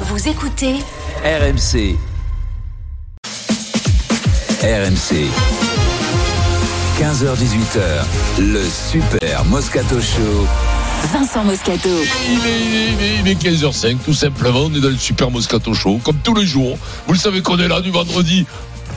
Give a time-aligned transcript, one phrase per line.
[0.00, 0.74] Vous écoutez
[1.24, 1.96] RMC.
[4.62, 5.30] RMC.
[6.98, 10.46] 15h18h, le Super Moscato Show.
[11.12, 11.88] Vincent Moscato.
[11.88, 14.60] Il est, il est- il est 15h05, tout simplement.
[14.66, 16.78] On est dans le Super Moscato Show, comme tous les jours.
[17.06, 18.46] Vous le savez qu'on est là du vendredi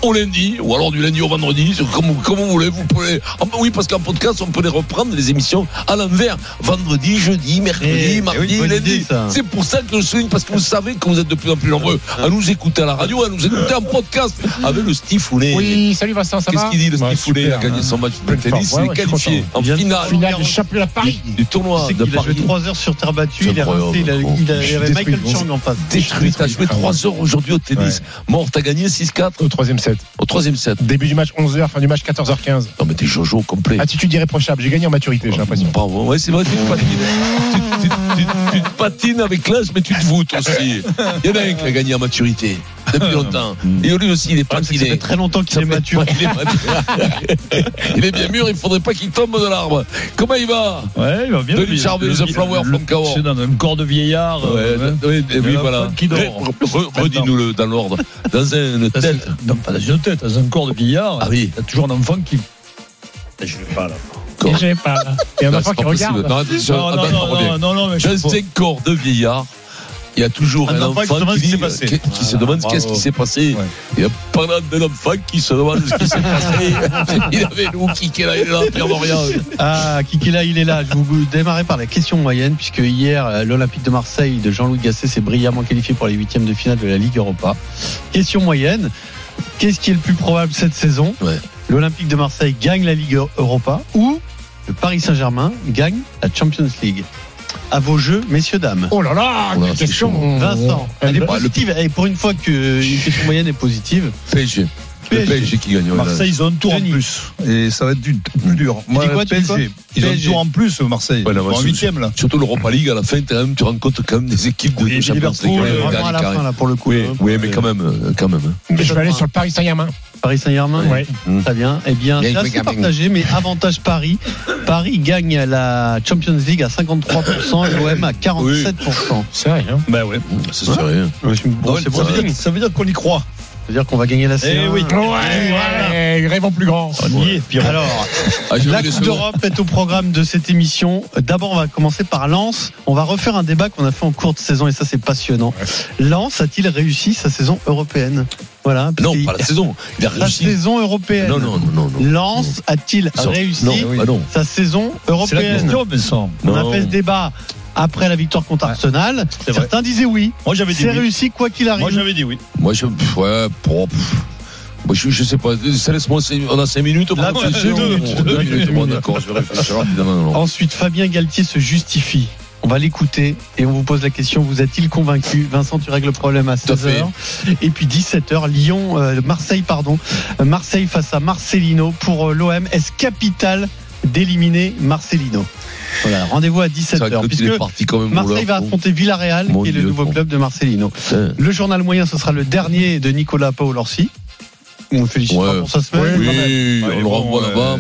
[0.02, 2.70] au lundi, ou alors du lundi au vendredi, c'est comme, comme vous voulez.
[2.70, 5.96] Vous pouvez, ah bah oui, parce qu'en podcast, on peut les reprendre, les émissions à
[5.96, 6.38] l'envers.
[6.62, 9.06] Vendredi, jeudi, mercredi, Eh, mardi, eh oui, bonne lundi.
[9.30, 11.52] C'est pour ça que je souligne, parce que vous savez que vous êtes de plus
[11.52, 14.86] en plus nombreux à nous écouter à la radio, à nous écouter en podcast avec
[14.86, 15.54] le Steve Foulet.
[15.56, 17.82] Oui, salut Vincent, ça va Qu'est-ce qu'il dit, le Ouais, Steve Foulet Il a gagné
[17.84, 20.86] son match de tennis, il Ouais, est qualifié en Il de finale Finale du championnat
[20.86, 21.20] de Paris.
[21.26, 22.44] du tournoi Tu sais de qu'il a joué Paris.
[22.46, 25.20] 3 heures sur terre battue, il il a, il a- il avait Michael.
[25.32, 25.78] Chang en face.
[25.92, 26.32] détruit.
[26.38, 28.02] T'as joué 3 heures aujourd'hui au tennis.
[28.28, 29.89] Mort, t'as gagné 6-4 Au troisième set.
[30.20, 30.82] Au troisième set.
[30.84, 32.66] Début du match 11h, fin du match 14h15.
[32.80, 33.80] Non, mais t'es Jojo complet.
[33.80, 34.62] Attitude irréprochable.
[34.62, 35.68] J'ai gagné en maturité, j'ai l'impression.
[35.74, 36.06] Bravo.
[36.06, 36.88] Ouais, c'est vrai, tu te patines.
[37.54, 40.82] tu, tu- tu- tu te patines avec l'âge, mais tu te voûtes aussi.
[41.24, 42.58] Il y en a un qui a gagné en maturité
[42.94, 43.56] depuis longtemps.
[43.84, 44.98] Et lui aussi, il est Ça fait patiné.
[44.98, 46.04] très longtemps qu'il est mature.
[46.10, 46.30] Il est
[47.98, 49.86] il est bien mûr, il faudrait pas qu'il tombe de l'arbre.
[50.16, 50.84] Comment il va?
[50.98, 51.56] Ouais, il va bien.
[51.56, 53.14] Denis Le- Charvet, The Flower Cahors.
[53.16, 54.42] C'est dans un corps de vieillard.
[54.54, 55.24] Ouais, euh, oui,
[55.54, 55.90] la voilà.
[56.96, 57.98] Redis-nous-le dans l'ordre.
[58.32, 59.28] Dans une tête.
[59.46, 61.20] Non, pas dans une tête, dans un corps de vieillard.
[61.22, 61.52] Ah oui.
[61.54, 62.40] Il y a toujours un enfant qui.
[63.42, 63.96] Je l'ai pas là.
[64.60, 65.02] J'ai pas.
[65.40, 66.28] Il y a un enfant qui pas regarde.
[66.28, 69.46] Non, Non, non, attends, non, non, non, non, mais je Dans un corps de vieillard,
[70.18, 71.86] il y a toujours Un un, enfant qui se demande ce qui s'est passé.
[71.86, 73.02] qui, qui se demande Voilà, qu'est-ce qui bravo.
[73.02, 73.54] s'est passé.
[73.54, 73.66] Ouais.
[73.98, 76.74] Il y a pendant un enfant qui se demande ce qui s'est passé.
[77.32, 79.18] il avait nous qui est là, il est là, Pierre Dorian.
[79.60, 80.84] Ah, Kiki là, il est là.
[80.84, 84.80] Je vous démarrer par la question moyenne, puisque hier, euh, l'Olympique de Marseille de Jean-Louis
[84.80, 87.56] Gasset s'est brillamment qualifié pour les huitièmes de finale de la Ligue Europa.
[88.12, 88.90] Question moyenne.
[89.58, 91.38] Qu'est-ce qui est le plus probable cette saison Ouais.
[91.70, 94.20] L'Olympique de Marseille gagne la Ligue Europa ou
[94.68, 97.04] le Paris Saint-Germain gagne la Champions League
[97.72, 98.88] À vos jeux, messieurs, dames.
[98.92, 100.38] Oh là là, Oh là, question.
[100.40, 101.74] Vincent, elle est positive.
[101.78, 104.68] Et pour une fois qu'une question moyenne est positive, PSG.
[105.12, 105.34] Le PSG.
[105.34, 105.92] PSG qui gagne.
[105.94, 106.90] Marseille, ils ont un tour Denis.
[106.90, 107.22] en plus.
[107.48, 108.82] Et ça va être du- plus dur.
[108.88, 109.72] Moi, dis quoi, PSG.
[109.96, 110.28] Ils ont un PSG.
[110.30, 111.24] tour en plus, Marseille.
[111.26, 112.12] Ouais, là, ouais, en huitième, là.
[112.16, 114.96] Surtout l'Europa League, à la fin, même- tu rencontres quand même des équipes de, Oui,
[114.98, 115.60] de Champions Liverpool, League.
[115.60, 116.36] ouais, Ouais, vraiment dernier à la carré.
[116.38, 116.90] fin, là, pour le coup.
[116.92, 117.14] Oui, hein.
[117.20, 118.54] oui, mais quand même, euh, quand même.
[118.70, 119.88] Mais je vais aller sur le Paris Saint-Germain.
[120.22, 121.06] Paris Saint-Germain Ouais.
[121.46, 121.80] Très bien.
[121.88, 124.18] Eh bien, c'est assez partagé, mais avantage Paris.
[124.66, 129.26] Paris gagne la Champions League à 53%, l'OM à 47%.
[129.32, 129.80] C'est vrai, hein.
[129.88, 130.20] Ben ouais.
[130.52, 131.10] C'est sérieux.
[132.34, 133.24] Ça veut dire qu'on y croit.
[133.70, 134.48] C'est-à-dire qu'on va gagner la C1.
[134.66, 134.84] Eh oui.
[134.84, 136.92] Ouais, rêvons plus grand.
[137.04, 137.68] On y est, Pierrot.
[137.68, 138.08] Alors,
[138.50, 141.04] Ah, la Coupe d'Europe est au programme de cette émission.
[141.20, 142.72] D'abord, on va commencer par Lens.
[142.88, 144.98] On va refaire un débat qu'on a fait en cours de saison et ça, c'est
[144.98, 145.54] passionnant.
[146.00, 148.26] Lens a-t-il réussi sa saison européenne?
[148.64, 148.90] Voilà.
[149.02, 149.76] Non, pas la saison.
[150.00, 150.46] Il a réussi.
[150.46, 151.28] saison européenne.
[151.30, 151.92] Non, non, non, non.
[152.02, 154.22] Lens a-t-il réussi non, ah non.
[154.32, 155.62] sa saison C'est la européenne?
[155.62, 156.30] question, Vincent.
[156.44, 157.32] On a fait ce débat
[157.76, 158.72] après la victoire contre Ouais.
[158.72, 159.16] Arsenal.
[159.16, 159.54] Vrai.
[159.54, 160.32] Certains disaient oui.
[160.46, 160.98] Moi, j'avais dit C'est oui.
[161.00, 161.82] réussi quoi qu'il arrive.
[161.82, 162.38] Moi, j'avais dit oui.
[162.60, 162.86] Moi, je.
[163.16, 163.88] Ouais, pour.
[163.88, 164.16] pff.
[164.86, 165.52] Moi, je, je sais pas.
[165.78, 166.22] Ça laisse-moi.
[166.50, 167.76] On a 5 minutes pour Là, réfléchir.
[167.76, 168.54] deux minutes, Deux deux minutes.
[168.54, 168.74] minutes.
[168.74, 170.04] Bon, d'accord, je vais réfléchir rapidement.
[170.22, 170.38] alors.
[170.38, 172.28] Ensuite, Fabien Galtier se justifie.
[172.62, 175.48] On va l'écouter et on vous pose la question vous a-t-il convaincu?
[175.50, 177.10] Vincent, tu règles le problème à 16h.
[177.62, 179.98] Et puis 17h, Lyon, euh, Marseille, pardon.
[180.42, 182.68] Euh, Marseille face à Marcelino pour euh, l'OM.
[182.74, 183.70] Est-ce capital
[184.04, 185.46] d'éliminer Marcelino?
[186.04, 187.22] Voilà, rendez-vous à C'est vrai 17h.
[187.22, 188.14] que Puisque il est parti quand même.
[188.14, 190.12] Marseille va affronter Villarreal, Mon qui est le nouveau bon.
[190.12, 190.92] club de Marcelino.
[191.38, 194.10] Le journal moyen, ce sera le dernier de Nicolas Paul-Orsi.
[194.92, 195.60] On le félicite Ouais.
[195.60, 196.16] pour sa semaine.
[196.20, 197.78] Oui, on le renvoie euh, là-bas.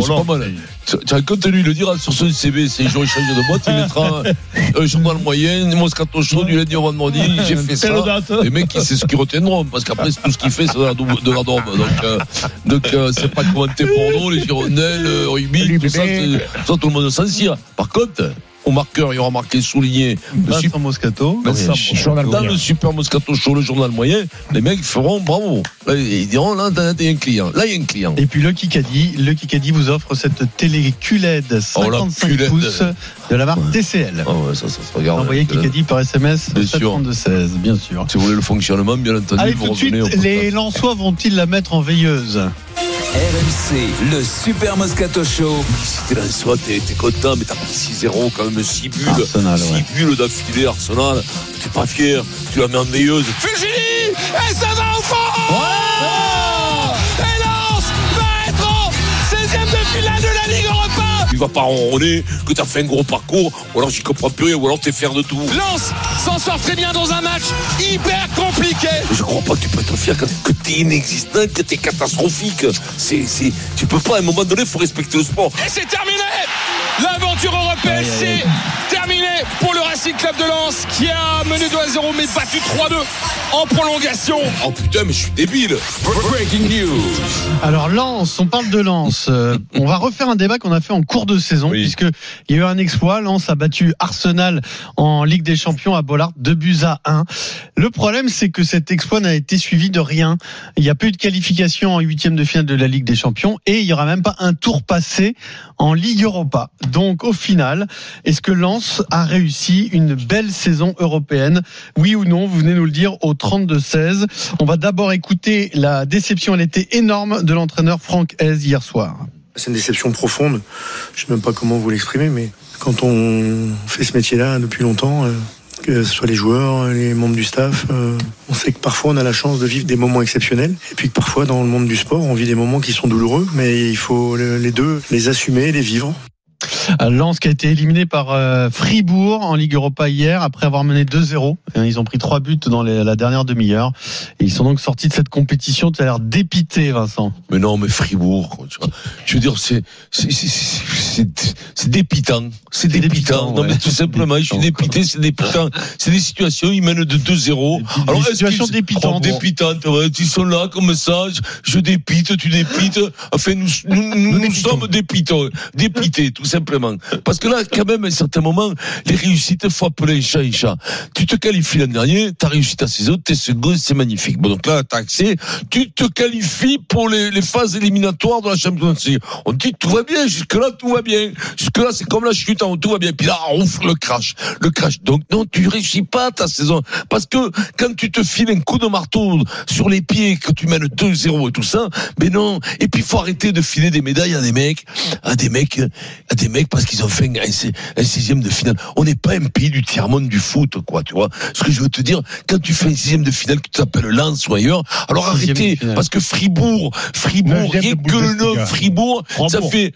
[0.00, 0.52] c'est pas mal.
[0.86, 3.62] Tu tu as compte lui le dira sur son CV, c'est jour échange de boîte,
[3.66, 4.22] il mettra
[4.80, 7.88] un journal moyen, Moscato Show du lundi au vendredi, j'ai fait ça.
[8.02, 8.30] Date.
[8.44, 10.94] Les mecs, c'est ce qu'ils retiendront, parce qu'après, tout ce qu'il fait, c'est de la
[10.94, 11.64] de la dorme.
[11.76, 12.18] Donc, euh,
[12.66, 16.74] donc euh, c'est pas commenté pour nous, les Girondins, le rugby, tout ça, c'est- ça,
[16.80, 17.56] tout le monde s'en tire.
[17.76, 18.30] Par contre,
[18.66, 21.40] au marqueur, il y aura marqué souligné le Vincent super, Moscato.
[21.44, 25.62] Vincent dans le super Moscato Show, le journal moyen, les mecs feront bravo.
[25.86, 27.50] Là, ils diront, là, t'as un client.
[27.54, 28.14] Là, il y a un client.
[28.16, 31.44] Et puis le Kikadi, le Kikadi vous offre cette télé QLED
[31.76, 32.48] Oh, la 55 QLED.
[32.48, 32.82] pouces
[33.30, 34.24] de la marque TCL.
[34.26, 35.20] Ah ouais, ça, ça se regarde.
[35.20, 37.00] Envoyez Kikadi par SMS Bien sûr.
[37.00, 38.04] 732-16, bien sûr.
[38.10, 41.36] Si vous voulez le fonctionnement, bien entendu, Allez, vous tout de suite, les Lensois vont-ils
[41.36, 42.40] la mettre en veilleuse?
[43.16, 45.64] RMC, le Super Moscato Show.
[45.82, 49.08] Si t'es là, soit t'es t'es content, mais t'as pris 6-0 quand même, 6 bulles.
[49.08, 49.84] Arsenal, 6 ouais.
[49.94, 51.22] bulles d'affilée, Arsenal.
[51.62, 52.22] T'es pas fier,
[52.52, 53.24] tu la mets en veilleuse.
[53.38, 54.10] Fulgini
[54.50, 54.85] Et ça va
[61.36, 64.46] Tu vas pas ronronner que t'as fait un gros parcours, ou alors j'y comprends plus
[64.46, 65.38] rien, ou alors t'es fier de tout.
[65.54, 65.92] Lens
[66.24, 67.42] s'en sort très bien dans un match
[67.78, 68.88] hyper compliqué.
[69.12, 72.64] Je crois pas que tu peux être fier que, que t'es inexistant, que t'es catastrophique.
[72.96, 75.52] C'est, c'est, tu peux pas, à un moment donné, il faut respecter le sport.
[75.58, 76.22] Et c'est terminé
[77.02, 78.42] L'aventure européenne, c'est
[78.88, 79.15] terminé
[79.60, 82.94] pour le Racing Club de Lens qui a mené 2 à 0 mais battu 3-2
[83.52, 84.38] en prolongation.
[84.64, 85.76] Oh putain, mais je suis débile.
[86.30, 87.00] Breaking news.
[87.62, 89.26] Alors Lens, on parle de Lens.
[89.28, 91.82] Euh, on va refaire un débat qu'on a fait en cours de saison, Oui.
[91.82, 92.04] puisque
[92.48, 93.20] il y a eu un exploit.
[93.20, 94.60] Lens a battu Arsenal
[94.96, 97.24] en Ligue des Champions à Bollard, 2 buts à 1.
[97.76, 100.36] Le problème, c'est que cet exploit n'a été suivi de rien.
[100.76, 103.16] Il n'y a pas eu de qualification en huitième de finale de la Ligue des
[103.16, 105.34] Champions et il n'y aura même pas un tour passé
[105.78, 106.70] en Ligue Europa.
[106.90, 107.86] Donc au final,
[108.24, 111.62] est-ce que Lens a réussi une belle saison européenne
[111.98, 114.26] Oui ou non Vous venez nous le dire au 32-16.
[114.60, 119.16] On va d'abord écouter la déception, elle était énorme, de l'entraîneur Franck Hez hier soir.
[119.54, 120.60] C'est une déception profonde.
[121.14, 125.24] Je sais même pas comment vous l'exprimer, mais quand on fait ce métier-là depuis longtemps,
[125.24, 125.32] euh,
[125.82, 128.18] que ce soit les joueurs, les membres du staff, euh,
[128.50, 131.08] on sait que parfois on a la chance de vivre des moments exceptionnels, et puis
[131.08, 133.88] que parfois dans le monde du sport, on vit des moments qui sont douloureux, mais
[133.88, 136.14] il faut le- les deux, les assumer, les vivre.
[137.02, 140.84] Euh, Lens qui a été éliminé par euh, Fribourg en Ligue Europa hier après avoir
[140.84, 141.56] mené 2-0.
[141.76, 143.92] Euh, Ils ont pris trois buts dans les- la dernière demi-heure
[144.40, 145.90] et ils sont donc sortis de cette compétition.
[145.92, 147.32] Tu as l'air dépité, Vincent.
[147.50, 148.88] Mais non, mais Fribourg, tu vois.
[149.26, 153.08] je veux dire, c'est c'est dépitant, c'est dépitant.
[153.08, 153.68] dépitant, Non, ouais.
[153.68, 155.68] mais tout simplement, je suis dépité, c'est dépitant.
[155.98, 157.80] C'est des situations, ils mènent de 2-0.
[158.06, 159.22] Des est-ce situations dépitantes.
[159.22, 160.06] Dépitantes, ouais.
[160.18, 163.00] Ils sont là comme ça, je, je dépite, tu dépites.
[163.32, 165.42] Enfin, nous, nous, nous, nous sommes dépitants,
[165.74, 166.94] dépités, tout simplement.
[167.24, 168.72] Parce que là, quand même, à un certain moment,
[169.06, 170.76] les réussites, faut appeler un chat un chat.
[171.14, 174.38] Tu te qualifies l'an dernier, t'as réussi ta saison, t'es second, c'est magnifique.
[174.38, 175.36] Bon, donc là, t'as accès,
[175.70, 179.20] tu te qualifies pour les, phases éliminatoires de la Champions League.
[179.44, 181.32] On dit tout va bien, jusque-là, tout va bien.
[181.56, 183.12] Jusque-là, c'est comme la chute, en haut, tout va bien.
[183.12, 185.00] Puis là, ouf, le crash, le crash.
[185.02, 186.82] Donc, non, tu réussis pas ta saison.
[187.08, 189.38] Parce que quand tu te files un coup de marteau
[189.68, 191.88] sur les pieds, que tu mènes 2-0 et tout ça,
[192.18, 192.60] mais non.
[192.80, 194.84] Et puis, faut arrêter de filer des médailles à des mecs,
[195.22, 195.80] à des mecs,
[196.30, 198.76] à des mecs parce qu'ils ont fait un, si- un sixième de finale.
[198.96, 201.28] On n'est pas un pays du tiers-monde du foot, quoi, tu vois.
[201.54, 203.70] Ce que je veux te dire, quand tu fais un sixième de finale, que tu
[203.70, 209.24] t'appelles Lens ou ailleurs, alors arrêtez, parce que Fribourg, Fribourg, rien que le nom Fribourg,
[209.48, 209.92] ça fait,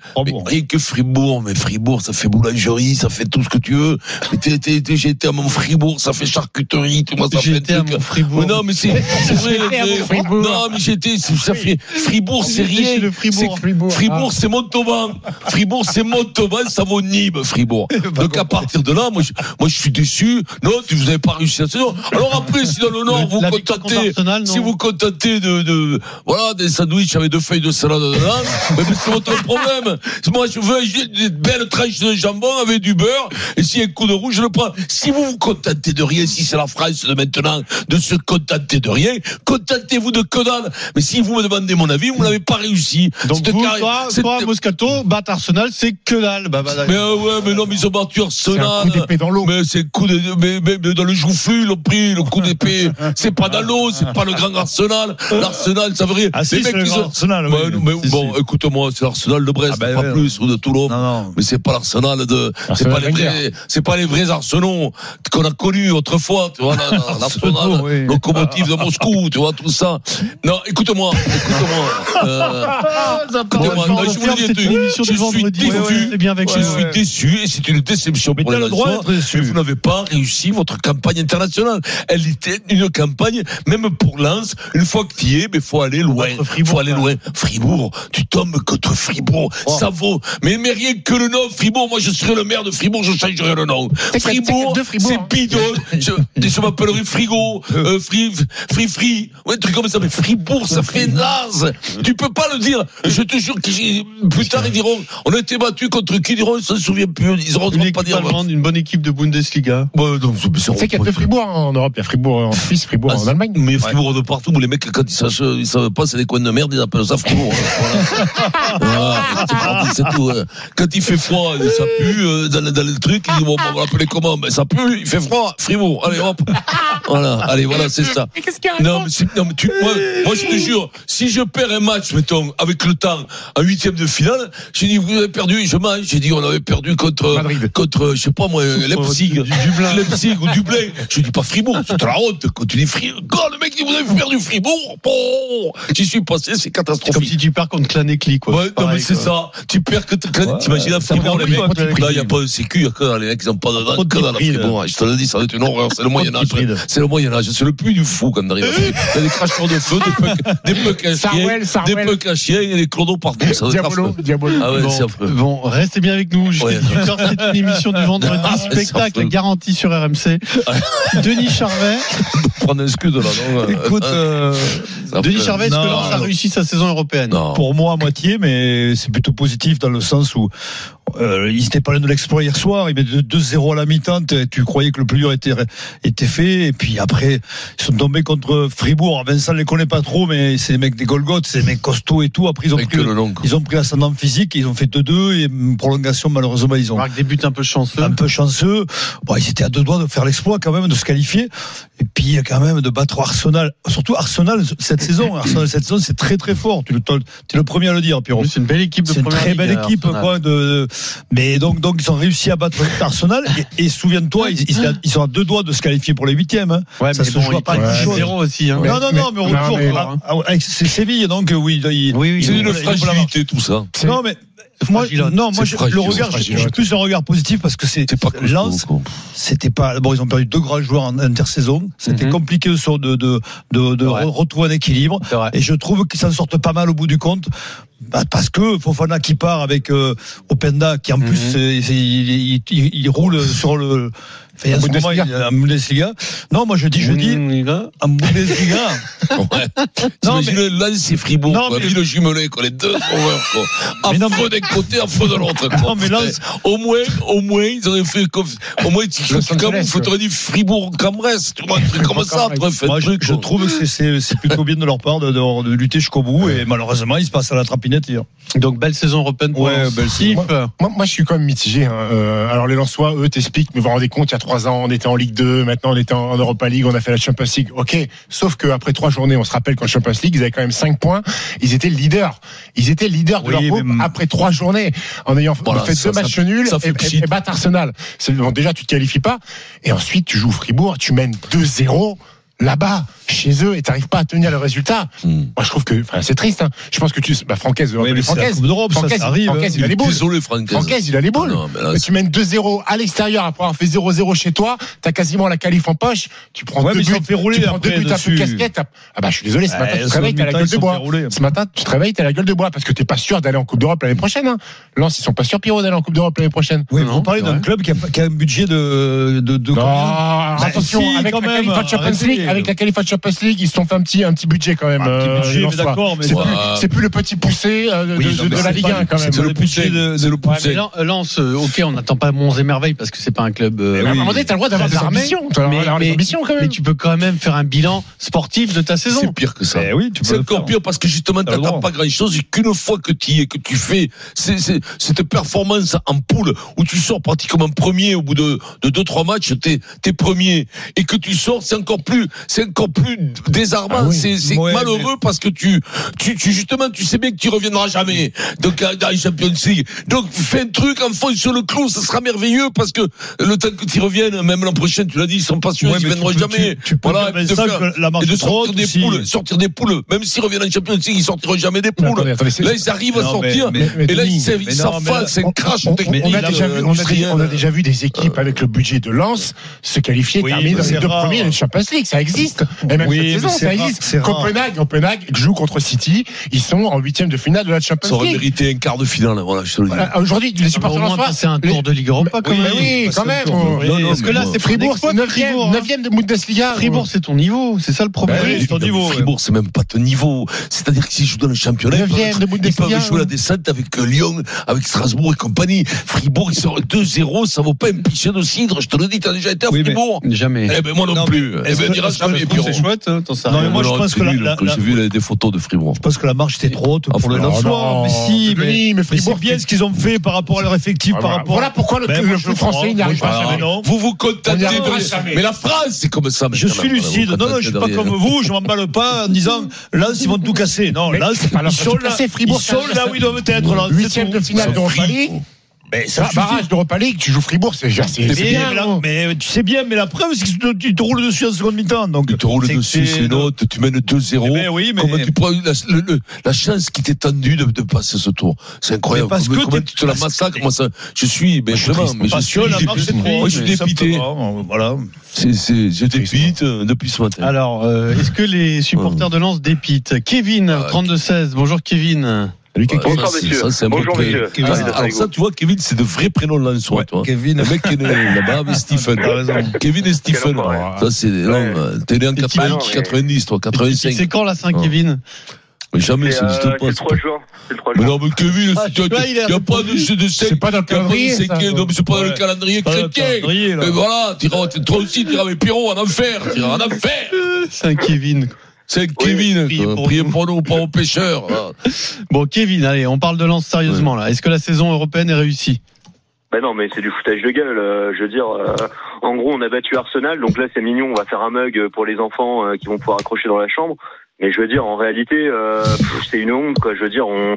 [0.46, 3.98] rien que Fribourg, mais Fribourg, ça fait boulangerie, ça fait tout ce que tu veux.
[5.10, 8.40] Été à mon Fribourg, ça fait charcuterie, tout moi, ça fait été à mon Fribourg.
[8.40, 9.02] Mais non, mais c'est vrai.
[9.28, 10.22] J'étais.
[10.22, 13.10] Non, mais j'étais, ça fait Fribourg, c'est J'étais rien.
[13.12, 13.54] Fribourg.
[13.54, 13.93] C'est- Fribourg.
[13.93, 15.12] Fribourg, c'est Montauban.
[16.31, 17.88] Montauban, ça vaut Nîmes, Fribourg.
[18.15, 20.43] Donc à partir de là, moi, je, moi, je suis déçu.
[20.62, 21.94] Non, tu vous avez pas réussi la saison.
[22.12, 24.12] Alors après, si dans le Nord, vous contentez,
[24.44, 28.43] si vous contentez de, de, voilà, des sandwichs avec deux feuilles de salade dedans,
[28.77, 29.97] mais c'est votre problème.
[30.32, 33.87] Moi, je veux des belles tranches de jambon avec du beurre, et s'il y a
[33.87, 34.73] un coup de rouge, je le prends.
[34.88, 38.79] Si vous vous contentez de rien, si c'est la France de maintenant, de se contenter
[38.79, 40.71] de rien, contentez-vous de que dalle.
[40.94, 43.11] Mais si vous me demandez mon avis, vous n'avez pas réussi.
[43.27, 46.49] Donc vous, toi, toi, Moscato, battre Arsenal, c'est que dalle.
[46.49, 48.82] Bah, bah, mais euh, ouais, mais non, mais ils ont battu C'est un Arsenal.
[48.93, 49.44] coup d'épée dans l'eau.
[49.46, 52.40] Mais c'est coup de, mais, mais, mais dans le joufflu, ils l'ont pris, le coup
[52.40, 52.90] d'épée.
[53.17, 55.17] C'est pas dans l'eau, c'est pas le grand Arsenal.
[55.31, 56.31] L'Arsenal, ça veut dire.
[56.32, 57.78] Ah si, les c'est le grand ont- Arsenal, oui.
[57.82, 58.40] Mais Si, bon, si.
[58.40, 60.88] écoute-moi, c'est l'Arsenal de Brest, Ah ben pas ouais, plus, ou de Toulon.
[60.88, 61.32] Non, non.
[61.37, 64.93] Mais c'est pas l'Arsenal de, c'est Arsenal pas les vrais, c'est pas les vrais Arsenaux
[65.31, 68.06] qu'on a connus autrefois, tu vois, la- la- l'Arsenal, oui.
[68.06, 69.99] locomotive de Moscou, tu vois, tout ça.
[70.44, 72.67] Non, écoute-moi, écoute-moi, euh,
[73.52, 76.09] Bon, non, je vous dis, je suis déçu.
[76.10, 78.70] C'est bien avec je suis déçu et c'est une déception Mais pour t'as les le
[78.70, 79.40] droit d'être déçu.
[79.40, 81.80] Vous n'avez pas réussi votre campagne internationale.
[82.08, 85.82] Elle était une campagne, même pour Lens, une fois que tu y es, mais faut
[85.82, 86.29] aller loin.
[86.43, 86.98] Fribourg, faut aller ouais.
[86.98, 87.32] loin.
[87.34, 89.52] Fribourg, tu tombes contre Fribourg.
[89.67, 89.76] Oh.
[89.79, 90.20] Ça vaut.
[90.43, 93.12] Mais, mais rien que le nom Fribourg, moi je serais le maire de Fribourg, je
[93.12, 93.88] changerais le nom.
[94.19, 95.26] Fribourg, c'est hein.
[95.31, 95.58] bidon.
[95.93, 98.32] Je, je m'appellerais Frigo, euh, Free,
[98.72, 100.00] Free Free, ouais, un truc comme ça.
[100.00, 101.72] Mais Fribourg, ça fait naze.
[102.02, 102.84] Tu peux pas le dire.
[103.05, 106.36] Je te jure que plus tard ils diront, on a été battu contre qui ils
[106.36, 107.34] diront, ils s'en souviennent plus.
[107.46, 108.16] Ils auront Une pas équipe dire.
[108.19, 109.88] allemande, une bonne équipe de Bundesliga.
[109.96, 111.92] Ouais, donc, c'est- c'est- Tu sais qu'il y a deux Fribourg en Europe.
[111.96, 113.52] Il y a Fribourg en Suisse, Fribourg Ah, en Allemagne.
[113.56, 116.24] Mais Fribourg de partout, où les mecs, quand ils savent, ils savent pas, c'est des
[116.24, 117.52] coins de merde, ils appellent ça Fribourg.
[117.52, 118.24] hein.
[118.80, 119.22] Voilà.
[119.50, 120.30] Voilà, c'est tout.
[120.30, 120.44] hein.
[120.76, 123.56] Quand il fait froid, ça pue, euh, dans, le- dans le truc, ils disent, bon,
[123.70, 124.36] on va l'appeler comment?
[124.38, 126.04] Ben, ça pue, il fait froid, Fribourg.
[126.06, 126.40] Allez, hop.
[127.08, 128.26] Voilà, allez, voilà, c'est ça.
[128.34, 129.92] qu'est-ce qu'il y a Non, mais, non, mais tu, moi,
[130.26, 133.20] moi, je te jure, si je perds un match, mettons, avec le temps,
[133.56, 136.97] en huitième de finale, j'ai dit, vous avez perdu, je j'ai dit, on avait perdu
[136.97, 137.70] contre, Madrid.
[137.73, 139.94] contre, je sais pas moi, Leipzig, du- Dublin.
[139.97, 140.77] Leipzig ou Dublin.
[141.09, 143.82] Je dis pas Fribourg, c'est la honte, quand tu dis Fribourg, quand le mec dit,
[143.85, 147.29] vous avez perdu Fribourg, bon, j'y suis passé, c'est C'est comme catastrophique.
[147.31, 148.55] si tu perds contre Clanecli, quoi.
[148.56, 149.51] Ouais, non, mais c'est quoi.
[149.55, 149.63] ça.
[149.69, 151.99] Tu perds que t'as- Ouais, t'imagines à Fribourg, les mecs.
[151.99, 153.51] Là, il n'y a pas de sécu, il y a que dalle, les mecs, ils
[153.51, 154.35] ont pas de.
[154.35, 154.87] Fribourg.
[154.87, 156.47] Je te le dis, ça va être une horreur, c'est le Moyen-Âge.
[156.87, 158.67] C'est le Moyen-Âge, c'est le plus du fou quand on arrive.
[158.79, 159.97] Il y a des cracheurs de feu,
[160.65, 161.17] des pucks à chien,
[161.65, 163.47] Sarwell, des pucs à chien et des clodos partout.
[163.70, 164.15] Diabolo.
[164.19, 164.56] Diabolo.
[164.63, 165.27] Ah ouais, Bon, c'est affreux.
[165.29, 166.79] bon, restez bien avec nous jusqu'à Ouais.
[166.79, 167.17] 18h.
[167.29, 168.43] C'est une émission du vendredi.
[168.44, 170.39] Ah, Spectacle garanti sur RMC.
[171.22, 171.96] Denis Charvet.
[172.60, 173.22] Prendre un scud là,
[173.55, 174.55] non Écoute, euh,
[175.10, 177.31] Ça Denis Charvet, est-ce que Lens a réussi sa saison européenne?
[177.31, 177.55] Non.
[177.55, 180.48] pour moi à moitié, mais c'est plutôt positif dans le sens où
[181.20, 182.90] euh, ils n'étaient pas loin de l'exploit hier soir.
[182.90, 184.20] Ils mettaient 2-0 à la mi-temps.
[184.50, 185.52] Tu croyais que le plus dur était,
[186.05, 186.67] était fait.
[186.67, 187.40] Et puis après,
[187.79, 189.22] ils sont tombés contre Fribourg.
[189.26, 191.82] Vincent ne les connaît pas trop, mais c'est des mecs des Golgoth, c'est des mecs
[191.82, 192.48] costauds et tout.
[192.48, 193.32] Après, ils ont Avec pris, le long.
[193.44, 194.55] ils ont pris l'ascendant physique.
[194.55, 197.62] Ils ont fait 2-2 et une prolongation, malheureusement, ils ont Marc des buts un peu
[197.62, 198.02] chanceux.
[198.02, 198.84] un peu chanceux.
[199.24, 201.48] Bon, ils étaient à deux doigts de faire l'exploit quand même, de se qualifier.
[202.00, 203.72] Et puis quand même de battre Arsenal.
[203.88, 205.36] Surtout Arsenal cette saison.
[205.36, 206.82] Arsenal cette saison, c'est très très fort.
[206.84, 208.44] Tu es le premier à le dire, Pierrot.
[208.44, 210.38] C'est une belle équipe de C'est une très belle ligue, équipe, quoi.
[210.38, 210.86] De,
[211.32, 213.44] mais donc, donc, ils ont réussi à battre Arsenal.
[213.78, 216.32] Et, et souviens-toi, ils, ils- ils sont à deux doigts de se qualifier pour les
[216.34, 216.70] huitièmes.
[216.70, 216.82] Hein.
[217.00, 218.16] Ouais, Ça se bon, joue à pas grand-chose.
[218.16, 218.70] 0 aussi.
[218.70, 218.76] Hein.
[218.84, 220.14] non, non, non, mais au mais- retour, mais- ah,
[220.46, 221.80] ah, c'est Séville, donc euh, oui.
[221.84, 223.84] il- Oui, oui, il- fragilité, tout ça.
[224.06, 224.36] Non, mais
[224.89, 225.34] moi, fragilote.
[225.34, 228.06] non, moi, j'ai- fragile, le regard, j'ai plus un regard positif parce que c'est
[228.49, 228.87] Lens,
[229.34, 232.31] c'était pas bon ils ont perdu deux grands joueurs en intersaison c'était Mhm.
[232.32, 233.41] compliqué de de
[233.72, 234.22] de de, Ouais.
[234.25, 235.20] retrouver un équilibre
[235.53, 237.46] et je trouve qu'ils s'en sortent pas mal au bout du compte
[238.10, 240.15] Bah, parce que Fofana qui part avec euh,
[240.49, 241.27] Openda qui en Mhm.
[241.27, 244.10] plus il, il- il- il roule sur le
[244.64, 245.24] enfin, en ce moment, Bundesliga.
[245.40, 246.12] est en Bundesliga.
[246.52, 247.36] Non, moi je dis, je dis
[248.00, 248.76] en Bundesliga.
[249.31, 249.67] Ouais.
[250.24, 251.79] Non, T'imagines le Lens et Fribourg, Non, quoi.
[251.79, 252.62] mais- Puis le jumelé, quoi.
[252.64, 253.62] Les deux sauveurs, quoi.
[254.02, 255.69] À Mais non, feu d'un côté, à feu de l'autre.
[255.82, 256.08] Non, mais.
[256.08, 256.98] Lens- Au moins,
[257.29, 258.46] au moins, ils auraient fait comme,
[258.84, 262.86] au moins, tu, tu, t'aurais dit Fribourg, Cambrès, tu vois, un truc comme ça, tu
[262.86, 265.62] Moi, je, je trouve que c'est- c'est c'est plutôt bien de leur part de, de-
[265.62, 268.22] de lutter jusqu'au bout et malheureusement ils se passent à la trapinette hier.
[268.56, 270.36] Donc belle saison européenne pour Ouais, belle Steve,
[270.81, 271.84] Moi, moi, je suis quand même mitigé.
[271.86, 271.93] hein.
[272.12, 274.49] Euh, alors, les Lensois, eux, t'expliquent, mais vous vous rendez compte, il y a trois
[274.66, 277.10] ans, on était en Ligue 2, maintenant on était en, Europa League, on a fait
[277.10, 277.69] la Champions League.
[277.74, 277.96] Ok,
[278.28, 280.98] sauf qu'après trois journées, on se rappelle qu'en Champions League, ils avaient quand même cinq
[280.98, 281.22] points.
[281.60, 282.40] Ils étaient leaders.
[282.76, 284.92] Ils étaient leaders de Oui, leur groupe mais- après trois journées,
[285.26, 287.92] en ayant Voilà, fait ça, deux ça- matchs nuls ça et, et, et battre Arsenal.
[288.30, 289.38] Bon, déjà, tu te qualifies pas.
[289.84, 292.16] Et ensuite, tu joues Fribourg, tu mènes 2-0
[292.60, 295.08] là-bas, chez eux, et t'arrives pas à tenir le résultat.
[295.24, 295.44] Hmm.
[295.56, 296.62] Moi, je trouve que, enfin, c'est triste.
[296.62, 296.70] Hein.
[296.93, 299.46] Je pense que tu, bah, Francaise, Oui, mais Francaise, Coupe d'Europe, ça, Francaise, ça arrive.
[299.46, 300.08] Francaise, il a les boules.
[300.08, 300.40] Désolé.
[300.40, 301.50] Francaise, il a les boules.
[301.50, 304.76] Non, mais là, Mais tu mènes 2-0 à l'extérieur après avoir fait 0-0 chez toi,
[305.00, 307.79] t'as quasiment la qualif en poche, tu prends Ouais, deux buts, fait rouler tu prends
[307.79, 308.34] deux après buts un peu dessus.
[308.36, 308.81] casquette.
[309.14, 310.76] Ah bah je suis désolé, ce matin Ouais, tu te réveilles, t'as la gueule de
[310.76, 311.02] bois.
[311.31, 313.40] Ce matin tu te réveilles, t'as la gueule de bois parce que t'es pas sûr
[313.40, 314.46] d'aller en Coupe d'Europe l'année prochaine.
[314.46, 314.56] Hein.
[314.96, 316.84] Lens, ils sont pas sûrs Pierrot d'aller en Coupe d'Europe l'année prochaine.
[316.90, 319.72] Oui, vous parlez d'un club qui a, un budget de de,
[320.62, 322.26] attention, avec la Champions.
[322.26, 324.74] League, avec la qualif Champions League, ils se sont fait un petit un petit budget
[324.76, 325.02] quand même.
[325.02, 325.84] Un petit euh, budget, les mais Lensois.
[325.84, 326.42] d'accord, mais c'est bon.
[326.42, 326.56] plus, Ouais.
[326.80, 328.98] c'est plus le petit poussé euh, de, Oui, de- non, de mais la Ligue pas-
[329.00, 329.32] 1 quand même.
[329.32, 330.76] C'est le poussé, budget de- c'est le poussé.
[330.76, 333.80] Euh, ok, on n'attend pas monts et merveilles parce que c'est pas un club.
[333.80, 335.42] euh, Mais à un moment donné, t'as le droit d'avoir des ambitions.
[335.48, 336.69] Mais- d'avoir des mais- ambitions quand Mais même.
[336.70, 339.20] tu peux quand même faire un bilan sportif de ta saison.
[339.22, 339.80] C'est pire que ça.
[339.82, 342.42] Eh oui, tu peux C'est encore pire parce que justement, t'attends pas grand chose et
[342.42, 346.54] qu'une fois que tu y es, que tu fais c'est- c'est- cette performance en poule
[346.76, 350.66] où tu sors pratiquement premier au bout de, de deux, trois matchs, t'es, t'es premier
[350.96, 353.19] et que tu sors, c'est encore plus, c'est encore plus
[353.49, 353.97] désarmant.
[353.99, 354.17] Ah oui.
[354.17, 355.81] C'est, c'est Ouais, malheureux parce que tu,
[356.19, 358.32] tu, tu, justement, tu sais bien que tu reviendras jamais.
[358.61, 359.87] Donc, dans les Champions League.
[360.09, 363.03] Donc, fais un truc, enfonce sur le clou, ça sera merveilleux parce que
[363.41, 365.91] le temps que tu reviennes, même l'an prochain, tu l'as dit, ils sont pas sûrs,
[365.91, 366.77] Ouais, ils viendront jamais.
[366.77, 368.99] tu- tu voilà, et de ça, faire- la et de sortir des aussi.
[369.01, 370.03] poules, sortir des poules.
[370.11, 372.09] Même s'ils reviennent en Champions League, ils sortiront jamais des poules.
[372.09, 373.70] attendez, Là, ils arrivent à Non, sortir.
[373.73, 376.89] mais- mais et là, ils là, c'est un crash on, a déjà euh, vu, on,
[376.89, 377.31] a, industriel.
[377.35, 380.85] on a déjà vu des équipes avec le budget de Lens se qualifier, terminer dans
[380.85, 382.06] les deux premiers de Champions League.
[382.06, 382.30] Ça existe.
[382.39, 384.03] Et même Oui, cette saison, c'est ça rare, existe.
[384.03, 384.37] c'est rare.
[384.37, 386.25] Copenhague, Copenhague joue contre City.
[386.53, 388.37] Ils sont en huitième de finale de la Champions Ça aurait League.
[388.37, 389.94] mérité un quart de finale, voilà, je te le dis.
[389.94, 391.27] Voilà, Aujourd'hui, les Au supporters moins lensois.
[391.27, 392.72] passer un tour de Ligue Europa quand Oui, même.
[392.79, 394.05] oui, Parce quand que même.
[394.08, 394.58] Parce que là, c'est.
[394.60, 395.81] Fribourg, C'est c'est un exploit, 9 Fribourg, hein.
[395.89, 396.72] 9 de Bundesliga.
[396.75, 398.39] Fribourg, c'est ton niveau, c'est ça le problème.
[398.43, 399.08] Bah ton niveau.
[399.08, 400.46] Fribourg, c'est même pas ton niveau.
[400.69, 404.43] C'est-à-dire que s'ils jouent dans le championnat, ils peuvent, jouer la descente avec euh, Lyon,
[404.67, 405.84] avec Strasbourg et compagnie.
[405.87, 408.81] Fribourg, ils sortent 2-0, ça vaut pas un pichet de cidre.
[408.81, 410.20] Je te le dis, t'as déjà été à Fribourg.
[410.29, 410.69] Jamais.
[410.77, 411.55] Eh ben, moi non, plus.
[411.67, 412.62] Eh ben, est-ce que.
[412.62, 414.74] C'est chouette, hein, Non, mais moi, je pense c'est que la- nul, la- que la-
[414.74, 415.94] J'ai vu des photos de Fribourg.
[415.94, 417.70] Je pense que la marche était trop haute Ah, pour le Lensois.
[417.70, 418.55] non, Mais si,
[418.94, 421.55] mais, Fribourg, bien ce qu'ils ont fait par rapport à leur effectif, par Voilà, rapport.
[421.55, 423.56] voilà pourquoi le, Ben, le foot français n'y arrive pas jamais.
[423.58, 423.82] non.
[423.84, 425.34] Vous vous On contentez de...
[425.34, 426.48] Mais la France, c'est comme ça.
[426.52, 427.31] Je suis lucide.
[427.31, 428.43] Non, non, je suis pas comme vous.
[428.43, 429.62] Je m'emballe pas en disant
[429.93, 430.93] là, ils vont tout casser.
[430.93, 431.96] Non, là, c'est pas leur ils sont
[432.94, 433.06] là.
[433.10, 433.88] où ils doivent être.
[433.88, 435.31] c'est Huitième de finale Ils
[435.93, 436.37] Mais ça Ça, suffit.
[436.37, 438.70] barrage d'Europa League, tu joues Fribourg, c'est Mais, bien.
[439.03, 441.23] mais mais tu sais bien, mais la preuve, c'est que tu te, tu te roules
[441.25, 442.06] dessus en seconde mi-temps.
[442.09, 444.47] Donc, Tu te roules dessus, c'est l'autre, tu mènes 2-0.
[444.47, 447.56] Eh ben oui, mais- Comment tu prends la, le- le- la chance qui t'est tendue
[447.56, 448.55] de, de passer ce tour?
[448.81, 449.29] C'est incroyable.
[449.31, 450.59] Mais parce comment que comment tu te la massacres?
[450.63, 453.13] Moi, ça, je suis, ben, je suis vraiment, mais je suis que la marche est
[453.13, 453.39] dépité.
[453.39, 454.13] Moi, je suis haute, dépité.
[454.13, 454.94] simplement, Voilà.
[455.32, 457.43] C'est, c'est, je dépite euh, depuis ce matin.
[457.43, 460.23] Alors, euh, est-ce que les supporters de Lens dépitent?
[460.25, 461.51] Kevin, 32-16.
[461.55, 462.53] Bonjour Kevin.
[462.81, 463.01] Salut, Kevin.
[463.05, 463.60] Ouais, Bonsoir, ça, c'est- messieurs.
[463.63, 463.91] ça, c'est un.
[464.94, 467.22] Ah, Alors ça, tu vois, Kevin, c'est de vrais prénoms là en soi, toi.
[467.25, 467.58] Kevin.
[467.58, 469.17] Le mec qui est né là-bas avec Stephen.
[469.17, 469.55] T'as raison.
[469.81, 470.56] Kevin et Stephen.
[471.01, 473.70] Ça, c'est, non, euh, t'es né en C'est qui, 80, non, mais- 90, toi, C'est
[473.70, 474.29] 85.
[474.29, 474.55] quand la.
[474.55, 475.20] Saint-Kevin
[475.93, 476.87] Mais jamais, C'est ça euh, n'existe c'est pas.
[476.87, 477.39] le c'est 3 juin.
[477.69, 479.99] C'est le 3 Mais non, mais Kevin, Ah, il n'y a pas de répondu.
[479.99, 482.05] jeu de C'est pas dans le il y a pas de calendrier, non, mais c'est
[482.06, 483.25] pas dans le calendrier chrétien.
[483.79, 486.41] Mais voilà, t'iras- toi aussi, tu iras avec Pierrot en enfer.
[486.55, 487.31] Tu iras en enfer.
[487.70, 488.49] Saint-Kevin.
[488.93, 489.94] C'est Kevin, priez quoi.
[489.94, 490.31] pour priez nous.
[490.31, 491.44] pour nous, pas aux pêcheurs.
[492.32, 494.29] Bon, Kevin, allez, on parle de lance sérieusement là.
[494.31, 495.81] Est-ce que la saison européenne est réussie?
[496.51, 497.79] Ben non, mais c'est du foutage de gueule.
[497.79, 498.75] euh, je veux dire, euh,
[499.23, 501.06] en gros, on a battu Arsenal, donc là c'est mignon.
[501.13, 503.69] On va faire un mug pour les enfants euh, qui vont pouvoir accrocher dans la
[503.69, 503.94] chambre.
[504.41, 505.85] Mais je veux dire, en réalité, euh,
[506.29, 506.97] c'est une honte, quoi.
[506.97, 507.55] Je veux dire, on,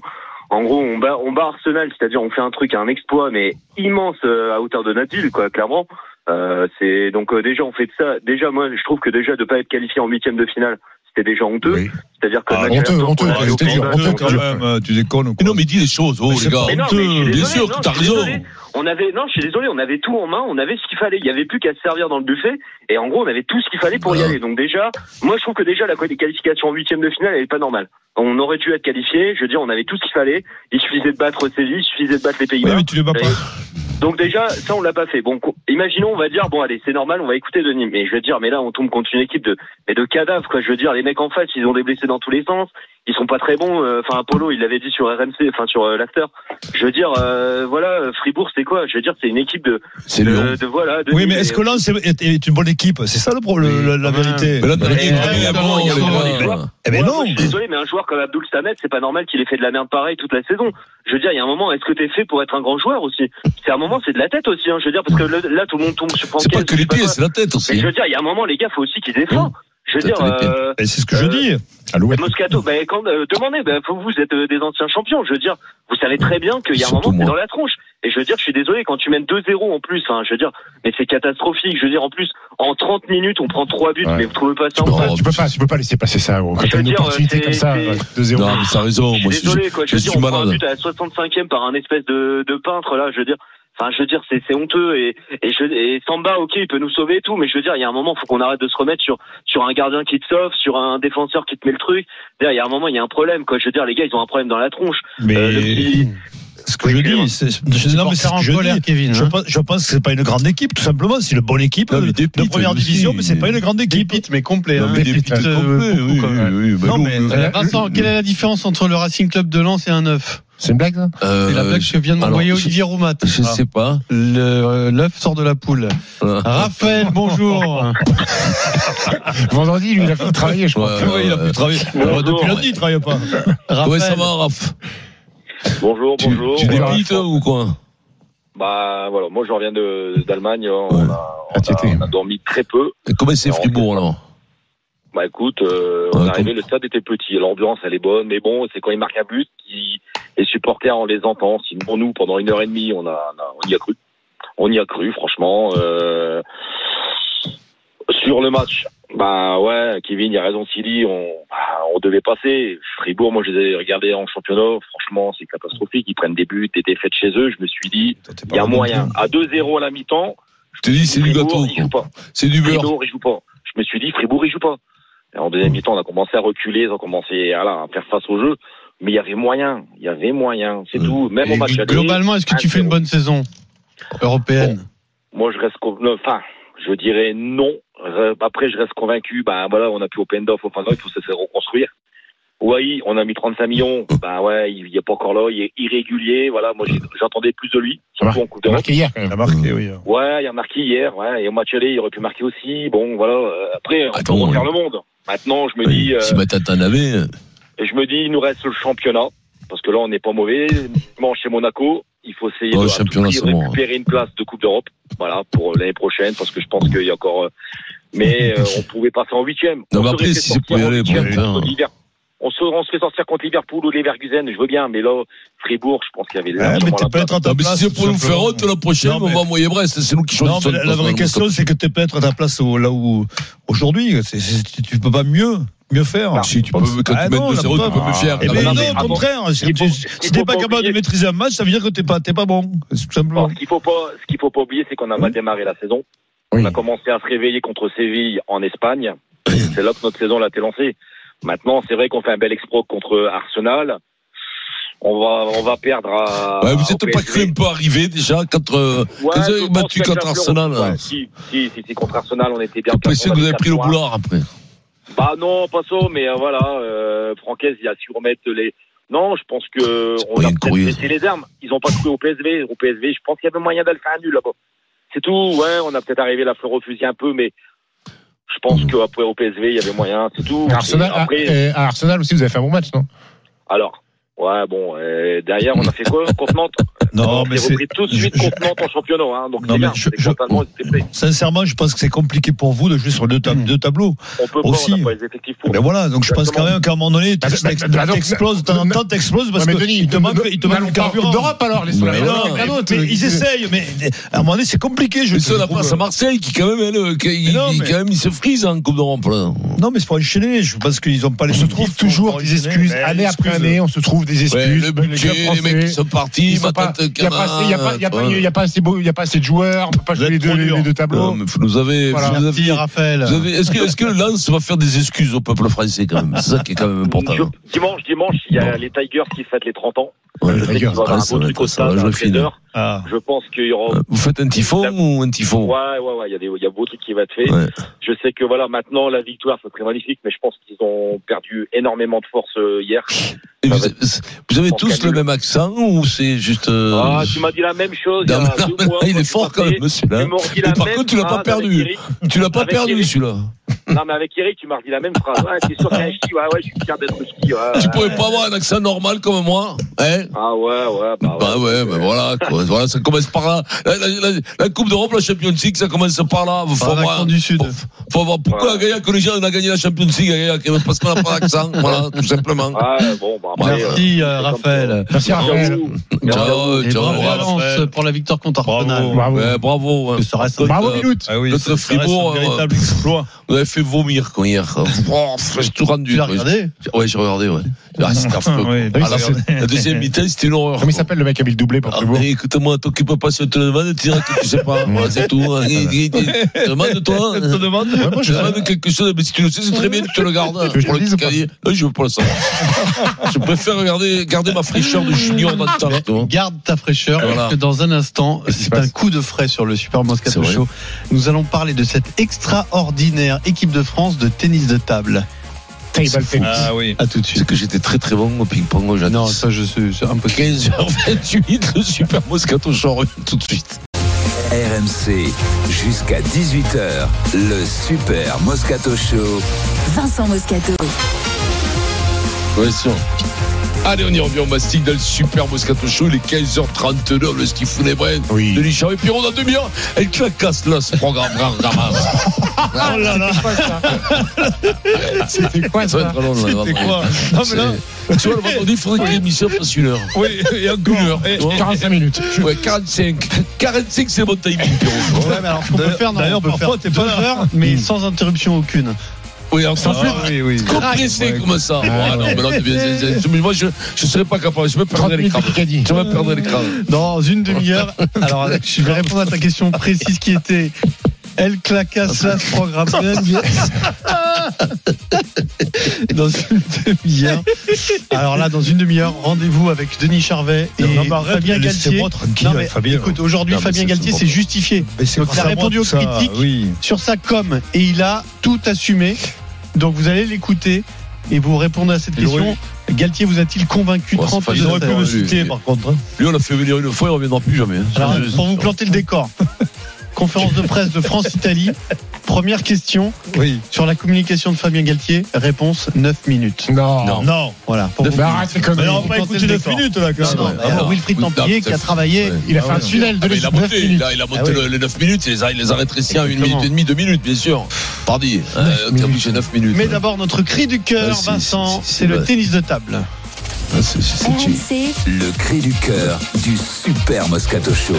[0.52, 3.54] en gros, on bat, on bat Arsenal, c'est-à-dire on fait un truc, un exploit, mais
[3.76, 5.88] immense euh, à hauteur de notre ville, quoi, clairement.
[6.30, 8.20] Euh, c'est donc euh, déjà on fait de ça.
[8.22, 10.78] Déjà, moi, je trouve que déjà de pas être qualifié en huitième de finale,
[11.16, 11.74] c'était déjà honteux.
[11.74, 11.92] Oui.
[12.20, 13.26] C'est-à dire que Ah, honteux, honteux,
[14.18, 15.36] quand même, tu déconnes.
[15.44, 16.68] Non, mais dis les choses, oh, les gars.
[16.68, 18.44] Bien sûr non, que t'as je suis raison.
[18.76, 20.98] On avait, non, je suis désolé, on avait tout en main, on avait ce qu'il
[20.98, 21.18] fallait.
[21.20, 22.54] Il y avait plus qu'à se servir dans le buffet.
[22.90, 24.40] Et en gros, on avait tout ce qu'il fallait pour y aller.
[24.40, 24.90] Donc déjà,
[25.22, 27.88] moi, je trouve que déjà la qualification en huitième de finale, elle est pas normale.
[28.16, 29.36] On aurait dû être qualifié.
[29.36, 30.44] Je veux dire, on avait tout ce qu'il fallait.
[30.72, 32.76] Il suffisait de battre Séville, il suffisait de battre les Pays-Bas.
[32.76, 33.20] mais tu les bats pas.
[34.02, 35.22] Donc déjà, ça on l'a pas fait.
[35.22, 35.40] Bon,
[35.70, 37.86] imaginons, on va dire, bon allez, c'est normal, on va écouter Denis.
[37.88, 39.56] Mais je veux dire, mais là, on tombe contre une équipe de,
[39.88, 40.60] mais de cadavres, quoi.
[40.62, 42.70] Je veux dire, les mecs en face, ils ont des blessés dans tous les sens.
[43.08, 43.82] Ils sont pas très bons.
[43.84, 46.26] euh, Enfin, Apollo, il l'avait dit sur RMC, enfin sur euh, l'after.
[46.76, 49.82] Je veux dire, euh, voilà, Fribourg, c'est quoi Je veux dire, c'est une équipe de,
[50.06, 51.04] C'est de, de voilà.
[51.04, 52.98] De Oui, mais est-ce que Lens est, est- une bonne équipe?
[53.06, 53.86] C'est ça le problème, Oui.
[53.88, 54.60] la, la vérité.
[54.62, 56.24] Mais là, Mais, sont gars.
[56.38, 58.74] les joueurs Eh ben non moi, je suis désolé, mais un joueur comme Abdul Samet,
[58.82, 60.72] c'est pas normal qu'il ait fait de la merde pareil toute la saison.
[61.06, 62.62] Je veux dire, il y a un moment, est-ce que t'es fait pour être un
[62.62, 63.30] grand joueur aussi?
[63.66, 64.70] C'est un moment, c'est de la tête aussi.
[64.70, 66.64] Hein, je veux dire, parce que le- là, tout le monde tombe sur C'est pas
[66.64, 67.80] que les pieds, c'est la tête Mais aussi.
[67.80, 69.52] je veux dire, il y a un moment, les gars, faut aussi qu'ils défendent.
[69.86, 71.56] Je veux dire, euh, Et c'est ce que je Euh, dis.
[71.94, 72.20] Alouette.
[72.20, 75.24] Moscato, ben quand euh, demandez, ben faut- vous êtes euh, des anciens champions.
[75.26, 75.56] Je veux dire,
[75.90, 77.74] vous savez très bien qu'il y a un moment c'est dans la tronche.
[78.02, 80.02] Et je veux dire, je suis désolé quand tu mènes 2-0 en plus.
[80.10, 80.52] Hein, je veux dire,
[80.84, 81.78] mais c'est catastrophique.
[81.78, 84.16] Je veux dire, en plus, en 30 minutes, on prend trois buts, Ouais.
[84.18, 86.40] mais vous trouvez pas ça pas- Tu peux pas, tu peux pas laisser passer ça.
[86.40, 86.56] gros.
[86.56, 88.42] Quand t'as une dire, opportunité comme ça, c'est- ouais, 2-0.
[88.42, 89.14] Non, mais t'as raison.
[89.16, 89.86] Je Moi, suis je suis, désolé, quoi.
[89.86, 92.06] Je je veux suis dire, on prend un but à la 65e par un espèce
[92.06, 93.12] de, de peintre, là.
[93.12, 93.38] Je veux dire,
[93.80, 94.98] enfin, je veux dire, c'est, c'est honteux.
[94.98, 97.64] Et, et, je, et Samba, ok, il peut nous sauver et tout, mais je veux
[97.64, 99.74] dire, il y a un moment, faut qu'on arrête de se remettre sur, sur un
[99.74, 102.06] gardien qui te sauve, sur un défenseur qui te met le truc.
[102.42, 103.58] Dire, Il y a un moment, il y a un problème, quoi.
[103.60, 104.98] Je veux dire, les gars, ils ont un problème dans la tronche.
[105.20, 106.08] Mais Euh, petit-
[106.66, 108.82] ce que Oui, je dis, c'est je- non, mais c'est ce que je colère, dis.
[108.82, 109.14] Kevin.
[109.14, 109.30] Je hein.
[109.30, 111.20] pense, je pense que c'est pas une grande équipe, tout simplement.
[111.20, 113.82] C'est une bonne équipe Non, mais de, de première division, mais c'est pas une grande
[113.82, 114.14] équipe.
[114.32, 114.80] Mais complet.
[114.80, 114.92] Non, hein.
[114.94, 115.56] mais des Dépite, pites euh,
[115.98, 116.22] oui, oui,
[116.72, 119.50] oui, bah Non, nous, mais- Euh, Vincent, quelle est la différence entre le Racing Club
[119.50, 122.16] de Lens et un œuf C'est une blague, ça euh, C'est la blague que vient
[122.16, 123.16] de m'envoyer Olivier Roumat.
[123.22, 124.00] Je sais pas.
[124.14, 125.90] Euh, L'œuf sort de la poule.
[126.22, 126.40] Voilà.
[126.46, 127.84] Raphaël, bonjour.
[129.52, 130.96] Vendredi, lui, il a fait travailler, je crois.
[131.00, 131.80] Ouais, Ouais, il a pu travailler.
[131.94, 132.24] Bonjour.
[132.24, 133.16] Depuis lundi, il travaille pas.
[133.16, 134.74] Ouais, ça Raphaël, va, Raph
[135.82, 136.56] Bonjour, Tu, bonjour.
[136.56, 136.92] tu Voilà.
[136.92, 137.76] dépites ou quoi
[138.58, 139.28] Bah, voilà.
[139.30, 140.70] Moi, je reviens de, d'Allemagne.
[140.70, 141.36] On, Ah,
[141.84, 142.92] on a dormi très peu.
[143.10, 144.16] Et Comment c'est Fribourg, alors
[145.14, 148.40] Bah écoute, euh, on est arrivé, le stade était petit, l'ambiance elle est bonne, mais
[148.40, 150.02] bon, c'est quand ils marquent un but, qui,
[150.38, 151.60] les supporters on les entend.
[151.68, 153.96] Sinon nous, pendant une heure et demie, on a, on, a- on y a cru,
[154.58, 155.72] on y a cru, franchement.
[155.78, 156.42] Euh,
[158.24, 162.80] sur le match, bah ouais, Kevin, il a raison, Silly, on, bah, on devait passer.
[162.98, 166.06] Fribourg, moi je les ai regardés en championnat, franchement c'est catastrophique.
[166.08, 167.50] Ils prennent des buts, des défaites chez eux.
[167.52, 168.18] Je me suis dit,
[168.50, 169.08] il y a moyen.
[169.16, 170.36] À 2-0 à la mi-temps,
[170.74, 171.66] Je te dis, c'est du gâteau.
[171.66, 172.02] il joue quoi.
[172.04, 172.10] pas.
[172.34, 172.74] C'est du beurre.
[172.80, 173.40] Fribourg, il joue pas.
[173.64, 174.76] Je me suis dit, Fribourg, il joue pas.
[175.36, 178.06] Et en deuxième mi-temps, on a commencé à reculer, ils ont commencé voilà, à faire
[178.08, 178.56] face au jeu.
[179.02, 181.06] Mais il y avait moyen, il y avait moyen, c'est Mm.
[181.06, 181.30] tout.
[181.30, 183.42] Même au match globalement, est-ce que tu fais une bonne saison
[184.22, 184.86] européenne?
[185.34, 186.42] Moi je reste, enfin,
[186.86, 187.72] je dirais non.
[188.42, 191.20] Après, je reste convaincu, ben voilà, on a plus Open Doff, enfin, il faut se
[191.22, 191.90] faire reconstruire.
[192.66, 195.64] Oui, on a mis 35 millions, ben ouais, il il est pas encore là, il
[195.64, 196.86] est irrégulier, voilà, moi
[197.20, 199.72] j'entendais plus de lui, surtout en Coupe Il a marqué hier, quand Il a marqué,
[199.74, 199.90] oui.
[200.06, 202.88] Ouais, il a marqué hier, ouais, et au match aller, il aurait pu marquer aussi.
[202.90, 203.34] Bon, voilà.
[203.34, 204.68] euh, Après, on peut Attends, refaire oui.
[204.74, 204.98] le monde.
[205.28, 207.12] Maintenant, je me dis, euh, Si Matin t'en avais.
[207.80, 209.28] et je me dis, il nous reste le championnat,
[209.70, 210.68] parce que là, on n'est pas mauvais.
[211.18, 213.60] Dimanche chez Monaco, il faut essayer Oh, de championnat, prix bon.
[213.60, 214.86] récupérer une place de Coupe d'Europe,
[215.20, 217.44] voilà, pour l'année prochaine, parce que je pense qu'il y a encore.
[217.44, 217.50] euh,
[218.14, 219.80] Mais euh, on pouvait passer en huitième.
[219.92, 221.62] Non, On mais après, si c'est sortir pour y en aller, huitième bon.
[222.46, 225.24] On se, on se fait sortir contre Liverpool ou Leverkusen, je veux bien, mais là,
[225.60, 227.24] Fribourg, je pense qu'il y avait Ouais, mais t'es la pas place.
[227.24, 227.78] être à ta Non, mais place.
[227.78, 230.02] si c'est pour nous faire honte la prochaine, Non, on va envoyer Brest.
[230.02, 230.72] C'est nous qui Non, choisissons.
[230.72, 232.92] mais la, la vraie question, c'est que tu peux être à ta place au- là
[232.92, 233.26] où
[233.70, 234.14] aujourd'hui,
[234.84, 235.56] tu peux pas mieux,
[235.94, 236.44] mieux faire.
[236.44, 238.40] Si tu peux, quand Ah tu mets non, 2-0, la tu peux me faire.
[238.42, 239.50] Eh Ah, ben non, non, au contraire.
[239.54, 241.82] Si faut- tu faut t'es pas pas capable de maîtriser un match, ça veut dire
[241.82, 242.70] que t'es pas, t'es pas bon.
[242.92, 243.48] C'est tout simplement.
[243.50, 245.76] Ce qu'il faut pas, ce qu'il faut pas oublier, c'est qu'on a mal démarré la
[245.76, 246.04] saison.
[246.54, 246.62] Oui.
[246.62, 249.14] On a commencé à se réveiller contre Séville en Espagne.
[249.48, 250.96] C'est là que notre saison a été lancée.
[251.44, 253.98] Maintenant, c'est vrai qu'on fait un bel exploit contre Arsenal.
[255.02, 256.64] on va, on va perdre à.
[256.64, 258.76] Ouais, vous au êtes pas cru un peu arrivé déjà contre.
[258.76, 260.72] euh, Ouais, quand vous avez battu contre Arsenal.
[260.76, 260.96] hein.
[260.98, 262.94] Si, si, si, si, contre Arsenal, on était bien.
[262.94, 264.40] Que vous avez pris le boulard après.
[265.18, 268.74] Bah non, pas ça, mais euh, voilà, euh, il a su remettre les.
[269.10, 271.46] Non, je pense que on a peut-être les armes.
[271.62, 272.64] Ils ont pas cru au PSV.
[272.64, 274.52] Au PSV, je pense qu'il y avait moyen d'aller faire un nul là-bas.
[275.14, 275.32] C'est tout.
[275.60, 277.52] Ouais, on a peut-être arrivé la fleur au fusil un peu, mais
[278.48, 280.30] je pense qu'après au PSV, il y avait moyen.
[280.36, 280.68] C'est tout.
[280.72, 283.06] À Arsenal, Et après, à, à Arsenal aussi, vous avez fait un bon match, non?
[283.70, 284.00] Alors.
[284.36, 284.96] Ouais, bon,
[285.46, 286.74] derrière, on a fait quoi contre Nantes?
[287.14, 287.76] Non, On mais c'est.
[287.96, 289.24] tout de suite Nantes en championnat.
[289.24, 291.06] Hein, donc Non, mais je- je- prêt.
[291.12, 294.16] Sincèrement, je pense que c'est compliqué pour vous de jouer sur deux, tab- deux tableaux.
[294.42, 294.94] On peut pas, Aussi.
[294.94, 295.72] on n'a pas les effectifs pour.
[295.72, 298.14] Mais voilà, donc je pense quand même qu'à un moment donné, Bah, tu bah, bah,
[298.14, 300.60] t'exploses, de temps en temps, t'exploses parce Ouais, mais que Denis, il te manque, il
[300.60, 301.32] te manque le pas carburant.
[301.32, 301.94] D'Europe alors, les
[303.14, 303.86] ils essayent, mais
[304.32, 305.26] à un moment donné, c'est compliqué.
[305.28, 308.08] Je Mais c'est la place à Marseille qui quand même, elle, qui, mais- quand même,
[308.10, 309.26] il se frise en Coupe d'Europe.
[309.80, 310.62] Non, mais c'est pour enchaîner.
[310.64, 313.80] Je pense qu'ils ont pas les On se trouve toujours des excuses, année après année,
[313.80, 314.54] on se trouve des excuses.
[314.54, 316.60] Ouais, le Les budget, mecs qui sont partis,
[317.08, 317.30] Il n'y a
[318.52, 320.54] pas assez- beau- il y a pas de joueurs, on peut pas jouer les deux,
[320.54, 321.34] les deux tableaux.
[321.34, 322.32] mais vous avez, Voilà.
[322.40, 323.26] vous avez, Raphaël.
[323.28, 326.24] vous avez- est-ce que, est-ce que Lens va faire des excuses au peuple français quand
[326.24, 326.34] même?
[326.38, 327.34] C'est ça qui est quand même important.
[327.72, 330.12] Dimanche, dimanche, il y a les Tigers qui fêtent les 30 ans.
[330.44, 331.92] Ouais, Je sais qu'il va y avoir ouais, un ça beau truc au ça stade
[331.98, 332.36] à jouer 13 fine.
[332.38, 332.60] heures.
[332.76, 333.04] Ah.
[333.10, 334.00] Je pense qu'il y aura.
[334.08, 335.66] Vous faites un typhon ou un typhon?
[335.66, 337.34] Ouais, ouais, ouais, il y a des, il y a beau truc qui va être
[337.34, 337.50] fait.
[337.52, 337.68] Ouais.
[338.02, 341.22] Je sais que voilà, maintenant la victoire, ce serait magnifique, mais je pense qu'ils ont
[341.28, 343.04] perdu énormément de force euh, hier.
[343.62, 343.90] Et Ça
[344.50, 346.68] vous, avez tous le même accent ou c'est juste.
[346.68, 348.26] euh, Ah, tu m'as dit la même chose.
[348.28, 350.26] il y a non, mais- deux mois, il est fort quand même, celui-là.
[350.76, 351.96] Par contre, tu l'as pas perdu.
[352.30, 353.36] Tu l'as pas perdu celui-là.
[353.94, 355.44] Non, mais avec Eric, tu m'as redit la même phrase.
[355.44, 357.54] Ouais, t'es sûr qu'il y a un ski Ouais, ouais, je suis fier d'être ski.
[357.54, 360.24] Ouais, Tu pourrais pas avoir un accent normal comme moi Hein?
[360.36, 361.38] Ah ouais, ouais, bah ouais.
[361.40, 362.64] Bah ouais, bah voilà, quoi.
[362.64, 363.64] voilà, ça commence par là.
[363.86, 366.66] La, la- la- la Coupe d'Europe, la Champions League, ça commence par là.
[366.68, 367.62] Faut Par voir, l'accent du Sud.
[367.62, 367.72] faut,
[368.12, 369.02] faut voir pourquoi Ouais.
[369.02, 371.70] que les gens on a gagné la Champions League, Gaillac, Parce qu'on n'a pas d'accent,
[371.76, 372.70] voilà, tout simplement.
[372.70, 373.78] Ouais, bon, bah après.
[373.78, 375.06] Merci euh, euh, Raphaël.
[375.12, 375.80] Merci Raphaël.
[376.32, 377.88] Ciao, ciao, bravo Raphaël.
[377.88, 378.90] pour la victoire contre Bravo.
[378.90, 379.14] Arsenal.
[379.14, 379.40] Bravo.
[379.60, 380.12] Bravo.
[380.14, 380.18] hein.
[380.66, 381.26] Bravo Minute.
[381.30, 383.26] Ah oui, Notre Fribourg, un euh, véritable exploit.
[383.64, 384.78] Avez fait vomir, quoi, hier.
[385.10, 386.12] Oh, j'ai tout rendu.
[386.12, 387.62] Tu l'as regardé Ouais, j'ai regardé, ouais.
[388.02, 388.64] Ah, c'était affreux.
[388.64, 390.80] Ouais, Ah, oui, la, deuxième mi-temps, c'était une horreur.
[390.80, 392.78] Comment il s'appelle le mec qui a mis le doublé pour Ah, Fribourg mais Écoute-moi,
[392.80, 394.86] t'occupes pas si on te le demande, tu diras que tu sais pas.
[394.88, 395.42] Voilà, c'est tout.
[395.54, 395.62] hein.
[396.68, 397.34] Demande-toi.
[397.36, 397.88] Je te demande.
[397.90, 400.02] Ouais, moi, Je je demande quelque chose, mais si tu le sais, c'est très bien,
[400.02, 400.58] tu te le gardes.
[400.58, 401.48] veux que je Pour le le petit pas cahier.
[401.66, 402.04] Non, je veux pas.
[403.32, 406.26] Je préfère regarder, garder ma fraîcheur de junior dans le temps.
[406.26, 407.36] Garde ta fraîcheur Voilà.
[407.36, 410.04] parce que dans un instant, qui se c'est un coup de frais sur le Super
[410.04, 410.44] Moscato.
[410.44, 410.68] Show.
[411.12, 415.26] Nous allons parler de cette extraordinaire équipe de France de tennis de table.
[415.94, 416.48] Table tennis.
[416.52, 416.96] Ah oui.
[417.00, 417.46] À tout de C'est suite.
[417.46, 418.98] que j'étais très très bon au ping-pong au.
[419.10, 420.42] Non, ça je sais, c'est impossible.
[421.08, 423.80] 15h28, le Super Moscato Show revient tout de suite.
[424.52, 425.32] RMC,
[425.70, 429.42] jusqu'à 18h, le Super Moscato Show.
[429.96, 430.74] Vincent Moscato.
[432.58, 432.96] Ouais, sûr.
[433.86, 436.08] Allez, on y revient au mastic dans le Super Moscato Show.
[436.08, 438.22] Il est 15h39, le ski fou des Brens.
[438.30, 438.54] Oui.
[438.54, 438.96] Denis Charvet.
[438.96, 439.70] Puis on a demi-heure.
[439.98, 441.32] Elle clacasse là, ce programme.
[441.62, 442.08] ramasse.
[442.76, 443.30] Oh là là.
[445.28, 447.72] C'était quoi Ça C'était quoi Non, mais là.
[448.18, 450.00] Tu vois, le vendredi, il faudrait que l'émission fasse une heure.
[450.16, 450.96] Oui, et encore.
[451.00, 451.22] Une heure.
[451.26, 451.56] Et- tu vois.
[451.58, 452.22] 45 minutes.
[452.42, 453.16] Ouais, 45.
[453.60, 455.28] 45, c'est mon timing, Pierrot.
[455.30, 457.06] Ouais, mais alors ce qu'on peut faire, non, d'ailleurs, on peut parfois, faire t'es pas
[457.06, 457.20] là.
[457.20, 458.96] heures, mais sans interruption aucune.
[459.54, 459.76] Oui, en.
[459.86, 460.58] Ah, oui, oui.
[460.66, 461.40] Compressé Ouais.
[461.40, 461.82] comme ça.
[461.84, 462.26] Ah, non,
[463.32, 464.68] mais moi, je ne serais pas capable.
[464.68, 465.44] Je me 30 perdrais les crânes.
[465.88, 466.84] Je me perdrais les crânes.
[466.90, 470.72] Dans une demi-heure, alors je vais répondre à ta question précise qui était
[471.38, 472.88] El Clacaslas programme
[476.14, 477.44] dans une demi-heure.
[478.12, 481.92] Alors là, dans une demi-heure, rendez-vous avec Denis Charvet et Non, mais arrête, Fabien Galtier.
[481.92, 482.94] laissez-moi tranquille, Non, mais Fabien.
[482.96, 484.86] écoute, aujourd'hui, Non, Fabien Galtier c'est s'est justifié
[485.18, 486.32] Donc, il a répondu aux critiques.
[486.38, 486.68] Oui.
[486.82, 489.16] sur sa com et il a tout assumé.
[489.76, 490.84] Donc vous allez l'écouter
[491.32, 492.58] et vous répondez à cette Il question.
[492.92, 495.62] Galtier vous a-t-il convaincu Ouais, c'est 30 pas Ils Fabien, auraient pu me citer, par
[495.62, 495.90] contre.
[495.90, 495.96] hein?
[496.20, 497.78] Lui, on l'a fait venir une fois, il ne reviendra plus jamais.
[497.78, 497.86] hein.
[497.96, 499.30] Alors, pour vous planter le décor,
[500.16, 501.72] conférence de presse de France-Italie.
[502.26, 503.60] Première question Oui.
[503.70, 505.24] sur la communication de Fabien Galtier.
[505.34, 506.68] Réponse 9 minutes.
[506.72, 507.22] Non.
[507.22, 507.54] Non.
[507.68, 507.90] Voilà.
[507.96, 508.44] Pour vous- Bah,
[508.78, 509.78] Mais on va écouter le 9 décor.
[509.78, 510.90] minutes, là, quand Non, non, Ah alors.
[510.90, 512.32] Wilfried Oui, Templier non, qui a travaillé.
[512.48, 512.82] Il a fait Ah un ouais.
[512.82, 514.02] tunnel Ah, de mais il a 9 monté, il minutes.
[514.04, 514.54] a, il a monté Ah oui.
[514.56, 516.48] le- les 9 minutes, il les a, il les a rétrécis en 1 Exactement.
[516.48, 517.68] minute et demie, 2 minutes, bien sûr.
[518.06, 518.40] Pardi,
[518.92, 519.76] bougé 9 minutes.
[519.78, 523.02] Mais d'abord, notre cri du cœur, Vincent, c'est- le tennis de table.
[523.76, 527.96] Ah, c'est- Le cri du cœur du Super Moscato Show.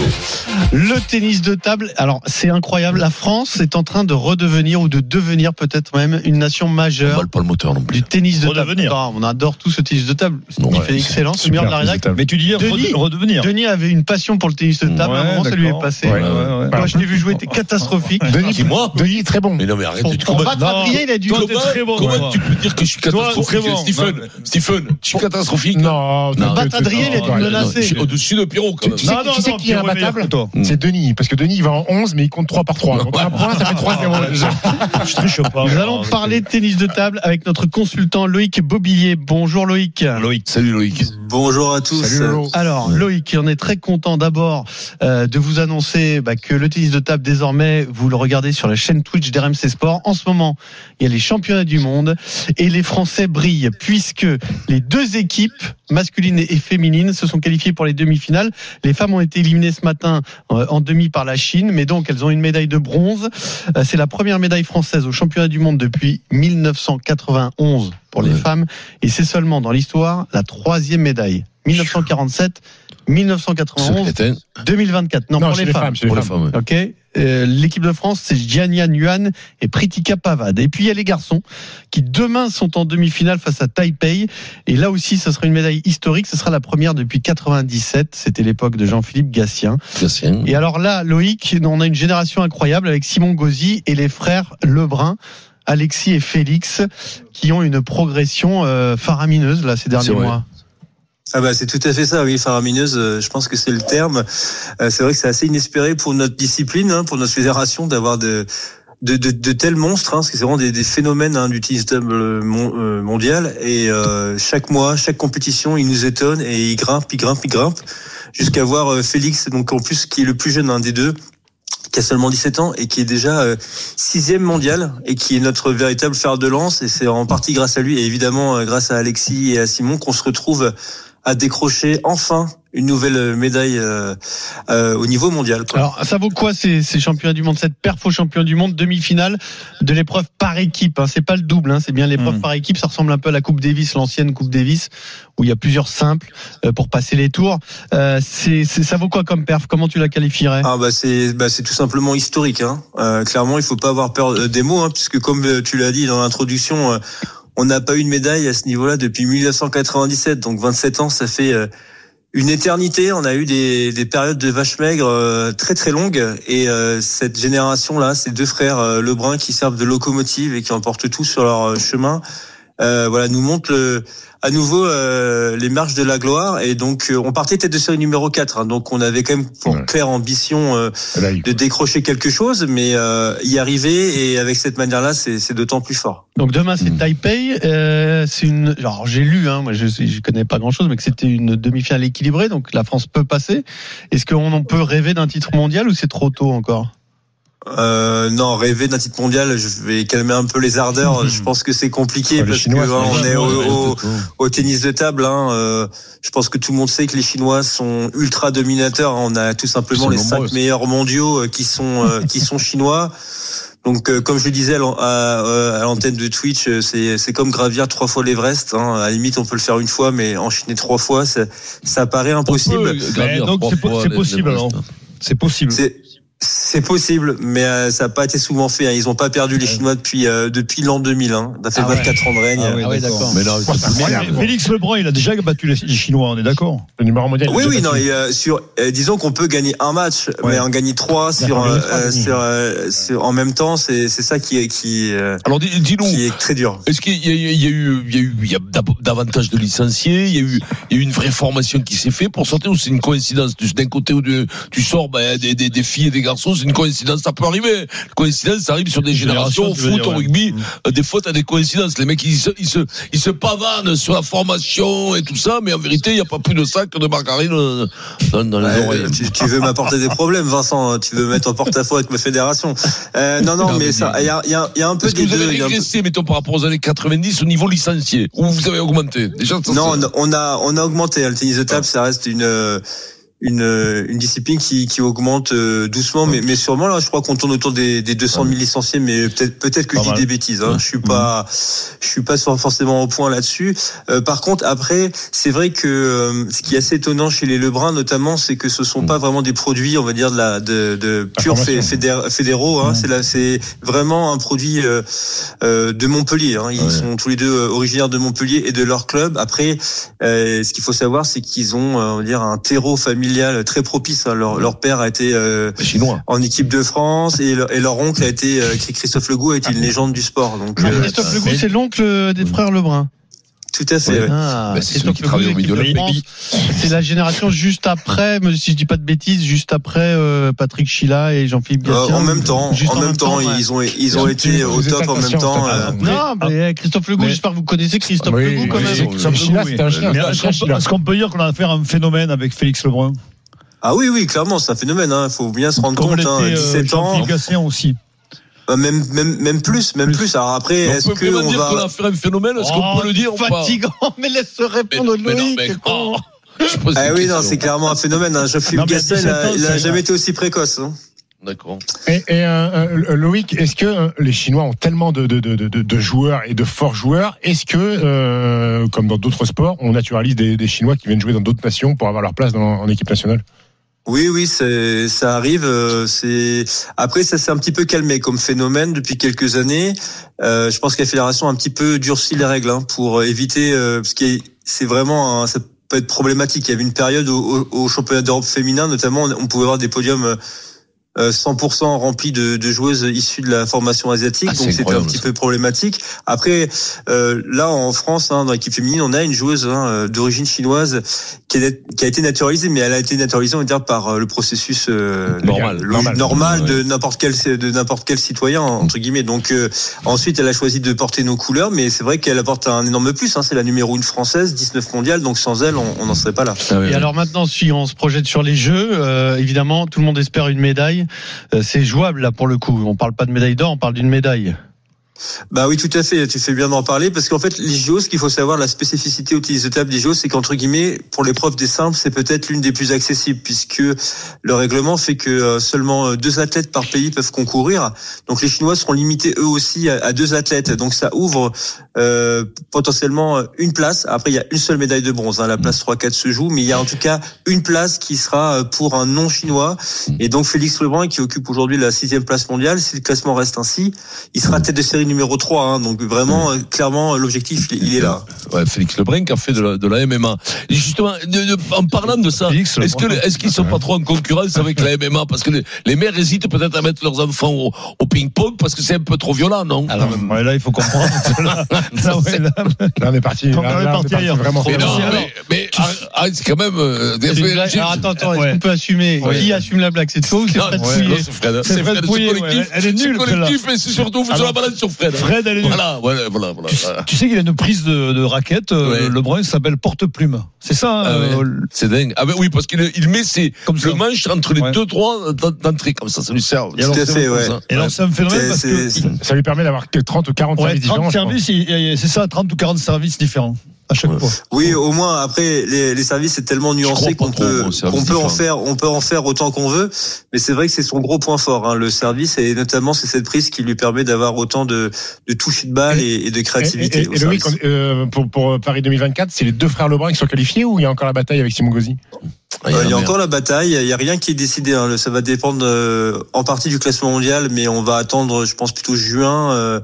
[0.73, 2.99] Le tennis de table, alors c'est incroyable.
[3.01, 6.71] La France est en train de redevenir ou de devenir peut-être même une nation On
[6.71, 7.99] majeure pas le moteur non plus.
[7.99, 8.75] du tennis de table.
[8.91, 10.39] Ah, on adore tout ce tennis de table.
[10.61, 12.07] Ouais, Il fait excellent, c'est meilleur de la rédac.
[12.17, 12.93] Mais tu dis Denis.
[12.93, 13.43] rede- redevenir.
[13.43, 15.15] Denis avait une passion pour le tennis de table.
[15.17, 16.07] à un moment, ça lui est passé.
[16.07, 16.69] Ouais, ouais, ouais.
[16.71, 18.23] Moi, je l'ai vu jouer, était catastrophique.
[18.33, 19.55] Denis, Qui, moi Denis, très bon.
[19.55, 21.31] Mais non, mais arrête, Pour, battre il a dû.
[21.31, 22.31] Comment, t'es très bon, comment toi.
[22.33, 23.61] tu peux dire que je suis catastrophique.
[23.77, 25.64] Stephen, Stephen, je suis catastrophique.
[25.73, 25.79] Magnifique.
[25.83, 27.97] Non, Non, Battre Adrien, il est non, menacé.
[27.99, 28.99] Au-dessus de Pierrot, quand Tu, même.
[28.99, 30.29] tu sais, Non, non, tu sais non, qui est imbattable.
[30.63, 32.99] C'est Denis, parce que Denis il va en 11, mais il compte 3 par 3.
[33.05, 34.51] Donc un point, ça fait 3-0 déjà.
[35.07, 35.65] Je triche pas.
[35.65, 39.17] Nous allons parler de tennis de table avec notre consultant Loïc Bobillier.
[39.17, 40.05] Bonjour Loïc.
[40.21, 40.49] Loïc.
[40.49, 41.05] Salut Loïc.
[41.29, 42.05] Bonjour à tous.
[42.05, 42.49] Salut.
[42.53, 44.67] Alors Loïc, on est très content d'abord
[45.03, 48.69] euh, de vous annoncer bah, que le tennis de table désormais, vous le regardez sur
[48.69, 50.03] la chaîne Twitch d'RMC Sport.
[50.05, 50.57] En ce moment,
[51.01, 52.15] il y a les championnats du monde
[52.59, 54.27] et les Français brillent puisque
[54.69, 55.53] les deux équipes
[55.91, 58.51] masculines et féminines se sont qualifiées pour les demi-finales.
[58.85, 60.21] Les femmes ont été éliminées ce matin
[60.53, 63.31] euh, en demi par la Chine, mais donc elles ont une médaille de bronze.
[63.77, 68.65] Euh, C'est la première médaille française au championnat du monde depuis 1991 pour les femmes
[69.03, 71.45] et c'est seulement dans l'histoire la troisième médaille.
[71.67, 72.61] 1947,
[73.09, 74.35] 1991, Secrétaire.
[74.67, 75.31] 2024.
[75.31, 75.95] Non, Non, pour les, femmes.
[76.01, 76.51] les Pour les femmes.
[76.53, 76.63] femmes.
[76.63, 76.87] ouais.
[76.87, 76.95] Ok.
[77.17, 80.59] Euh, L'équipe de France, c'est Giannia Nguyen et Pritika Pavad.
[80.59, 81.43] Et puis il y a les garçons
[81.91, 84.27] qui demain sont en demi-finale face à Taipei.
[84.67, 86.27] Et là aussi, ce sera une médaille historique.
[86.27, 88.09] Ce sera la première depuis 97.
[88.15, 89.77] C'était l'époque de Jean-Philippe Gatien.
[90.01, 90.43] Gatien.
[90.47, 94.55] Et alors là, Loïc, on a une génération incroyable avec Simon Gauzy et les frères
[94.63, 95.17] Lebrun.
[95.67, 96.83] Alexis et Félix,
[97.33, 100.45] qui ont une progression euh, faramineuse là ces derniers mois.
[101.33, 102.95] Ah bah c'est tout à fait ça, oui, faramineuse.
[102.97, 104.25] euh, Je pense que c'est le terme.
[104.81, 108.19] Euh, C'est vrai que c'est assez inespéré pour notre discipline, hein, pour notre fédération, d'avoir
[108.19, 108.47] de
[109.03, 111.61] de, de, de tels monstres, hein, parce que c'est vraiment des, des phénomènes hein, du
[111.61, 113.55] tennis table mon- euh, mondial.
[113.61, 117.51] Et euh, chaque mois, chaque compétition, ils nous étonnent et ils grimpent, ils grimpent, ils
[117.51, 117.81] grimpent,
[118.33, 121.13] jusqu'à voir euh, Félix, donc en plus qui est le plus jeune un des deux,
[121.93, 123.57] qui a seulement 17 ans et qui est déjà euh,
[123.97, 126.83] sixième mondial et qui est notre véritable fer de lance.
[126.83, 129.67] Et c'est en partie grâce à lui et évidemment euh, grâce à Alexis et à
[129.67, 130.73] Simon qu'on se retrouve
[131.23, 134.15] à décrocher enfin une nouvelle médaille euh,
[134.69, 135.65] euh, au niveau mondial.
[135.65, 135.79] quoi.
[135.79, 138.75] Alors, ça vaut quoi ces, ces championnats du monde, cette perf aux champions du monde,
[138.75, 139.39] demi-finale
[139.81, 141.07] de l'épreuve par équipe hein.
[141.07, 142.41] C'est pas le double, hein, c'est bien l'épreuve Mm.
[142.41, 142.77] par équipe.
[142.77, 144.89] Ça ressemble un peu à la Coupe Davis, l'ancienne Coupe Davis,
[145.39, 146.29] où il y a plusieurs simples
[146.65, 147.59] euh, pour passer les tours.
[147.95, 149.67] Euh, c'est, c'est- ça vaut quoi comme perf?
[149.69, 150.63] Comment tu la qualifierais?
[150.65, 152.61] Ah bah c'est bah c'est tout simplement historique.
[152.61, 152.83] Hein.
[152.99, 155.93] Euh, clairement, il faut pas avoir peur euh, des mots, hein, puisque comme tu l'as
[155.93, 156.99] dit dans l'introduction, euh,
[157.57, 160.41] on n'a pas eu une médaille à ce niveau-là depuis 1997.
[160.41, 161.67] Donc 27 ans, ça fait euh,
[162.35, 163.13] une éternité.
[163.13, 166.23] On a eu des, des périodes de vaches maigres euh, très très longues.
[166.49, 170.73] Et euh, cette génération-là, ces deux frères euh, Lebrun qui servent de locomotive et qui
[170.73, 172.21] emportent tout sur leur euh, chemin,
[172.81, 174.05] euh, voilà, nous montrent le-
[174.43, 176.61] à nouveau euh, les marches de la gloire.
[176.61, 178.59] Et donc, euh, on partait tête de série numéro 4.
[178.59, 178.67] hein.
[178.67, 179.85] donc, on avait quand même pour Ouais.
[179.87, 184.77] claire ambition euh, Là, de décrocher quelque chose, mais euh, y arriver et avec cette
[184.77, 186.29] manière-là, c'est c'est d'autant plus fort.
[186.37, 186.99] Donc demain c'est Mm.
[186.99, 187.59] Taipei.
[187.65, 188.75] Euh, c'est une.
[188.79, 192.05] Alors j'ai lu, hein, moi je, je connais pas grand-chose, mais que c'était une demi-finale
[192.05, 193.65] équilibrée, donc la France peut passer.
[194.11, 196.91] Est-ce qu'on en peut rêver d'un titre mondial ou c'est trop tôt encore?
[197.67, 201.27] Euh, non, rêver d'un titre mondial, je vais calmer un peu les ardeurs.
[201.27, 203.97] je pense que c'est compliqué Ouais, les parce Chinois que hein, on est au, au,
[204.39, 205.25] au tennis de table.
[205.25, 205.89] Hein, euh,
[206.21, 209.15] je pense que tout le monde sait que les Chinois sont ultra dominateurs.
[209.15, 213.11] On a tout simplement les cinq meilleurs mondiaux euh, qui sont euh, qui sont chinois.
[213.87, 214.79] Donc, euh, comme je le disais à
[215.45, 218.75] euh, l'antenne de Twitch, euh, c'est c'est comme gravir trois fois l'Everest.
[218.75, 218.95] Hein.
[218.97, 221.45] À la limite, on peut le faire une fois, mais enchaîner trois fois, ça,
[221.83, 222.93] ça paraît impossible.
[223.47, 224.69] Donc, c'est po- c'est possible, alors.
[225.21, 225.73] C'est possible.
[225.73, 225.97] C'est
[226.47, 228.87] c'est possible, mais euh, ça n'a pas été souvent fait.
[228.87, 228.93] hein.
[228.93, 231.33] Ils n'ont pas perdu les Chinois depuis euh, depuis l'an 2000.
[231.33, 231.55] Hein.
[231.65, 231.97] Ça fait Ah ouais.
[231.97, 232.61] 24 ans de règne.
[232.63, 233.19] Ah ouais, Ah ouais, d'accord.
[233.19, 233.35] d'accord.
[233.35, 234.27] Mais là, c'est incroyable.
[234.33, 236.87] Mais Félix Lebrun, il a déjà battu les Chinois, on est d'accord?
[236.99, 237.51] Le numéro mondial.
[237.53, 237.95] Oui, oui, non.
[237.95, 240.53] Et, euh, sur, euh, disons qu'on peut gagner un match, Ouais.
[240.53, 244.59] mais en gagner trois sur, euh, euh, euh, en même temps, c'est c'est ça qui
[244.59, 246.05] est qui euh, Alors, dis- dis-nous.
[246.07, 246.81] qui est très dur.
[246.87, 248.59] Est-ce qu'il y, a- il y a eu, il y a eu, il y a
[248.59, 251.81] d'ab- davantage de licenciés, il y a eu, il y a eu une vraie formation
[251.81, 253.55] qui s'est faite pour sortir ou c'est une coïncidence?
[253.57, 256.63] D'un côté où tu, tu sors ben, des, des, des filles et des garçons, c'est
[256.63, 257.87] une coïncidence, ça peut arriver.
[258.17, 260.17] Coïncidence, ça arrive sur des générations, au foot, dire, au ouais.
[260.17, 260.61] rugby, Mm.
[260.87, 261.99] euh, des fois t'as des coïncidences.
[261.99, 262.81] Les mecs ils se, ils se,
[263.13, 266.25] ils se pavanent sur la formation et tout ça, mais en vérité il n'y a
[266.25, 267.87] pas plus de sac de margarine euh,
[268.33, 269.11] dans, dans les Ouais, oreilles.
[269.11, 270.99] tu, tu veux m'apporter des problèmes, Vincent hein.
[270.99, 272.75] Tu veux mettre en porte-à-faux avec ma fédération
[273.17, 274.97] euh, Non, non, Non, mais mais ça, il y a, y, a, y a un
[274.97, 277.45] peu Est-ce que des vous avez peu- régressé, mettons, par rapport aux années 90 au
[277.47, 279.29] niveau licencié Ou vous avez augmenté?
[279.29, 281.29] Déjà, ça, Non, on- a on a augmenté.
[281.29, 282.81] Le tennis de table, ça reste une euh,
[283.41, 287.21] une, euh, une discipline qui, qui augmente euh, doucement, mais, mais sûrement là, je crois
[287.21, 290.27] qu'on tourne autour des, des 200 000 licenciés, mais peut-être peut-être que je dis des
[290.27, 290.63] bêtises.
[290.63, 290.77] Hein.
[290.79, 291.45] Je suis pas
[292.01, 293.77] je suis pas forcément au point là-dessus.
[294.09, 297.59] Euh, par contre, après, c'est vrai que euh, ce qui est assez étonnant chez les
[297.59, 300.61] Lebrun, notamment, c'est que ce sont pas vraiment des produits, on va dire de la
[300.61, 302.81] de, de pure fédéraux.
[302.81, 302.95] Hein.
[302.95, 305.03] C'est là, c'est vraiment un produit euh,
[305.63, 306.57] euh, de Montpellier.
[306.57, 306.71] Hein.
[306.73, 306.91] Ils Ouais.
[306.91, 309.39] sont tous les deux originaires de Montpellier et de leur club.
[309.39, 309.79] Après,
[310.23, 313.24] euh, ce qu'il faut savoir, c'est qu'ils ont, on va dire, un terreau familial
[313.65, 314.27] très propice.
[314.27, 314.35] hein.
[314.35, 316.21] Leur, leur père a été euh, Les Chinois.
[316.27, 319.57] en équipe de France et, leur- et leur oncle a été euh, Christophe Legault a
[319.57, 320.59] été une légende du sport.
[320.59, 323.09] Donc Ah, euh, Christophe Legout, c'est l'oncle des frères Lebrun.
[323.77, 324.21] Tout à fait.
[324.21, 324.29] ouais.
[324.31, 326.23] Ah, Bah, c'est celui qui travaille Legout, au milieu de équipe la France.
[326.79, 330.87] C'est la génération juste après, si je dis pas de bêtises, juste après euh, Patrick
[330.87, 332.15] Chila et Jean-Philippe Euh, Gatien.
[332.17, 333.45] en même temps, Juste en même temps, ouais.
[333.59, 335.67] ils ont ils ont été au top en même temps.
[335.67, 338.79] Euh, Non, mais eh, Christophe Legout, Mais- j'espère que vous connaissez Christophe Oui, Legout quand
[338.79, 339.09] oui, même.
[339.11, 342.31] Christophe Chila, c'était un chien, Est-ce qu'on peut- dire qu'on a affaire à un phénomène
[342.31, 343.13] avec Félix Lebrun?
[343.83, 345.13] Ah oui, oui, clairement, c'est un phénomène.
[345.13, 346.25] Il faut bien se rendre Comme compte.
[346.27, 347.95] Hein, euh, 17 ans, Jean-Philippe Gatien aussi.
[348.71, 350.35] Euh, même même même plus, même plus.
[350.37, 352.73] Alors après, est-ce peut que vraiment on dire qu'on va a fait un phénomène Est-ce
[352.73, 355.57] qu'on Oh, peut le dire ou pas Fatigant, mais laisse répondre Mais- mais non, Loïc.
[355.59, 356.17] mais- oh,
[356.83, 358.35] pose Ah oui, non, c'est clairement un phénomène.
[358.37, 358.43] Hein.
[358.43, 360.79] Non, Jean-Philippe Gasset, 17 il a- ans, il a c'est- jamais été aussi précoce.
[360.79, 360.93] hein.
[361.45, 361.79] D'accord.
[362.09, 365.57] Et, et, euh, euh, Loïc, est-ce que euh, les Chinois ont tellement de, de, de,
[365.57, 369.93] de, de joueurs et de forts joueurs Est-ce que, euh, comme dans d'autres sports, on
[369.93, 372.63] naturalise des, des Chinois qui viennent jouer dans d'autres nations pour avoir leur place dans,
[372.81, 373.43] en équipe nationale?
[374.07, 375.65] Oui, oui, ça arrive.
[375.65, 376.65] euh, C'est
[376.97, 379.95] après ça s'est un petit peu calmé comme phénomène depuis quelques années.
[380.43, 383.23] Euh, je pense que la fédération a un petit peu durci les règles hein, pour
[383.23, 386.69] éviter euh, ce qui est, c'est vraiment un- ça peut être problématique.
[386.69, 389.79] Il y avait une période au, au, au championnat d'Europe féminin, notamment, on pouvait avoir
[389.79, 390.37] des podiums.
[391.19, 394.73] Euh, euh, 100% remplis de, de joueuses issues de la formation asiatique, Ah, c'est donc
[394.75, 395.23] c'était un petit ça.
[395.23, 396.01] peu problématique.
[396.27, 396.69] Après,
[397.09, 400.45] euh, là en France, hein, dans l'équipe féminine, on a une joueuse hein, euh, d'origine
[400.47, 401.03] chinoise
[401.49, 404.09] qui, est, qui a été naturalisée, mais elle a été naturalisée, on va dire, par
[404.09, 405.81] euh, le processus euh, Normal.
[405.87, 406.17] Normal.
[406.17, 406.69] normal Ouais.
[406.69, 409.23] de n'importe quel de n'importe quel citoyen entre guillemets.
[409.23, 409.69] Donc euh,
[410.05, 413.13] ensuite, elle a choisi de porter nos couleurs, mais c'est vrai qu'elle apporte un énorme
[413.13, 413.37] plus.
[413.37, 416.33] Hein, c'est la numéro une française, 19 mondiale, donc sans elle, on on n'en serait
[416.33, 416.55] pas là.
[416.71, 416.95] Ah oui, Et oui.
[416.95, 420.49] alors maintenant, si on se projette sur les Jeux, euh, évidemment, tout le monde espère
[420.49, 421.04] une médaille.
[421.55, 422.83] Euh, c'est jouable là pour le coup.
[422.87, 424.57] On parle pas de médaille d'or, on parle d'une médaille.
[425.53, 426.27] Bah oui, tout à fait.
[426.27, 428.67] Tu fais bien d'en parler parce qu'en fait, les JO, ce qu'il faut savoir, la
[428.67, 432.73] spécificité utilisable des JO, c'est qu'entre guillemets, pour l'épreuve des simples, c'est peut-être l'une des
[432.73, 433.83] plus accessibles puisque
[434.43, 437.93] le règlement fait que euh, seulement euh, deux athlètes par pays peuvent concourir.
[438.27, 440.73] Donc les Chinois seront limités eux aussi à, deux athlètes.
[440.73, 441.53] Donc ça ouvre
[441.97, 444.07] euh, potentiellement euh, une place.
[444.09, 445.41] Après, il y a une seule médaille de bronze.
[445.41, 445.47] Hein.
[445.47, 448.17] La place 3-4 se joue, mais il y a en tout cas une place qui
[448.17, 449.77] sera pour un non-chinois.
[450.19, 453.59] Et donc Félix Lebrun, qui occupe aujourd'hui la sixième place mondiale, si le classement reste
[453.59, 453.95] ainsi,
[454.35, 455.63] il sera tête de série numéro 3.
[455.65, 455.81] Hein.
[455.81, 458.23] Donc vraiment, euh, clairement, l'objectif, il il est là.
[458.53, 460.37] Ouais, Félix Lebrun qui a fait de la, de la MMA.
[460.71, 463.21] Et justement, de- de- en parlant de ça, est-ce que Lebrun.
[463.23, 466.17] est-ce qu'ils sont pas trop en concurrence avec la MMA parce que les, les mères
[466.19, 469.33] hésitent peut-être à mettre leurs enfants au, au ping-pong parce que c'est un peu trop
[469.33, 469.87] violent, non?
[469.89, 471.09] Alors, ouais, là, il faut comprendre.
[471.43, 471.67] là,
[472.05, 472.51] là, ouais, là,
[473.01, 473.51] Là, on est parti.
[473.57, 474.37] On là, est parti ailleurs.
[474.37, 474.63] vraiment.
[474.67, 475.71] Mais non, mais, mais
[476.15, 476.75] arrête, c'est quand même.
[476.79, 477.17] euh,
[477.75, 478.53] Alors attends, attends, est-ce Ouais.
[478.53, 479.39] qu'on peut assumer Ouais.
[479.39, 480.09] Qui assume la blague?
[480.13, 481.17] C'est toi ou c'est Fred Pouillet?
[481.63, 482.05] C'est Fred.
[482.07, 482.33] Pouillet.
[482.73, 485.15] Elle est nulle, C'est collectif, et c'est surtout, vous sur la balance sur Fred.
[485.15, 485.69] Fred, elle est nulle.
[485.69, 486.53] Voilà, voilà, voilà.
[486.53, 486.69] voilà.
[486.71, 489.09] Tu, tu sais qu'il a une prise de, de raquette, euh, Ouais.
[489.09, 490.43] Lebrun, ça s'appelle porte-plume.
[490.61, 491.47] C'est ça, Ah euh, ouais.
[491.71, 492.13] C'est dingue.
[492.17, 493.89] Ah ben oui, parce qu'il il met ses, Comme ça.
[493.89, 494.73] le manche entre les Ouais.
[494.73, 496.67] deux droits d'entrée, comme ça, ça lui sert.
[496.79, 497.45] Et alors, C'est fait, comme ouais.
[497.47, 497.61] ça.
[497.71, 498.89] Et alors, c'est un phénomène parce que.
[499.23, 501.03] Ça lui permet d'avoir que 30 ou 40 Ouais, services différents.
[501.11, 501.39] 30 je crois.
[501.41, 503.57] services, c'est ça, 30 ou 40 services différents
[503.89, 504.19] à chaque Ouais.
[504.19, 504.31] fois.
[504.53, 508.29] Oui, au moins après les, les services c'est tellement nuancé qu'on peut qu'on peut en
[508.29, 509.91] faire on peut en faire autant qu'on veut,
[510.33, 513.07] mais c'est vrai que c'est son gros point fort hein, le service et notamment c'est
[513.07, 514.91] cette prise qui lui permet d'avoir autant de
[515.29, 517.01] de toucher de balle et, et de Et, créativité.
[517.03, 520.65] et, Loïc, euh, pour, pour Paris 2024, c'est les deux frères Lebrun qui sont qualifiés
[520.65, 521.97] ou il y a encore la bataille avec Simon Gauzy
[522.65, 524.73] Ah, Euh, il y a encore la bataille, il y a rien qui est décidé.
[524.73, 524.97] Hein.
[524.97, 528.73] Ça va dépendre euh, en partie du classement mondial, mais on va attendre, je pense
[528.73, 529.81] plutôt juin euh,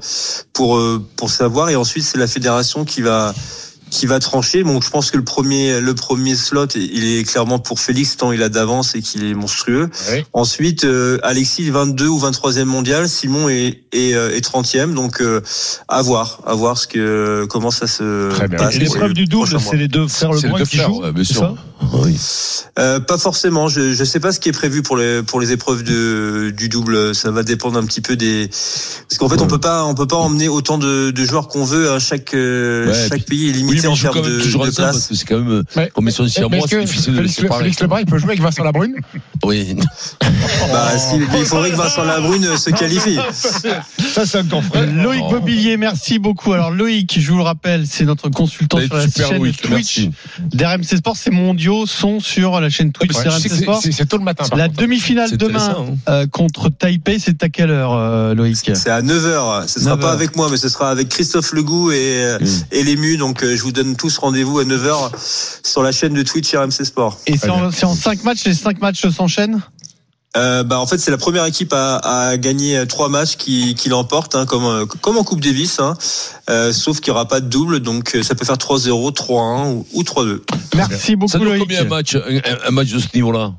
[0.54, 1.68] pour euh, pour savoir.
[1.70, 3.34] Et ensuite, c'est la fédération qui va
[3.90, 4.62] qui va trancher.
[4.62, 8.32] Bon, je pense que le premier le premier slot, il est clairement pour Félix tant
[8.32, 9.90] il a d'avance et qu'il est monstrueux.
[10.10, 10.24] Ouais.
[10.32, 14.94] Ensuite, euh, Alexis est 22 ou 23e mondial, Simon est est, euh, est 30e.
[14.94, 15.40] Donc euh,
[15.88, 18.58] à voir, à voir ce que comment ça se Très bien.
[18.58, 18.76] passe.
[18.76, 21.02] L'épreuve du double, c'est les deux frères deux qui jouent.
[21.16, 21.54] c'est ça?
[21.92, 22.16] Oui.
[22.78, 23.68] Euh, pas forcément.
[23.68, 26.68] Je je sais pas ce qui est prévu pour les pour les épreuves de du
[26.68, 27.14] double.
[27.14, 30.06] Ça va dépendre un petit peu des parce qu'en fait on peut pas on peut
[30.06, 31.90] pas emmener autant de, de joueurs qu'on veut.
[31.90, 31.98] Hein.
[31.98, 35.10] Chaque euh, Ouais, chaque puis- pays est limité en termes de, toujours de place.
[35.12, 35.90] c'est quand même, Ouais.
[35.94, 37.62] comme ils sont ici à moi, c'est de les Félix, séparer.
[37.64, 38.94] Félix Lebrun, il peut jouer avec Vincent Labrune?
[39.44, 39.76] Oui.
[40.72, 43.18] Bah, si, il faudrait que Vincent Labrune se qualifie.
[43.32, 44.86] Ça, c'est encore frère.
[44.86, 45.32] Loïc Oh.
[45.32, 46.52] Mobilier, merci beaucoup.
[46.52, 50.08] Alors Loïc, je vous le rappelle, c'est notre consultant sur la chaîne Twitch
[50.52, 51.16] d'RMC Sport.
[51.16, 53.80] Ces mondiaux sont sur la chaîne Twitch Ouais, c'est- Sport.
[53.82, 54.44] C'est c'est tôt le matin.
[54.56, 55.94] La demi-finale demain hein.
[56.08, 59.66] euh, contre Taipei, c'est à quelle heure, euh, Loïc C'est à 9h.
[59.68, 62.46] Ce sera 9 pas avec moi, mais ce sera avec Christophe Legout et, euh, Mm.
[62.72, 63.16] et l'ému.
[63.16, 65.10] Donc, euh, je vous donne tous rendez-vous à 9h
[65.64, 67.18] sur la chaîne de Twitch RMC Sport.
[67.26, 69.60] Et c'est en, c'est en 5 matchs, les 5 matchs s'enchaînent?
[70.36, 73.88] Euh, bah en fait c'est la première équipe à, à gagner trois matchs qui, qui
[73.88, 75.96] l'emporte hein, comme euh, comme en Coupe Davis hein.
[76.48, 79.72] Euh, sauf qu'il y aura pas de double donc euh, ça peut faire 3-0 3-1
[79.72, 80.40] ou, ou 3-2
[80.76, 81.62] Merci beaucoup Ça Loïc.
[81.62, 82.20] combien un match, un,
[82.64, 83.52] un match de ce niveau-là?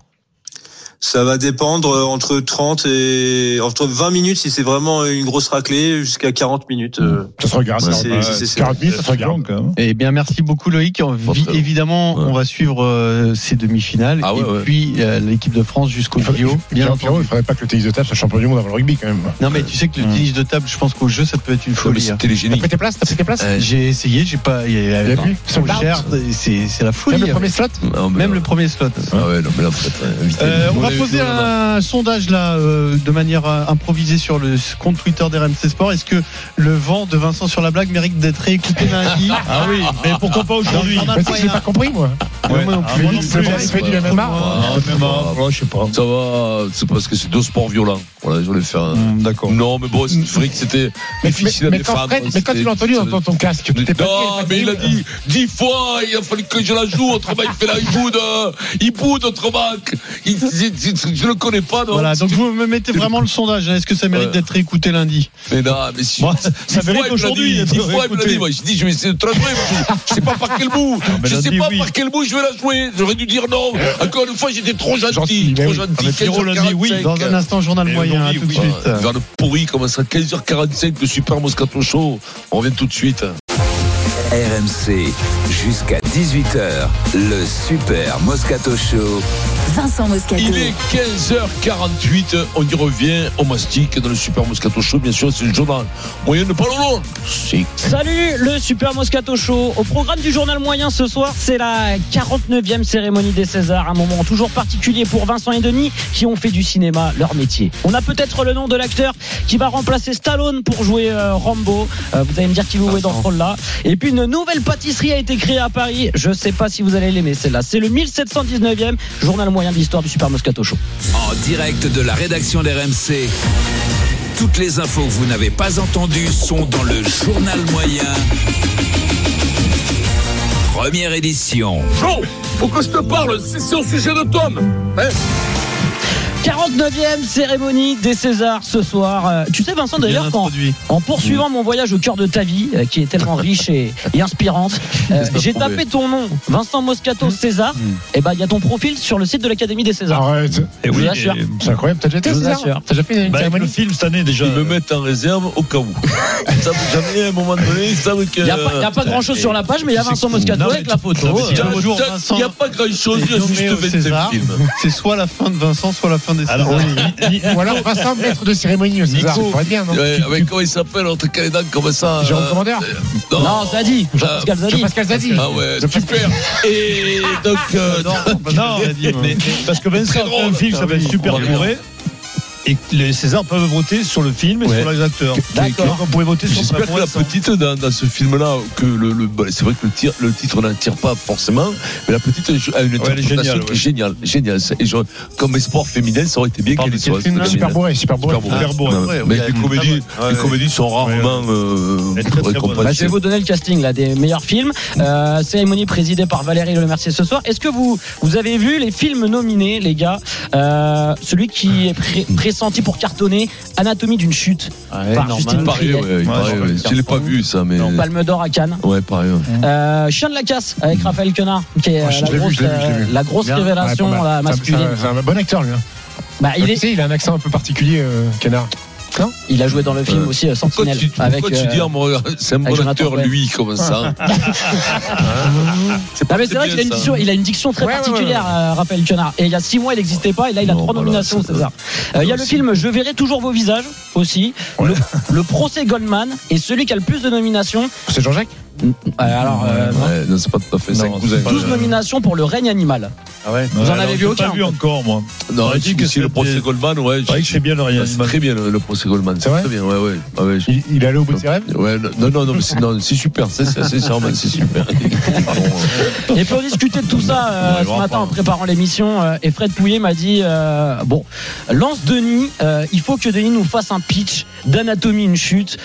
[1.04, 5.48] Ça va dépendre euh, entre 30 et entre 20 minutes si c'est vraiment une grosse
[5.48, 7.00] raclée jusqu'à 40 minutes.
[7.00, 7.24] euh.
[7.42, 7.82] Ça se regarde.
[7.84, 7.98] Ouais, ça.
[7.98, 9.42] c'est- Ouais, c'est- c'est- 40 minutes, ça se regarde.
[9.42, 9.74] quand même.
[9.78, 11.02] Eh bien, merci beaucoup Loïc.
[11.04, 11.18] On-
[11.54, 12.26] évidemment, Ouais.
[12.28, 16.20] on va suivre euh, ces demi-finales Ah ouais, et puis euh, l'équipe de France jusqu'au
[16.20, 16.28] JO.
[16.28, 17.26] Bien Pierrot, Pierrot, entendu.
[17.26, 18.96] il faudrait pas que le tennis de table soit champion du monde avant le rugby
[18.96, 19.18] quand même.
[19.42, 21.54] Non, mais tu sais que le tennis de table, je pense qu'au jeu, ça peut
[21.54, 22.00] être une folie.
[22.12, 22.16] hein.
[22.20, 22.58] c'était les T'as génies.
[22.60, 24.68] pris tes places T'as pris tes places Euh, J'ai essayé, j'ai pas.
[24.68, 25.36] Il y a, Il y a plus
[26.32, 27.18] c'est c'est la folie.
[27.18, 28.90] Même le premier avec- slot non, mais Même le premier slot.
[29.14, 29.70] Ah ouais, non, mais là,
[31.00, 31.42] non, non, non.
[31.78, 35.92] un sondage là euh, de manière euh, improvisée sur le compte Twitter d'RMC Sport.
[35.92, 36.22] Est-ce que
[36.56, 40.44] le vent de Vincent sur la blague mérite d'être réécouté lundi Ah oui, mais pourquoi
[40.44, 42.10] pas aujourd'hui ça, j'ai pas compris moi.
[42.50, 43.68] Ouais, moi non Ah, moi non plus.
[43.70, 44.30] fait du MMA.
[45.50, 45.88] Je sais pas.
[45.94, 48.02] Ça va, c'est parce que c'est deux sports violents.
[48.24, 48.94] Voilà, je voulais faire un.
[48.94, 49.52] Hum, D'accord.
[49.52, 50.92] Non, mais bon, c'est vrai que c'était
[51.24, 52.08] Mais, difficile mais- à défendre.
[52.08, 54.60] Fred- mais quand tu l'as entendu dans ton, ton casque, tu t'es pas Non, mais
[54.62, 57.66] il a dit dix fois, il a fallu que je la joue, autrement il fait
[57.68, 58.18] là, il boude,
[58.80, 59.60] il boude autrement.
[60.26, 60.38] Il-
[60.82, 61.94] je le connais pas, non.
[61.94, 63.70] Voilà, donc vous me mettez vraiment le sondage.
[63.70, 63.76] hein.
[63.76, 64.34] Est-ce que ça mérite Ouais.
[64.34, 66.22] d'être réécouté lundi Mais non, mais si.
[66.22, 66.36] Moi,
[66.68, 68.30] ça mérite me aujourd'hui il me réécouté.
[68.30, 68.38] dit.
[68.38, 69.42] Moi, j'ai dit, je vais essayer de te la jouer.
[69.52, 71.00] Je je sais pas par quel bout.
[71.24, 71.78] Je sais pas oui.
[71.80, 72.90] par quel bout je vais la jouer.
[72.98, 73.74] J'aurais dû dire non.
[74.02, 75.54] Encore une fois, j'étais trop gentil.
[75.56, 75.76] Trop oui.
[75.76, 76.74] gentil.
[76.76, 76.92] Oui.
[76.92, 77.02] 15h45.
[77.04, 78.32] Dans un instant, journal moyen.
[78.34, 78.64] tout de suite.
[78.86, 82.20] Vers le pourri, comme ça, 15h45, le Super Moscato Show.
[82.52, 83.24] On revient tout de suite.
[84.32, 85.12] RMC,
[85.50, 89.22] jusqu'à 18h, le Super Moscato Show.
[89.76, 90.36] Vincent Moscato.
[90.38, 95.32] Il est 15h48, on y revient, on mastique dans le Super Moscato Show, bien sûr,
[95.32, 95.86] c'est le journal
[96.26, 97.02] moyen de Palolo.
[97.26, 99.74] C'est Salut le Super Moscato Show.
[99.78, 103.90] Au programme du journal moyen ce soir, c'est la 49e cérémonie des Césars.
[103.90, 107.72] Un moment toujours particulier pour Vincent et Denis qui ont fait du cinéma leur métier.
[107.86, 109.14] On a peut-être le nom de l'acteur
[109.48, 111.88] qui va remplacer Stallone pour jouer euh, Rambo.
[112.14, 113.56] Euh, vous allez me dire qui vous jouez dans ce rôle-là.
[113.86, 116.12] Et puis une nouvelle pâtisserie a été créée à Paris.
[116.14, 117.62] Je sais pas si vous allez l'aimer celle-là.
[117.62, 120.78] C'est le 1719e journal moyen de l'histoire du Super Moscato Show.
[121.14, 123.30] En direct de la rédaction d'RMC.
[124.40, 128.12] Toutes les infos que vous n'avez pas entendues sont dans le journal moyen.
[130.74, 131.80] Première édition.
[131.94, 132.24] Flo,
[132.58, 134.60] faut que je te parle, c'est au sujet de Tom.
[134.98, 135.10] Hein
[136.44, 139.28] 49e cérémonie des Césars ce soir.
[139.28, 140.74] Euh, tu sais Vincent d'ailleurs quand introduit.
[140.90, 143.94] En poursuivant mon voyage au cœur de ta vie, euh, qui est tellement riche et,
[144.16, 144.74] et inspirante,
[145.12, 147.74] euh, j'ai tapé ton nom, Vincent Moscato César.
[148.16, 150.22] Et ben il y a ton profil sur le site de l'Académie des Césars.
[150.24, 150.58] Arrête.
[150.84, 152.00] Et Je vous oui, et- C'est incroyable.
[152.02, 152.60] T'as déjà été César.
[152.86, 154.46] T'as déjà fait une bah, cérémonie le film cette année déjà.
[154.46, 155.88] Ils me mettent en réserve au cas où.
[156.52, 158.40] Ils savent jamais à un moment donné, ils savent que.
[158.40, 159.96] Il n'y a pas, il y a pas grand chose sur la page, mais il
[159.96, 161.28] y a Vincent Moscato avec la photo.
[161.28, 163.36] non, mais si tu- Un jour, Vincent Il n'y a pas grand chose, il y
[163.36, 164.30] a juste au 25 César.
[164.32, 164.48] films.
[164.82, 167.12] C'est soit la fin de Vincent, soit la fin des Alors, Césars.
[167.30, 169.32] ni- ni- Ou alors Vincent, maître de cérémonie au César.
[169.38, 169.46] Nico.
[169.46, 172.24] Ça pourrait être bien, non Ouais, avec comment il s'appelle, entre Calédan, comme ça.
[172.24, 172.80] Jérôme euh, Commandeur
[173.32, 174.72] Non, Zadi, Ah, Jean-Pascal Zadi.
[174.72, 175.32] Jean-Pascal Zadi.
[175.40, 176.30] Ah ouais, super.
[176.66, 178.04] Et donc, euh,
[178.56, 178.78] Non,
[179.22, 180.20] mais- parce que Vincent
[180.50, 181.78] un film qui s'appelle Super Bourré.
[182.68, 184.82] Et les Césars peuvent voter sur le film et Ouais.
[184.82, 185.36] sur les acteurs.
[185.56, 185.98] D'accord.
[186.02, 189.26] On pouvait voter sur J'espère que la petite dans, dans ce film-là, que le, le-
[189.28, 191.70] bah, c'est vrai que le, tir- le titre n'attire pas forcément,
[192.08, 193.76] mais la petite a une elle est interprétation géniale, qui est ouais.
[193.76, 194.60] géniale, géniale.
[194.80, 194.98] Et je-
[195.38, 197.20] comme espoir féminin, ça aurait été bien qu'elle soit.
[197.22, 197.44] film.
[197.46, 198.36] Super bourré, super bourré.
[198.36, 198.60] Super bourré.
[198.62, 200.42] Super bourré, Ouais, ouais, mais ouais, les ouais, comédies, ouais, les ouais.
[200.42, 201.98] comédies sont rarement euh,
[202.46, 202.84] récompensées.
[202.84, 204.72] Bah, je vais vous donner le casting là, des meilleurs films.
[205.00, 207.42] Euh, cérémonie présidée par Valérie Lemercier ce soir.
[207.46, 210.20] Est-ce que vous, vous avez vu les films nominés, les gars?
[210.54, 214.70] Euh, Celui qui est pré- pressenti pour cartonner, Anatomie d'une chute.
[214.94, 215.38] Ouais, Par normal.
[215.38, 216.76] Justine ouais, ouais.
[216.90, 217.78] Je l'ai pas vu ça, mais.
[217.96, 218.78] Palme d'or à Cannes.
[218.84, 219.32] Ouais, pareil.
[219.32, 219.66] ouais.
[219.66, 222.68] Euh, Chien de la casse avec Raphaël Quenard, qui est Ah, la, grosse, je l'ai
[222.68, 223.56] vu, euh, la grosse Bien.
[223.56, 224.80] révélation la masculine.
[225.00, 225.72] C'est un, bon acteur, lui.
[225.72, 225.80] hein.
[226.42, 228.26] Bah, il, Tu est, sais, il a un accent un peu particulier, euh,
[229.50, 230.98] Il a joué dans le film Euh, aussi euh, Pourquoi Sentinelle.
[230.98, 234.14] tu, avec, pourquoi tu euh, dis, ah, c'est un bon acteur, lui, comme ça
[236.16, 237.86] C'est Ah, mais c'est très vrai qu'il a une diction, il a une diction très
[237.86, 239.02] Ouais, ouais, particulière, euh, Raphaël.
[239.38, 240.50] Et il y a six mois, il n'existait pas.
[240.50, 241.72] Et là, il a Non, trois voilà, nominations César.
[242.16, 243.86] Euh, Il y a le film Je verrai toujours vos visages
[244.16, 244.54] aussi.
[244.82, 244.94] Le,
[245.32, 246.30] le procès Goldman.
[246.50, 247.90] Et celui qui a le plus de nominations.
[248.10, 248.48] C'est Jean-Jacques?
[249.18, 249.92] Alors, euh.
[249.92, 251.06] Ouais, non, c'est pas tout à fait ça.
[251.28, 253.12] C'est pas 12 nominations pour le règne animal.
[253.46, 253.68] Ah ouais.
[253.74, 255.22] Vous en avez vu aucun pas vu encore, moi.
[255.54, 257.18] Non, On a dit que si le procès Goldman, ouais.
[257.20, 258.06] C'est vrai que c'est bien le rien.
[258.06, 259.38] C'est très bien le, procès Goldman.
[259.40, 260.16] C'est très bien, ouais, ouais.
[260.38, 262.62] Ah, je- il, est allé au bout de ses rêves Ouais, non, non, non, mais
[262.62, 264.86] c'est, non, c'est super, c'est, super.
[266.36, 269.72] Et pour discuter de tout ça euh, ce matin en préparant l'émission, euh, et Fred
[269.72, 270.42] Pouillet m'a dit
[271.06, 271.24] bon,
[271.72, 272.50] lance Denis,
[272.92, 275.78] il faut que Denis nous fasse un pitch d'anatomie une chute.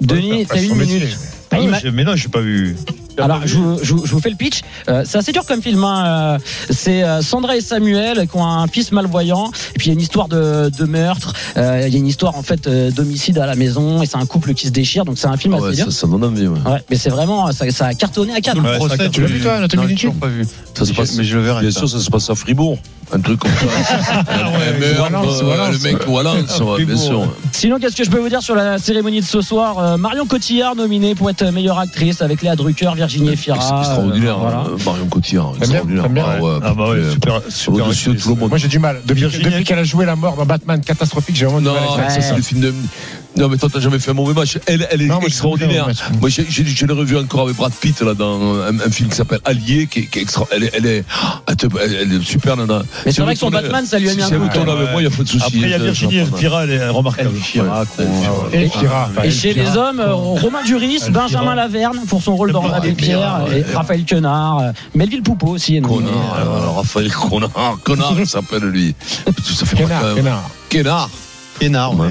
[0.00, 1.18] Denis, t'as une minute.
[1.50, 1.56] Ah,
[1.92, 2.76] Mais non, j'ai pas vu.
[3.20, 4.60] Alors, je, vous- je je fais le pitch.
[4.88, 5.82] Euh, c'est assez dur comme film.
[5.82, 6.36] hein.
[6.36, 6.38] Euh,
[6.70, 9.50] C'est euh, Sandra et Samuel qui ont un fils malvoyant.
[9.74, 11.32] Et puis il y a une histoire de, de meurtre.
[11.56, 14.02] Euh, Il y a une histoire en fait d'homicide à la maison.
[14.02, 15.04] Et c'est un couple qui se déchire.
[15.04, 15.86] Donc c'est un film assez ouais, dur.
[15.86, 16.60] ça, ça donne envie, ouais.
[16.64, 18.62] Ouais, mais c'est vraiment ça, ça a cartonné à Cannes.
[18.62, 20.44] Le procès, tu tu l'as vu, toi, Anatomie d'une pas vu.
[20.74, 21.62] Ça se Mais passe, je- mais je le verrai.
[21.62, 21.80] bien ça.
[21.80, 22.78] sûr, ça se passe à Fribourg.
[23.12, 23.66] Un truc comme ça.
[24.28, 25.70] Euh.
[25.72, 27.26] Le mec, ouais, bien sûr.
[27.52, 30.26] Sinon, qu'est-ce que je peux vous dire sur la cérémonie de ce soir Euh, Marion
[30.26, 33.56] Cotillard nominée pour être meilleure actrice avec Léa Drucker, Virginie Ex- Efira.
[33.80, 34.64] Extraordinaire, euh, voilà.
[34.84, 35.52] Marion Cotillard.
[35.58, 36.02] Extraordinaire.
[36.04, 37.86] T'aimes bien, Ah ouais, Ah bah ouais, euh, super, super.
[37.86, 38.48] Au-dessus de tout le monde.
[38.50, 39.00] Moi j'ai du mal.
[39.04, 41.74] Depuis, Virginie- depuis qu'elle a joué la mort dans Batman catastrophique, j'ai vraiment du Non,
[41.74, 42.34] mal avec ça.
[43.38, 44.58] Non, mais toi, t'as jamais fait un mauvais match.
[44.66, 45.86] Elle, elle est Non, moi, je extraordinaire.
[46.20, 49.08] Moi, j'ai- j'ai- je l'ai revu encore avec Brad Pitt là dans un, un film
[49.10, 50.44] qui s'appelle Allié, qui est, qui est extra.
[50.50, 51.04] Elle est, elle est,
[51.46, 52.82] elle te- elle- elle est super nana.
[53.06, 54.42] Mais Si c'est vrai que son Batman, ça lui a mis un Si coup.
[54.42, 55.44] avec moi, il n'y a pas de souci.
[55.46, 56.16] Après, il y a Virginie.
[56.18, 57.30] Elfira, elle est remarquable.
[59.24, 62.92] Et chez les hommes, euh, Romain Duris, Benjamin Laverne pour son rôle dans Ah, et
[62.92, 63.64] ouais.
[63.74, 65.80] Raphaël Quenard, euh, Melville Poupeau aussi.
[65.80, 68.94] Connard, Euh, Raphaël Connard, connard, il s'appelle lui.
[69.44, 69.84] Ça fait
[71.58, 72.08] Kénard, ouais.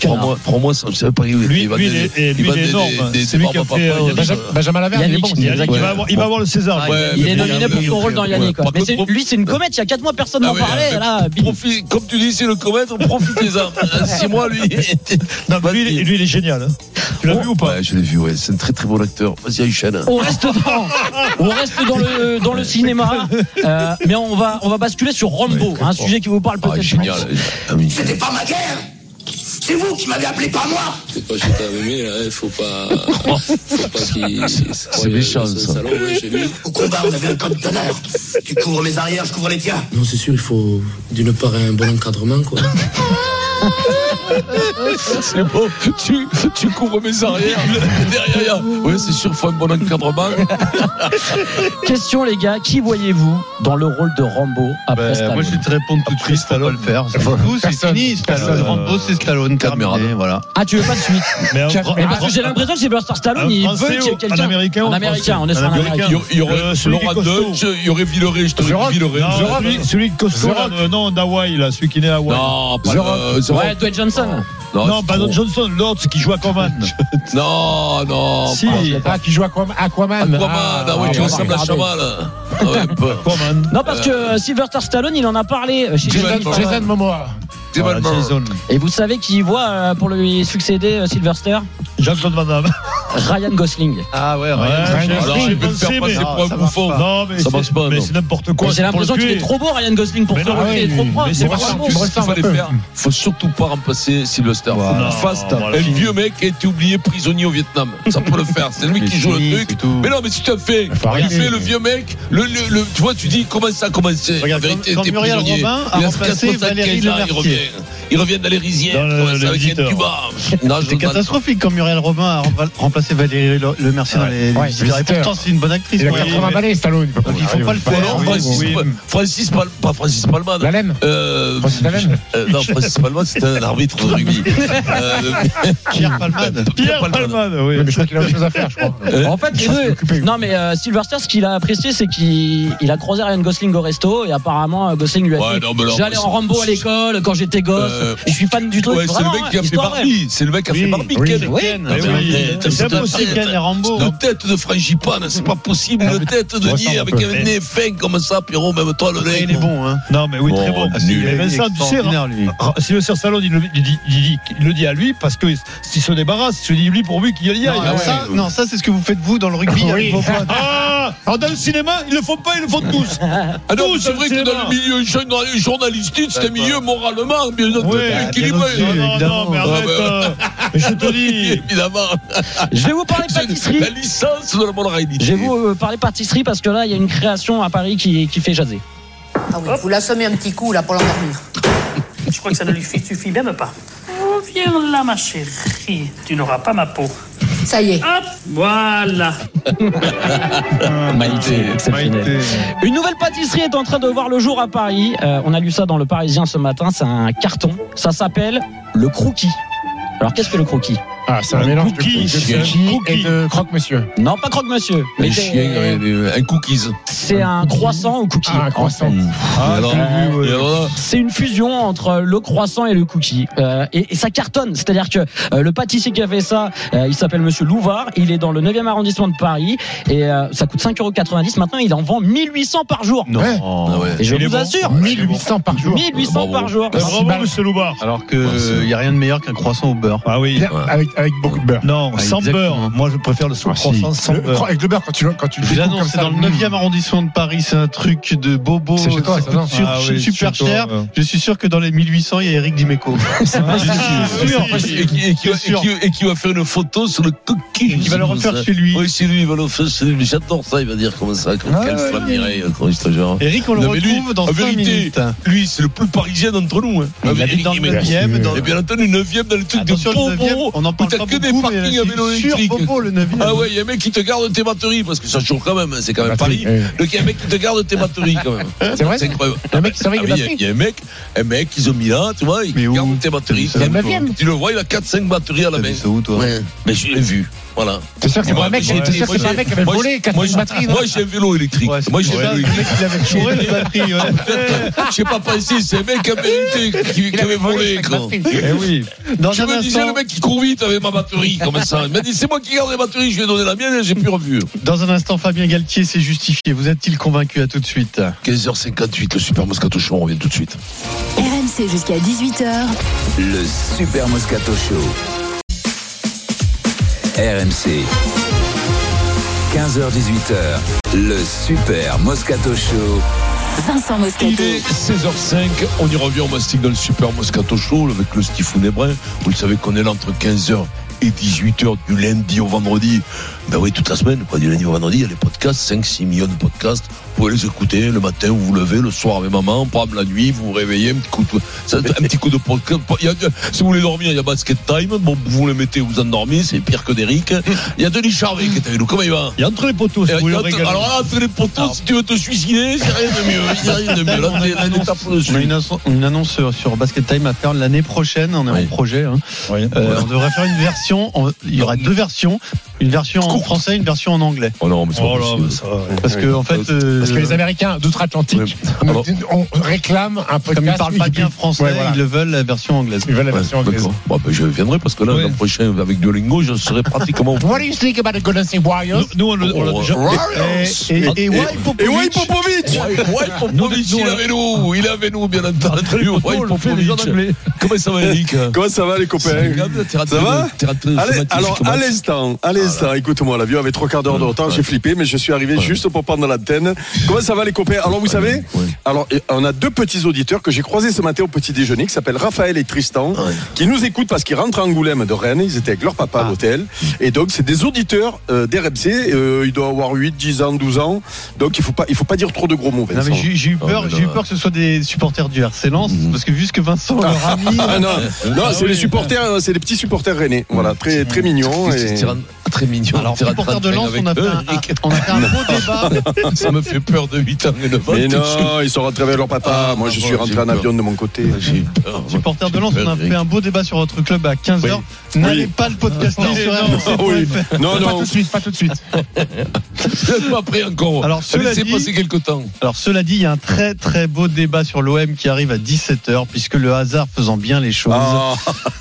[0.00, 1.24] Prends-moi, prends-moi ça, je sais pas.
[1.24, 3.10] Lui, il va lui, il des- est, et lui, va il est des- énorme.
[3.12, 3.90] des- C'est des lui qui a fait.
[3.90, 4.14] euh,
[4.52, 6.86] Benjamin- Laverne, il va avoir, il va avoir le César.
[6.90, 8.56] Ah, Il est nominé pour son rôle dans Yannick.
[8.74, 9.70] Mais lui, c'est une comète.
[9.76, 11.30] Il y a 4 mois, personne n'en Ah ouais, parlait.
[11.42, 13.72] Profite, comme tu dis, c'est le comète, profitez-en.
[14.06, 14.60] C'est moi, lui.
[15.48, 16.62] Non, mais lui, lui, il est génial.
[16.62, 16.68] hein.
[17.20, 18.32] Tu l'as vu ou pas Ouais, je l'ai vu, ouais.
[18.36, 19.34] C'est un très très bon acteur.
[19.44, 20.00] Vas-y, Aïchen.
[20.06, 20.86] On reste dans,
[21.38, 23.28] on reste dans le dans le cinéma,
[23.64, 26.68] euh, mais on va on va basculer sur Rambo, un sujet qui vous parle Ah,
[26.68, 26.82] peut-être.
[26.82, 27.16] génial.
[27.68, 27.90] Ami.
[27.90, 28.58] C'était pas ma guerre
[29.68, 30.80] C'est vous qui m'avez appelé, pas moi
[31.12, 32.88] C'est pas j'étais à Mémé, là, il faut pas.
[33.36, 34.42] Faut pas qu'il.
[34.48, 35.74] C'est méchant, ça.
[35.74, 36.48] salon, ouais, j'ai vu.
[36.64, 37.94] Au combat, on avait un code d'honneur.
[38.46, 39.84] Tu couvres mes arrières, je couvre les tiens.
[39.92, 42.58] Non, c'est sûr, il faut d'une part un bon encadrement, quoi.
[45.20, 45.68] C'est bon.
[46.04, 47.58] Tu, tu couvres mes arrières.
[48.10, 48.60] Derrière.
[48.64, 50.28] Oui, c'est sûr, il faut un bon encadrement.
[51.86, 55.50] Question les gars, qui voyez-vous dans le rôle de Rambo après Ben, Stallone moi, je
[55.50, 57.06] vais te répondre tout de suite, pas le faire.
[57.10, 58.16] C'est c'est fini.
[58.16, 58.62] Stallone.
[58.62, 60.40] Rambo, c'est Stallone, terminé, voilà.
[60.54, 61.22] Ah, tu veux pas de suite
[61.54, 64.08] Mais un- Mais parce que j'ai l'impression que Sylvester Stallone, un il veut qu'il y
[64.08, 64.36] ait quelqu'un.
[64.42, 66.06] Un américain Un américain, on est sur un américain.
[66.08, 67.22] Il y aurait- il y aurait Euh.
[67.22, 68.62] Dutch, il y aurait Villeray, je te.
[68.62, 69.80] Villeray.
[69.84, 70.50] Celui, de costaud,
[70.90, 72.36] non, d'Hawaï, là, celui qui est né à Hawaï.
[72.36, 72.92] Non, pas
[73.50, 74.26] Ouais, Dwayne Johnson.
[74.74, 75.16] Non, pas.
[75.16, 76.72] Don Johnson, l'autre, c'est qui joue à Aquaman.
[77.34, 78.54] Non, non.
[78.54, 78.66] Si,
[79.02, 79.74] pas- Ah, qui joue Aquaman.
[79.78, 80.34] Aquaman.
[80.34, 81.58] Aquaman, Ah, ah ouais, qui ah, ressemble à.
[81.64, 81.98] Chamal.
[82.00, 82.64] Ah.
[82.82, 83.70] Aquaman.
[83.72, 86.80] Non, parce que euh, Sylvester Stallone, il en a parlé euh, chez Jason-.
[86.82, 87.28] Momoa.
[87.74, 88.42] Jason.
[88.68, 91.58] Et vous savez qui voit euh, pour lui succéder euh, Sylvester?
[91.98, 92.66] Jean-Claude Van Damme.
[93.18, 93.96] Ryan Gosling.
[94.12, 95.58] Ah ouais, Ryan Gosling.
[96.98, 98.02] Non, mais Ça c'est- marche pas, Mais non.
[98.02, 98.68] c'est n'importe quoi.
[98.72, 100.46] J'ai l'impression qu'il est trop beau, Ryan Gosling, pour rôle.
[100.46, 101.28] ouais, Il est trop propre.
[101.28, 104.72] mais c'est pas ça, qu'il fallait faire, faut surtout pas remplacer Sylvester.
[104.74, 105.10] Voilà.
[105.74, 107.90] Un vieux mec qui a été oublié prisonnier au Vietnam.
[108.08, 108.68] Ça peut le faire.
[108.72, 109.78] C'est lui qui joue le truc.
[110.02, 110.84] Mais non, mais si tu as fait,
[111.20, 113.90] il fait le vieux mec, le, le, le- tu vois, tu dis comment ça a
[113.90, 114.38] commencé.
[114.40, 115.52] Regarde, La vérité, quand- t'es prisonnier.
[115.62, 117.56] Robin a Il a remplacé 75 Valérie ans, il revient.
[118.10, 119.04] Il revient dans les rizières.
[119.04, 119.34] Avec un
[120.80, 122.70] je C'était catastrophique quand Muriel Robin a rem-
[123.08, 124.98] remplacé Valérie Le, Le Mercier dans les Ouais, visiteurs.
[125.00, 126.00] Et pourtant, c'est une bonne actrice.
[126.00, 127.08] Il a Oui, 80 mais- balais, Stallone.
[127.14, 127.98] Donc, il faut pas le faire.
[127.98, 128.74] alors Francis, oui.
[129.06, 130.58] Francis Pal- pas Francis Palman.
[130.60, 130.82] La.
[131.04, 131.82] Euh, Francis
[132.34, 134.42] euh, non, Francis Palman, c'était un arbitre de rugby.
[134.46, 135.32] Euh,
[135.92, 136.68] Pierre Palmade.
[136.76, 137.76] Pierre Palman, oui.
[137.84, 138.94] Mais je crois qu'il a autre chose à faire, je crois.
[139.26, 142.90] En fait, les deux- non mais euh, Sylvester, ce qu'il a apprécié, c'est qu'il il
[142.90, 146.16] a croisé Ryan Gosling au resto et apparemment euh, Gosling lui a Ouais, dit j'allais
[146.16, 147.90] c'est- en Rambo à l'école quand j'étais gosse.
[147.92, 148.98] Euh, et je suis fan du truc.
[149.08, 149.76] C'est le mec qui a hein, fait.
[149.76, 150.26] Barbie.
[150.30, 151.16] C'est le mec qui a fait Barbie.
[151.18, 151.48] oui, Ken.
[151.48, 151.62] oui.
[153.06, 154.00] C'est tête, pas Rambo.
[154.00, 156.04] Une de frangipane, c'est pas possible.
[156.04, 159.42] Une tête de nier avec un nez fin comme ça, Pierrot, même toi, le nez.
[159.42, 159.98] Il est bon, hein.
[160.10, 160.98] Non, mais oui, très Bon, ah.
[161.36, 163.02] Vincent, tu sais, lui.
[163.16, 163.98] Stallone, il le, il dit,
[164.58, 165.46] il le dit à lui parce que
[165.82, 167.76] s'il se débarrasse, il se dit lui pourvu qu'il y aille.
[167.78, 169.82] Non, Ah ça, non, ça, c'est ce que vous faites vous dans le rugby.
[169.92, 170.06] Oui.
[170.06, 170.22] Il faut
[171.10, 173.18] pas- Ah Alors dans le cinéma, ils le font pas, ils le font tous.
[173.68, 177.50] Ah non, Tous c'est vrai que dans le milieu journa- journalistique, c'est un milieu moralement
[177.52, 178.76] bien Ouais, équilibré.
[178.76, 179.44] bien Non, non, évidemment.
[179.44, 179.84] non, mais arrête.
[179.88, 180.30] Ah, euh,
[180.74, 181.52] mais je te dis.
[181.68, 182.06] Évidemment.
[182.72, 183.80] Je vais vous parler pâtisserie.
[183.80, 185.16] la licence de la moralité.
[185.24, 187.70] Je vais vous euh, parler pâtisserie parce que là, il y a une création à
[187.70, 188.80] Paris qui, qui fait jaser.
[189.34, 191.40] Ah oui, vous l'assommez un petit coup là pour l'endormir.
[192.30, 193.72] Je crois que ça ne lui suffit même pas.
[194.22, 196.10] Oh, viens là, ma chérie.
[196.26, 197.08] Tu n'auras pas ma peau.
[197.68, 198.02] Ça y est.
[198.02, 199.34] Hop, voilà.
[201.74, 202.40] Exceptionnel.
[202.82, 205.14] Une nouvelle pâtisserie est en train de voir le jour à Paris.
[205.22, 206.88] Euh, on a lu ça dans le Parisien ce matin.
[206.90, 207.72] C'est un carton.
[207.94, 208.62] Ça s'appelle
[208.94, 209.50] le Crookie.
[210.20, 210.96] Alors qu'est-ce que le Crookie
[211.28, 212.58] Ah, c'est un Un mélange de cookie, de c'est un
[212.90, 214.04] cookie et de croque-monsieur.
[214.18, 215.04] Non, pas croque-monsieur.
[215.20, 216.88] Mais chien, euh, un cookies.
[217.06, 218.50] c'est un croissant au cookie.
[218.52, 219.12] Ah, un croissant.
[219.58, 219.78] Ah,
[220.96, 223.46] C'est une fusion entre le croissant et le cookie.
[223.58, 224.74] Euh, et, et ça cartonne.
[224.74, 225.20] C'est-à-dire que
[225.54, 228.06] euh, le pâtissier qui a fait ça, euh, il s'appelle Monsieur Louvard.
[228.16, 229.76] Il est dans le 9e arrondissement de Paris.
[230.10, 231.58] Et euh, ça coûte 5,90€.
[231.60, 233.24] Maintenant, il en vend 1800 par jour.
[233.28, 233.40] Non.
[233.40, 233.58] Ouais.
[233.62, 234.08] Ah ouais.
[234.18, 234.56] Et je vous bon.
[234.56, 235.94] assure, 1800 par jour.
[235.94, 236.52] 1800 Bravo.
[236.52, 236.90] par jour.
[236.90, 237.94] Bravo, monsieur Loubard.
[238.02, 238.40] Alors qu'il
[238.84, 240.07] n'y a rien de meilleur qu'un croissant au beurre.
[240.26, 240.58] Ah oui.
[240.58, 241.84] Bien, Avec, avec beaucoup de beurre.
[241.84, 242.76] Non, Ah, sans exactement.
[242.78, 242.90] beurre.
[242.90, 243.62] Moi, je préfère le Ah, si.
[243.90, 244.64] croissant sans Le- beurre.
[244.64, 245.76] Avec le beurre, quand tu, quand tu comme c'est
[246.16, 246.40] ça, dans le mmh.
[246.40, 248.96] 9e arrondissement de Paris, c'est un truc de bobo.
[248.96, 250.86] C'est chez toi, ça ça, non sur- Ah oui, super chez toi, cher.
[250.88, 251.04] ouais.
[251.16, 253.16] Je suis sûr que dans les 1800, il y a Eric Dimeco.
[253.54, 253.76] Ah.
[256.02, 257.98] Et qui, va faire une photo sur le coquille.
[257.98, 258.64] Qui va le refaire Ça.
[258.64, 258.94] chez lui.
[258.96, 260.24] Oui, c'est lui, il va le faire chez lui.
[260.24, 261.56] J'adore ça, il va dire comme ça.
[261.56, 262.30] Comme Ah, quel ouais, flamme ouais.
[262.38, 263.36] Mireille, comme ce genre.
[263.40, 265.20] Eric, on le retrouve dans en 5 vérité, minutes.
[265.46, 267.02] Lui, c'est le plus parisien d'entre nous.
[267.02, 267.08] Hein.
[267.24, 268.38] Il Ah, habite dans le mais- 9e.
[268.40, 268.56] Dans...
[268.56, 270.70] Et bien entendu, 9ème dans le truc Attention, de le 9e, Bobo.
[270.74, 272.68] on en parle pas que des parkings à vélo c'est électrique.
[272.68, 273.26] Bobo, le 9e.
[273.40, 275.40] Ah ouais, il y a un mec qui te garde tes batteries parce que ça
[275.40, 276.64] chauffe quand même, hein, c'est quand même Paris.
[276.64, 278.66] Le il y a un mec qui te garde tes batteries quand même.
[278.96, 279.58] C'est vrai incroyable.
[279.72, 280.94] Un mec qui surveille Ah les il y a- batteries Il y a un mec,
[281.36, 283.68] un mec qu'ils ont mis là, tu vois, il garde tes batteries.
[283.72, 284.34] C'est le 9e.
[284.36, 285.88] Tu le vois, il a 4-5 batteries à la main.
[285.88, 287.48] vu ça où, toi Ouais, mais je l'ai vu.
[287.78, 288.00] Voilà.
[288.18, 291.02] T'es sûr que c'est pas un mec, qui avait volé 4 moi, batteries non Moi,
[291.06, 291.88] j'ai un vélo électrique.
[292.10, 292.86] Moi, j'ai un vélo électrique.
[292.98, 293.24] il avait
[295.12, 298.00] chouré pas penser, c'est un mec qui avait, avait volé.
[298.34, 299.04] Eh oui.
[299.28, 302.02] Je me disais, le mec qui court vite avec ma batterie, comme ça.
[302.04, 303.94] Il m'a dit, c'est moi qui garde les batteries, je lui ai donné la mienne
[303.94, 304.58] et j'ai plus revu.
[304.82, 306.72] dans un instant, Fabien Galtier s'est justifié.
[306.72, 307.60] Vous êtes-il convaincu?
[307.60, 308.20] À tout de suite.
[308.44, 310.76] 15h58, le Super Moscato Show, on revient tout de suite.
[311.36, 312.88] RMC jusqu'à 18h.
[313.38, 313.64] Le
[313.96, 315.47] Super Moscato Show.
[317.38, 318.02] RMC.
[319.72, 321.14] 15h18h.
[321.14, 323.22] Le Super Moscato Show.
[323.86, 324.62] Vincent Il Moscato.
[324.64, 325.68] est 16h05,
[326.00, 329.14] on y revient, on mastique dans le Super Moscato Show avec le Stifounet Brun.
[329.42, 330.84] Vous le savez qu'on est là entre 15h
[331.22, 333.22] et 18h du lundi au vendredi.
[333.68, 335.92] Ben oui, toute la semaine, pas du lundi au vendredi, il y a les podcasts,
[335.92, 337.08] 5-6 millions de podcasts.
[337.38, 340.24] Vous pouvez les écouter le matin, vous vous levez, le soir avec maman, pam, la
[340.24, 343.00] nuit, vous vous réveillez, un petit coup de, un petit coup de podcast.
[343.20, 343.34] Il y a-
[343.70, 345.16] si vous voulez dormir, il y a Basket Time.
[345.20, 347.54] Bon, vous le mettez, vous endormez, c'est pire que d'Eric.
[347.96, 349.06] Il y a Denis Charvet qui est avec nous.
[349.06, 349.52] Comment il va?
[349.56, 351.94] Il y a entre les poteaux, si Et vous entre- alors là, entre les poteaux,
[351.94, 353.62] si tu veux te suicider, c'est rien de mieux.
[353.84, 354.40] Il y a rien de mieux.
[354.42, 355.52] Là, On a t'es- une annonce- tapé on a dessus.
[355.62, 358.52] une, annonce- une annonce sur, sur Basket Time à faire l'année prochaine.
[358.56, 358.82] On est Oui.
[358.82, 359.22] en projet.
[359.22, 359.36] hein.
[359.70, 361.32] Euh, on devrait faire une version.
[361.64, 362.58] il y aura deux versions.
[363.00, 364.72] Une version en français, une version en anglais.
[364.80, 365.84] Oh non, mais c'est Oh là, ça.
[366.20, 368.76] Parce que en fait, euh, Parce que les Américains d'outre-Atlantique,
[369.50, 370.74] on, réclame un podcast.
[370.74, 372.10] comme ils parlent pas bien français, Ouais, voilà.
[372.14, 373.22] ils le veulent la version anglaise.
[373.28, 374.08] Ils veulent la Ouais, version anglaise.
[374.26, 375.42] Bon, ben, je viendrai parce que là, Ouais.
[375.42, 377.56] l'an prochain, avec Duolingo, je serai pratiquement.
[377.62, 380.14] What do you think about the Golden State Warriors Nous, on Oh, déjà.
[381.10, 382.04] Et, et, et, Wai Popovic.
[382.08, 386.28] Wai il avec nous Il avec nous, bien entendu.
[386.28, 387.10] Wai Popovic.
[387.80, 388.56] Comment ça va, Eric?
[388.72, 389.50] Comment ça va les copains?
[390.08, 390.68] Ça va
[391.18, 394.82] Allez, alors à l'instant, à l'instant, écoute-moi, l'avion avait trois quarts d'heure de retard, j'ai
[394.82, 396.94] flippé, mais je suis arrivé juste pour prendre l'antenne.
[397.26, 398.00] Comment ça va les copains?
[398.04, 398.62] Alors vous savez,
[399.04, 402.12] alors on a deux petits auditeurs que j'ai croisés ce matin au petit déjeuner, qui
[402.12, 403.34] s'appellent Raphaël et Tristan,
[403.74, 406.40] qui nous écoutent parce qu'ils rentrent à Angoulême de Rennes, ils étaient avec leur papa
[406.40, 406.86] à l'hôtel,
[407.20, 410.98] et donc c'est des auditeurs euh, d'RMC, euh, ils doivent avoir 8, 10 ans, 12
[410.98, 411.22] ans,
[411.58, 413.02] donc il faut pas, il faut pas dire trop de gros mots.
[413.02, 413.34] Non, mais Vincent.
[413.34, 415.62] j'ai j'ai eu peur, Oh, mais j'ai eu peur que ce soit des supporters du
[415.62, 418.08] RC Lens, parce que vu ce que Vincent leur a mis, Ah non,
[418.56, 418.90] non, Ah c'est oui.
[418.90, 420.64] les supporters, c'est les petits supporters rennais.
[420.68, 421.90] Voilà, très très mignons.
[421.92, 422.16] Et...
[422.78, 423.18] Très mignon.
[423.18, 424.62] Alors, de Lens, on a fait un,
[425.02, 426.10] on a fait un beau débat.
[426.54, 428.12] Ça me fait peur de 8 ans et 9 ans.
[428.14, 429.88] Mais non, ils sont rentrés avec leur papa.
[429.90, 431.44] Ah, Moi, je bon, suis rentré en avion de mon côté.
[432.04, 432.22] Peur.
[432.28, 433.28] Supporters de Lens, on a Eric.
[433.30, 434.82] fait un beau débat sur votre club à 15h.
[434.84, 435.40] Oui.
[435.40, 435.70] N'allez Oui.
[435.76, 437.22] pas le podcaster sur Ah rmc.fr.
[437.24, 437.46] oui.
[437.80, 438.18] Non, Pas non.
[438.18, 438.92] tout de suite, pas tout de suite.
[440.50, 441.24] Pas prêt encore.
[441.24, 442.62] Alors, cela dit- passer quelques temps.
[442.80, 445.70] Alors cela dit, il y a un très très beau débat sur l'OM qui arrive
[445.72, 448.54] à 17h, puisque le hasard faisant bien les choses, Ah,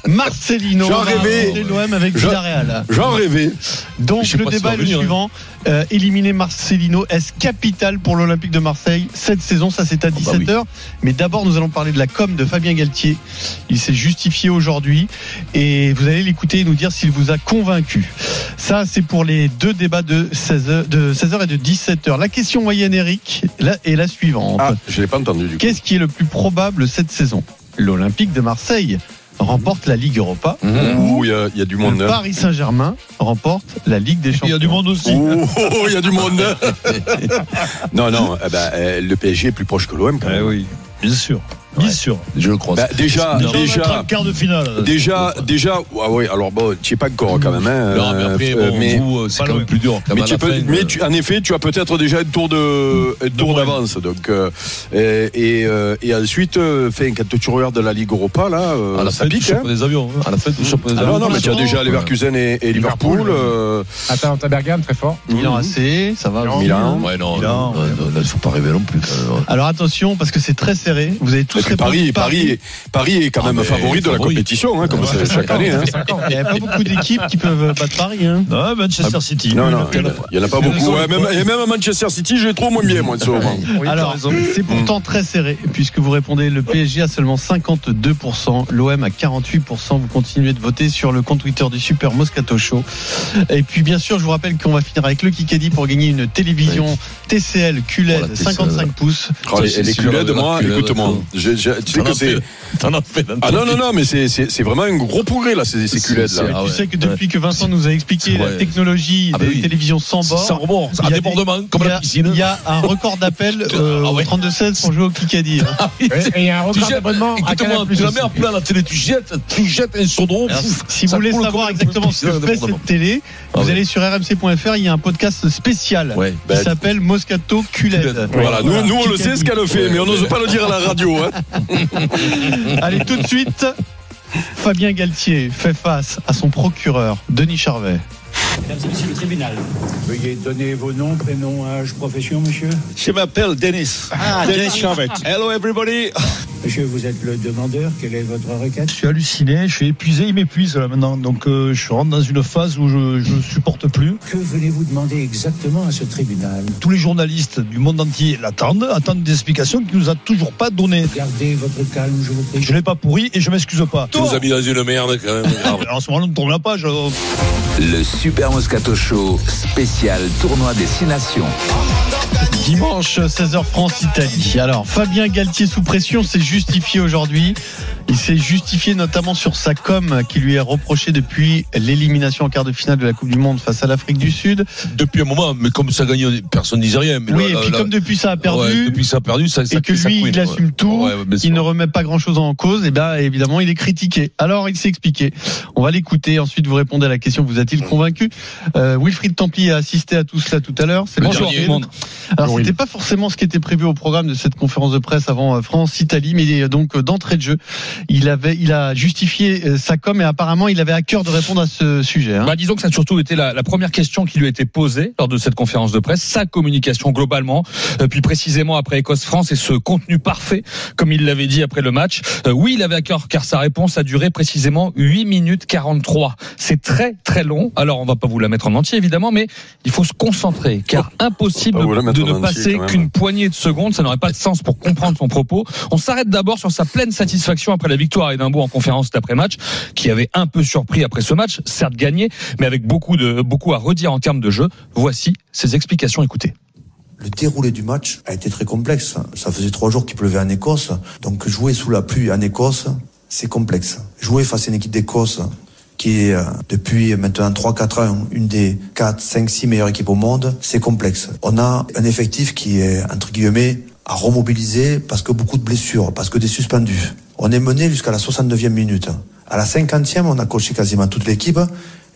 [0.07, 1.41] Marcelino J'en va rêvais.
[1.41, 2.86] affronter l'OM avec J'en- Villarreal.
[2.89, 3.51] J'en rêvais.
[3.99, 5.30] Donc le débat est le venir, suivant.
[5.68, 9.07] Euh, éliminer Marcelino, est-ce capital pour l'Olympique de Marseille?
[9.13, 10.63] Cette saison Ça c'est à 17h.
[11.01, 13.18] Mais d'abord nous allons parler de la com de Fabien Galtier.
[13.70, 15.07] Il s'est justifié aujourd'hui
[15.53, 18.11] et vous allez l'écouter et nous dire s'il vous a convaincu.
[18.55, 22.20] Ça c'est pour les deux débats de 16h, de 16h et de 17h.
[22.20, 24.59] La question moyenne Eric là, est la suivante.
[24.61, 25.57] Ah, je l'ai pas entendu du.
[25.57, 27.43] Qu'est-ce qui est le plus probable cette saison?
[27.78, 28.97] L'Olympique de Marseille
[29.39, 31.97] remporte la Ligue Europa Ouh, il y, a- il y a du monde.
[31.99, 32.09] le hein.
[32.09, 34.55] Paris Saint-Germain remporte la Ligue des Il y Champions.
[34.55, 35.13] a du monde aussi.
[35.15, 36.41] Oh, il y a du monde.
[37.93, 40.65] non, non, eh ben, euh, le PSG est plus proche que l'OM quand Eh oui,
[41.01, 41.39] bien sûr.
[41.78, 42.17] Bien sûr.
[42.38, 42.75] Je le crois.
[42.75, 44.84] Bah, déjà, Déjà, déjà, quart de finale.
[44.84, 48.23] déjà, déjà, ah oui, alors bon, tu es pas encore quand même, hein, Non, mais
[48.23, 50.01] après, euh, bon, mais, vous, euh, c'est pas quand même plus dur.
[50.09, 51.97] mais, même, tu à peux- la fin, mais euh, tu- en effet, tu as peut-être
[51.97, 53.59] déjà un tour de, un tour moins.
[53.59, 54.49] d'avance, donc euh,
[54.93, 58.97] et, et, euh, et ensuite, euh, fait, quand tu regardes la Ligue Europa là, euh,
[58.99, 59.51] à la ça fin pique.
[59.51, 59.61] hein.
[59.65, 60.09] des avions.
[60.17, 60.21] hein.
[60.25, 61.19] À la fin des Ah non, avions.
[61.19, 63.25] non, mais tu as déjà Leverkusen et, et Liverpool.
[63.30, 65.17] Euh, Atalanta Bergame, très fort.
[65.30, 66.43] Milan AC, ça va.
[66.59, 66.99] Milan.
[67.03, 67.38] Ouais, non,
[68.15, 68.99] il faut pas rêver non plus.
[69.47, 71.13] Alors attention, parce que c'est très serré.
[71.21, 72.59] Vous avez tous Paris, Paris,
[72.91, 75.72] Paris est quand même favori de la compétition, hein, comme ça chaque année.
[75.72, 75.82] hein.
[76.30, 78.26] Il n'y a pas beaucoup d'équipes qui peuvent battre Paris.
[78.26, 78.43] Hein.
[78.49, 79.55] Non, Manchester City.
[79.55, 80.01] Non, non, il
[80.38, 80.91] n'y en a pas beaucoup.
[80.91, 83.57] Ouais, même, et même à Manchester City, les trouve moins bien, moi, de ce moment.
[83.88, 84.15] Alors,
[84.53, 89.99] c'est pourtant très serré, puisque vous répondez le PSG a seulement 52%, l'OM à 48%.
[89.99, 92.84] Vous continuez de voter sur le compte Twitter du Super Moscato Show.
[93.49, 96.07] Et puis, bien sûr, je vous rappelle qu'on va finir avec le Kikadi pour gagner
[96.07, 96.97] une télévision
[97.28, 98.53] TCL QLED Oh, la TCL.
[98.53, 99.30] 55 pouces.
[99.51, 101.22] Oh, les, les QLED, moi, écoute-moi,
[101.55, 102.35] je- je- tu sais que c'est.
[103.41, 105.99] Ah non, non, non, mais c'est- c'est c'est vraiment un gros progrès, là, ces, ces
[106.01, 106.29] QLED.
[106.31, 106.63] Là.
[106.65, 109.61] tu sais que depuis que Vincent nous a expliqué la technologie Ah bah des oui.
[109.61, 112.29] télévisions sans bord, Sans rebord, il y à a débordement, comme la a- piscine.
[112.33, 114.23] Il y a un record d'appel euh, Ah au ouais.
[114.23, 115.61] 32-16 pour jouer au Kikadi.
[115.61, 115.89] hein.
[115.99, 118.51] Et il y a un Tu record jettes- d'abonnement Écoute-moi, tu la mets en plein
[118.51, 120.05] la télé, tu jettes, tu jettes un.
[120.27, 123.21] Alors, pouf, si vous voulez savoir un exactement ce que fait cette télé,
[123.53, 126.15] Ah vous allez sur rmc.fr, il y a un podcast spécial
[126.49, 128.29] qui s'appelle Moscato QLED.
[128.33, 130.65] Voilà, nous, nous, on le sait ce qu'elle fait, mais on n'ose pas le dire
[130.65, 131.17] à la radio.
[131.17, 131.29] Hein.
[132.81, 133.65] Allez, tout de suite,
[134.55, 137.99] Fabien Galtier fait face à son procureur, Denis Charvet.
[138.61, 139.53] Mesdames et messieurs le tribunal.
[140.07, 142.69] Veuillez donner vos noms, prénoms, âge, profession, monsieur.
[142.95, 144.09] Je m'appelle Denis.
[144.11, 145.07] Ah, Denis Charvet.
[145.23, 146.11] Hello everybody.
[146.64, 147.91] Monsieur, vous êtes le demandeur.
[148.01, 151.18] Quelle est votre requête Je suis halluciné, je suis épuisé, il m'épuise là maintenant.
[151.18, 154.16] Donc euh, je rentre dans une phase où je ne supporte plus.
[154.30, 159.24] Que venez-vous demander exactement à ce tribunal Tous les journalistes du monde entier l'attendent, attendent
[159.24, 161.05] des explications qu'il nous a toujours pas données.
[161.16, 162.62] Gardez votre calme, je vous prie.
[162.62, 164.08] Je l'ai pas pourri et je m'excuse pas.
[164.12, 165.86] Tu nous as mis dans une merde quand même.
[165.91, 166.86] en ce moment, on tourne la page.
[167.80, 171.45] Le Super Moscato Show spécial tournoi des Six Nations.
[172.68, 174.59] Dimanche 16h France-Italie.
[174.59, 177.53] Alors, Fabien Galtier sous pression s'est justifié aujourd'hui.
[178.10, 182.64] Il s'est justifié notamment sur sa com qui lui est reprochée depuis l'élimination en quart
[182.64, 184.66] de finale de la Coupe du Monde face à l'Afrique du Sud.
[184.95, 187.20] Depuis un moment, mais comme ça gagne, personne ne disait rien.
[187.20, 189.22] Mais Oui, là, et puis là- comme depuis ça a perdu, Ouais, depuis ça a
[189.22, 190.49] perdu, ça, ça et que ça lui, couine, il ouais.
[190.49, 191.49] assume tout, Ouais, ouais, bien sûr.
[191.49, 194.32] il ne remet pas grand-chose en cause, et bien évidemment, il est critiqué.
[194.38, 195.34] Alors, il s'est expliqué.
[195.76, 196.39] On va l'écouter.
[196.39, 198.30] Ensuite, vous répondez à la question vous a-t-il convaincu
[198.78, 201.05] euh, Wilfried Templi a assisté à tout cela tout à l'heure.
[201.08, 201.66] C'est Bonjour, Wilfried.
[201.68, 201.88] tout le monde.
[202.38, 205.28] Alors, c'était pas forcément ce qui était prévu au programme de cette conférence de presse
[205.30, 207.58] avant euh, France-Italie, mais euh, donc d'entrée de jeu,
[208.09, 211.29] il avait, il a justifié euh, sa com et apparemment, il avait à cœur de
[211.29, 212.35] répondre à ce sujet.
[212.35, 212.45] hein.
[212.45, 214.65] Bah, disons que ça a surtout été la, la première question qui lui a été
[214.65, 217.63] posée lors de cette conférence de presse, sa communication globalement,
[218.01, 220.63] euh, puis précisément après Écosse-France et ce contenu parfait,
[220.95, 222.21] comme il l'avait dit après le match.
[222.47, 226.35] Euh, oui, il avait à cœur car sa réponse a duré précisément 8 minutes 43.
[226.57, 227.71] C'est très très long.
[227.75, 229.47] Alors on va pas vous la mettre en entier évidemment, mais
[229.85, 233.93] il faut se concentrer car impossible de ne passer qu'une poignée de secondes.
[233.93, 235.63] Ça n'aurait pas de sens pour comprendre son propos.
[235.91, 239.57] On s'arrête d'abord sur sa pleine satisfaction après la victoire à Édimbourg en conférence d'après-match,
[239.95, 242.29] qui avait un peu surpris après ce match, certes gagné,
[242.59, 244.67] mais avec beaucoup de beaucoup à redire en termes de jeu.
[244.93, 246.23] Voici ses explications.
[246.23, 246.53] Écoutez.
[247.19, 249.15] Le déroulé du match a été très complexe.
[249.33, 250.91] Ça faisait trois jours qu'il pleuvait en Écosse.
[251.21, 252.88] Donc jouer sous la pluie en Écosse,
[253.27, 253.99] c'est complexe.
[254.19, 255.41] Jouer face à une équipe d'Écosse
[255.97, 260.15] qui est euh, depuis maintenant 3-4 ans une des 4, 5, 6 meilleures équipes au
[260.15, 261.29] monde, c'est complexe.
[261.41, 266.13] On a un effectif qui est, entre guillemets, à remobiliser parce que beaucoup de blessures,
[266.13, 267.13] parce que des suspendus.
[267.39, 269.09] On est mené jusqu'à la 69e minute.
[269.47, 271.59] À la 50e, on a coché quasiment toute l'équipe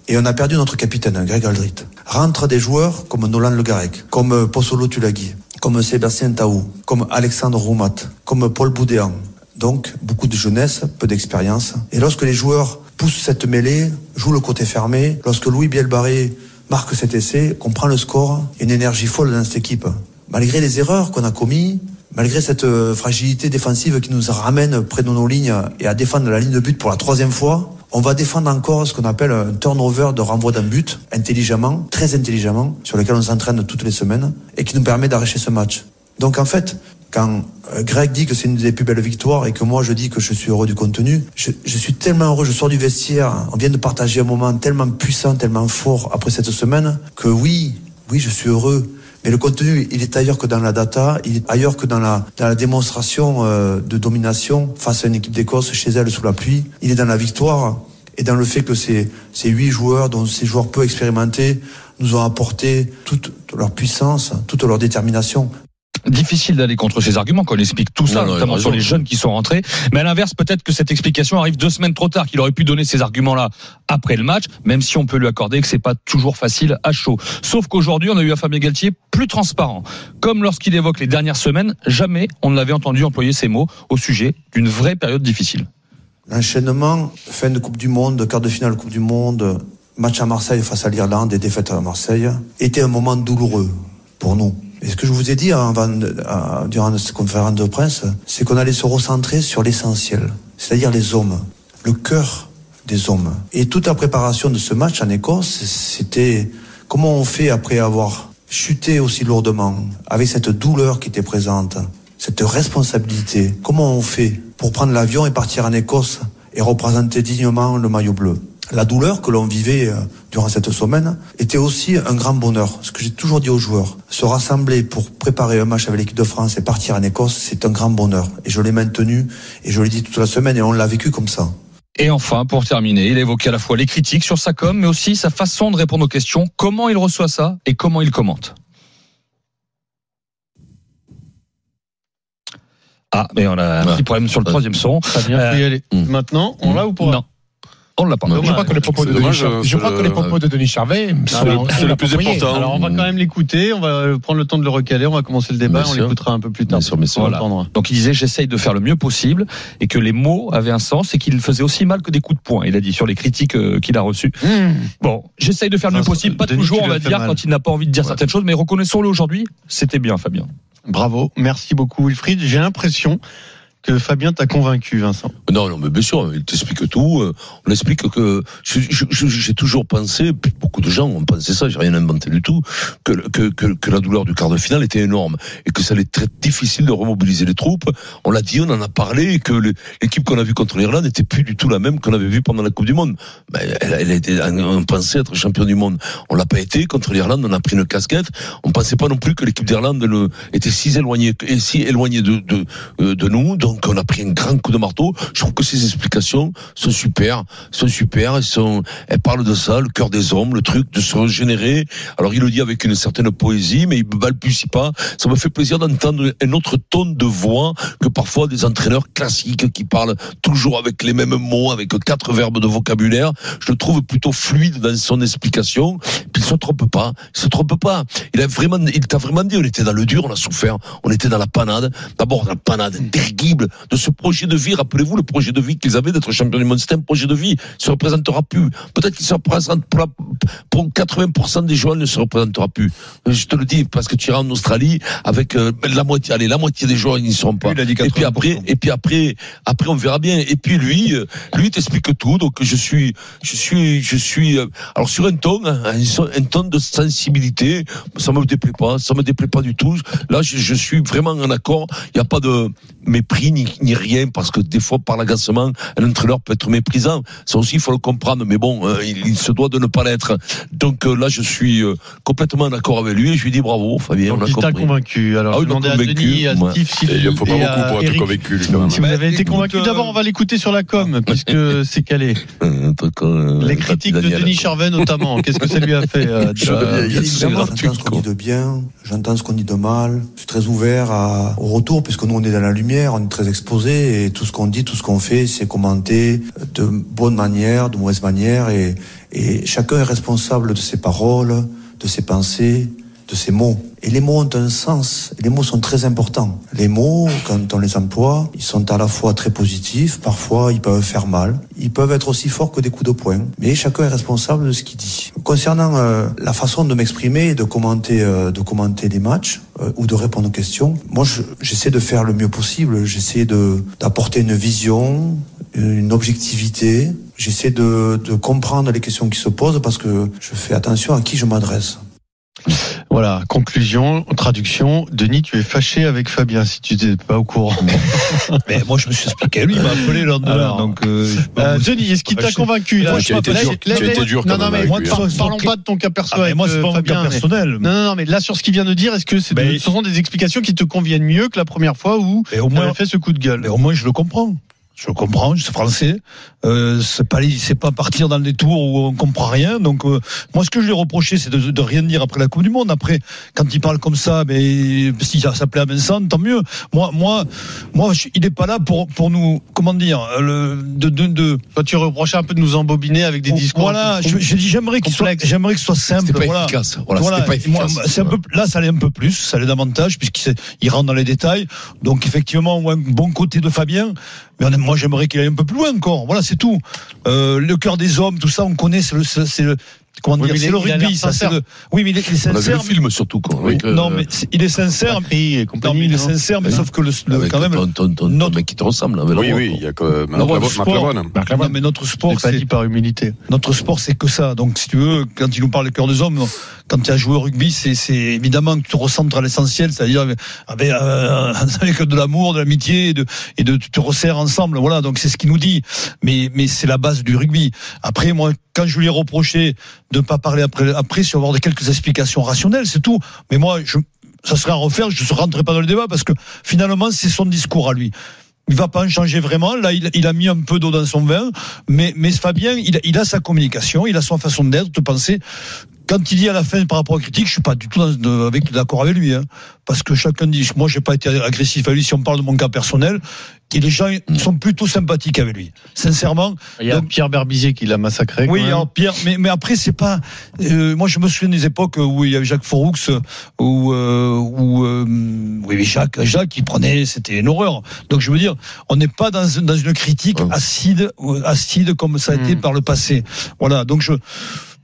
[0.08, 1.76] et on a perdu notre capitaine, Greg Aldrit.
[2.08, 7.60] Rentrent des joueurs comme Nolan Le Garec, comme Possolo Tulagi, comme Sébastien Taou, comme Alexandre
[7.60, 7.96] Roumat,
[8.26, 9.12] comme Paul Boudéan.
[9.56, 11.76] Donc, beaucoup de jeunesse, peu d'expérience.
[11.92, 16.36] Et lorsque les joueurs poussent cette mêlée, jouent le côté fermé, lorsque Louis Bielbarré
[16.72, 19.86] marque cet essai, qu'on prend le score, une énergie folle dans cette équipe.
[20.30, 21.78] Malgré les erreurs qu'on a commises,
[22.16, 26.30] malgré cette euh, fragilité défensive qui nous ramène près de nos lignes et à défendre
[26.30, 29.32] la ligne de but pour la troisième fois, on va défendre encore ce qu'on appelle
[29.32, 33.92] un turnover de renvoi d'un but, intelligemment, très intelligemment, sur lequel on s'entraîne toutes les
[33.92, 35.86] semaines et qui nous permet d'arracher ce match.
[36.20, 36.78] Donc en fait,
[37.12, 37.44] quand
[37.74, 40.10] euh, Greg dit que c'est une des plus belles victoires et que moi je dis
[40.10, 43.48] que je suis heureux du contenu, je, je suis tellement heureux, je sors du vestiaire,
[43.52, 47.76] on vient de partager un moment tellement puissant, tellement fort après cette semaine, que oui,
[48.10, 48.90] oui, je suis heureux.
[49.24, 52.00] Mais le contenu, il est ailleurs que dans la data, il est ailleurs que dans
[52.00, 56.24] la, dans la démonstration euh, de domination face à une équipe d'Écosse chez elle sous
[56.24, 56.64] la pluie.
[56.82, 57.80] Il est dans la victoire
[58.18, 61.62] et dans le fait que ces, ces huit joueurs, dont ces joueurs peu expérimentés,
[62.00, 65.52] nous ont apporté toute leur puissance, toute leur détermination.
[66.08, 69.04] Difficile d'aller contre ces arguments quand on explique tout ça, Non, notamment sur les jeunes
[69.04, 69.62] qui sont rentrés.
[69.94, 72.64] Mais à l'inverse, peut-être que cette explication arrive deux semaines trop tard, qu'il aurait pu
[72.64, 73.50] donner ces arguments-là
[73.88, 76.92] après le match, même si on peut lui accorder que c'est pas toujours facile à
[76.92, 77.18] chaud.
[77.42, 79.84] Sauf qu'aujourd'hui, on a eu un Fabien Galtier plus transparent.
[80.20, 83.98] Comme lorsqu'il évoque les dernières semaines, jamais on ne l'avait entendu employer ces mots au
[83.98, 85.68] sujet d'une vraie période difficile.
[86.30, 89.62] L'enchaînement, fin de Coupe du Monde, quart de finale Coupe du Monde,
[89.98, 92.30] match à Marseille face à l'Irlande et défaite à Marseille,
[92.60, 93.70] était un moment douloureux
[94.20, 94.56] pour nous.
[94.82, 98.46] Et ce que je vous ai dit avant, euh, durant cette conférence de presse, c'est
[98.46, 101.40] qu'on allait se recentrer sur l'essentiel, c'est-à-dire les hommes,
[101.84, 102.50] le cœur
[102.88, 103.34] des hommes.
[103.54, 106.50] Et toute la préparation de ce match en Écosse, c'était
[106.88, 109.76] comment on fait après avoir chuté aussi lourdement,
[110.08, 111.78] avec cette douleur qui était présente,
[112.18, 113.54] cette responsabilité.
[113.64, 116.22] Comment on fait pour prendre l'avion et partir en Écosse
[116.54, 118.42] et représenter dignement le maillot bleu
[118.74, 119.96] La douleur que l'on vivait euh,
[120.32, 122.80] durant cette semaine était aussi un grand bonheur.
[122.82, 126.16] Ce que j'ai toujours dit aux joueurs, se rassembler pour préparer un match avec l'équipe
[126.16, 128.30] de France et partir en Écosse, c'est un grand bonheur.
[128.46, 129.28] Et je l'ai maintenu
[129.66, 131.50] et je l'ai dit toute la semaine et on l'a vécu comme ça.
[132.00, 134.88] Et enfin, pour terminer, il évoquait à la fois les critiques sur sa com, mais
[134.88, 138.56] aussi sa façon de répondre aux questions, comment il reçoit ça et comment il commente.
[143.12, 145.02] Ah, mais on a un petit problème sur le troisième son.
[145.02, 145.84] Très bien, y aller.
[145.92, 147.08] Maintenant, on l'a ou pas?
[147.08, 147.26] Non.
[148.02, 148.28] On l'a pas.
[148.28, 150.68] Je crois que les propos de Denis Charvet, je crois que les propos de Denis
[150.68, 152.56] Charvet sont- le- sont c'est le plus important.
[152.56, 155.12] Alors on va quand même l'écouter, on va prendre le temps de le recaler, on
[155.12, 156.80] va commencer le débat, on l'écoutera un peu plus tard.
[156.80, 157.22] Bien sûr, bien sûr.
[157.22, 157.40] Voilà.
[157.74, 159.46] Donc il disait j'essaye de faire le mieux possible
[159.80, 162.38] et que les mots avaient un sens et qu'il faisait aussi mal que des coups
[162.38, 162.66] de poing.
[162.66, 164.32] Il a dit sur les critiques euh, qu'il a reçues.
[165.02, 167.28] Bon, j'essaye de faire le mieux possible, pas Denis, toujours on va dire mal.
[167.28, 170.48] quand il n'a pas envie de dire certaines choses, mais reconnaissons-le aujourd'hui, c'était bien Fabien.
[170.88, 172.40] Bravo, merci beaucoup Wilfried.
[172.42, 173.20] J'ai l'impression
[173.82, 175.32] que Fabien t'a convaincu, Vincent.
[175.52, 177.22] Non, non, mais bien sûr, il t'explique tout.
[177.22, 177.34] euh,
[177.68, 182.30] On explique que j'ai toujours pensé, beaucoup de gens ont pensé ça, j'ai rien inventé
[182.30, 182.62] du tout,
[183.04, 186.04] que, que, que, la douleur du quart de finale était énorme et que ça allait
[186.04, 187.90] être très difficile de remobiliser les troupes.
[188.24, 189.54] On l'a dit, on en a parlé, et que
[190.02, 192.42] l'équipe qu'on a vue contre l'Irlande n'était plus du tout la même qu'on avait vue
[192.42, 193.16] pendant la Coupe du Monde.
[193.52, 195.98] Ben, elle, elle était, on pensait être champion du monde.
[196.30, 196.86] On l'a pas été.
[196.86, 198.28] Contre l'Irlande, on a pris une casquette.
[198.64, 202.66] On pensait pas non plus que l'équipe d'Irlande était si éloignée, si éloignée de, de,
[203.02, 203.58] euh, de nous.
[203.72, 205.14] Donc, on a pris un grand coup de marteau.
[205.34, 208.36] Je trouve que ces explications sont super, sont super.
[208.36, 211.86] Elles sont, elles parlent de ça, le cœur des hommes, le truc de se régénérer.
[212.18, 214.92] Alors, il le dit avec une certaine poésie, mais il ne balbutie pas.
[215.18, 219.72] Ça me fait plaisir d'entendre un autre ton de voix que parfois des entraîneurs classiques
[219.72, 223.32] qui parlent toujours avec les mêmes mots, avec quatre verbes de vocabulaire.
[223.66, 225.98] Je le trouve plutôt fluide dans son explication.
[226.34, 227.14] Puis il se trompe pas.
[227.34, 228.04] Il se trompe pas.
[228.34, 230.78] Il a vraiment, il t'a vraiment dit, on était dans le dur, on a souffert.
[231.04, 231.94] On était dans la panade.
[232.18, 234.76] D'abord, la panade terrible de ce projet de vie.
[234.76, 236.80] Rappelez-vous le projet de vie qu'ils avaient d'être champion du monde.
[236.80, 237.52] C'était un projet de vie.
[237.80, 238.70] Il se représentera plus.
[238.94, 240.08] Peut-être qu'il se représente pour, la-
[240.70, 242.92] pour 80% des joueurs, il ne se représentera plus.
[243.28, 246.48] Je te le dis parce que tu iras en Australie avec euh, la moitié, allez,
[246.48, 247.70] la moitié des joueurs, ils n'y seront pas.
[248.06, 249.36] Et puis après, et puis après,
[249.66, 250.40] après, on verra bien.
[250.40, 252.38] Et puis lui, euh, lui t'explique tout.
[252.38, 254.58] Donc je suis, je suis, je suis.
[254.58, 257.86] euh, alors sur un ton, hein, un, ton de sensibilité,
[258.18, 259.98] ça me déplaît pas, ça me déplaît pas du tout.
[260.30, 261.88] Là, je, je suis vraiment en accord.
[262.08, 262.70] Il n'y a pas de
[263.06, 267.24] mépris ni, ni rien parce que des fois, par l'agacement, un entraîneur peut être méprisant.
[267.46, 268.46] Ça aussi, il faut le comprendre.
[268.46, 270.38] Mais bon, euh, il, il se doit de ne pas l'être.
[270.72, 274.00] Donc euh, là, je suis euh, complètement d'accord avec lui et je lui dis bravo,
[274.00, 274.34] Fabien.
[274.34, 274.82] on Donc a il t'a compris.
[274.84, 275.38] convaincu.
[275.38, 276.56] Alors Ah je oui, il m'a demandais à convaincu, Denis, à.
[276.72, 278.60] Steve, Sylvie Et il faut pas beaucoup pour être convaincu.
[278.64, 281.56] Si vous Bah, avez été convaincu, euh, d'abord on va l'écouter sur la com, puisque
[281.86, 282.34] c'est calé.
[283.62, 284.22] Les critiques de.
[284.22, 288.82] Denis Charvet notamment, qu'est-ce que ça lui a fait j'entends ce qu'on dit de bien,
[289.04, 290.22] j'entends ce qu'on dit de mal.
[290.36, 293.24] Je suis très ouvert à, au retour, puisque nous, on est dans la lumière, on
[293.24, 296.42] est très exposé, et tout ce qu'on dit, tout ce qu'on fait, c'est commenté
[296.74, 298.96] de bonne manière, de mauvaise manière, et,
[299.32, 301.68] et chacun est responsable de ses paroles,
[302.00, 302.88] de ses pensées,
[303.36, 303.78] ses mots.
[304.04, 306.60] Et les mots ont un sens, les mots sont très importants.
[306.74, 310.82] Les mots, quand on les emploie, ils sont à la fois très positifs, parfois ils
[310.82, 314.06] peuvent faire mal, ils peuvent être aussi forts que des coups de poing, mais chacun
[314.06, 315.32] est responsable de ce qu'il dit.
[315.44, 320.08] Concernant euh, la façon de m'exprimer de commenter, euh, de commenter les matchs euh, ou
[320.08, 323.46] de répondre aux questions, moi je- j'essaie de faire le mieux possible, j'essaie
[324.00, 325.38] d'apporter une vision,
[325.76, 331.14] une objectivité, j'essaie de comprendre les questions qui se posent parce que je fais attention
[331.14, 332.00] à qui je m'adresse.
[333.10, 335.06] Voilà, conclusion, traduction.
[335.12, 337.76] Denis, tu es fâché avec Fabien si tu n'étais pas au courant.
[338.68, 339.66] Mais moi, je me suis expliqué.
[339.66, 340.52] Lui, il m'a appelé lendemain.
[340.52, 341.26] Alors, donc, euh,
[341.58, 343.76] Euh, moi, Denis, est-ce qu'il Bah, t'a convaincu là Moi, Je tu as été dur-
[343.80, 345.28] tu as là, été dur Non, non, mais par- hein.
[345.38, 347.30] parlons pas de ton cas perso Ah, mais moi, c'est euh, pas mon cas mais-
[347.30, 347.78] personnel.
[347.80, 349.62] Non, non, non, mais là, sur ce qu'il vient de dire, est-ce que c'est de-
[349.62, 352.60] Mais- ce sont des explications qui te conviennent mieux que la première fois où Et
[352.60, 354.56] au fait ce coup de gueule Mais au moins, je le comprends.
[355.04, 356.18] Je comprends, je suis français.
[356.64, 359.80] Euh, c'est pas, c'est pas partir dans des tours où on comprend rien.
[359.80, 360.20] Donc, euh,
[360.54, 362.62] moi, ce que je lui ai reproché, c'est de, de rien dire après la Coupe
[362.62, 362.92] du Monde.
[362.92, 363.20] Après,
[363.56, 366.62] quand il parle comme ça, mais si ça, plaît à Vincent, tant mieux.
[366.94, 367.46] Moi, moi,
[367.96, 371.58] moi, je- il est pas là pour, pour nous, comment dire, le, de, de, de
[371.74, 373.82] Toi, tu reprochais un peu de nous embobiner avec des discours.
[373.84, 376.32] Voilà, je, je dis j'aimerais qu'il soit, j'aimerais que ce soit simple.
[376.34, 376.66] Pas voilà.
[376.66, 377.00] efficace.
[377.08, 378.08] Voilà, c'était pas Moi, efficace.
[378.08, 380.90] c'est un peu, là, ça allait un peu plus, ça allait davantage, puisqu'il s'est- il
[380.92, 381.66] rentre dans les détails.
[382.04, 384.14] Donc, effectivement, on voit un bon côté de Fabien.
[384.62, 386.26] Mais on- moi, j'aimerais qu'il aille un peu plus loin encore.
[386.26, 386.80] Voilà, c'est tout.
[387.28, 389.76] Euh, le cœur des hommes, tout ça, on connaît, c'est le, c'est c'est le,
[390.24, 391.52] comment Oui, dire, mais c'est il le est- rugby, ça, c'est sincère.
[391.52, 392.78] le, oui, mais il est, il est On a vu sincère.
[392.78, 393.60] le film surtout quoi.
[393.64, 395.20] avec, euh, non, mais c'est- il est sincère.
[395.32, 396.76] Et Non, mais il est sincère, mais Oui.
[396.76, 399.18] sauf que le, le- quand même, ton, ton, ton, ton mec qui te ressemble.
[399.18, 399.78] là, avec Oui, oui, quoi.
[399.78, 401.72] il y a que Marc notre Lavoine.
[401.72, 403.34] mais notre sport, C'est pas dit par humilité.
[403.50, 404.54] notre sport, c'est que ça.
[404.56, 406.46] Donc, si tu veux, quand il nous parle de cœur des hommes,
[406.92, 410.22] quand tu as joué au rugby, c'est, évidemment que tu te recentres à l'essentiel, c'est-à-dire
[410.22, 410.38] avec,
[410.68, 413.26] avec, euh, de l'amour, de l'amitié et de,
[413.58, 414.78] et de te resserres ensemble.
[414.78, 415.00] Voilà.
[415.00, 415.84] Donc, c'est ce qu'il nous dit.
[416.22, 417.72] Mais, mais c'est la base du rugby.
[418.04, 419.76] Après, moi, quand je lui ai reproché
[420.12, 423.20] de ne pas parler après, après, sur avoir de quelques explications rationnelles, c'est tout.
[423.50, 423.98] Mais moi, je,
[424.44, 427.30] ça serait à refaire, je ne rentrerai pas dans le débat parce que finalement, c'est
[427.30, 428.12] son discours à lui.
[428.68, 429.76] Il va pas en changer vraiment.
[429.76, 431.52] Là, il, a mis un peu d'eau dans son vin,
[431.90, 435.40] mais, mais Fabien, il, il a sa communication, il a son façon d'être, de penser.
[436.08, 438.02] Quand il dit à la fin par rapport aux critiques, je suis pas du tout
[438.72, 439.44] d'accord avec lui, hein,
[439.86, 440.68] parce que chacun dit.
[440.76, 442.04] Moi, j'ai pas été agressif à lui.
[442.04, 443.20] Si on parle de mon cas personnel,
[443.74, 445.72] et les gens sont plutôt sympathiques avec lui.
[445.94, 446.56] Sincèrement.
[446.80, 448.48] Il y a Donc, Pierre Berbizier qui l'a massacré.
[448.50, 450.20] oui, alors Pierre, mais, mais après c'est pas.
[450.62, 452.92] euh, moi, je me souviens des époques où il y avait Jacques Foroux,
[453.60, 457.82] où, euh, où euh, oui, mais Jacques, Jacques, qui prenait, c'était une horreur.
[458.10, 458.56] Donc je veux dire,
[458.90, 461.12] on n'est pas dans, dans une critique acide,
[461.46, 463.24] acide comme ça a été par le passé.
[463.60, 463.86] Voilà.
[463.86, 464.14] Donc je,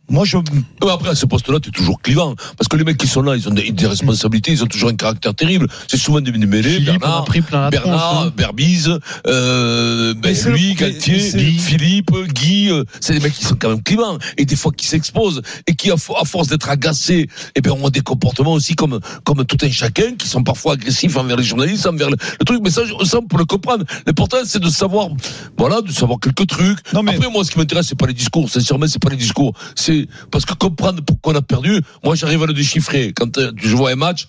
[0.09, 0.37] moi je.
[0.37, 2.35] Ouais, après, à ce poste-là, tu es toujours clivant.
[2.57, 4.89] Parce que les mecs qui sont là, ils ont des, des responsabilités, ils ont toujours
[4.89, 5.67] un caractère terrible.
[5.87, 6.79] C'est souvent des mêlés.
[6.79, 8.33] Bernard, pris plein la Bernard, tronche, hein.
[8.35, 13.55] Berbise, euh, ben, Mais lui, Galtier, mais Philippe, Guy, euh, c'est des mecs qui sont
[13.59, 14.17] quand même clivants.
[14.37, 15.41] Et des fois qui s'exposent.
[15.67, 18.99] Et qui, à, fo- à force d'être agacés, eh ben, ont des comportements aussi comme,
[19.23, 22.59] comme tout un chacun, qui sont parfois agressifs envers les journalistes, envers le, le truc.
[22.63, 23.83] Mais ça, ça, on peut le comprendre.
[24.05, 25.09] L'important, c'est de savoir,
[25.57, 26.77] voilà, de savoir quelques trucs.
[26.93, 28.49] Non, mais- Après, moi, ce qui m'intéresse, c'est pas les discours.
[28.49, 29.53] Sincèrement, c'est pas les discours.
[29.75, 29.96] C'est
[30.31, 33.13] parce que comprendre pourquoi on a perdu, moi, j'arrive à le déchiffrer.
[33.13, 34.27] Quand euh, je vois un match,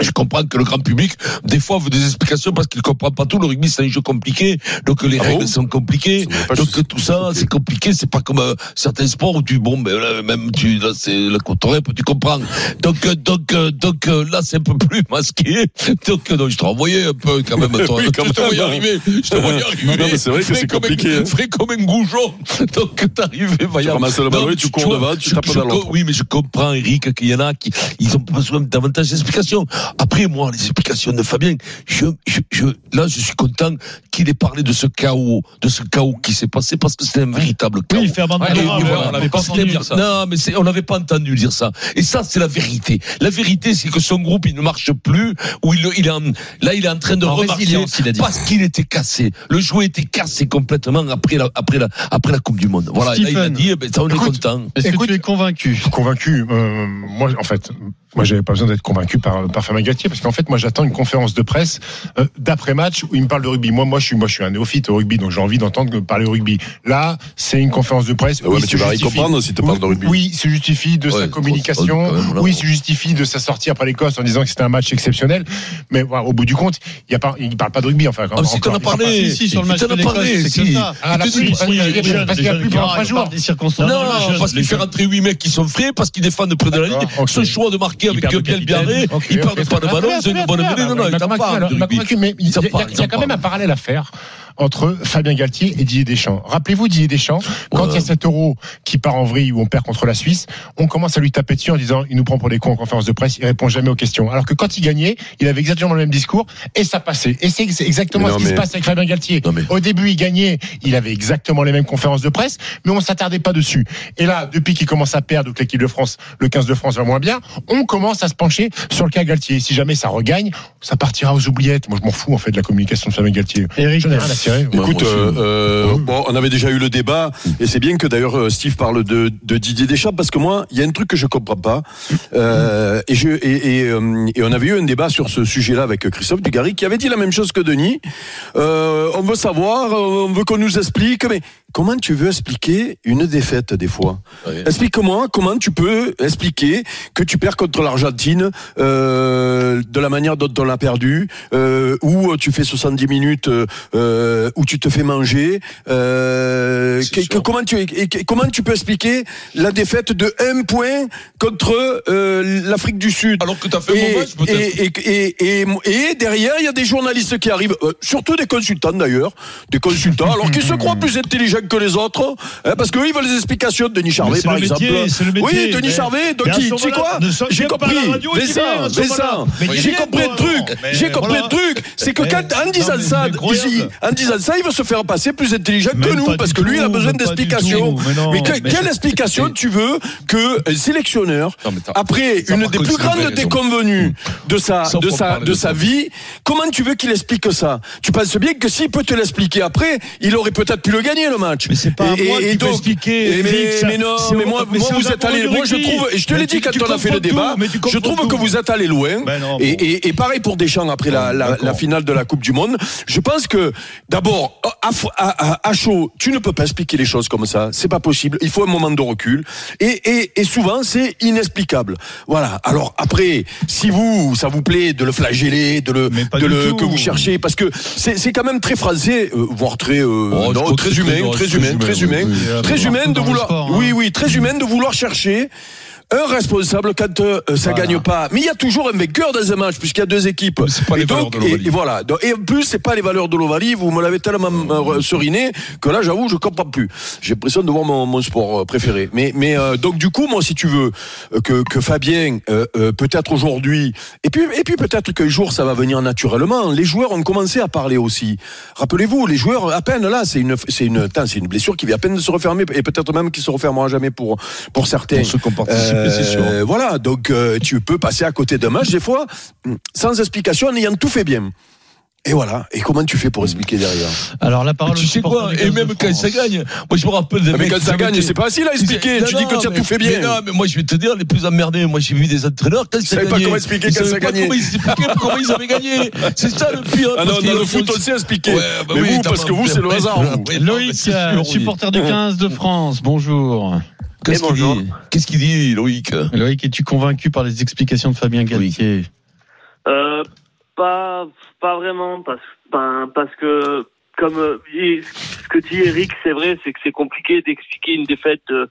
[0.00, 1.12] je comprends que le grand public,
[1.44, 3.38] des fois, veut des explications parce qu'il comprend pas tout.
[3.38, 4.58] Le rugby, c'est un jeu compliqué.
[4.86, 6.26] Donc, les Ah règles bon sont compliquées.
[6.56, 7.92] Donc, tout ça, c'est compliqué.
[7.92, 11.18] C'est pas comme euh, certains sports où tu, bon, ben, là, même tu, là, c'est
[11.28, 11.58] la côte
[11.96, 12.38] tu comprends.
[12.82, 15.66] Donc, euh, donc, euh, donc, euh, là, c'est un peu plus masqué.
[16.06, 17.86] Donc, euh, donc, je te renvoyais un peu, quand même, toi.
[17.98, 19.00] Oui, quand je te voyais arriver.
[19.06, 20.16] Je te voyais arriver.
[20.16, 21.24] C'est vrai que c'est comme un- compliqué, hein.
[21.24, 22.34] Frais comme un goujon.
[22.74, 23.94] Donc, t'arrivais, voyons.
[23.94, 25.88] ramasses le ballon Non, et tu cours devant, tu tapes dans.
[25.90, 29.66] Oui, mais je comprends, Eric, qu'il y en a qui, ils ont besoin davantage d'explications.
[29.98, 31.54] Après, moi, les explications de Fabien,
[31.86, 33.74] je, je, je, là, je suis content
[34.10, 37.22] qu'il ait parlé de ce chaos, de ce chaos qui s'est passé parce que c'était
[37.22, 38.00] un véritable chaos.
[38.00, 39.96] Oui, il fait abandonner Laurent, voilà, on l'avait pas entendu dire ça.
[39.96, 41.70] Non, mais c'est, on n'avait pas entendu dire ça.
[41.96, 43.00] Et ça, c'est la vérité.
[43.20, 45.34] La vérité, c'est que son groupe, il ne marche plus,
[45.64, 46.20] ou il, il est en,
[46.62, 47.74] là, il est en train de En dit.
[48.18, 49.30] parce qu'il était cassé.
[49.50, 52.90] Le jouet était cassé complètement après la, après la, après la Coupe du Monde.
[52.92, 53.12] Voilà.
[53.12, 53.52] Là, il a Stephen.
[53.54, 54.62] dit, eh ben, ça, on est content.
[54.74, 55.80] Est-ce que tu es convaincu?
[55.90, 56.44] Convaincu.
[56.50, 57.70] euh, moi, en fait,
[58.16, 60.84] moi, j'avais pas besoin d'être convaincu par, par Fabien Galtier parce qu'en fait, moi, j'attends
[60.84, 61.78] une conférence de presse
[62.18, 63.70] euh, d'après match où il me parle de rugby.
[63.70, 66.00] Moi, moi, je suis, moi, je suis un néophyte au rugby, donc j'ai envie d'entendre
[66.00, 66.58] parler au rugby.
[66.84, 68.40] Là, c'est une conférence de presse.
[68.40, 69.14] Ouais, où mais il tu vas y justifie.
[69.16, 70.06] comprendre si tu parles de rugby.
[70.06, 72.12] Oui, il se justifie de Ouais, sa communication.
[72.12, 74.68] là, oui, il se justifie de sa sortie après l'Écosse en disant que c'était un
[74.68, 75.44] match exceptionnel.
[75.90, 76.78] Mais voilà, au bout du compte,
[77.08, 78.08] il y a pas, il parle pas de rugby.
[78.08, 79.30] Enfin, Ah, mais si t'en as parle parlé.
[79.30, 80.94] Si, si, sur le match de a l'Écosse, parlé, c'est ça.
[81.02, 81.84] Ah, parce qu'il y a-
[82.54, 83.28] qu'il plus pendant trois jours.
[83.28, 83.88] des circonstances.
[83.90, 84.00] Non,
[84.38, 86.88] parce qu'il fait rentrer 8 mecs qui sont frais, parce qu'ils défendent près de la
[86.88, 87.08] ligne.
[87.26, 88.20] Ce choix de marquer avec.
[88.66, 90.70] Biarré, Ok, ils ok, perdent pas de ballon, bien, ils ont une très bonne bien,
[90.70, 90.82] mêlée.
[90.88, 91.12] Non, non, il il
[92.40, 94.10] il y a- il il quand même un parallèle à faire
[94.60, 96.42] entre Fabien Galtier et Didier Deschamps.
[96.44, 97.38] Rappelez-vous Didier Deschamps,
[97.70, 100.14] quand il y a cet euro qui part en vrille où on perd contre la
[100.14, 100.46] Suisse,
[100.76, 102.76] on commence à lui taper dessus en disant il nous prend pour des cons en
[102.76, 104.30] conférence de presse, il répond jamais aux questions.
[104.32, 106.44] Alors que quand il gagnait, il avait exactement le même discours
[106.74, 107.36] et ça passait.
[107.40, 109.40] Et c'est exactement ce qui se passe avec Fabien Galtier.
[109.44, 112.90] Non, mais- Au début, il gagnait, il avait exactement les mêmes conférences de presse, mais
[112.90, 113.84] on s'attardait pas dessus.
[114.16, 116.96] Et là, depuis qu'il commence à perdre, donc l'équipe de France, le 15 de France
[116.96, 117.38] va moins bien,
[117.68, 119.58] on commence à se pencher sur le cas Galtier.
[119.58, 121.88] Si jamais ça regagne, ça partira aux oubliettes.
[121.88, 123.66] Moi, je m'en fous en fait de la communication de Fabien Galtier.
[123.76, 124.68] Eric, J'en ai rien à cirer.
[124.72, 128.38] Écoute, euh, euh, bon, on avait déjà eu le débat, et c'est bien que d'ailleurs
[128.38, 131.08] euh, Steve parle de, de Didier Deschamps, parce que moi, il y a un truc
[131.08, 131.82] que je comprends pas,
[132.34, 135.82] euh, et, je, et, et, euh, et on avait eu un débat sur ce sujet-là
[135.82, 138.00] avec Christophe Dugarry, qui avait dit la même chose que Denis.
[138.56, 141.40] Euh, on veut savoir, on veut qu'on nous explique, mais
[141.72, 144.62] comment tu veux expliquer une défaite des fois Ouais.
[144.66, 146.82] Explique-moi comment tu peux expliquer
[147.14, 152.36] que tu perds contre l'Argentine euh, de la manière dont on l'a perdu, euh, où
[152.36, 153.48] tu fais 70 minutes,
[153.94, 155.60] euh, où tu te fais manger.
[155.88, 160.62] Euh, que- que- comment tu et que- comment tu peux expliquer la défaite de un
[160.62, 161.06] point
[161.38, 162.02] contre
[162.68, 164.58] l'Afrique du Sud Alors que t'as fait un et, match, peut-être.
[164.60, 168.46] et, et, et, et, et derrière, il y a des journalistes qui arrivent, surtout des
[168.46, 169.32] consultants d'ailleurs,
[169.70, 172.34] des consultants, alors qu'ils se croient plus intelligents que les autres,
[172.64, 173.88] hein, parce qu'eux, ils veulent des explications.
[173.88, 174.84] Denis Charvet, par exemple.
[175.42, 177.18] Oui, Denis Charvet, donc tu sais quoi
[177.50, 177.96] J'ai compris.
[178.34, 180.78] Vincent, Vincent, j'ai compris un truc.
[180.92, 181.82] J'ai compris un truc.
[181.96, 183.26] C'est que quand, en disant ça,
[184.02, 186.78] en disant ça, il veut se faire passer plus intelligent que nous, parce que lui,
[186.78, 187.96] il a besoin d'explications.
[188.32, 191.52] Mais quelle explication tu veux que un sélectionneur,
[191.94, 194.14] après une des plus grandes déconvenues
[194.48, 196.08] de sa, de sa, de sa vie,
[196.44, 197.80] comment tu veux qu'il explique ça?
[198.02, 201.28] Tu penses bien que s'il peut te l'expliquer après, il aurait peut-être pu le gagner
[201.28, 201.47] le match.
[201.68, 203.42] Mais c'est pas à moi peut expliquer.
[203.84, 205.46] Mais non, mais moi, vous êtes allé.
[205.48, 207.56] Moi, je trouve, et je te l'ai dit quand on a fait le débat,
[207.90, 209.24] je trouve que vous êtes allé loin.
[209.60, 212.76] Et pareil pour Deschamps après la finale de la Coupe du Monde.
[213.06, 213.72] Je pense que
[214.08, 217.70] d'abord, à chaud, tu ne peux pas expliquer les choses comme ça.
[217.72, 218.38] C'est pas possible.
[218.40, 219.44] Il faut un moment de recul.
[219.80, 221.94] Et souvent, c'est inexplicable.
[222.26, 222.60] Voilà.
[222.64, 226.84] Alors après, si vous, ça vous plaît de le flageller, de le, de le que
[226.84, 230.74] vous cherchez, parce que c'est quand même très français, euh, voire très, euh, Oh, non,
[230.74, 232.84] très humain, très- très humain, très humain, oui, oui, très oui.
[232.86, 233.66] humain de vouloir, hein.
[233.72, 235.48] oui, oui, très humain de vouloir chercher.
[236.10, 237.86] Un responsable quand euh, ça Voilà.
[237.86, 238.28] gagne pas.
[238.32, 240.62] Mais il y a toujours un vainqueur dans un match puisqu'il y a deux équipes.
[240.88, 242.00] pas et les valeurs donc, de et, et voilà.
[242.22, 243.74] Et en plus, c'est pas les valeurs de l'Ovalie.
[243.74, 245.52] Vous me l'avez tellement euh, seriné
[245.82, 246.88] que là, j'avoue, je comprends plus.
[247.20, 249.10] J'ai l'impression de voir mon, mon sport euh, préféré.
[249.12, 250.92] Mais, mais euh, donc du coup, moi, si tu veux
[251.34, 253.92] euh, que, que Fabien, euh, euh, peut-être aujourd'hui,
[254.24, 256.70] et puis, et puis peut-être qu'un jour, ça va venir naturellement.
[256.72, 258.38] Les joueurs ont commencé à parler aussi.
[258.76, 261.96] Rappelez-vous, les joueurs, à peine là, c'est une, c'est une, c'est une blessure qui vient
[261.96, 264.38] à peine de se refermer et peut-être même qui se refermera jamais pour
[264.72, 265.18] pour certains.
[265.18, 266.40] Pour ceux qui ont participé, c'est sûr.
[266.42, 269.26] Euh, Voilà, donc euh, tu peux passer à côté d'un match des fois
[269.94, 271.50] sans explication en ayant tout fait bien.
[272.26, 272.66] Et voilà.
[272.72, 274.08] Et comment tu fais pour expliquer derrière
[274.40, 276.32] Alors la parole Tu sais quoi Et 15 de même quand ça France.
[276.34, 278.68] gagne, moi je me rappelle des Ah, mais mecs quand ça gagne, c'est pas facile
[278.68, 279.20] à expliquer.
[279.20, 280.10] Non, Tu dis que tu as tout fait bien.
[280.10, 282.44] Mais non, mais moi je vais te dire, les plus emmerdés, moi j'ai vu des
[282.44, 283.44] entraîneurs quand ça savais pas gagnait.
[283.44, 284.48] comment expliquer quand ça savaient pas gagnait.
[284.48, 286.10] Comment ils expliquaient comment ils avaient gagné.
[286.34, 287.10] C'est ça le pire.
[287.18, 288.52] Ah non, dans le foot, on sait expliquer.
[288.54, 290.20] Ouais, bah mais oui, vous, parce que vous, c'est le hasard.
[290.60, 290.94] Loïc,
[291.44, 293.78] supporter du 15 de France, bonjour.
[294.24, 298.44] Qu'est-ce qu'il dit Qu'est-ce qu'il dit, Loïc Loïc, es-tu convaincu par les explications de Fabien
[298.44, 299.04] Galtier
[299.86, 300.22] Euh,
[300.76, 301.26] pas,
[301.60, 302.40] pas vraiment, parce,
[302.70, 307.42] ben, parce que, comme euh, ce que dit Eric, c'est vrai, c'est que c'est compliqué
[307.42, 308.68] d'expliquer une défaite, de,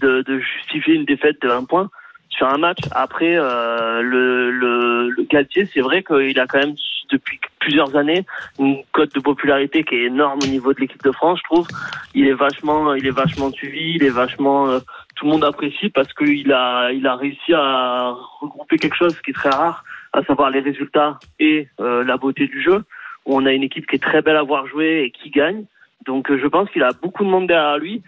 [0.00, 1.88] de, de justifier une défaite de un point
[2.30, 2.80] sur un match.
[2.90, 6.74] Après, euh, le, le, le Galtier, c'est vrai qu'il a quand même,
[7.10, 8.24] depuis plusieurs années,
[8.58, 11.66] une cote de popularité qui est énorme au niveau de l'équipe de France, je trouve.
[12.14, 14.78] Il est vachement, il est vachement suivi, il est vachement, euh,
[15.16, 19.30] tout le monde apprécie parce qu'il a, il a réussi à regrouper quelque chose qui
[19.30, 22.84] est très rare à savoir les résultats et euh, la beauté du jeu.
[23.26, 25.64] On a une équipe qui est très belle à voir jouer et qui gagne.
[26.04, 28.02] Donc euh, je pense qu'il a beaucoup de monde derrière lui.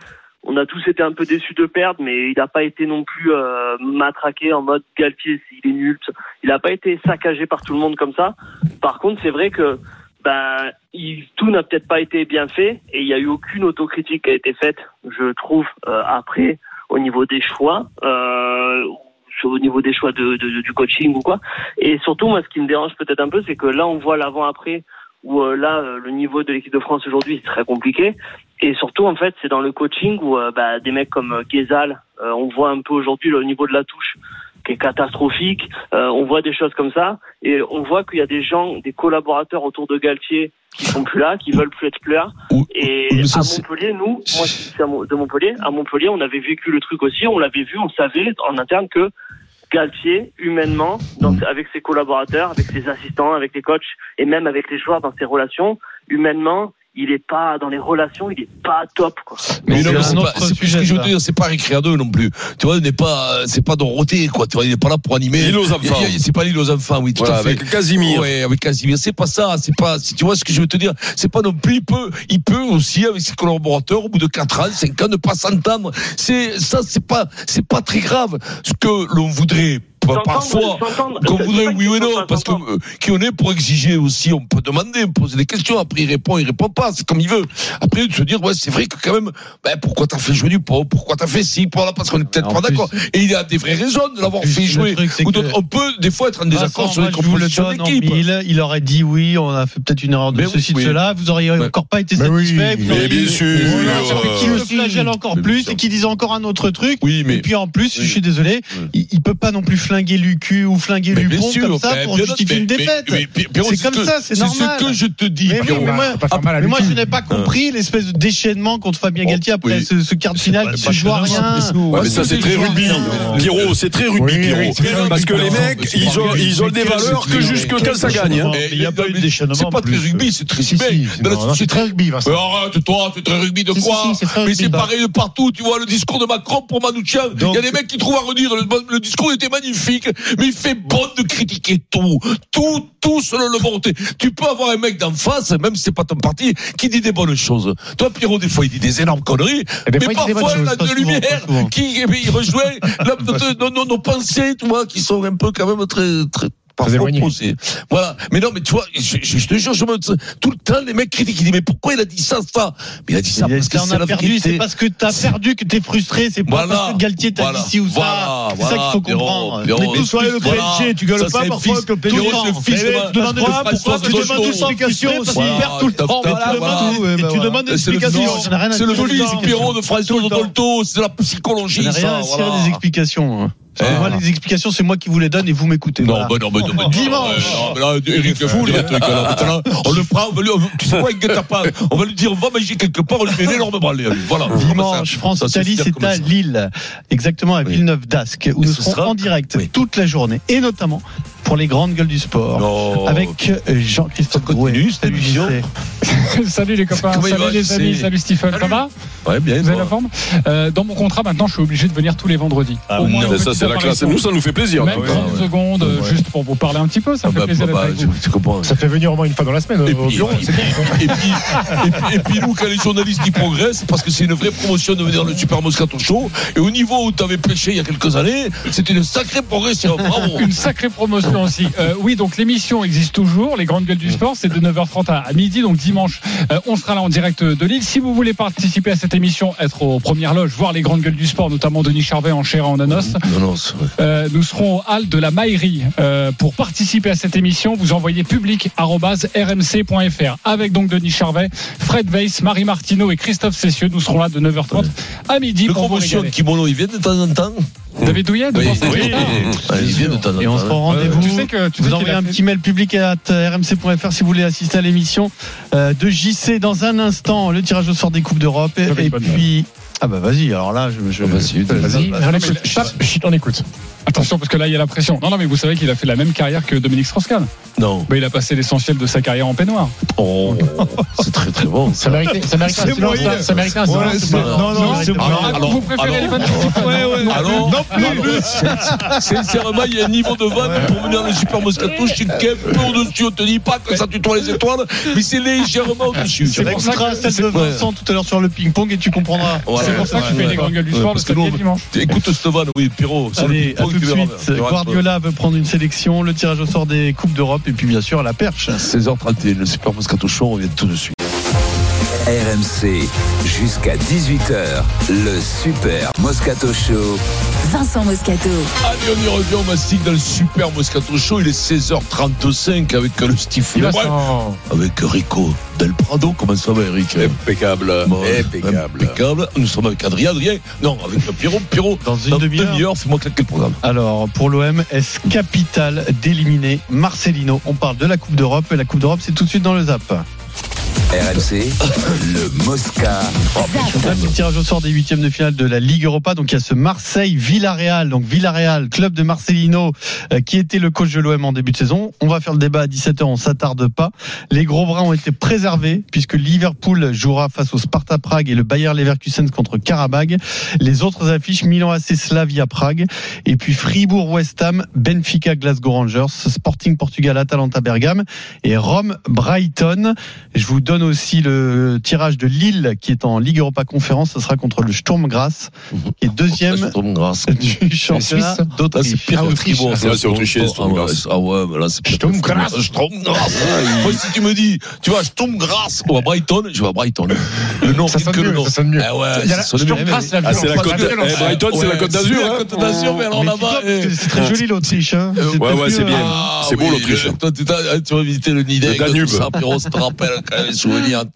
[0.51, 3.05] On a tous été un peu déçus de perdre, mais il n'a pas été non
[3.05, 5.99] plus euh, matraqué en mode Galtier, il est nul.
[6.43, 8.35] Il n'a pas été saccagé par tout le monde comme ça.
[8.81, 9.79] Par contre, c'est vrai que
[10.25, 13.63] ben, il, tout n'a peut-être pas été bien fait et il n'y a eu aucune
[13.63, 17.87] autocritique qui a été faite, je trouve, euh, après, au niveau des choix.
[18.03, 18.85] Euh,
[19.45, 21.39] au niveau des choix de, de- du coaching ou quoi.
[21.77, 24.17] Et surtout, moi, ce qui me dérange peut-être un peu, c'est que là, on voit
[24.17, 24.83] l'avant-après,
[25.23, 28.17] où euh, là, le niveau de l'équipe de France aujourd'hui, c'est très compliqué.
[28.61, 31.43] Et surtout, en fait, c'est dans le coaching où euh, bah, des mecs comme euh,
[31.49, 34.17] Ghezal, euh, on voit un peu aujourd'hui le niveau de la touche
[34.67, 35.63] qui est catastrophique.
[35.95, 37.19] Euh, on voit des choses comme ça.
[37.43, 41.05] Et on voit qu'il y a des gens, des collaborateurs autour de Galtier qui sont
[41.05, 42.29] plus là, qui veulent plus être plus là.
[42.75, 47.03] Et à Montpellier, nous, moi, Mon- de Montpellier, à Montpellier, on avait vécu le truc
[47.03, 49.11] aussi, on l'avait vu, on savait en interne que
[49.73, 53.83] Galtier, humainement, dans- avec ses collaborateurs, avec ses assistants, avec les coachs
[54.19, 55.79] et même avec les joueurs dans ses relations,
[56.09, 59.15] humainement, il est pas dans les relations, il est pas top.
[59.25, 59.39] Quoi.
[59.69, 61.47] Mais non, c'est mais un c'est pas, c'est ce que je veux dire, c'est pas
[61.47, 62.31] récré à deux non plus.
[62.59, 64.49] Tu vois, il n'est pas, c'est pas Dorothée, quoi.
[64.49, 65.43] Tu vois, il n'est pas là pour animer.
[65.43, 65.95] L'île aux enfants.
[66.19, 67.51] C'est pas l'île aux enfants, oui, tout Voilà, à fait.
[67.51, 68.21] avec Casimir.
[68.21, 68.99] Ouais, avec Casimir.
[68.99, 71.31] C'est pas ça, c'est pas, si tu vois ce que je veux te dire, c'est
[71.31, 74.61] pas non plus, il peut, il peut aussi, avec ses collaborateurs, au bout de 4
[74.61, 75.93] ans, 5 ans, ne pas s'entendre.
[76.17, 78.39] C'est, ça, c'est pas, c'est pas très grave.
[78.65, 79.79] Ce que l'on voudrait,
[80.25, 80.79] parfois,
[81.27, 84.41] qu'on voudrait, oui ou non, parce que, euh, qui on est pour exiger aussi, on
[84.41, 87.45] peut demander, poser des questions, après il répond, il répond pas, c'est comme il veut.
[87.81, 89.31] Après, de se dire, ouais, c'est vrai que quand même,
[89.65, 92.21] ben, pourquoi t'as fait jouer du pot, pourquoi t'as fait ci, pour là, parce qu'on
[92.21, 92.91] est peut-être pas d'accord.
[93.13, 94.95] Et il y a des vraies raisons de l'avoir fait jouer.
[94.95, 95.51] truc, Ou que- d'autres.
[95.55, 98.05] On peut, des fois, être en désaccord Vincent, sur les compositions d'équipe.
[98.47, 100.83] Il aurait dit oui, on a fait peut-être une erreur de Mais ceci, oui.
[100.85, 101.13] de cela.
[101.15, 102.47] Vous auriez Mais- encore pas été Mais oui.
[102.47, 102.77] satisfait.
[102.77, 103.47] vous Mais bien sûr.
[104.41, 106.99] Qu'il le flagelle encore plus et qu'il dise encore un autre truc.
[107.03, 107.37] Oui, mais.
[107.37, 108.05] Et puis en plus, Oui.
[108.05, 108.89] je suis désolé, Oui.
[108.95, 111.97] il, il peut pas non plus flinguer Lucu ou flinguer Mais Lupon sûr, comme ça
[112.05, 113.07] pour justifier une défaite.
[113.11, 114.79] C'est comme ça, c'est c'est ce normal.
[114.81, 115.85] que je te dis, Mais, oui, Pierrot.
[115.85, 116.05] mais moi,
[116.63, 120.35] mais je n'ai pas compris l'espèce de déchaînement contre Fabien Galtier après ce, ce quart
[120.35, 121.59] de finale qui se joue à rien.
[122.03, 122.85] Mais ça c'est très rugby.
[123.39, 125.09] Pierrot, c'est très rugby, Pierrot.
[125.09, 126.47] Parce que les mecs, ils ont, rugby.
[126.47, 128.41] ils ont des valeurs que jusque quand ça gagne.
[128.41, 128.53] hein.
[128.73, 131.83] Il y a pas eu de déchaînement C'est pas très rugby, c'est très c'est très
[131.83, 132.31] rugby, Vincent.
[132.31, 134.13] Mais arrête, toi, c'est très rugby de quoi
[134.47, 134.79] Mais c'est bah.
[134.79, 137.23] pareil de partout, tu vois, le discours de Macron pour Manouchian.
[137.41, 138.63] Il y a des mecs qui trouvent à redire, le,
[138.93, 139.78] le discours était magnifique,
[140.39, 142.19] mais il fait bon de critiquer tout.
[142.53, 143.81] Tout, tout selon le bon.
[144.19, 147.01] Tu peux avoir un mec d'en face, même si c'est pas ton parti, qui dit
[147.01, 147.75] des bonnes choses.
[147.97, 150.69] Toi, Pierrot, des fois, il dit des énormes conneries, Et des mais fois, parfois, il
[150.69, 151.67] a de lumière souvent.
[151.67, 152.63] qui, eh bien, il rejoint
[153.05, 153.17] la-
[153.71, 156.49] nos- nos pensées, tu vois, qui sont un peu quand même très, très,
[156.87, 157.19] éloignées.
[157.19, 157.55] opposées.
[157.91, 158.17] Voilà.
[158.33, 160.81] Mais non, mais tu vois, je, je- je te jure, je me, tout le temps,
[160.87, 162.75] les mecs critiquent, ils disent, mais pourquoi il a dit ça, ça?
[163.09, 164.51] Mais il a dit ça Il parce que c'est as la perdu, vérité.
[164.53, 166.75] c'est parce que t'as perdu que t'es frustré, c'est pas Voilà.
[166.77, 167.61] parce que Galtier t'a Voilà.
[167.61, 167.95] dit ci ou ça.
[167.95, 168.49] Voilà.
[168.57, 169.63] C'est ça qu'il faut comprendre.
[169.65, 169.83] Pierrot.
[169.83, 170.39] Est tous Soyez le.
[170.41, 172.19] PSG, tu gueules pas parfois que le PSG.
[172.19, 172.25] Mais
[173.13, 174.43] tu demandes de pourquoi François tu demandes Dosto.
[174.43, 175.59] une explication parce qu'il Voilà.
[175.59, 176.23] perd tout le temps.
[176.23, 178.23] Tu demandes- une C'est explication.
[178.25, 179.39] Le tout.
[179.43, 180.29] Pierrot, de François Tout.
[180.29, 181.93] Dolto, c'est la psychologie, Ça à
[182.23, 182.63] cirer voilà.
[182.63, 183.51] des explications.
[183.99, 186.03] Moi, les explications, c'est moi qui vous les donne et vous m'écoutez.
[186.03, 186.29] Non, voilà.
[186.29, 186.89] bah non, bah non, bah non.
[186.91, 187.37] Dimanche.
[187.37, 189.23] Ouais, non, mais là, Eric, fou, le truc, là.
[189.23, 192.51] Maintenant, On le prend, on va lui, tu sais quoi, on va lui dire, va
[192.51, 194.09] manger quelque part, on lui met une énorme branlée.
[194.29, 194.49] Voilà.
[194.57, 196.17] Dimanche, Ça, ça, France-Italie, c'est à.
[196.17, 196.71] Lille,
[197.11, 201.03] exactement à Villeneuve d'Ascq, où nous serons en direct toute la journée, et notamment
[201.45, 203.07] pour les grandes gueules du sport, Oh.
[203.09, 204.43] avec euh, Jean-Christophe
[205.03, 205.65] émission JC.
[206.49, 208.89] salut les copains, salut va, les amis, salut Stephen, ça va
[209.27, 209.61] Ouais, bien.
[209.63, 210.09] Vous avez la forme
[210.47, 212.79] Euh, Dans mon contrat maintenant, je suis obligé de venir tous les vendredis.
[212.89, 214.03] Ah, Au moins Ça, c'est la classe.
[214.03, 214.85] Nous, ça nous fait plaisir.
[214.85, 215.07] Même Ouais.
[215.09, 216.11] 30 secondes, euh, Ouais.
[216.11, 218.13] juste pour vous parler un petit peu, ça Ah me fait bah, plaisir bah, vous.
[218.23, 218.63] tu comprends.
[218.63, 220.31] Ça fait venir au moins une fois dans la semaine Et au puis, bureau.
[220.33, 221.33] et puis, et puis,
[221.87, 224.51] et puis, et puis nous, quand les journalistes y progressent, parce que c'est une vraie
[224.51, 226.31] promotion de venir le Super Moscato Show.
[226.57, 229.43] Et au niveau où tu avais pêché il y a quelques années, c'est une sacrée
[229.43, 229.97] progression.
[229.97, 230.39] Bravo.
[230.41, 231.67] Une sacrée promotion aussi.
[231.79, 233.57] Euh, oui, donc l'émission existe toujours.
[233.57, 235.63] Les grandes gueules du sport, c'est de 9h30 à, midi.
[235.63, 236.21] Donc dimanche,
[236.53, 237.83] euh, on sera là en direct de Lille.
[237.83, 241.15] Si vous voulez participer à cette émission, être aux premières loges, voir les grandes gueules
[241.15, 243.15] du sport, notamment Denis Charvet en chair et en anos,
[244.01, 245.83] euh, nous serons au hall de la Maillerie.
[245.99, 252.43] Euh, pour participer à cette émission, vous envoyez public@rmc.fr avec donc Denis Charvet, Fred Weiss,
[252.43, 253.89] Marie Martineau et Christophe Cessieux.
[253.89, 254.85] Nous serons là de 9h30
[255.29, 257.55] à midi Le pour promotion kimono, il vient de temps en temps
[258.05, 259.25] David Douillet, de Oui, Vincent oui, Quentin.
[259.73, 259.79] oui.
[259.83, 260.43] Il vient de.
[260.43, 261.21] Et on se rend rendez-vous.
[261.23, 264.27] tu sais que- tu vous envoyez un fait- petit mail public à rmc.fr si vous
[264.27, 265.31] voulez assister à l'émission
[265.75, 267.51] euh, de JC dans un instant.
[267.51, 268.73] Le tirage au sort des Coupes d'Europe.
[268.79, 269.65] Et, puis.
[270.01, 271.11] Ah bah vas-y, alors là, je.
[271.11, 272.61] je Vas-y, Vas-y, on écoute.
[272.65, 273.63] Chut, chut, on écoute.
[274.07, 275.19] Attention, parce que là, il y a la pression.
[275.23, 277.47] Non, non, mais vous savez qu'il a fait la même carrière que Dominique Strauss-Kahn.
[277.79, 278.07] Non.
[278.09, 279.89] Bah, il a passé l'essentiel de sa carrière en peignoir.
[280.17, 280.57] Oh,
[281.23, 281.93] c'est très très bon.
[281.93, 282.99] Ça mérite ça un silence.
[282.99, 283.33] moyen.
[283.39, 284.13] ça- Ça mérite un Ouais, silence.
[284.15, 287.05] c'est- c'est pas- non, non, c'est Ah, Alors, alors, vous préférez alors, les vannes Ouais,
[287.05, 287.33] ouais.
[287.37, 288.05] Alors, Non plus.
[288.07, 292.07] alors, sincèrement, il y a un niveau de vanne pour venir le Super Moscato.
[292.07, 292.39] Je suis un
[292.73, 293.25] peu au-dessus.
[293.27, 296.47] On te dit pas que ça tutoie les étoiles, mais c'est légèrement au-dessus.
[296.47, 299.11] C'est pour ça que celle de Vincent tout à l'heure sur le ping-pong et tu
[299.11, 299.59] comprendras.
[299.67, 299.88] Voilà.
[299.89, 300.47] C'est pour ça Ouais, fait ouais.
[300.49, 301.81] les grandes gueules du sport le parce que dimanche.
[301.97, 303.33] Écoute Stevan, oui, Pierrot.
[303.39, 304.31] Allez, à tout de tu suite.
[304.47, 304.53] Tu.
[304.55, 308.01] Guardiola veut prendre une sélection, le tirage au sort des Coupes d'Europe et puis bien
[308.01, 308.69] sûr la perche.
[308.71, 311.15] 16h31, le Super Moscato Show, on revient tout de suite.
[312.29, 313.09] RMC,
[313.47, 317.19] jusqu'à 18h, le Super Moscato Show.
[317.73, 318.51] Vincent Moscato.
[318.85, 321.41] Allez, on y revient, on mastique dans le Super Moscato Show.
[321.41, 323.65] Il est 16h35 avec le Steve
[324.71, 326.35] avec Rico Del Prado.
[326.37, 327.17] Comment ça va, Eric?
[327.17, 327.91] Impeccable.
[328.09, 329.03] Bon, Impeccable.
[329.05, 329.49] Impeccable.
[329.57, 330.33] Nous sommes avec Adrien.
[330.33, 331.63] Adrien, non, avec le Pierrot.
[331.71, 332.95] Pierrot, Dans une demi-heure.
[332.95, 333.73] fais-moi claquer le programme.
[333.83, 337.63] Alors, pour l'OM, est-ce capital d'éliminer Marcelino?
[337.65, 339.73] On parle de la Coupe d'Europe et la Coupe d'Europe, c'est tout de suite dans
[339.73, 340.03] le zap.
[341.11, 341.65] RMC,
[342.35, 343.21] le Mosca.
[343.93, 346.35] C'est le tirage au sort des huitièmes de finale de la Ligue Europa.
[346.35, 348.11] Donc il y a ce Marseille-Villarreal.
[348.11, 349.93] Donc Villarreal, club de Marcelino,
[350.35, 352.13] euh, qui était le coach de l'OM en début de saison.
[352.21, 354.11] On va faire le débat à 17h, on s'attarde pas.
[354.51, 358.63] Les gros bras ont été préservés puisque Liverpool jouera face au Sparta Prague et le
[358.63, 360.37] Bayer Leverkusen contre Karabag.
[360.79, 363.07] Les autres affiches Milan AC Slavia Prague
[363.47, 368.25] et puis Fribourg West Ham, Benfica Glasgow Rangers, Sporting Portugal Atalanta Bergame
[368.63, 370.13] et Rome Brighton.
[370.55, 374.31] Je vous donne aussi le tirage de Lille qui est en Ligue Europa Conférence.
[374.35, 375.69] Ce sera contre le Sturm Graz,
[376.21, 377.47] qui est deuxième grâce.
[377.81, 379.27] du championnat c'est d'Autriche.
[379.27, 379.93] pire Fribourg.
[379.95, 381.27] Ah, c'est autrichien, Ah Sturm ouais, Graz.
[381.31, 382.69] Ah ouais, là, c'est Sturm Graz.
[382.81, 383.51] Sturm Graz.
[384.03, 386.93] Moi, si tu me dis, tu vois, Sturm Graz ou à Brighton, je vais à
[386.93, 387.29] Brighton.
[387.83, 388.65] Le nom, Ça c'est sonne que le mieux, nom.
[388.65, 389.03] ça sonne mieux.
[389.05, 390.05] Ah ouais, ça Sturm mieux.
[390.05, 391.29] Graz, la Ah, c'est violence.
[391.39, 392.41] eh, Brighton, c'est la côte d'Azur.
[392.41, 392.59] la hein.
[392.59, 393.81] Côte d'Azur, mais alors là-bas.
[393.83, 395.15] que c'est très joli l'Autriche.
[395.15, 395.33] Hein.
[395.37, 396.19] C'est Ouais, peut-être ouais, c'est bien.
[396.19, 396.23] hein.
[396.31, 397.25] Ah C'est beau, l'Autriche.
[397.27, 398.99] le- Toi, tu vas visiter le Nideg.
[398.99, 399.29] Le Danube.
[399.29, 400.73] ça, Pierrot, ça te rappelle quand même,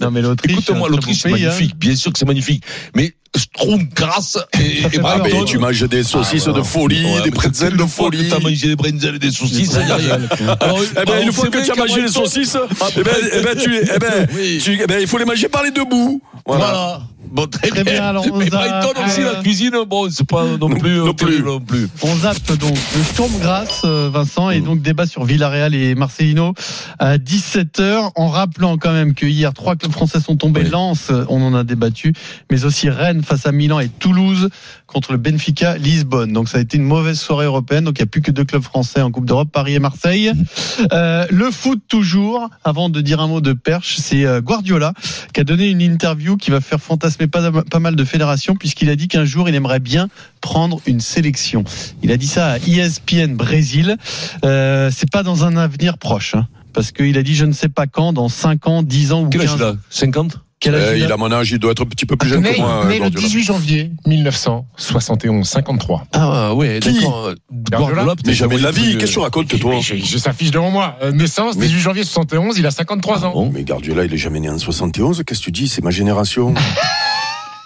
[0.00, 0.52] Non, mais l'Autriche.
[0.52, 1.76] Écoute-moi, l'Autriche, c'est pays, magnifique.
[1.76, 2.64] Bien sûr que c'est magnifique.
[2.94, 7.30] Mais Strom, Grasse et, et Ah, tu manges des saucisses Ah, de folie, ouais, des
[7.30, 8.28] pretzels de folie.
[8.28, 9.74] que T'as mangé des bretzels et des saucisses.
[9.76, 10.04] Alors, Eh
[10.46, 13.56] ben, alors, une fois que tu as mangé les saucisses, Ah, eh ben, eh ben,
[13.56, 14.60] tu, eh ben, Oui.
[14.62, 16.20] tu- eh ben, il faut les manger par les deux bouts.
[16.44, 16.64] Voilà.
[16.66, 17.02] Voilà.
[17.30, 20.26] Bon, très, Très bien, alors, on Mais a- Brighton aussi, euh, la cuisine, bon, c'est
[20.28, 21.42] pas non plus, non plus.
[21.42, 21.88] non plus.
[22.02, 24.52] On zappe donc le Sturm Grasse, euh, Vincent, Mm.
[24.52, 26.52] et donc débat sur Villarreal et Marcelino
[26.98, 30.60] à 17h, en rappelant quand même que hier, trois clubs français sont tombés.
[30.64, 30.68] Oui.
[30.70, 32.12] Lens, euh, on en a débattu,
[32.50, 34.48] mais aussi Rennes face à Milan et Toulouse
[34.86, 36.32] contre le Benfica Lisbonne.
[36.32, 37.84] Donc ça a été une mauvaise soirée européenne.
[37.84, 40.32] Donc il n'y a plus que deux clubs français en Coupe d'Europe, Paris et Marseille.
[40.92, 44.92] Euh, le foot toujours, avant de dire un mot de perche, c'est euh, Guardiola
[45.32, 48.90] qui a donné une interview qui va faire fantasmer pas, pas mal de fédérations puisqu'il
[48.90, 50.08] a dit qu'un jour il aimerait bien
[50.40, 51.64] prendre une sélection.
[52.02, 53.96] Il a dit ça à ESPN Brésil.
[54.44, 56.34] Euh, c'est pas dans un avenir proche.
[56.34, 59.22] hein, parce qu'il a dit je ne sais pas quand, dans 5 ans, 10 ans
[59.24, 59.68] ou Quel âge 15 il ans.
[59.68, 62.16] a 50 Quel âge Euh, il a mon âge, il doit être un petit peu
[62.16, 62.84] plus jeune Né, que moi.
[62.86, 63.26] né le Guardiola.
[63.26, 66.04] 18 janvier 1971, 53.
[66.12, 67.30] Ah ouais, Qui d'accord.
[67.50, 70.32] Guardiola Mais jamais de la vie, qu'est-ce que tu racontes, toi Mais J'ai j'ai sa
[70.32, 70.96] fiche devant moi.
[71.02, 73.32] Euh, naissance, 18 janvier 71, il a 53 ans.
[73.32, 73.50] Bon.
[73.52, 75.22] Mais Guardiola, il est jamais né en 71.
[75.26, 76.54] Qu'est-ce que tu dis C'est ma génération.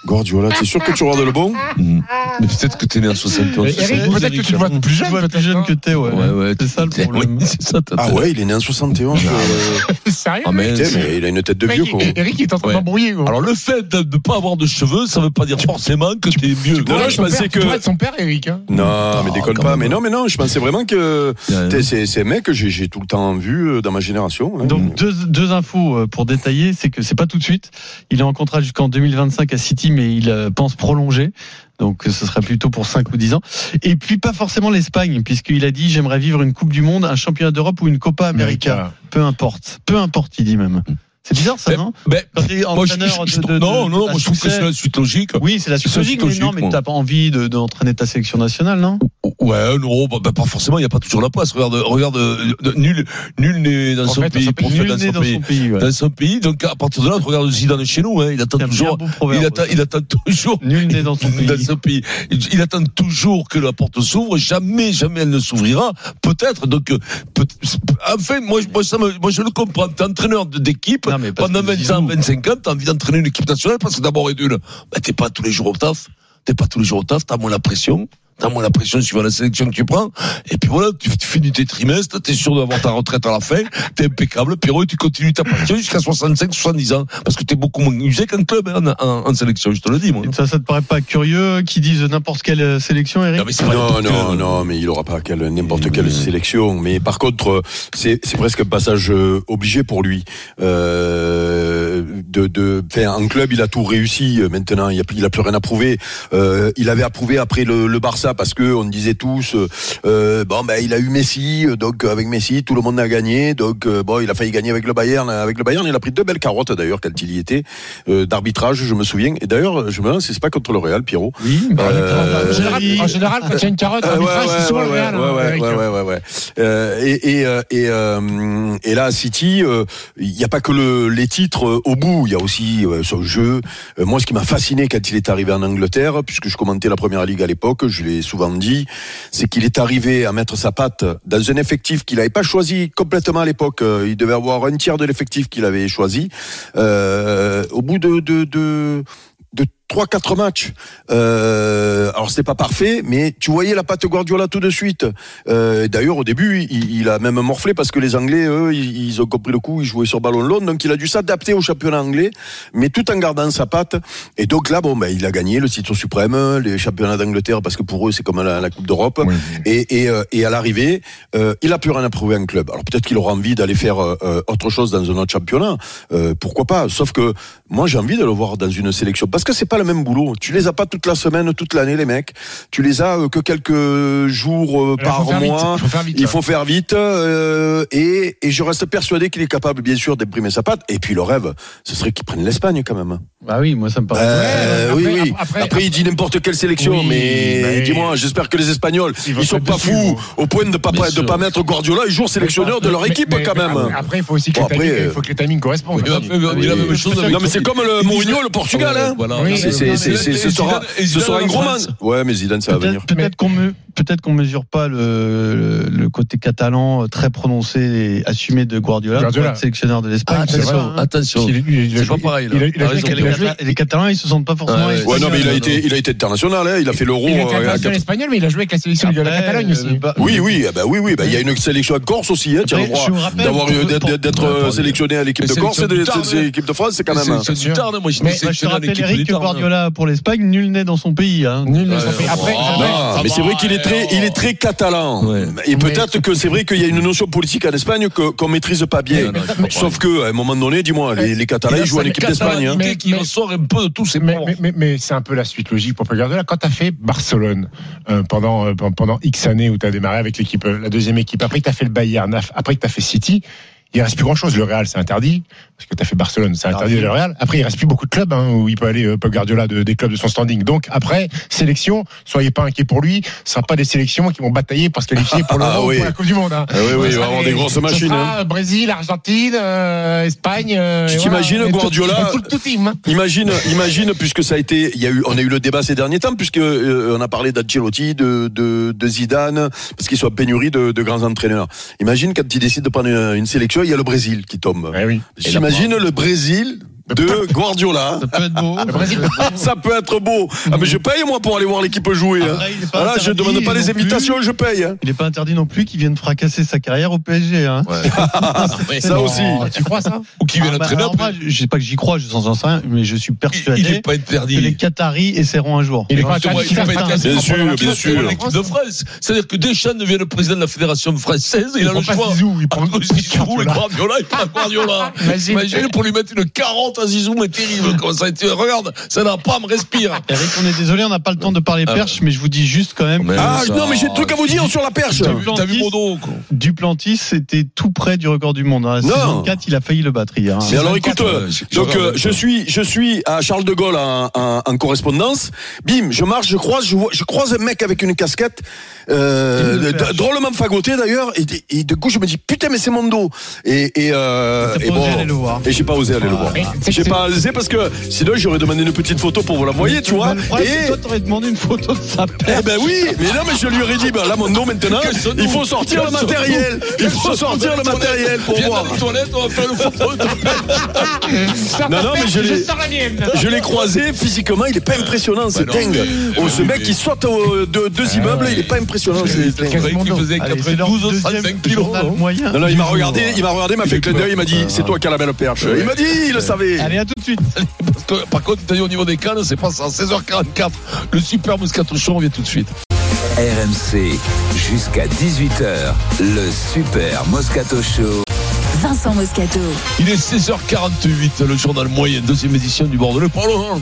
[0.07, 2.03] Guardiola, t'es sûr que tu regardes le bon Mhm.
[2.41, 3.65] Mais peut-être que t'es né en 71.
[3.77, 5.09] Mais Eric, peut-être que tu vois plus jeune.
[5.09, 6.11] vois plus peut-être, jeune que t'es, ouais.
[6.11, 6.55] Ouais, ouais.
[6.59, 7.39] C'est ça le problème.
[7.61, 9.21] ça, Ah ouais, il est né en 71.
[9.27, 12.01] euh, Sérieux Ah, mais putain, mais il a une tête de vieux, quoi.
[12.15, 12.75] Eric il est en train Ouais.
[12.75, 13.13] d'embrouiller.
[13.13, 13.27] gros.
[13.27, 16.31] Alors le fait de ne pas avoir de cheveux, ça veut pas dire forcément que
[16.31, 16.79] t'es mieux.
[16.89, 18.49] Non, non, je Son pensais père- que- Tu son père, Eric.
[18.49, 18.61] hein.
[18.71, 19.77] Non, mais déconne pas.
[19.77, 21.35] Mais non, mais non, je pensais vraiment que
[21.83, 24.61] c'est c'est un mec que j'ai tout le temps vu euh, dans ma génération.
[24.61, 24.65] hein.
[24.67, 27.71] Donc deux, deux infos euh, pour détailler, c'est que c'est pas tout de suite.
[28.11, 31.33] Il est en contrat jusqu'en 2025 à City, mais il euh, pense prolonger.
[31.79, 33.41] Donc ce sera plutôt pour 5 ou 10 ans.
[33.83, 37.17] Et puis pas forcément l'Espagne, puisqu'il a dit j'aimerais vivre une Coupe du Monde, un
[37.17, 38.93] championnat d'Europe ou une Copa América.
[39.11, 39.81] Peu importe.
[39.85, 40.83] Peu importe, il dit même.
[41.29, 43.87] C'est bizarre ça, Ben, non ben, Quand t'es moi, je- entraîneur je- de, de- non,
[43.87, 45.31] de- non, moi je trouve que c'est la suite logique.
[45.41, 48.39] Oui, c'est la suite logique, mais non, mais t'as pas envie de- d'entraîner ta sélection
[48.39, 49.01] nationale, non
[49.47, 51.53] Ouais, non, bah, bah, pas forcément, il n'y a pas toujours la place.
[51.53, 53.05] Regarde, regarde, euh, nul,
[53.39, 55.35] nul n'est dans son fait, dans pays, son pays, Nul dans son dans pays.
[55.35, 55.71] son pays.
[55.73, 55.79] ouais.
[55.79, 58.41] Dans son pays, donc à partir de là, tu regardes Zidane chez nous, hein, il
[58.41, 58.99] attend un toujours,
[59.33, 61.47] il attend, il attend toujours, Nul né dans son pays.
[61.47, 62.03] dans pays.
[62.31, 64.37] Il il attend toujours que la porte s'ouvre.
[64.37, 65.93] Jamais, jamais elle ne s'ouvrira.
[66.23, 66.67] Peut-être.
[66.67, 66.99] Donc, euh,
[67.35, 67.47] peut-
[68.15, 69.89] enfin, moi, je- moi, ça me- moi, je le comprends.
[69.89, 71.03] T'es entraîneur d'équipe
[71.37, 72.55] pendant que 20 ans, Zizou- 25 ans.
[72.63, 75.43] T'as envie d'entraîner une équipe nationale parce que d'abord et d'une, bah, t'es pas tous
[75.43, 76.09] les jours au taf.
[76.45, 77.25] T'es pas tous les jours au taf.
[77.27, 78.09] T'as moins la pression.
[78.39, 80.11] T'as moins la pression suivant la sélection que tu prends.
[80.51, 83.41] Et puis voilà, tu, tu finis tes trimestres, t'es sûr d'avoir ta retraite à la
[83.41, 83.63] fin,
[83.95, 87.07] t'es impeccable, Pierrot, et tu continues ta passion jusqu'à 65, 70 ans.
[87.25, 89.89] Parce que t'es beaucoup moins usé qu'un club hein, en, en- en sélection, je te
[89.91, 90.23] le dis, moi.
[90.33, 93.39] Ça, ça te paraît pas curieux qu'ils disent n'importe quelle euh, sélection, Eric?
[93.39, 96.79] Non, mais c'est pas Non, non, non, mais il aura pas quelle- n'importe quelle sélection.
[96.79, 97.63] Mais par contre, euh,
[97.95, 100.25] c'est c'est presque un passage euh, obligé pour lui.
[100.61, 104.41] Euh, de, de, enfin, en club, il a tout réussi.
[104.51, 105.99] Maintenant, il a, plus- il a plus rien à prouver.
[106.33, 109.69] Euh, il avait approuvé après le, le Barça parce que on disait tous, euh,
[110.05, 113.09] euh, bon, ben, il a eu Messi, euh, donc avec Messi, tout le monde a
[113.09, 113.55] gagné.
[113.55, 115.29] Donc, euh, bon, il a failli gagner avec le Bayern.
[115.31, 117.63] Avec le Bayern, il a pris deux belles carottes d'ailleurs quand il y était
[118.09, 119.35] euh, d'arbitrage, je me souviens.
[119.41, 121.33] Et d'ailleurs, je me demande si c'est pas contre le Real, Pierrot.
[121.45, 124.83] Oui, Euh, En général, en général, quand il y a une carotte, ouais, c'est souvent
[124.83, 125.15] le Real.
[125.17, 126.21] ouais, hein, ouais, ouais, ouais,
[127.03, 127.85] et et et,
[128.91, 129.63] et là, à City,
[130.17, 132.25] il n'y a pas que le, les titres au bout.
[132.27, 133.61] Il y a aussi son jeu.
[133.99, 136.97] Moi, ce qui m'a fasciné quand il est arrivé en Angleterre, puisque je commentais la
[136.97, 138.87] première ligue à l'époque, je l'ai souvent dit,
[139.31, 142.91] c'est qu'il est arrivé à mettre sa patte dans un effectif qu'il n'avait pas choisi
[142.91, 143.83] complètement à l'époque.
[143.83, 146.29] Euh, Il devait avoir un tiers de l'effectif qu'il avait choisi.
[146.77, 149.05] Euh, au bout de, de, de
[149.53, 150.73] de 3-4 matchs.
[151.11, 155.07] Euh, alors c'était pas parfait, mais tu voyais la patte Guardiola tout de suite.
[155.49, 159.07] Euh, D'ailleurs au début, il, il a même morflé parce que les Anglais, eux, ils,
[159.07, 161.55] ils ont compris le coup, ils jouaient sur ballon long, donc il a dû s'adapter
[161.55, 162.31] au championnat anglais,
[162.75, 163.97] mais tout en gardant sa patte.
[164.37, 167.77] Et donc là, bon, ben, il a gagné le titre suprême, les championnats d'Angleterre, parce
[167.77, 169.21] que pour eux c'est comme la, la Coupe d'Europe.
[169.65, 171.03] Et, et, euh, et à l'arrivée,
[171.35, 172.71] euh, il a plus rien à prouver en club.
[172.71, 175.77] Alors peut-être qu'il aura envie d'aller faire euh, autre chose dans un autre championnat,
[176.13, 176.89] euh, pourquoi pas?
[176.89, 177.33] Sauf que
[177.69, 180.05] moi j'ai envie de le voir dans une sélection parce que c'est pas le même
[180.05, 180.35] boulot.
[180.41, 182.33] Tu les as pas toute la semaine, toute l'année, les mecs.
[182.71, 185.75] Tu les as euh, que quelques jours euh, par faut faire vite, mois.
[185.77, 186.93] il faut faire vite, Il faut faire vite.
[186.93, 190.81] euh, et, et je reste persuadé qu'il est capable, bien sûr, d'imprimer sa patte.
[190.89, 191.55] Et puis le rêve,
[191.85, 193.19] ce serait qu'il prenne l'Espagne quand même.
[193.47, 194.21] Bah oui, moi ça me paraît.
[194.25, 195.35] Euh, après- oui, oui.
[195.39, 199.13] après- Après, il dit n'importe quelle sélection, Oui, mais mais- dis-moi, j'espère que les Espagnols,
[199.27, 202.29] Ils ils sont pas fous au point de pas de pas mettre Guardiola et jour
[202.29, 203.93] sélectionneur de leur Mais- équipe mais- quand mais même.
[203.97, 206.03] Après, il faut aussi que Bon, les timings- faut que les timings correspondent.
[206.05, 208.43] Il a fait il a la même chose avec Non mais c'est comme le Mourinho,
[208.43, 209.15] le Portugal, hein.
[209.17, 209.37] Voilà.
[209.43, 211.81] Oui, Ce sera, ce sera un gros man.
[212.01, 213.01] Ouais, mais Zidane, ça va venir.
[213.05, 217.81] Peut-être peut-être qu'on me, peut-être qu'on mesure pas le, le côté catalan euh, très prononcé
[217.81, 219.55] et assumé de Guardiola, Guardiola.
[219.55, 220.37] sélectionneur de l'Espagne.
[220.41, 221.47] Ah, attention, vrai, attention.
[221.49, 222.49] Il- a pas pareil.
[222.53, 224.87] il a- il a joué Les, a Catalans- ils se sentent pas forcément.
[224.87, 226.79] Ouais, non, mais il a été, il a été international, hein.
[226.81, 227.27] il a fait l'euro.
[227.29, 229.73] Il euh, international quatre- espagnol, mais il a joué avec la sélection de la Catalogne
[229.73, 229.99] aussi.
[229.99, 232.31] bah, Oui, oui, ah bah oui, oui, bah, il y a une sélection à Corse
[232.31, 233.67] aussi, hein, tu as le droit
[234.19, 236.95] d'être euh, sélectionné à l'équipe de Corse et de du Tarn, cette équipe de France,
[236.97, 237.41] c'est quand même.
[237.43, 239.56] C'est du Tarn, moi, je Mais suis sélectionné à l'équipe Tarn.
[239.61, 241.47] Guardiola pour l'Espagne, nul n'est dans son pays.
[241.47, 241.65] Hein.
[241.67, 242.29] Nul Ouais, Après, ouais.
[242.29, 245.25] après- Non, mais c'est vrai qu'il est très, il est très catalan.
[245.25, 245.45] Ouais.
[245.67, 248.85] Et peut-être que c'est vrai qu'il y a une notion politique en Espagne qu'on maîtrise
[248.91, 249.33] pas bien.
[249.33, 249.67] Non, non.
[249.71, 252.67] Sauf que, à un moment donné, dis-moi, les, les Catalans, ils jouent en équipe d'Espagne.
[252.67, 252.75] hein.
[252.79, 254.47] Mais qui ressort un peu de tous ces mais, pauvres.
[254.47, 256.45] mais, mais, mais c'est un peu la suite logique pour Pep Guardiola.
[256.45, 257.69] Quand tu as fait Barcelone
[258.11, 261.19] euh, pendant, euh, pendant X années où tu as démarré avec l'équipe, euh, la deuxième
[261.19, 263.43] équipe, après que tu as fait le Bayern, après que tu as fait City,
[263.95, 264.57] il reste plus grand chose.
[264.57, 265.43] Le Real, c'est interdit.
[265.77, 267.37] Parce que tu as fait Barcelone, c'est interdit le Real.
[267.39, 269.67] Après, il reste plus beaucoup de clubs hein, où il peut aller, euh, Pep Guardiola,
[269.67, 270.63] de- des clubs de son standing.
[270.63, 273.23] Donc, après, sélection, soyez pas inquiets pour lui.
[273.45, 275.97] Ce sera pas des sélections qui vont batailler pour se qualifier pour Ah oui.
[275.97, 276.53] pour la Coupe du Monde.
[276.53, 276.65] hein.
[276.71, 278.45] Ah oui, oui, il avoir des grosses machines, sera hein.
[278.45, 280.75] Brésil, Argentine, euh, Espagne.
[280.79, 281.73] euh, Tu t'imagines voilà.
[281.73, 282.87] Tout- Guardiola tout, tout team.
[282.89, 282.95] hein.
[283.07, 285.83] Imagine, imagine, puisque ça a été, il y a eu, on a eu le débat
[285.83, 290.19] ces derniers temps, puisque euh, on a parlé d'Ancelotti, de, de, de Zidane, parce qu'ils
[290.19, 291.69] sont en pénurie de, de grands entraîneurs.
[292.01, 294.59] Imagine quand ils décident de prendre une, une sélection, il y a le Brésil qui
[294.59, 294.93] tombe.
[295.07, 295.21] Oui.
[295.37, 296.81] J'imagine le Brésil
[297.15, 298.19] de Guardiola.
[298.21, 298.77] Ça peut être beau.
[299.55, 300.49] Ça peut être beau.
[300.73, 302.43] Ah, mais je paye moi pour aller voir l'équipe jouer.
[302.43, 302.55] hein.
[302.55, 304.01] Après, il est pas Voilà, je interdit demande pas les non plus.
[304.03, 304.85] invitations, je paye.
[304.85, 304.97] hein.
[305.03, 307.67] Il n'est pas interdit non plus qu'il vienne fracasser sa carrière au PSG.
[307.67, 307.83] Hein.
[309.01, 309.25] Ça Non.
[309.25, 309.43] aussi.
[309.73, 310.21] Tu crois ça?
[310.41, 312.67] Ou qui vient Ah, bah, alors moi, je sais pas que j'y crois, je sais
[312.67, 314.77] rien, mais je suis Il persuadé n'est pas que les interdit.
[314.77, 316.07] Qataris essaieront un jour.
[316.11, 316.83] Il est pas interdit il ça.
[316.83, 317.29] interdit.
[317.29, 318.23] Bien sûr, bien sûr.
[318.23, 319.05] l'équipe de France.
[319.21, 322.15] C'est-à-dire que Deschamps devient le président de la fédération française, il, Il a le prend
[322.15, 322.29] choix.
[322.61, 323.75] Il prend Zizou et Guardiola.
[323.75, 325.13] Guardiola, il prend Guardiola.
[325.25, 325.53] Imagine.
[325.53, 327.97] Imagine pour lui mettre une 40 à Zizou, mais terrible.
[327.99, 328.27] Comment ça
[329.09, 330.19] ça n'a pas, me respire.
[330.29, 332.39] Eric, on est désolé, on n'a pas le temps de parler Ah, perche, mais je
[332.39, 333.23] vous dis juste quand même.
[333.25, 335.21] Mais Ah ça- non, mais j'ai un truc à vous dire sur la perche.
[335.23, 336.33] T'as vu, mon dos, quoi.
[336.51, 338.87] Duplantis était tout près du record du monde.
[338.87, 339.01] hein.
[339.03, 339.09] Non.
[339.15, 340.59] saison 4, il a failli le battre hier.
[340.59, 340.77] hein.
[340.79, 344.63] Alors écoute, euh, donc euh, je suis je suis à Charles de Gaulle en, en-
[344.65, 345.51] en correspondance.
[345.85, 348.61] Bim, je marche, je croise, je, vois- je croise un mec avec une casquette
[349.09, 351.33] euh, Il drôlement fagoté d'ailleurs.
[351.37, 353.31] Et, et de coup je me dis putain mais c'est mon dos.
[353.65, 355.61] Et et, euh, et pas osé bon, aller le voir.
[355.65, 356.53] et j'ai pas osé aller le voir.
[356.83, 360.03] C'est- J'ai pas osé parce que sinon j'aurais demandé une petite photo pour vous l'envoyer,
[360.03, 360.35] tu vois.
[360.49, 362.65] Problème, Et toi, t'aurais demandé une photo de sa eh perche.
[362.65, 365.01] ben oui, mais non, mais je lui aurais dit, ben là, mon nom maintenant,
[365.39, 366.81] il faut sortir le matériel.
[366.99, 368.85] Il faut sortir le matériel pour voir.
[368.85, 371.91] dans les toilettes, on va faire une photo de ta perche.
[371.91, 372.65] Non, non, mais je l'ai.
[373.19, 373.35] la.
[373.41, 376.07] Je l'ai croisé physiquement, il est pas impressionnant, c'est non, dingue.
[376.39, 378.96] Oh, ce mec qui saute au- de deux immeubles, il est pas impressionnant.
[378.99, 379.27] C'est dingue.
[379.27, 381.85] C'est vrai qu'il faisait Allez, c'est leur 92 ou deuxième 35 kilos.
[381.85, 382.53] journal non moyen.
[382.53, 384.45] Non, non, il m'a regardé, il m'a regardé, il m'a fait clin d'œil, il m'a
[384.45, 385.67] dit, c'est toi qui as la belle perche.
[385.79, 386.79] Il m'a dit, il le savait.
[386.81, 387.41] Allez, à tout de suite.
[387.93, 389.87] Parce que, par contre, t'as dit au niveau des cannes, c'est pas ça.
[389.89, 390.71] 16h44.
[391.13, 392.69] Le super Moscato Show, on vient tout de suite.
[393.37, 394.19] RMC,
[394.57, 398.23] jusqu'à 18h, le Super Moscato Show.
[398.87, 399.59] Vincent Moscato.
[399.99, 403.29] Il est 16h48, le journal moyen, deuxième édition du Bordelais.
[403.29, 403.81] Pardon.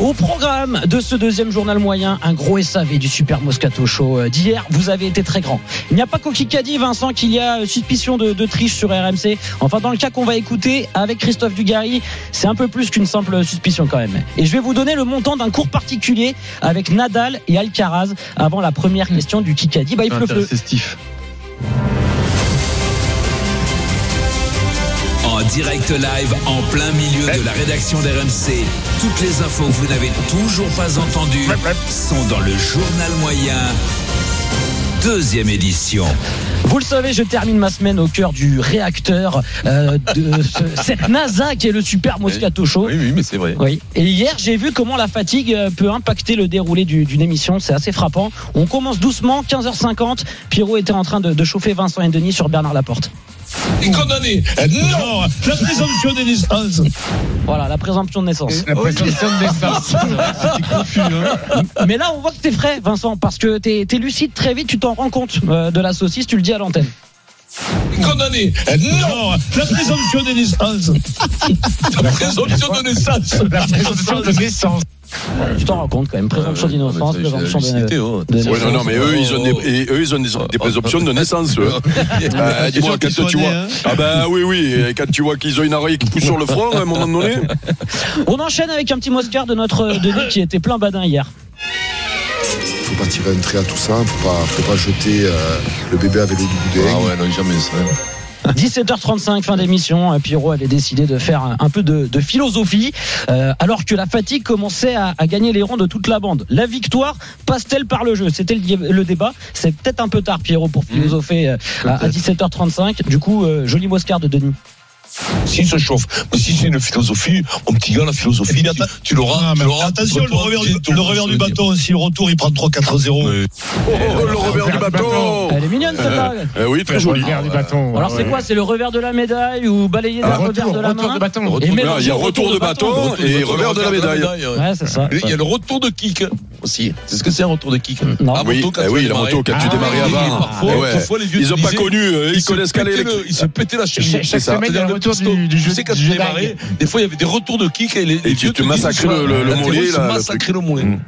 [0.00, 4.28] Au programme de ce deuxième journal moyen, un gros SAV du Super Moscato Show euh,
[4.28, 4.66] d'hier.
[4.70, 5.60] Vous avez été très grand.
[5.92, 8.74] Il n'y a pas a dit, Vincent, qu'il y a euh, suspicion de, de triche
[8.74, 9.38] sur RMC.
[9.60, 12.02] Enfin, dans le cas qu'on va écouter avec Christophe Dugarry,
[12.32, 14.20] c'est un peu plus qu'une simple suspicion quand même.
[14.36, 18.60] Et je vais vous donner le montant d'un cours particulier avec Nadal et Alcaraz avant
[18.60, 19.94] la première question du Kikadi.
[19.94, 20.48] Bah, il fleu fleu.
[25.40, 28.64] En direct live, en plein milieu de la rédaction d'RMC.
[29.00, 31.46] Toutes les infos que vous n'avez toujours pas entendues
[31.88, 33.56] sont dans le journal moyen.
[35.02, 36.04] Deuxième édition.
[36.64, 41.08] Vous le savez, je termine ma semaine au cœur du réacteur euh, de ce- cette
[41.08, 42.86] NASA qui est le Super Moscato Show.
[42.88, 43.54] Oui, oui, mais c'est vrai.
[43.58, 43.80] Oui.
[43.94, 47.60] Et hier, j'ai vu comment la fatigue euh, peut impacter le déroulé du- d'une émission.
[47.60, 48.30] C'est assez frappant.
[48.54, 50.24] On commence doucement, 15h50.
[50.50, 53.10] Pierrot était en train de, de chauffer Vincent et Denis sur Bernard Laporte.
[53.82, 54.42] Et condamné.
[54.68, 56.82] Non, la présomption des naissances.
[57.46, 58.64] Voilà, la présomption de naissance.
[58.66, 59.96] La présomption de naissance.
[60.42, 61.00] C'était confus.
[61.00, 61.62] Hein.
[61.86, 64.68] Mais là, on voit que t'es frais, Vincent, parce que t'es es lucide très vite.
[64.68, 66.26] Tu t'en rends compte euh, de la saucisse.
[66.26, 66.86] Tu le dis à l'antenne.
[68.02, 68.52] Condamné.
[68.78, 70.90] Non, la présomption des naissances.
[72.02, 73.34] La présomption de naissance.
[73.50, 74.82] La présomption de naissance.
[75.58, 76.28] Tu t'en rends compte quand même.
[76.28, 78.58] Présomption d'innocence, présomption de, de Ouais, naissance.
[78.62, 81.12] non, non, mais eux, ils ont des, et eux, ils ont des, des présomptions de
[81.12, 81.58] naissance.
[81.58, 81.68] eux.
[82.32, 83.48] Bah, Dis-moi, quand tu vois.
[83.50, 83.66] hein.
[83.84, 84.72] Ah, bah oui, oui.
[84.88, 86.84] et Quand tu vois qu'ils ont une oreille qui pousse sur le front, à un
[86.84, 87.34] moment donné.
[88.28, 91.26] On enchaîne avec un petit Moscar de notre Denis qui était plein badin hier.
[92.90, 95.58] Faut pas tirer un trait à tout ça, faut pas, faut pas jeter euh,
[95.92, 96.88] le bébé avec l'eau du boudet.
[96.90, 97.72] Ah ouais, non, jamais ça.
[98.48, 100.18] 17h35, fin d'émission.
[100.20, 102.92] Pierrot avait décidé de faire un, peu de, de philosophie,
[103.28, 106.46] euh, alors que la fatigue commençait à, à gagner les rangs de toute la bande.
[106.48, 108.28] La victoire passe-t-elle par le jeu?
[108.30, 109.32] C'était le, débat.
[109.52, 113.06] C'est peut-être un peu tard, Pierrot, pour philosopher euh, à, à 17h35.
[113.08, 114.54] Du coup, euh, joli Moscar de Denis.
[115.44, 118.70] S'il se chauffe, mais si c'est une philosophie, mon petit gars, la philosophie, tu,
[119.02, 119.40] tu l'auras.
[119.42, 122.30] Ah, tu mais l'auras attention, le revers, du, le revers du bâton, si le retour
[122.30, 123.10] il prend 3-4-0.
[123.10, 123.90] Oh,
[124.26, 126.32] le revers du bâton Elle est mignonne, celle-là.
[126.60, 127.22] Eh Oui, très joli.
[127.22, 127.96] Revers du bâton.
[127.96, 130.72] Alors c'est quoi C'est le revers de la médaille ou balayer d'un Ah, revers retour,
[130.72, 131.18] de la main
[132.00, 134.22] Il y a retour de bâton et revers de la médaille.
[134.46, 135.08] Ouais, c'est ça.
[135.12, 136.24] Il y a le retour de kick
[136.62, 136.92] aussi.
[137.06, 138.34] C'est ce que c'est un retour de kick Non.
[138.36, 139.32] Ah, Oui, eh oui, la démarré.
[139.34, 140.38] moto, quand tu Ah, démarrais oui, avant.
[140.38, 142.82] Parfois, Eh Ils ont pas connu, euh, ils se connaissent qu'à.
[143.26, 144.10] Ils se pétaient la cheville.
[144.10, 144.56] Chaque- chaque C'est ça.
[144.56, 144.72] semaine,
[145.08, 146.18] retour du- du jeu- Tu sais, quand du tu Jedi.
[146.18, 148.62] démarrais, des fois, il y avait des retours de kick et les, les tu te
[148.62, 149.86] massacrais le- le- le la mollet, le.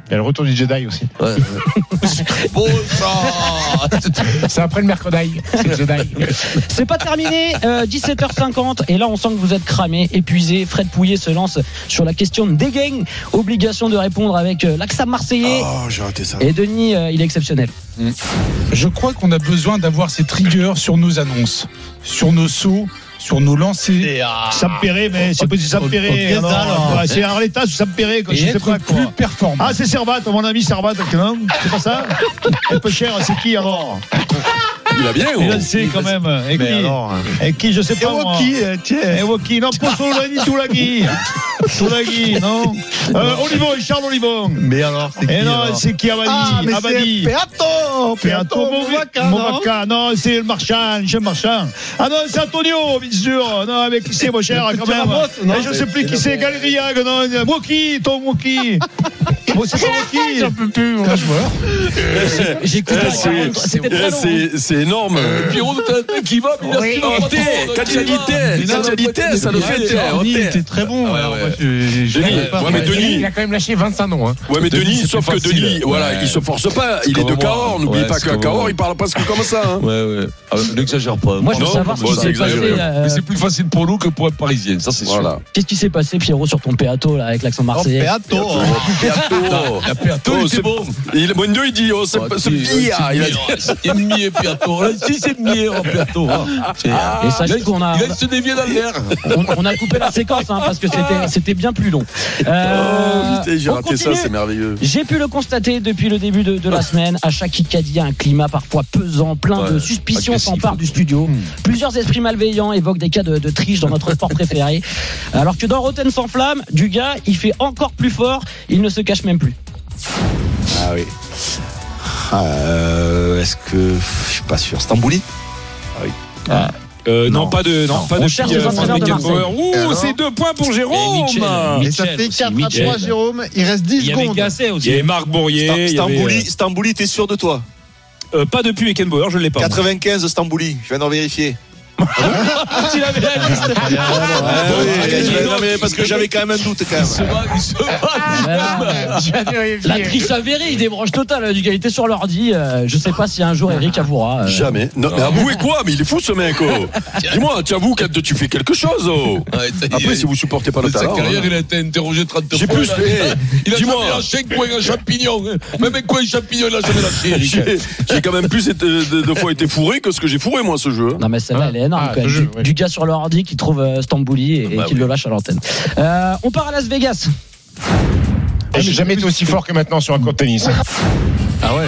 [0.07, 1.03] Il y a le retour du Jedi aussi.
[1.19, 1.35] Ouais.
[2.53, 3.09] Bon, ça.
[4.49, 5.31] C'est après le mercredi.
[5.53, 6.09] C'est le Jedi.
[6.69, 10.65] C'est pas terminé, euh, 17h50 et là on sent que vous êtes cramé, épuisé.
[10.65, 15.05] Fred Pouillet se lance sur la question de Degain, obligation de répondre avec euh, l'accent
[15.05, 15.61] marseillais.
[15.63, 16.37] Oh, j'ai raté ça.
[16.41, 17.69] Et Denis, euh, il est exceptionnel.
[18.71, 21.67] Je crois qu'on a besoin d'avoir ces triggers sur nos annonces,
[22.03, 22.87] sur nos sauts,
[23.17, 24.49] sur nos lancers.
[24.51, 28.37] Ça me paierait, mais c'est pas si quoi, C'est Arleta, ça me paierait, quoi, Et
[28.37, 28.95] je sais pas quoi.
[28.95, 29.65] plus performant.
[29.67, 32.05] Ah, c'est Servat, mon ami Servat, non C'est pas ça
[32.71, 33.99] Un peu cher, c'est qui alors
[34.99, 35.53] Il a bien, Il oh.
[35.53, 36.43] le quand même.
[36.49, 37.21] Et qui alors, hein.
[37.41, 38.09] Et qui, je sais pas.
[38.11, 38.21] moi.
[38.23, 39.17] Ewoki, euh, tiens.
[39.19, 41.05] Ewoki, non, pas Solani,
[41.77, 42.73] Toulagui, non
[43.15, 44.49] euh, Olivon, Charles Olivon.
[44.49, 47.23] Mais alors, c'est qui Et non, c'est qui Abadi Ah, mais Abadi.
[47.23, 51.67] c'est Peato Peato Movaca, non Movaca, non, c'est le marchand, le marchand.
[51.99, 53.65] Ah non, c'est Antonio, bien sûr.
[53.67, 55.07] Non, avec qui c'est, mon cher, quand même.
[55.43, 58.79] Non Et je sais plus qui c'est, Galeriag, non, Moki, ton Moki.
[59.55, 60.39] Bon, c'est pas Moki.
[60.39, 61.51] J'en peux plus, mon joueur.
[62.63, 64.17] J'ai écouté Eh, la c'est- 40, c'était très eh, long.
[64.17, 64.49] hein.
[64.57, 65.19] c'est- énorme.
[65.51, 69.37] Pierrot, t'as un truc qui va, mais Oh, Mais non, il a dit mais t'es,
[69.37, 69.79] ça le fait
[70.51, 70.63] t'es.
[70.63, 71.05] très bon.
[71.59, 74.27] Je- je- Denis, ouais, mais Denis- Il a quand même lâché 25 noms.
[74.27, 74.35] Hein.
[74.49, 75.61] Ouais, mais Denis, Denis, sauf que facile.
[75.61, 76.19] Denis, voilà, Ouais.
[76.21, 76.99] il se force pas.
[77.07, 77.35] Il est de.
[77.35, 77.79] Cahors.
[77.79, 79.61] N'oublie Ouais, pas qu'à Cahors, il parle presque comme ça.
[79.65, 79.79] hein.
[79.81, 80.27] Ouais, ouais.
[80.51, 81.39] Ah, N'exagère pas.
[81.41, 82.53] Moi, je veux savoir ce qui c'est s'est passé.
[82.53, 82.75] exagéré.
[82.79, 85.39] euh, Mais c'est plus facile pour nous que pour un Parisien, ça c'est sûr.
[85.53, 88.47] Qu'est-ce qui s'est passé, Pierrot, sur ton péato là, avec l'accent Oh, marseillais Peato.
[89.01, 89.81] Peato.
[89.87, 90.85] La Piato, Oh, il c'est bon.
[91.13, 92.37] Il, Mondo, il dit, oh, c'est pire.
[92.39, 93.25] c'est Il a mieux,
[93.57, 94.81] C'est mieux, Piato.
[94.83, 96.27] Là, Si, c'est mieux, oh, Piato.
[96.77, 98.93] C'est- Et sachez il qu'on a- Il se dévier dans l'air.
[99.37, 102.03] on, on a coupé la séquence hein, parce que c'était c'était bien plus long.
[102.47, 104.15] Euh, Oh, j'ai on raté ça, continue.
[104.23, 104.75] c'est merveilleux.
[104.81, 107.17] J'ai pu le constater depuis le début de, de la semaine.
[107.21, 110.49] À chaque Kikadi, un climat parfois pesant, plein de suspicions agressif.
[110.53, 111.29] s'emparent du studio.
[111.63, 114.81] Plusieurs esprits malveillants évoquent des cas de, de triche dans notre sport préféré.
[115.33, 118.43] Alors que dans Rotten sans flamme, du gars, il fait encore plus fort.
[118.69, 119.53] Il ne se cache même plus.
[120.79, 121.03] Ah oui.
[122.33, 123.95] Euh, Est-ce que.
[124.27, 124.81] Je suis pas sûr.
[124.81, 125.21] Stambouli?
[127.07, 127.47] Euh, non, Non.
[127.49, 129.09] pas de, non, pas On de cherche des entraîneurs de.
[129.09, 129.31] Marseille.
[129.57, 131.25] Ouh, c'est deux points pour Jérôme.
[131.83, 133.43] Et ça fait 4 à 3, Jérôme.
[133.55, 134.37] Il reste 10 Il y avait secondes.
[134.37, 134.89] Il y aussi.
[134.93, 135.65] avait Marc Bourrier.
[135.65, 137.61] y avait, Stambouli, Stambouli, t'es sûr de toi?
[138.33, 139.59] Euh, pas depuis Beckenbauer, je ne l'ai pas.
[139.59, 141.55] 95 Stambouli, je viens d'en vérifier.
[142.95, 143.73] Il avait la liste.
[143.75, 147.31] Ah oui, non, mais parce que j'avais quand même un doute quand Il se même.
[147.31, 147.73] va, il se.
[149.25, 149.89] Je vais vérifier.
[149.89, 151.71] La triche avérée, il débranche total du gars.
[151.71, 152.51] Il était sur l'ordi.
[152.53, 154.41] Euh, je sais pas si un jour Eric avouera.
[154.43, 154.89] euh, Jamais.
[154.95, 156.55] Non, mais avouez quoi Mais il est fou ce mec.
[156.61, 156.85] Oh.
[157.33, 159.07] Dis-moi, tu avoues quand tu fais quelque chose.
[159.09, 159.39] Oh.
[159.81, 159.93] Est.
[159.93, 161.15] Après, si vous supportez pas le De sa talent.
[161.15, 161.45] carrière, hein.
[161.47, 162.57] il a été interrogé 30 fois.
[162.59, 162.89] J'ai plus
[163.65, 165.43] Il a- jamais lâché un coin, un champignon.
[165.47, 165.57] hein.
[165.79, 167.01] Même un coin champignon, il a jamais
[167.37, 167.77] lâché.
[168.11, 170.63] J'ai quand même plus été- de, de fois été fourré que ce que j'ai fourré
[170.63, 171.09] moi ce jeu.
[171.13, 171.17] hein.
[171.19, 172.29] Non mais celle-là elle est énorme Ah, quand même.
[172.29, 172.63] ce jeu, du, ouais.
[172.63, 174.99] du gars sur l'ordi qui trouve euh, Stambouli et, et Bah qui oui.
[174.99, 175.59] le lâche à l'antenne.
[175.97, 177.27] Euh, on part à Las Vegas.
[178.79, 180.67] J'ai jamais été aussi fort que maintenant sur un court de tennis.
[181.61, 181.85] Ah ouais.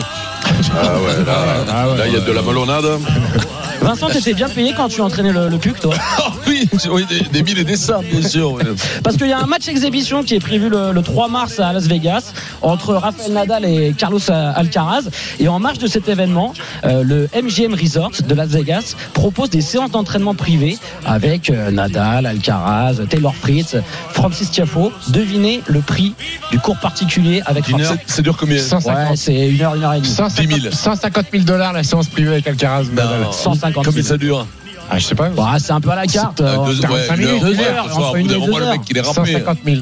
[0.72, 1.36] Ah ouais, là,
[1.72, 1.98] Ah ouais.
[2.08, 2.86] il y a de la melonnade.
[3.86, 7.44] Vincent, t'étais bien payé quand tu entraînais le, le PUC, toi Ah oui, oui, des,
[7.44, 8.58] mille et des cents, bien sûr.
[9.04, 11.72] Parce qu'il y a un match exhibition qui est prévu le, le 3 mars à
[11.74, 15.04] Las Vegas entre Rafael Nadal et Carlos Alcaraz.
[15.40, 16.54] Et en marge de cet événement,
[16.86, 22.26] euh, le MGM Resort de Las Vegas propose des séances d'entraînement privées avec euh, Nadal,
[22.26, 23.76] Alcaraz, Taylor Fritz,
[24.12, 24.92] Francis Tiafo.
[25.10, 26.14] Devinez le prix
[26.52, 27.74] du cours particulier avec C'est-
[28.08, 29.10] C'est dur combien 150.
[29.10, 30.10] Ouais, c'est une heure, une heure et demie.
[30.10, 32.86] 150 150 000 dollars la séance privée avec Alcaraz.
[32.94, 33.28] Nadal.
[33.32, 34.08] 150 Combien 000.
[34.08, 34.48] ça dure
[34.90, 35.30] Ah, je sais pas.
[35.30, 36.42] Bah, c'est un peu à la carte.
[36.42, 38.16] Euh, euh, deux- 45 ouais, minutes, une heure, deux ouais, heures, ce soir, entre au
[38.18, 38.72] une bout et d'un deux moment, le heures.
[38.74, 39.14] mec, il est râpé.
[39.14, 39.78] 150 000.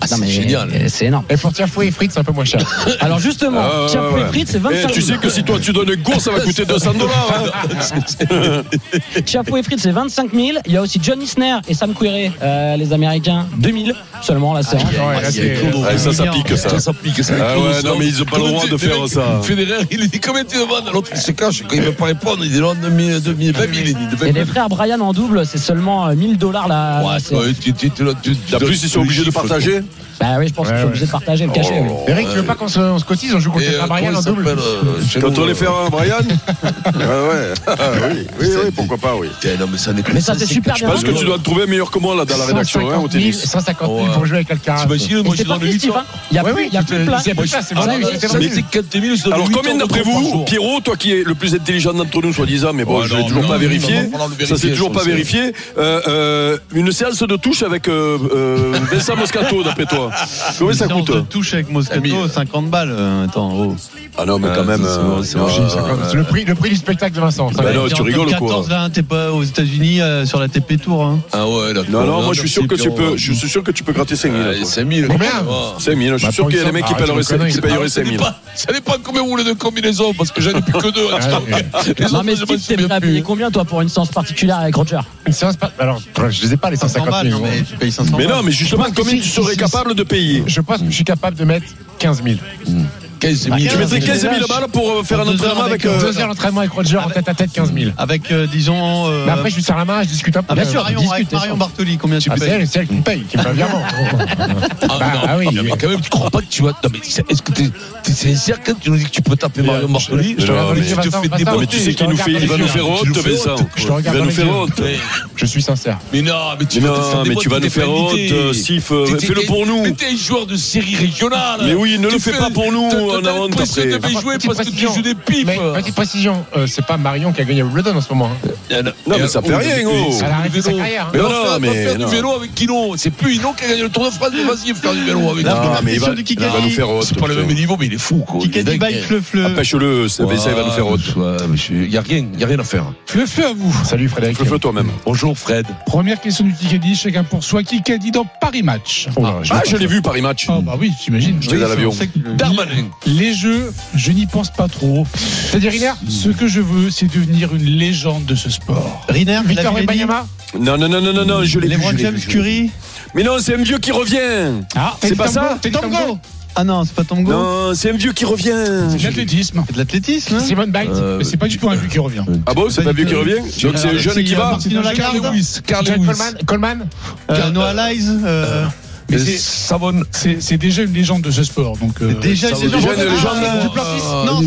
[0.00, 0.70] Ah, c'est génial.
[0.72, 1.24] Euh, c'est énorme.
[1.28, 2.60] Et pour Tiafoué et frites, c'est un peu moins cher.
[3.00, 5.90] Alors justement, euh, et frites, c'est 25 eh, Tu sais que si toi tu donnes
[5.90, 7.52] une course, ça va coûter 200 dollars.
[8.30, 8.62] Hein
[9.58, 10.58] et frites, c'est 25 000.
[10.66, 14.62] Il y a aussi John Isner et Sam Querrey, euh, les Américains, 2000 seulement la
[14.62, 14.82] séance.
[14.98, 16.92] Ah, ouais, ça, ça pique ça.
[16.92, 17.20] Pique.
[17.30, 19.20] Ah ouais, non, mais ils n'ont pas le droit de faire ça.
[19.20, 21.62] Euh, Federer, il dit combien tu demandes L'autre, il se cache.
[21.62, 23.96] Quand il ne veut pas répondre, il dit non, 2000, 2000,
[24.26, 27.02] Et les frères Brian en double, c'est seulement 1000 dollars la.
[27.04, 27.20] Ouais,
[28.58, 29.80] plus, ils sont obligés de partager.
[30.20, 31.80] Bah oui, je pense ouais, qu'il faut obligé de partager le cachet.
[32.08, 34.56] Eric, tu veux pas qu'on se, cotise On joue contre Brian en double
[35.20, 36.16] Quand on les fait un Brian
[38.40, 39.28] oui, pourquoi pas, oui.
[40.12, 40.88] Mais ça, c'est super bien.
[40.88, 43.12] Je pense que tu dois te trouver meilleur que moi là, dans la rédaction 150
[43.12, 44.82] 000 pour jouer avec Alcaraz.
[44.82, 45.88] T'imagines, moi je suis dans le 8
[46.30, 46.44] Il y a
[46.82, 47.28] plus de place.
[49.32, 52.84] Alors combien d'après vous, Pierrot, toi qui es le plus intelligent d'entre nous, soi-disant, mais
[52.84, 54.10] bon, je l'ai toujours pas vérifié.
[54.46, 55.52] Ça c'est toujours pas vérifié.
[56.74, 60.10] Une séance de touche avec Vincent Moscato, Moscato
[60.58, 62.90] Combien ça coûte touche avec Moscato, 50 balles.
[62.90, 63.76] Euh, attends, oh.
[64.16, 64.84] Ah non, mais quand euh, même.
[64.84, 65.22] Euh,
[66.14, 66.24] le
[66.54, 67.50] prix, du spectacle de Vincent.
[67.52, 67.64] Bah
[67.94, 71.04] tu rigoles quoi t'es pas aux États-Unis sur la TP Tour.
[71.04, 71.20] Hein.
[71.32, 71.72] Ah ouais.
[71.88, 72.74] Non, non, moi je suis sûr que
[73.70, 74.64] tu peux, gratter 5000.
[74.64, 75.08] 5000.
[75.08, 75.28] Combien
[75.78, 77.22] Je suis bah, sûr qu'il y a des mecs qui paieraient
[77.88, 78.20] 5000.
[78.20, 81.06] Ah, ça dépend combien vous voulez de combinaisons parce que j'en ai plus que deux.
[81.12, 81.40] Hein,
[83.02, 85.00] mais combien toi pour une séance particulière avec Roger?
[85.26, 87.24] Je les ai pas les 150
[88.18, 89.28] Mais non, mais justement, combien tu
[89.70, 90.42] capable de payer.
[90.46, 91.66] Je pense que je suis capable de mettre
[91.98, 92.36] 15 000.
[93.18, 93.58] 15 000.
[93.58, 95.84] Je mettrais 15 000 balles pour euh, faire un entraînement avec.
[95.84, 97.90] Euh, euh, deux heures d'entraînement avec Roger en tête à tête, 15 000.
[97.96, 99.10] Avec, disons.
[99.26, 100.54] Mais après, je lui sers la main, je discute un peu.
[100.54, 100.86] Bien sûr,
[101.32, 103.68] Marion Bartoli, combien tu ah, payes C'est elle qui me paye, qui me paye bien.
[104.90, 105.46] Ah, ah, ah oui.
[105.62, 106.72] Mais quand même, tu crois pas que tu vas.
[107.28, 107.70] Est-ce que t'es
[108.12, 111.66] sincère quand tu nous dis que tu peux taper Marion Bartoli Je te fais déboîter.
[111.66, 112.32] Tu sais qu'il nous fait.
[112.32, 113.56] Il va nous faire honte, Vincent.
[113.76, 114.82] Il va nous faire honte.
[115.36, 115.98] Je suis sincère.
[116.12, 118.88] Mais non, mais tu vas nous faire honte, Sif.
[118.88, 119.82] Fais-le pour nous.
[119.82, 121.60] Mais t'es un joueur de série régionale.
[121.64, 125.14] Mais oui, ne le fais pas pour nous en jouer parce que tu joues des
[125.14, 125.50] pipes.
[125.74, 128.30] Petite précision, euh, c'est pas Marion qui a gagné Wimbledon en ce moment.
[128.32, 128.48] Hein.
[128.72, 130.18] Euh, non, mais ça fait rien, gros.
[130.20, 131.06] Elle a arrêté sa carrière.
[131.06, 131.10] Hein.
[131.14, 131.28] Mais non,
[131.60, 131.84] mais.
[131.84, 132.96] Faire du vélo avec Kino.
[132.96, 135.30] C'est plus Kino qui a gagné le Tour de France, mais vas-y, faire du vélo
[135.30, 135.56] avec Kino.
[135.56, 136.88] Non, mais il va nous faire.
[137.02, 138.40] C'est pas le même niveau, mais il est fou, quoi.
[138.40, 139.44] Kikadi bike, fleu-fleu.
[139.46, 141.16] Ah, pêche-le, ça va nous faire autre.
[141.70, 142.00] Il n'y a
[142.46, 142.84] rien à faire.
[143.06, 143.74] Fleu-fleu à vous.
[143.84, 144.36] Salut, Frédéric.
[144.36, 144.90] Fleu-fleu toi-même.
[145.04, 145.66] Bonjour, Fred.
[145.86, 147.62] Première question du Kikadi, chacun pour soi.
[147.62, 149.08] Kikadi dans Paris Match?
[149.16, 150.46] Oh ah, je l'ai vu, Paris Match.
[150.48, 151.38] Ah, bah oui, j'imagine.
[151.40, 151.94] J'étais dans l'avion.
[152.36, 152.88] Darmanin.
[153.06, 155.06] Les jeux, je n'y pense pas trop.
[155.14, 159.06] C'est-à-dire, Riner Ce que je veux, c'est devenir une légende de ce sport.
[159.08, 160.26] Riner, Victor Wembanyama
[160.58, 161.82] Non, non, non, non, non, non, je l'ai vu.
[161.92, 162.70] Les James Curry
[163.14, 164.62] Mais non, c'est un vieux qui revient.
[164.74, 166.18] Ah, c'est pas ça C'est Tango
[166.60, 167.30] ah non, c'est pas Tango.
[167.30, 168.52] Non, c'est un vieux qui revient.
[168.90, 169.62] C'est de l'athlétisme.
[169.64, 170.34] C'est de l'athlétisme.
[170.34, 172.24] Hein Simone euh, Mais c'est pas du tout un vieux qui revient.
[172.46, 174.58] Ah bon, c'est un vieux qui euh, revient Donc c'est un jeune qui va.
[174.96, 175.60] Carl Lewis.
[176.46, 176.88] Coleman.
[177.30, 177.74] Euh, Noah
[179.10, 181.76] mais c'est déjà une légende de ce sport.
[181.78, 183.36] Donc euh, déjà, c'est déjà une légende.
[183.44, 184.42] Ah, Duplantis, non,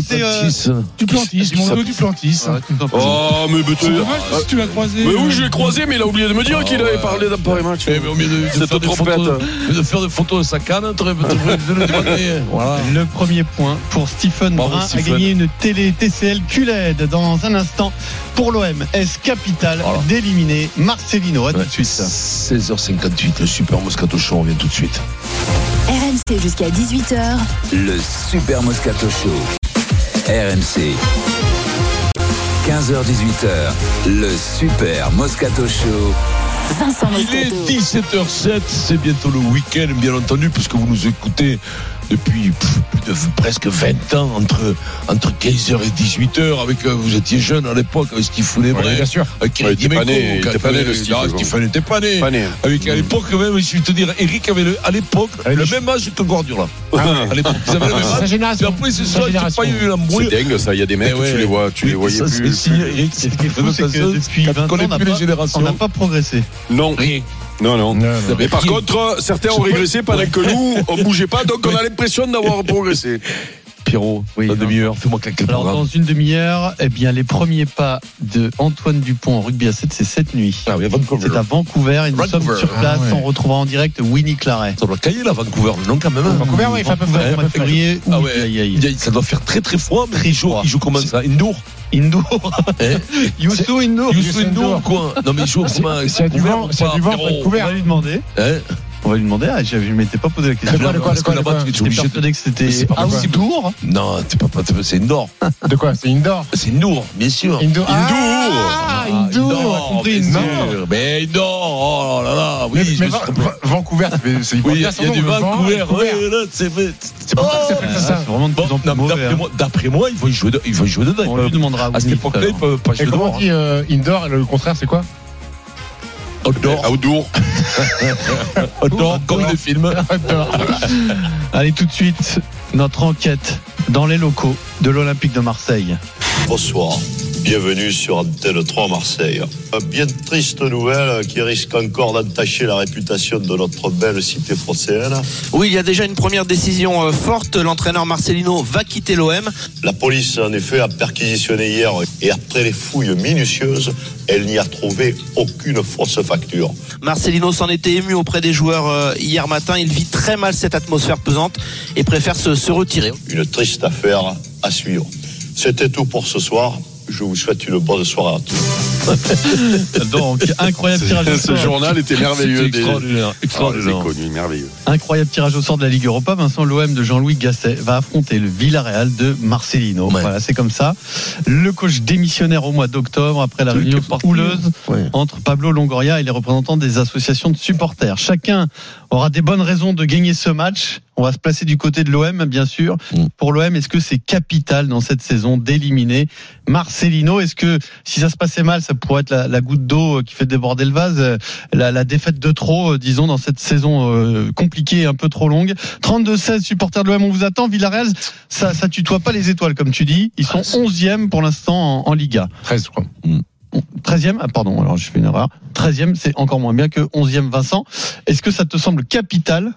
[0.50, 2.44] c'est Duplantis, mon dos Duplantis.
[2.92, 5.04] Oh, mais c'est dommage si tu l'as croisé.
[5.04, 6.98] Mais oui, je l'ai croisé, mais il a oublié de me dire oh, qu'il avait
[6.98, 7.82] parlé d'un pareil match.
[7.88, 10.84] Eh, mais au milieu de cette trompette, de faire des photos de sa canne,
[12.92, 17.92] le premier point pour Stephen Brun a gagné une télé TCL QLED dans un instant
[18.34, 18.84] pour l'OM.
[18.92, 21.46] S capital d'éliminer Marcelino.
[21.46, 21.86] À tout de suite.
[21.86, 25.00] 16h58, le super Moscato Show tout de suite.
[25.88, 27.38] RMC jusqu'à 18h.
[27.72, 27.98] Le
[28.30, 29.34] Super Moscato Show.
[30.26, 30.94] RMC.
[32.66, 34.08] 15h-18h.
[34.08, 36.14] Le Super Moscato Show.
[36.78, 37.54] Vincent Moscato.
[37.68, 41.58] Il est 17h07, c'est bientôt le week-end, bien entendu, puisque vous nous écoutez
[42.10, 42.52] depuis
[42.90, 44.74] plus de, presque 20 ans, entre,
[45.08, 48.84] entre 15h et 18h, avec, euh, vous étiez jeune à l'époque, avec Stéphane Ebray.
[48.84, 49.24] Ouais, bien sûr.
[49.40, 52.20] Avec ouais, était pas né, Stéphane n'était pas né.
[52.62, 52.96] Avec, à mm.
[52.96, 56.10] l'époque, même, je vais te dire, Eric avait le, à l'époque ah, le même âge
[56.14, 56.68] que Guardiola.
[56.96, 58.60] Ah, à l'époque, ils avaient le même âge.
[58.60, 60.28] Et après, c'est ça, j'ai pas eu l'embrouille.
[60.30, 62.22] C'est dingue, ça, il y a des mecs, eh tu les vois, tu les voyais
[62.22, 62.54] plus.
[62.54, 66.42] C'est depuis 20 ans, on n'a pas progressé.
[66.70, 66.94] Non.
[66.96, 67.20] Rien.
[67.60, 67.94] Non, non.
[68.38, 71.82] Mais par contre, certains ont régressé pendant que nous, on bougeait pas, donc on a
[71.82, 73.20] l'impression d'avoir progressé.
[73.84, 77.66] Pierrot, oui, dans une demi-heure, fais-moi claquer Alors, dans une demi-heure, eh bien, les premiers
[77.66, 80.64] pas de Antoine Dupont en rugby à 7, c'est cette nuit.
[80.66, 81.28] Ah oui, à Vancouver.
[81.28, 82.46] C'est à Vancouver et nous Vancouver.
[82.46, 82.98] sommes sur place.
[83.00, 83.20] Ah ouais.
[83.20, 84.74] On retrouvera en direct Winnie Claret.
[84.78, 86.26] Ça doit cailler là, Vancouver, non, quand même.
[86.26, 86.36] Hein.
[86.38, 88.00] Vancouver, oui, il fait à peu près mois de février.
[88.10, 88.32] Ah ouais.
[88.42, 88.96] aïe, aïe, aïe.
[88.98, 91.20] Ça doit faire très très froid, mais très jour, il joue comment ça?
[91.20, 91.54] Indoor
[91.94, 92.96] Indoor eh
[93.38, 95.94] Youssou Indoor Youssou Indoor, quoi Non, mais il joue ah, comment?
[96.08, 97.62] C'est du vent, c'est du vent, Vancouver.
[97.62, 98.20] On va lui demander.
[98.38, 98.58] Eh?
[99.04, 99.48] On va lui demander.
[99.48, 100.78] Ah, je ne m'étais pas posé la question.
[100.78, 103.72] De quoi, de quoi, de quoi, que de quoi tu es persuadé que c'était outdoor.
[103.82, 104.46] Non, t'es pas,
[104.82, 105.28] c'est indoor.
[105.68, 107.60] De quoi C'est indoor C'est indoor, bien sûr.
[107.62, 107.86] Indoor.
[107.88, 110.86] Ah, Ah, Indoor, on a compris, Indoor.
[110.88, 112.98] Mais non, oh là là, oui,
[113.62, 114.08] Vancouver,
[114.42, 115.84] c'est Oui, il y a, il du Vancouver,
[116.50, 119.08] c'est vraiment de plus en plus mauvais.
[119.08, 119.36] d'après hein.
[119.36, 121.24] moi, d'après moi, vont y jouer, dedans.
[121.26, 123.34] On lui demandera à cette époque-là, ils peuvent pas jouer comment dehors.
[123.36, 125.02] on dit euh, indoor Le contraire, c'est quoi?
[126.44, 126.90] Outdoor.
[126.90, 127.26] Outdoor.
[128.82, 129.92] Outdoor, comme le film.
[131.52, 132.40] Allez, tout de suite,
[132.74, 135.96] notre enquête dans les locaux de l'Olympique de Marseille.
[136.48, 136.98] Bonsoir,
[137.42, 139.42] bienvenue sur Antenne 3 Marseille.
[139.72, 145.14] Une bien triste nouvelle qui risque encore d'entacher la réputation de notre belle cité phocéenne.
[145.52, 147.56] Oui, il y a déjà une première décision euh, forte.
[147.56, 149.50] L'entraîneur Marcelino va quitter l'OM.
[149.82, 153.92] La police, en effet, a perquisitionné hier et après les fouilles minutieuses,
[154.26, 156.70] elle n'y a trouvé aucune fausse facture.
[157.00, 159.78] Marcelino s'en était ému auprès des joueurs euh, hier matin.
[159.78, 161.56] Il vit très mal cette atmosphère pesante
[161.96, 163.12] et préfère se, se retirer.
[163.28, 165.06] Une triste affaire à suivre.
[165.54, 166.78] C'était tout pour ce soir.
[167.08, 170.06] Je vous souhaite une bonne soirée à tous.
[170.12, 171.56] Donc, incroyable tirage au Ce sort.
[171.56, 172.66] journal était merveilleux.
[172.66, 173.96] Extraordinaire, extraordinaire.
[174.00, 174.70] Ah, connu, merveilleux.
[174.86, 176.34] Incroyable tirage au sort de la Ligue Europa.
[176.36, 180.06] Vincent l'OM de Jean-Louis Gasset va affronter le Villarreal de Marcelino.
[180.10, 180.22] Ouais.
[180.22, 180.94] Voilà, c'est comme ça.
[181.46, 185.04] Le coach démissionnaire au mois d'octobre après la réunion houleuse Ouais.
[185.12, 188.16] entre Pablo Longoria et les représentants des associations de supporters.
[188.16, 188.68] Chacun
[189.16, 191.00] aura des bonnes raisons de gagner ce match.
[191.16, 192.96] On va se placer du côté de l'OM, bien sûr.
[193.12, 193.26] Mm.
[193.36, 196.28] Pour l'OM, est-ce que c'est capital dans cette saison d'éliminer
[196.66, 197.38] Marcelino?
[197.38, 200.34] Est-ce que si ça se passait mal, ça pourrait être la, la goutte d'eau qui
[200.34, 201.36] fait déborder le vase, euh,
[201.72, 205.48] la, la défaite de trop, euh, disons, dans cette saison euh, compliquée, un peu trop
[205.48, 205.74] longue?
[206.02, 207.68] 32-16 supporters de l'OM, on vous attend.
[207.68, 208.06] Villarreal,
[208.48, 210.32] ça, ça tutoie pas les étoiles, comme tu dis.
[210.38, 212.48] Ils sont 11e pour l'instant en, en Liga.
[212.64, 213.04] 13, je crois.
[214.02, 215.48] 13e, ah pardon, alors j'ai fait une erreur.
[215.74, 217.84] 13e, c'est encore moins bien que 11e Vincent.
[218.26, 219.72] Est-ce que ça te semble capital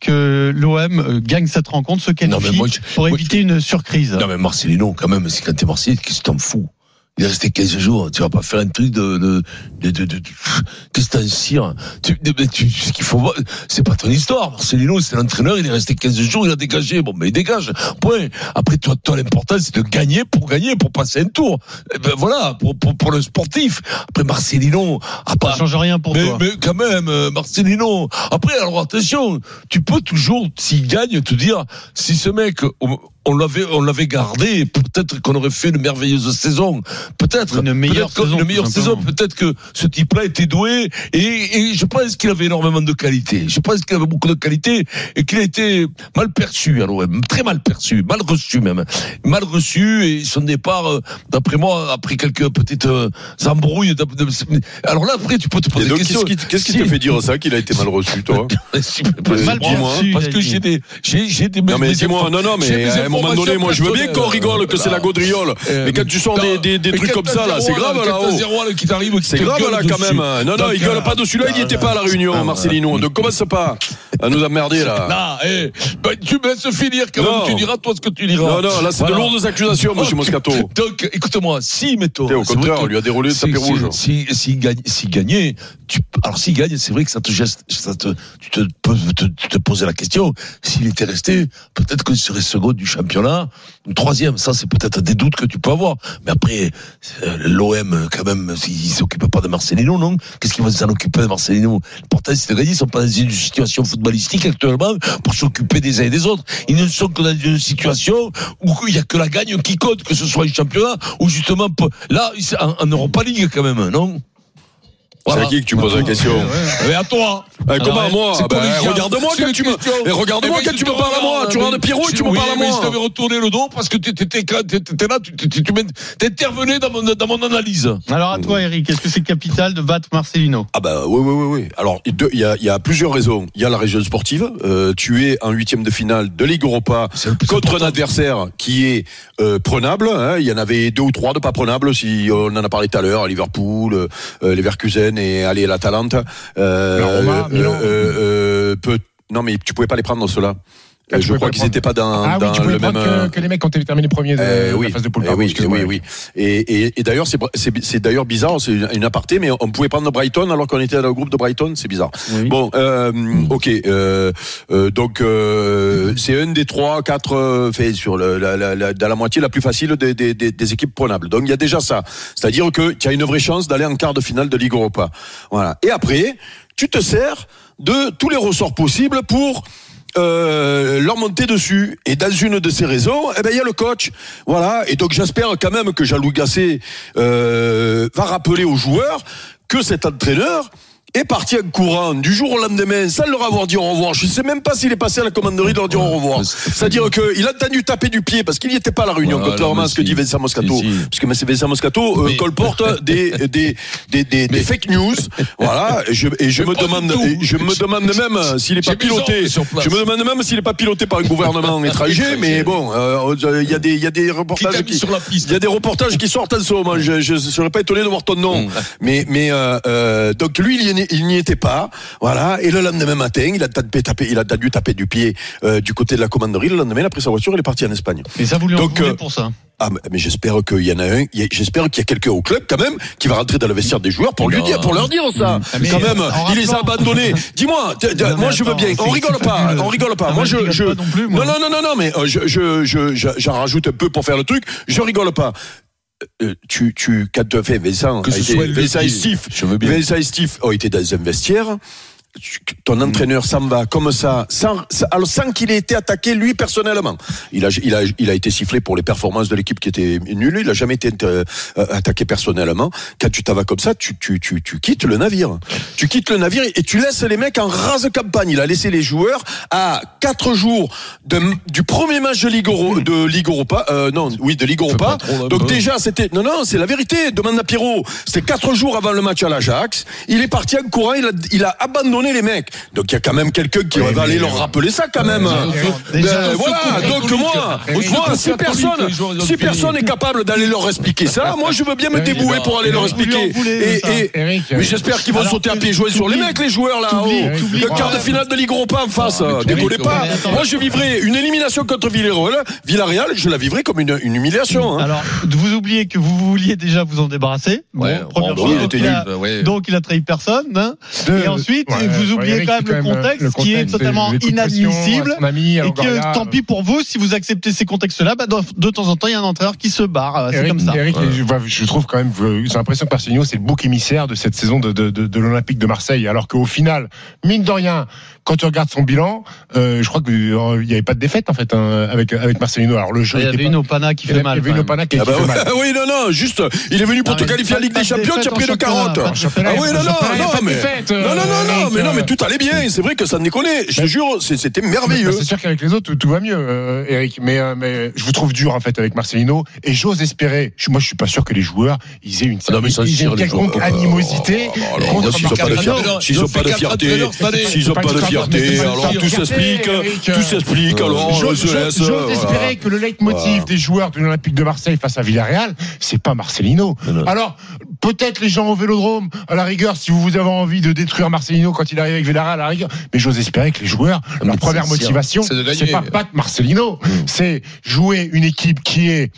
[0.00, 3.60] que l'OM euh, gagne cette rencontre, se Non, qualifie moi, je- pour moi, éviter une
[3.60, 4.12] surprise?
[4.12, 6.68] Non, mais Marcelino, quand même, c'est quand t'es Marseillais, qu'est-ce que t'en fous?
[7.18, 9.42] Il est resté 15 jours, tu vas pas faire un truc de, de,
[9.80, 10.18] de, de, de-
[10.92, 12.14] qu'est-ce que t'en cires tu,
[12.52, 13.32] tu, ce qu'il faut voir,
[13.68, 14.50] c'est pas ton histoire.
[14.50, 17.00] Marcelino, c'est l'entraîneur, il est resté 15 jours, il a dégagé.
[17.00, 17.72] Bon, mais il dégage.
[18.02, 18.28] Point.
[18.54, 21.58] Après, toi, toi, l'important, c'est de gagner pour gagner, pour passer un tour.
[21.94, 23.80] Eh ben, voilà, pour, pour, pour le sportif.
[24.10, 26.36] Après, Marcelino, à Ça change rien pour mais, toi.
[26.38, 28.10] mais quand même, euh, Marcelino.
[28.30, 29.40] Après, alors attention,
[29.70, 31.64] tu peux toujours, s'il gagne, te dire,
[31.94, 32.58] si ce mec,
[33.26, 36.80] on, l'avait, on l'avait gardé, peut-être qu'on aurait fait une merveilleuse saison.
[37.18, 37.58] Peut-être.
[37.62, 38.96] Une meilleure saison, Une meilleure saison.
[38.96, 43.44] Peut-être que ce type-là était doué et, et je pense qu'il avait énormément de qualité.
[43.48, 44.84] Je pense qu'il avait beaucoup de qualité
[45.16, 45.86] et qu'il a été
[46.16, 47.20] mal perçu à l'OM.
[47.28, 48.02] Très mal perçu.
[48.08, 48.84] Mal reçu même.
[49.24, 51.00] Mal reçu et son départ, euh,
[51.30, 53.10] d'après moi, après quelques petites euh,
[53.44, 53.94] embrouilles.
[54.84, 56.22] Alors là, après, tu peux te poser des questions.
[56.22, 58.46] qu'est-ce qui, qu'est-ce qui Si- te fait dire ça qu'il a été mal reçu, toi
[59.44, 59.90] Mal Dis-moi.
[59.92, 61.60] perçu, parce a que j'ai des, j'ai, j'ai des.
[61.62, 62.66] Non mais dis-moi, non non mais
[63.22, 64.30] moment donné, moi je veux bien qu'on personnelles.
[64.32, 67.46] rigole, que c'est la gaudriole, Euh, mais quand tu sors des, trucs quand comme ça
[67.46, 68.18] là, c'est grave quand là.
[68.20, 68.36] t'as oh.
[68.36, 70.14] zéro, là, qui t'arrive, qui C'est grave là quand dessus.
[70.14, 70.44] même.
[70.46, 72.98] Non non, il gueule euh, pas dessus là, il n'était pas à la réunion, Marcelino.
[72.98, 73.76] Donc commence pas
[74.22, 75.06] à nous emmerder là.
[75.08, 75.72] Là, eh,
[76.02, 77.38] bah, tu me laisses finir quand Non.
[77.38, 78.48] même, tu diras toi ce que tu diras.
[78.48, 80.52] Non non, là c'est de lourdes accusations, monsieur Oh, Moscato.
[80.74, 82.28] Donc, écoute-moi, si, mettons.
[82.30, 83.80] Et au contraire, que on lui a déroulé le tapis rouge.
[83.90, 85.54] Si, si, gagne, si gagnait,
[86.22, 90.32] alors s'il gagne, c'est vrai que ça te geste, tu te poser la question.
[90.62, 93.48] S'il était resté, peut-être qu'il serait second du championnat,
[93.94, 94.36] troisième.
[94.36, 95.96] Ça, c'est peut-être des doutes que tu peux avoir.
[96.24, 96.70] Mais après,
[97.22, 100.16] euh, l'OM, quand même, il s'occupe pas de Marcelino, non?
[100.40, 101.80] Qu'est-ce qu'il va s'en occuper de Marcelino?
[102.02, 102.70] L'important, c'est de gagner.
[102.70, 106.44] Ils sont pas dans une situation footballistique actuellement pour s'occuper des uns et des autres.
[106.68, 108.32] Ils ne sont que dans une situation
[108.64, 111.28] où il y a que la gagne qui compte, que ce soit un championnat ou
[111.28, 111.68] justement,
[112.10, 112.32] là,
[112.80, 114.20] en Europa League quand même, non?
[115.28, 116.32] C'est à qui que tu poses la question
[116.86, 117.44] Mais à toi.
[117.74, 118.92] Eh, Comment à moi Ah collégial.
[118.92, 119.74] Regarde-moi quand tu me.
[120.06, 121.46] Eh, Regarde-moi Eh quand tu me parles à moi.
[121.50, 122.80] Tu regardes Pierrot et tu me parles à mais je moi.
[122.82, 125.62] t'avais retourné le dos parce que tu étais là, tu
[126.18, 126.90] t'intervenais dans
[127.26, 127.90] mon, analyse.
[128.08, 130.66] Alors à toi, Eric, est-ce que c'est capital de battre Marcelino?
[130.72, 131.68] Ah bah oui oui oui oui.
[131.76, 133.46] Alors il y a, il y a plusieurs raisons.
[133.54, 134.48] Il y a la région sportive.
[134.64, 137.08] Euh, tu es en huitième de finale de Ligue Europa
[137.48, 139.04] contre un adversaire qui est
[139.40, 140.08] euh, prenable.
[140.08, 140.36] hein.
[140.38, 141.94] Il y en avait deux ou trois de pas prenables.
[141.94, 144.08] Si on en a parlé tout à l'heure, Liverpool, euh,
[144.42, 144.54] euh,
[145.18, 146.14] Et allez l'Atalante.
[146.58, 147.72] Euh, La Roma, Milan.
[147.82, 148.12] euh,
[148.72, 148.98] euh, peut-
[149.30, 150.54] non mais tu pouvais pas les prendre ceux-là.
[151.12, 152.80] Ah, tu je crois qu'ils n'étaient pas dans, Ah oui, tu le même.
[152.80, 154.92] prendre euh, que, que les mecs qui ont terminé premier de, euh, de oui, la
[154.92, 155.22] phase de poule.
[155.22, 155.78] Eh pardon, oui, excuse-moi.
[155.78, 156.02] oui, oui.
[156.34, 160.10] Et, et, et d'ailleurs, c'est, d'ailleurs bizarre, c'est une, une aparté, mais on pouvait prendre
[160.10, 162.10] Brighton alors qu'on était dans le groupe de Brighton, c'est bizarre.
[162.48, 163.12] Bon, euh,
[163.50, 164.32] ok, euh,
[164.72, 168.92] euh, donc euh, c'est un des trois, quatre, euh, fait sur le, la, la, la,
[168.92, 171.28] dans la moitié la plus facile des, des, des, des équipes prenables.
[171.28, 172.02] Donc il y a déjà ça,
[172.34, 175.10] c'est-à-dire que tu as une vraie chance d'aller en quart de finale de Ligue Europa.
[175.52, 175.78] Voilà.
[175.84, 176.36] Et après,
[176.74, 177.46] tu te sers
[177.78, 179.62] de tous les ressorts possibles pour
[180.18, 181.98] euh, leur monter dessus.
[182.06, 184.10] Et dans une de ces raisons, eh ben il y a le coach.
[184.46, 184.84] Voilà.
[184.88, 186.80] Et donc j'espère quand même que Jean-Louis Gasset
[187.16, 189.20] euh, va rappeler aux joueurs
[189.68, 190.70] que cet entraîneur
[191.16, 194.14] est parti en courant du jour au lendemain sans leur avoir dit au revoir.
[194.14, 196.10] Je ne sais même pas s'il est passé à la commanderie de leur dire au
[196.10, 196.40] revoir.
[196.44, 199.38] C'est-à-dire qu'il a entendu taper du pied parce qu'il n'y était pas à la réunion,
[199.38, 200.74] Voilà, contrairement à ce que dit Vincent Moscato.
[200.76, 200.98] Si, si.
[201.26, 201.46] Parce que.
[201.46, 203.76] Vincent Moscato euh, colporte des, des,
[204.10, 205.14] des, des, des fake news.
[205.58, 206.02] Voilà.
[206.08, 209.46] Et je, et je me demande, je me demande même s'il n'est pas piloté.
[209.48, 212.36] Je me demande même s'il n'est pas piloté par un gouvernement étranger.
[212.38, 215.00] Mais bon, euh, il y a des, il y a des reportages qui,
[215.32, 216.98] il y a des reportages qui sortent en ce moment.
[216.98, 218.68] Je, je, serais pas étonné de voir ton nom.
[219.00, 221.90] Mais, mais euh, euh, donc lui, il est- il n'y était pas.
[222.20, 222.58] Voilà.
[222.62, 225.34] Et le lendemain matin, il a tapé, tapé- il a dû taper du pied
[225.64, 226.68] euh, du côté de la commanderie.
[226.68, 228.22] Le lendemain, il a pris sa voiture, il est parti en Espagne.
[228.38, 230.92] Et ça, vous lui en Donc, euh, pour ça Ah, mais- mais j'espère qu'il y
[230.92, 231.24] en a un.
[231.52, 234.00] J'espère qu'il y a quelqu'un au club quand même qui va rentrer dans le vestiaire
[234.00, 235.60] des joueurs pour lui dire, pour leur dire ça.
[235.72, 237.34] Ah, mais quand même, il les a abandonnés.
[237.56, 238.88] Dis-moi, mais moi je veux bien.
[238.98, 240.32] On rigole pas, on rigole pas.
[240.32, 244.08] Moi mais je, non non, non, non, mais euh, je, je- j'en rajoute un peu
[244.08, 244.64] pour faire le truc.
[244.88, 245.52] Je rigole pas.
[246.42, 249.08] Euh, tu, tu, quand tu fais Vincent, Que ce été- soit Vincent et.
[249.08, 249.40] Steve.
[249.80, 251.78] Vincent et Steve ont été dans un vestiaire.
[252.84, 257.16] Ton entraîneur s'en va comme ça, sans, alors sans qu'il ait été attaqué lui personnellement.
[257.52, 260.18] Il a, il a, il a été sifflé pour les performances de l'équipe qui était
[260.24, 260.58] nulle.
[260.60, 261.44] Il a jamais été euh,
[261.76, 262.90] attaqué personnellement.
[263.20, 265.58] Quand tu t'en vas comme ça, tu, tu, tu, tu quittes le navire.
[265.96, 268.50] Tu quittes le navire et tu laisses les mecs en rase campagne.
[268.50, 270.94] Il a laissé les joueurs à quatre jours
[271.24, 271.40] de,
[271.70, 273.86] du premier match de Ligue, Euro- de Ligue Europa.
[273.90, 275.18] Euh, non, oui, de Ligue Europa.
[275.48, 277.30] Donc déjà, c'était non, non, c'est la vérité.
[277.32, 278.04] Demande à Pierrot.
[278.26, 280.04] C'était quatre jours avant le match à l'Ajax.
[280.28, 281.14] Il est parti en courant.
[281.14, 282.68] Il a, il a abandonné les mecs.
[282.94, 285.48] Donc il y a quand même quelqu'un qui va aller leur rappeler ça quand même.
[286.12, 286.80] Déjà, Ben, voilà.
[287.08, 287.80] Donc moi,
[288.10, 289.08] moi, si personne,
[289.44, 292.80] si personne est capable d'aller leur expliquer ça, moi je veux bien me débouer pour
[292.80, 293.52] aller leur expliquer.
[293.66, 297.08] Et, mais j'espère qu'ils vont sauter à pieds joints sur les mecs, les joueurs là.
[297.10, 299.38] t'oublies, t'oublies Le quart de finale de Ligue Europa en face.
[299.38, 300.24] t'oublies Décollez pas.
[300.52, 302.64] Moi je vivrais une élimination contre Villarreal.
[302.86, 304.98] Villarreal, je la vivrais comme une, humiliation.
[304.98, 305.04] hein.
[305.04, 307.82] Alors, vous oubliez que vous vouliez déjà vous en débarrasser.
[308.30, 309.62] Première chose.
[309.64, 310.66] donc, il a, trahi personne.
[310.76, 310.94] hein.
[311.26, 315.36] Deux- et ensuite, vous oubliez quand même c'est le contexte le qui est totalement inadmissible.
[315.40, 318.90] à à Et que tant pis pour vous, si vous acceptez ces contextes-là, bah, de,
[318.90, 320.48] temps en temps, il y a un entraîneur qui se barre.
[320.50, 320.96] C'est Eric, comme ça.
[320.96, 321.16] Eric,
[321.66, 324.54] je, trouve quand même, euh, j'ai l'impression que Marcelinho, c'est le bouc émissaire de cette
[324.54, 326.26] saison de, l'Olympique de Marseille.
[326.28, 327.08] Alors qu'au final,
[327.44, 328.06] mine de rien,
[328.44, 329.44] quand tu regardes son bilan,
[329.76, 330.56] euh, je crois qu'il
[330.86, 332.96] n'y avait pas de défaite en fait hein, avec avec Marcelino.
[332.96, 334.58] Alors le jeu Il y avait une Opana qui fait mal.
[334.58, 334.78] Il y avait une.
[334.78, 335.66] Opana qui, Ah bah fait mal.
[335.80, 338.06] oui, non, non, juste, il est venu pour Non, te qualifier pas- Ligue des de
[338.06, 339.22] Champions, tu as pris championnat, 40.
[339.22, 340.74] pas de championnat, Ah oui, non, non, non, mais,
[341.10, 343.86] non, non, non, mais non, mais euh, tout allait bien, c'est vrai que ça déconnait,
[343.88, 345.30] je te jure, c'est- c'était merveilleux.
[345.30, 347.38] Bah, C'est sûr qu'avec les autres, tout, va mieux, euh, Eric.
[347.42, 349.64] Mais, euh, mais je vous trouve dur en fait avec Marcelino.
[349.84, 350.72] Et j'ose espérer.
[350.76, 352.90] je- moi, je suis pas sûr que les joueurs ils aient une, Ah non, mais
[352.90, 354.68] ça, ils aient une quelconque animosité.
[354.76, 358.80] Oh, alors, contre s'ils ont pas de fierté, s'ils ils ont ont pas de fierté,
[358.80, 360.22] alors tout s'explique, Eric.
[360.34, 362.32] tout s'explique, alors on J'ose voilà.
[362.32, 366.34] espérer que le leitmotiv des joueurs de l'Olympique de Marseille face à Villarreal, c'est pas
[366.34, 366.96] Marcelino.
[367.26, 367.56] Alors,
[368.00, 371.72] peut-être les gens au vélodrome, à la rigueur, si vous avez envie de détruire Marcelino
[371.72, 374.56] quand il arrive avec à la rigueur, mais j'ose espérer que les joueurs, leur mais
[374.56, 379.32] première motivation, c'est pas battre Marcelino, c'est jouer une équipe qui est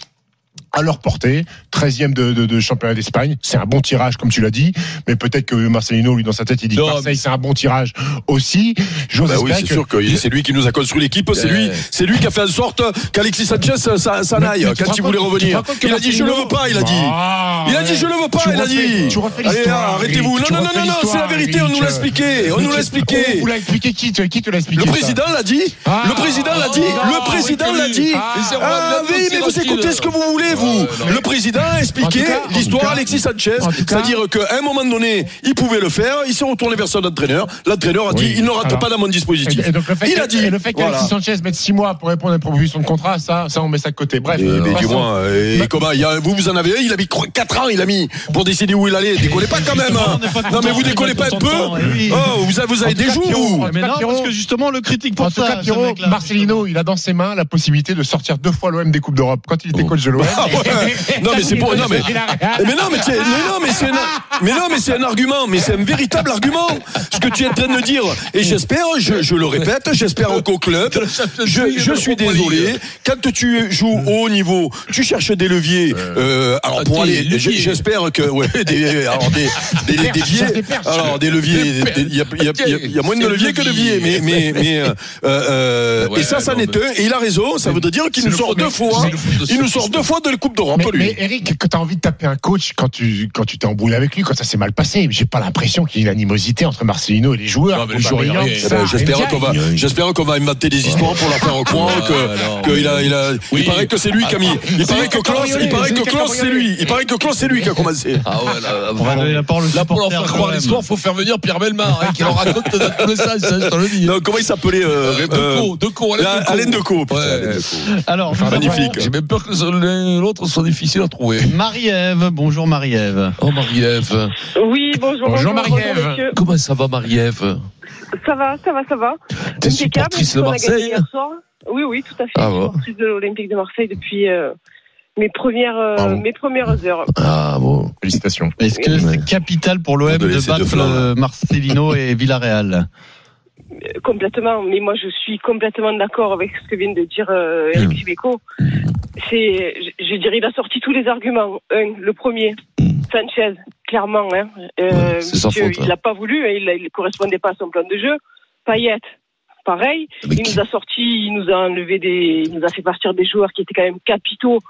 [0.73, 3.37] à leur portée, 13e de, de, de championnat d'Espagne.
[3.43, 4.73] C'est un bon tirage, comme tu l'as dit,
[5.07, 7.29] mais peut-être que Marcelino, lui, dans sa tête, il dit Non, que Marseille, mais- c'est
[7.29, 7.93] un bon tirage
[8.27, 8.75] aussi.
[9.09, 11.49] J'ose Bah oui, c'est que- sûr que c'est lui qui nous a construit l'équipe, c'est
[11.49, 12.83] lui, c'est lui qui a fait en sorte
[13.13, 15.63] qu'Alexis Sanchez s'en aille quand il voulait revenir.
[15.83, 16.93] Il a dit je le veux pas, il a dit.
[17.13, 19.09] Ah, Il a dit je le veux pas, il a dit.
[19.09, 19.95] Tu refais Allez, l'histoire.
[19.95, 20.39] arrêtez-vous.
[20.39, 22.53] Non, non, non, non, c'est la vérité, on nous l'a expliqué.
[22.53, 23.17] On nous l'a expliqué.
[23.37, 25.63] On vous l'a expliqué qui te, qui te l'a expliqué Le président l'a dit.
[25.87, 26.05] Ah.
[26.09, 26.81] Le président l'a dit.
[27.03, 28.13] Ah, Le président l'a dit.
[28.15, 28.35] Ah.
[28.61, 30.87] Ah oui, Garros, mais vous écoutez ce que vous voulez, vous.
[31.15, 33.57] Le président a expliqué l'histoire Alexis Sanchez.
[33.77, 36.17] C'est-à-dire qu'à un moment donné, il pouvait le faire.
[36.27, 37.47] Il s'est retourné vers son entraîneur.
[37.67, 38.35] L'entraîneur a dit Oui.
[38.39, 39.65] il ne rate Alors, pas dans mon dispositif.
[39.65, 40.39] Et, et donc le fait Il a dit.
[40.39, 41.23] et le fait qu'Alexis Voilà.
[41.25, 43.79] Sanchez mette 6 mois pour répondre à une proposition de contrat, ça, ça on met
[43.79, 44.21] ça de côté.
[44.21, 44.41] Bref.
[44.41, 46.93] Et, mais dis-moi, et Ma- comment il y a- Vous, vous en avez un, il
[46.93, 49.17] a mis 4 ans, il a mis pour décider où il allait.
[49.17, 49.97] Décollez pas quand même.
[49.97, 50.21] hein.
[50.53, 51.49] Non, mais vous décollez pas un peu.
[51.99, 52.11] eh.
[52.13, 53.69] Oh, vous avez, vous avez des jours.
[53.73, 55.61] Mais non, parce que justement, le critique pour ça.
[56.09, 59.15] Marcelino, il a dans ses mains la possibilité de sortir deux fois l'OM des Coupes
[59.17, 60.23] d'Europe quand il était coach de l'OM.
[60.53, 60.95] Ouais.
[61.23, 62.01] Non mais c'est pour non mais
[62.65, 65.47] mais non mais c'est mais non mais c'est un- mais non mais c'est un argument
[65.49, 66.69] mais c'est un véritable argument
[67.13, 68.03] ce que tu es en train de dire.
[68.35, 70.93] Et j'espère je, je le répète j'espère qu'au club.
[71.45, 72.75] Je, je suis désolé.
[73.05, 78.11] quand tu joues au haut niveau tu cherches des leviers euh, alors pour aller j'espère
[78.13, 79.49] que ouais des alors des
[79.87, 81.63] des, des, des perches, leviers alors des leviers
[81.97, 83.53] il y a, il y a- il y a- il y a moins de leviers
[83.53, 83.97] que de levier.
[83.97, 84.21] leviers.
[84.21, 84.95] mais mais mais euh,
[85.25, 88.31] euh, et ça ça n'est un et il a raison ça voudrait dire qu'il nous
[88.31, 91.07] le sort foot de- les Coupes d'Europe, lui.
[91.07, 93.97] Mais Eric, quand t'as envie de taper un coach, quand tu quand tu t'es embrouillé
[93.97, 96.65] avec lui, quand ça s'est mal passé, j'ai pas l'impression qu'il y ait une animosité
[96.65, 97.87] entre Marcelino et les joueurs.
[97.91, 101.65] Eh ben, j'espère qu'on va, j'espère qu'on va inventer des histoires pour leur faire au
[101.65, 104.39] coin ah, que, il a, il a, il paraît que c'est lui ah, qui a
[104.41, 104.75] ah.
[104.79, 107.49] il paraît que Klaus, il paraît que Klaus c'est lui, il paraît que Klaus c'est
[107.49, 108.17] lui qui a commencé.
[108.25, 112.23] Ah ouais, là, pour leur faire croire l'histoire, faut faire venir Pierre Belmar, hein, qui
[112.23, 113.41] leur raconte le message.
[113.51, 114.85] Hein, comment il s'appelait?
[114.85, 117.05] Euh, Deco, Deco, euh, Alain Deco.
[117.11, 118.07] Alain Deco.
[118.07, 118.93] Alors, magnifique.
[119.01, 119.55] J'ai même peur que
[120.29, 121.41] l'autre sont difficiles à trouver.
[121.55, 123.33] Marie-Ève, bonjour Marie-Ève.
[123.41, 124.29] Oh Marie-Ève.
[124.63, 125.31] Oui, bonjour.
[125.31, 126.33] Bonjour, Marie-Ève.
[126.37, 127.59] Comment ça va Marie-Ève?
[128.27, 129.15] Ça va, ça va, ça va.
[129.59, 130.93] T'es supportrice de Marseille
[131.73, 132.33] Oui, oui, tout à fait.
[132.37, 133.03] Ah, supportrice bon.
[133.03, 134.29] de l'Olympique de Marseille depuis...
[134.29, 134.53] Euh
[135.17, 137.05] mes premières, euh, ah mes premières heures.
[137.17, 138.51] Ah bon, félicitations.
[138.61, 139.01] Est-ce que oui.
[139.01, 142.89] c'est capital pour l'OM de, battre Marcelino et Villarreal?
[144.03, 144.63] complètement.
[144.63, 148.41] Mais moi, je suis complètement d'accord avec ce que vient de dire euh, Eric Chibeco.
[149.29, 151.61] C'est, je, je, dirais, il a sorti tous les arguments.
[151.71, 152.55] Un, le premier,
[153.11, 153.55] Sanchez,
[153.87, 154.29] clairement.
[154.33, 154.49] Hein,
[154.81, 155.21] euh,
[155.81, 158.17] il n'a pas voulu, hein, il ne correspondait pas à son plan de jeu.
[158.65, 159.01] Payet,
[159.65, 160.09] pareil.
[160.25, 163.25] Il nous a sorti, il nous a enlevé des, il nous a fait partir des
[163.25, 164.61] joueurs qui étaient quand même capitaux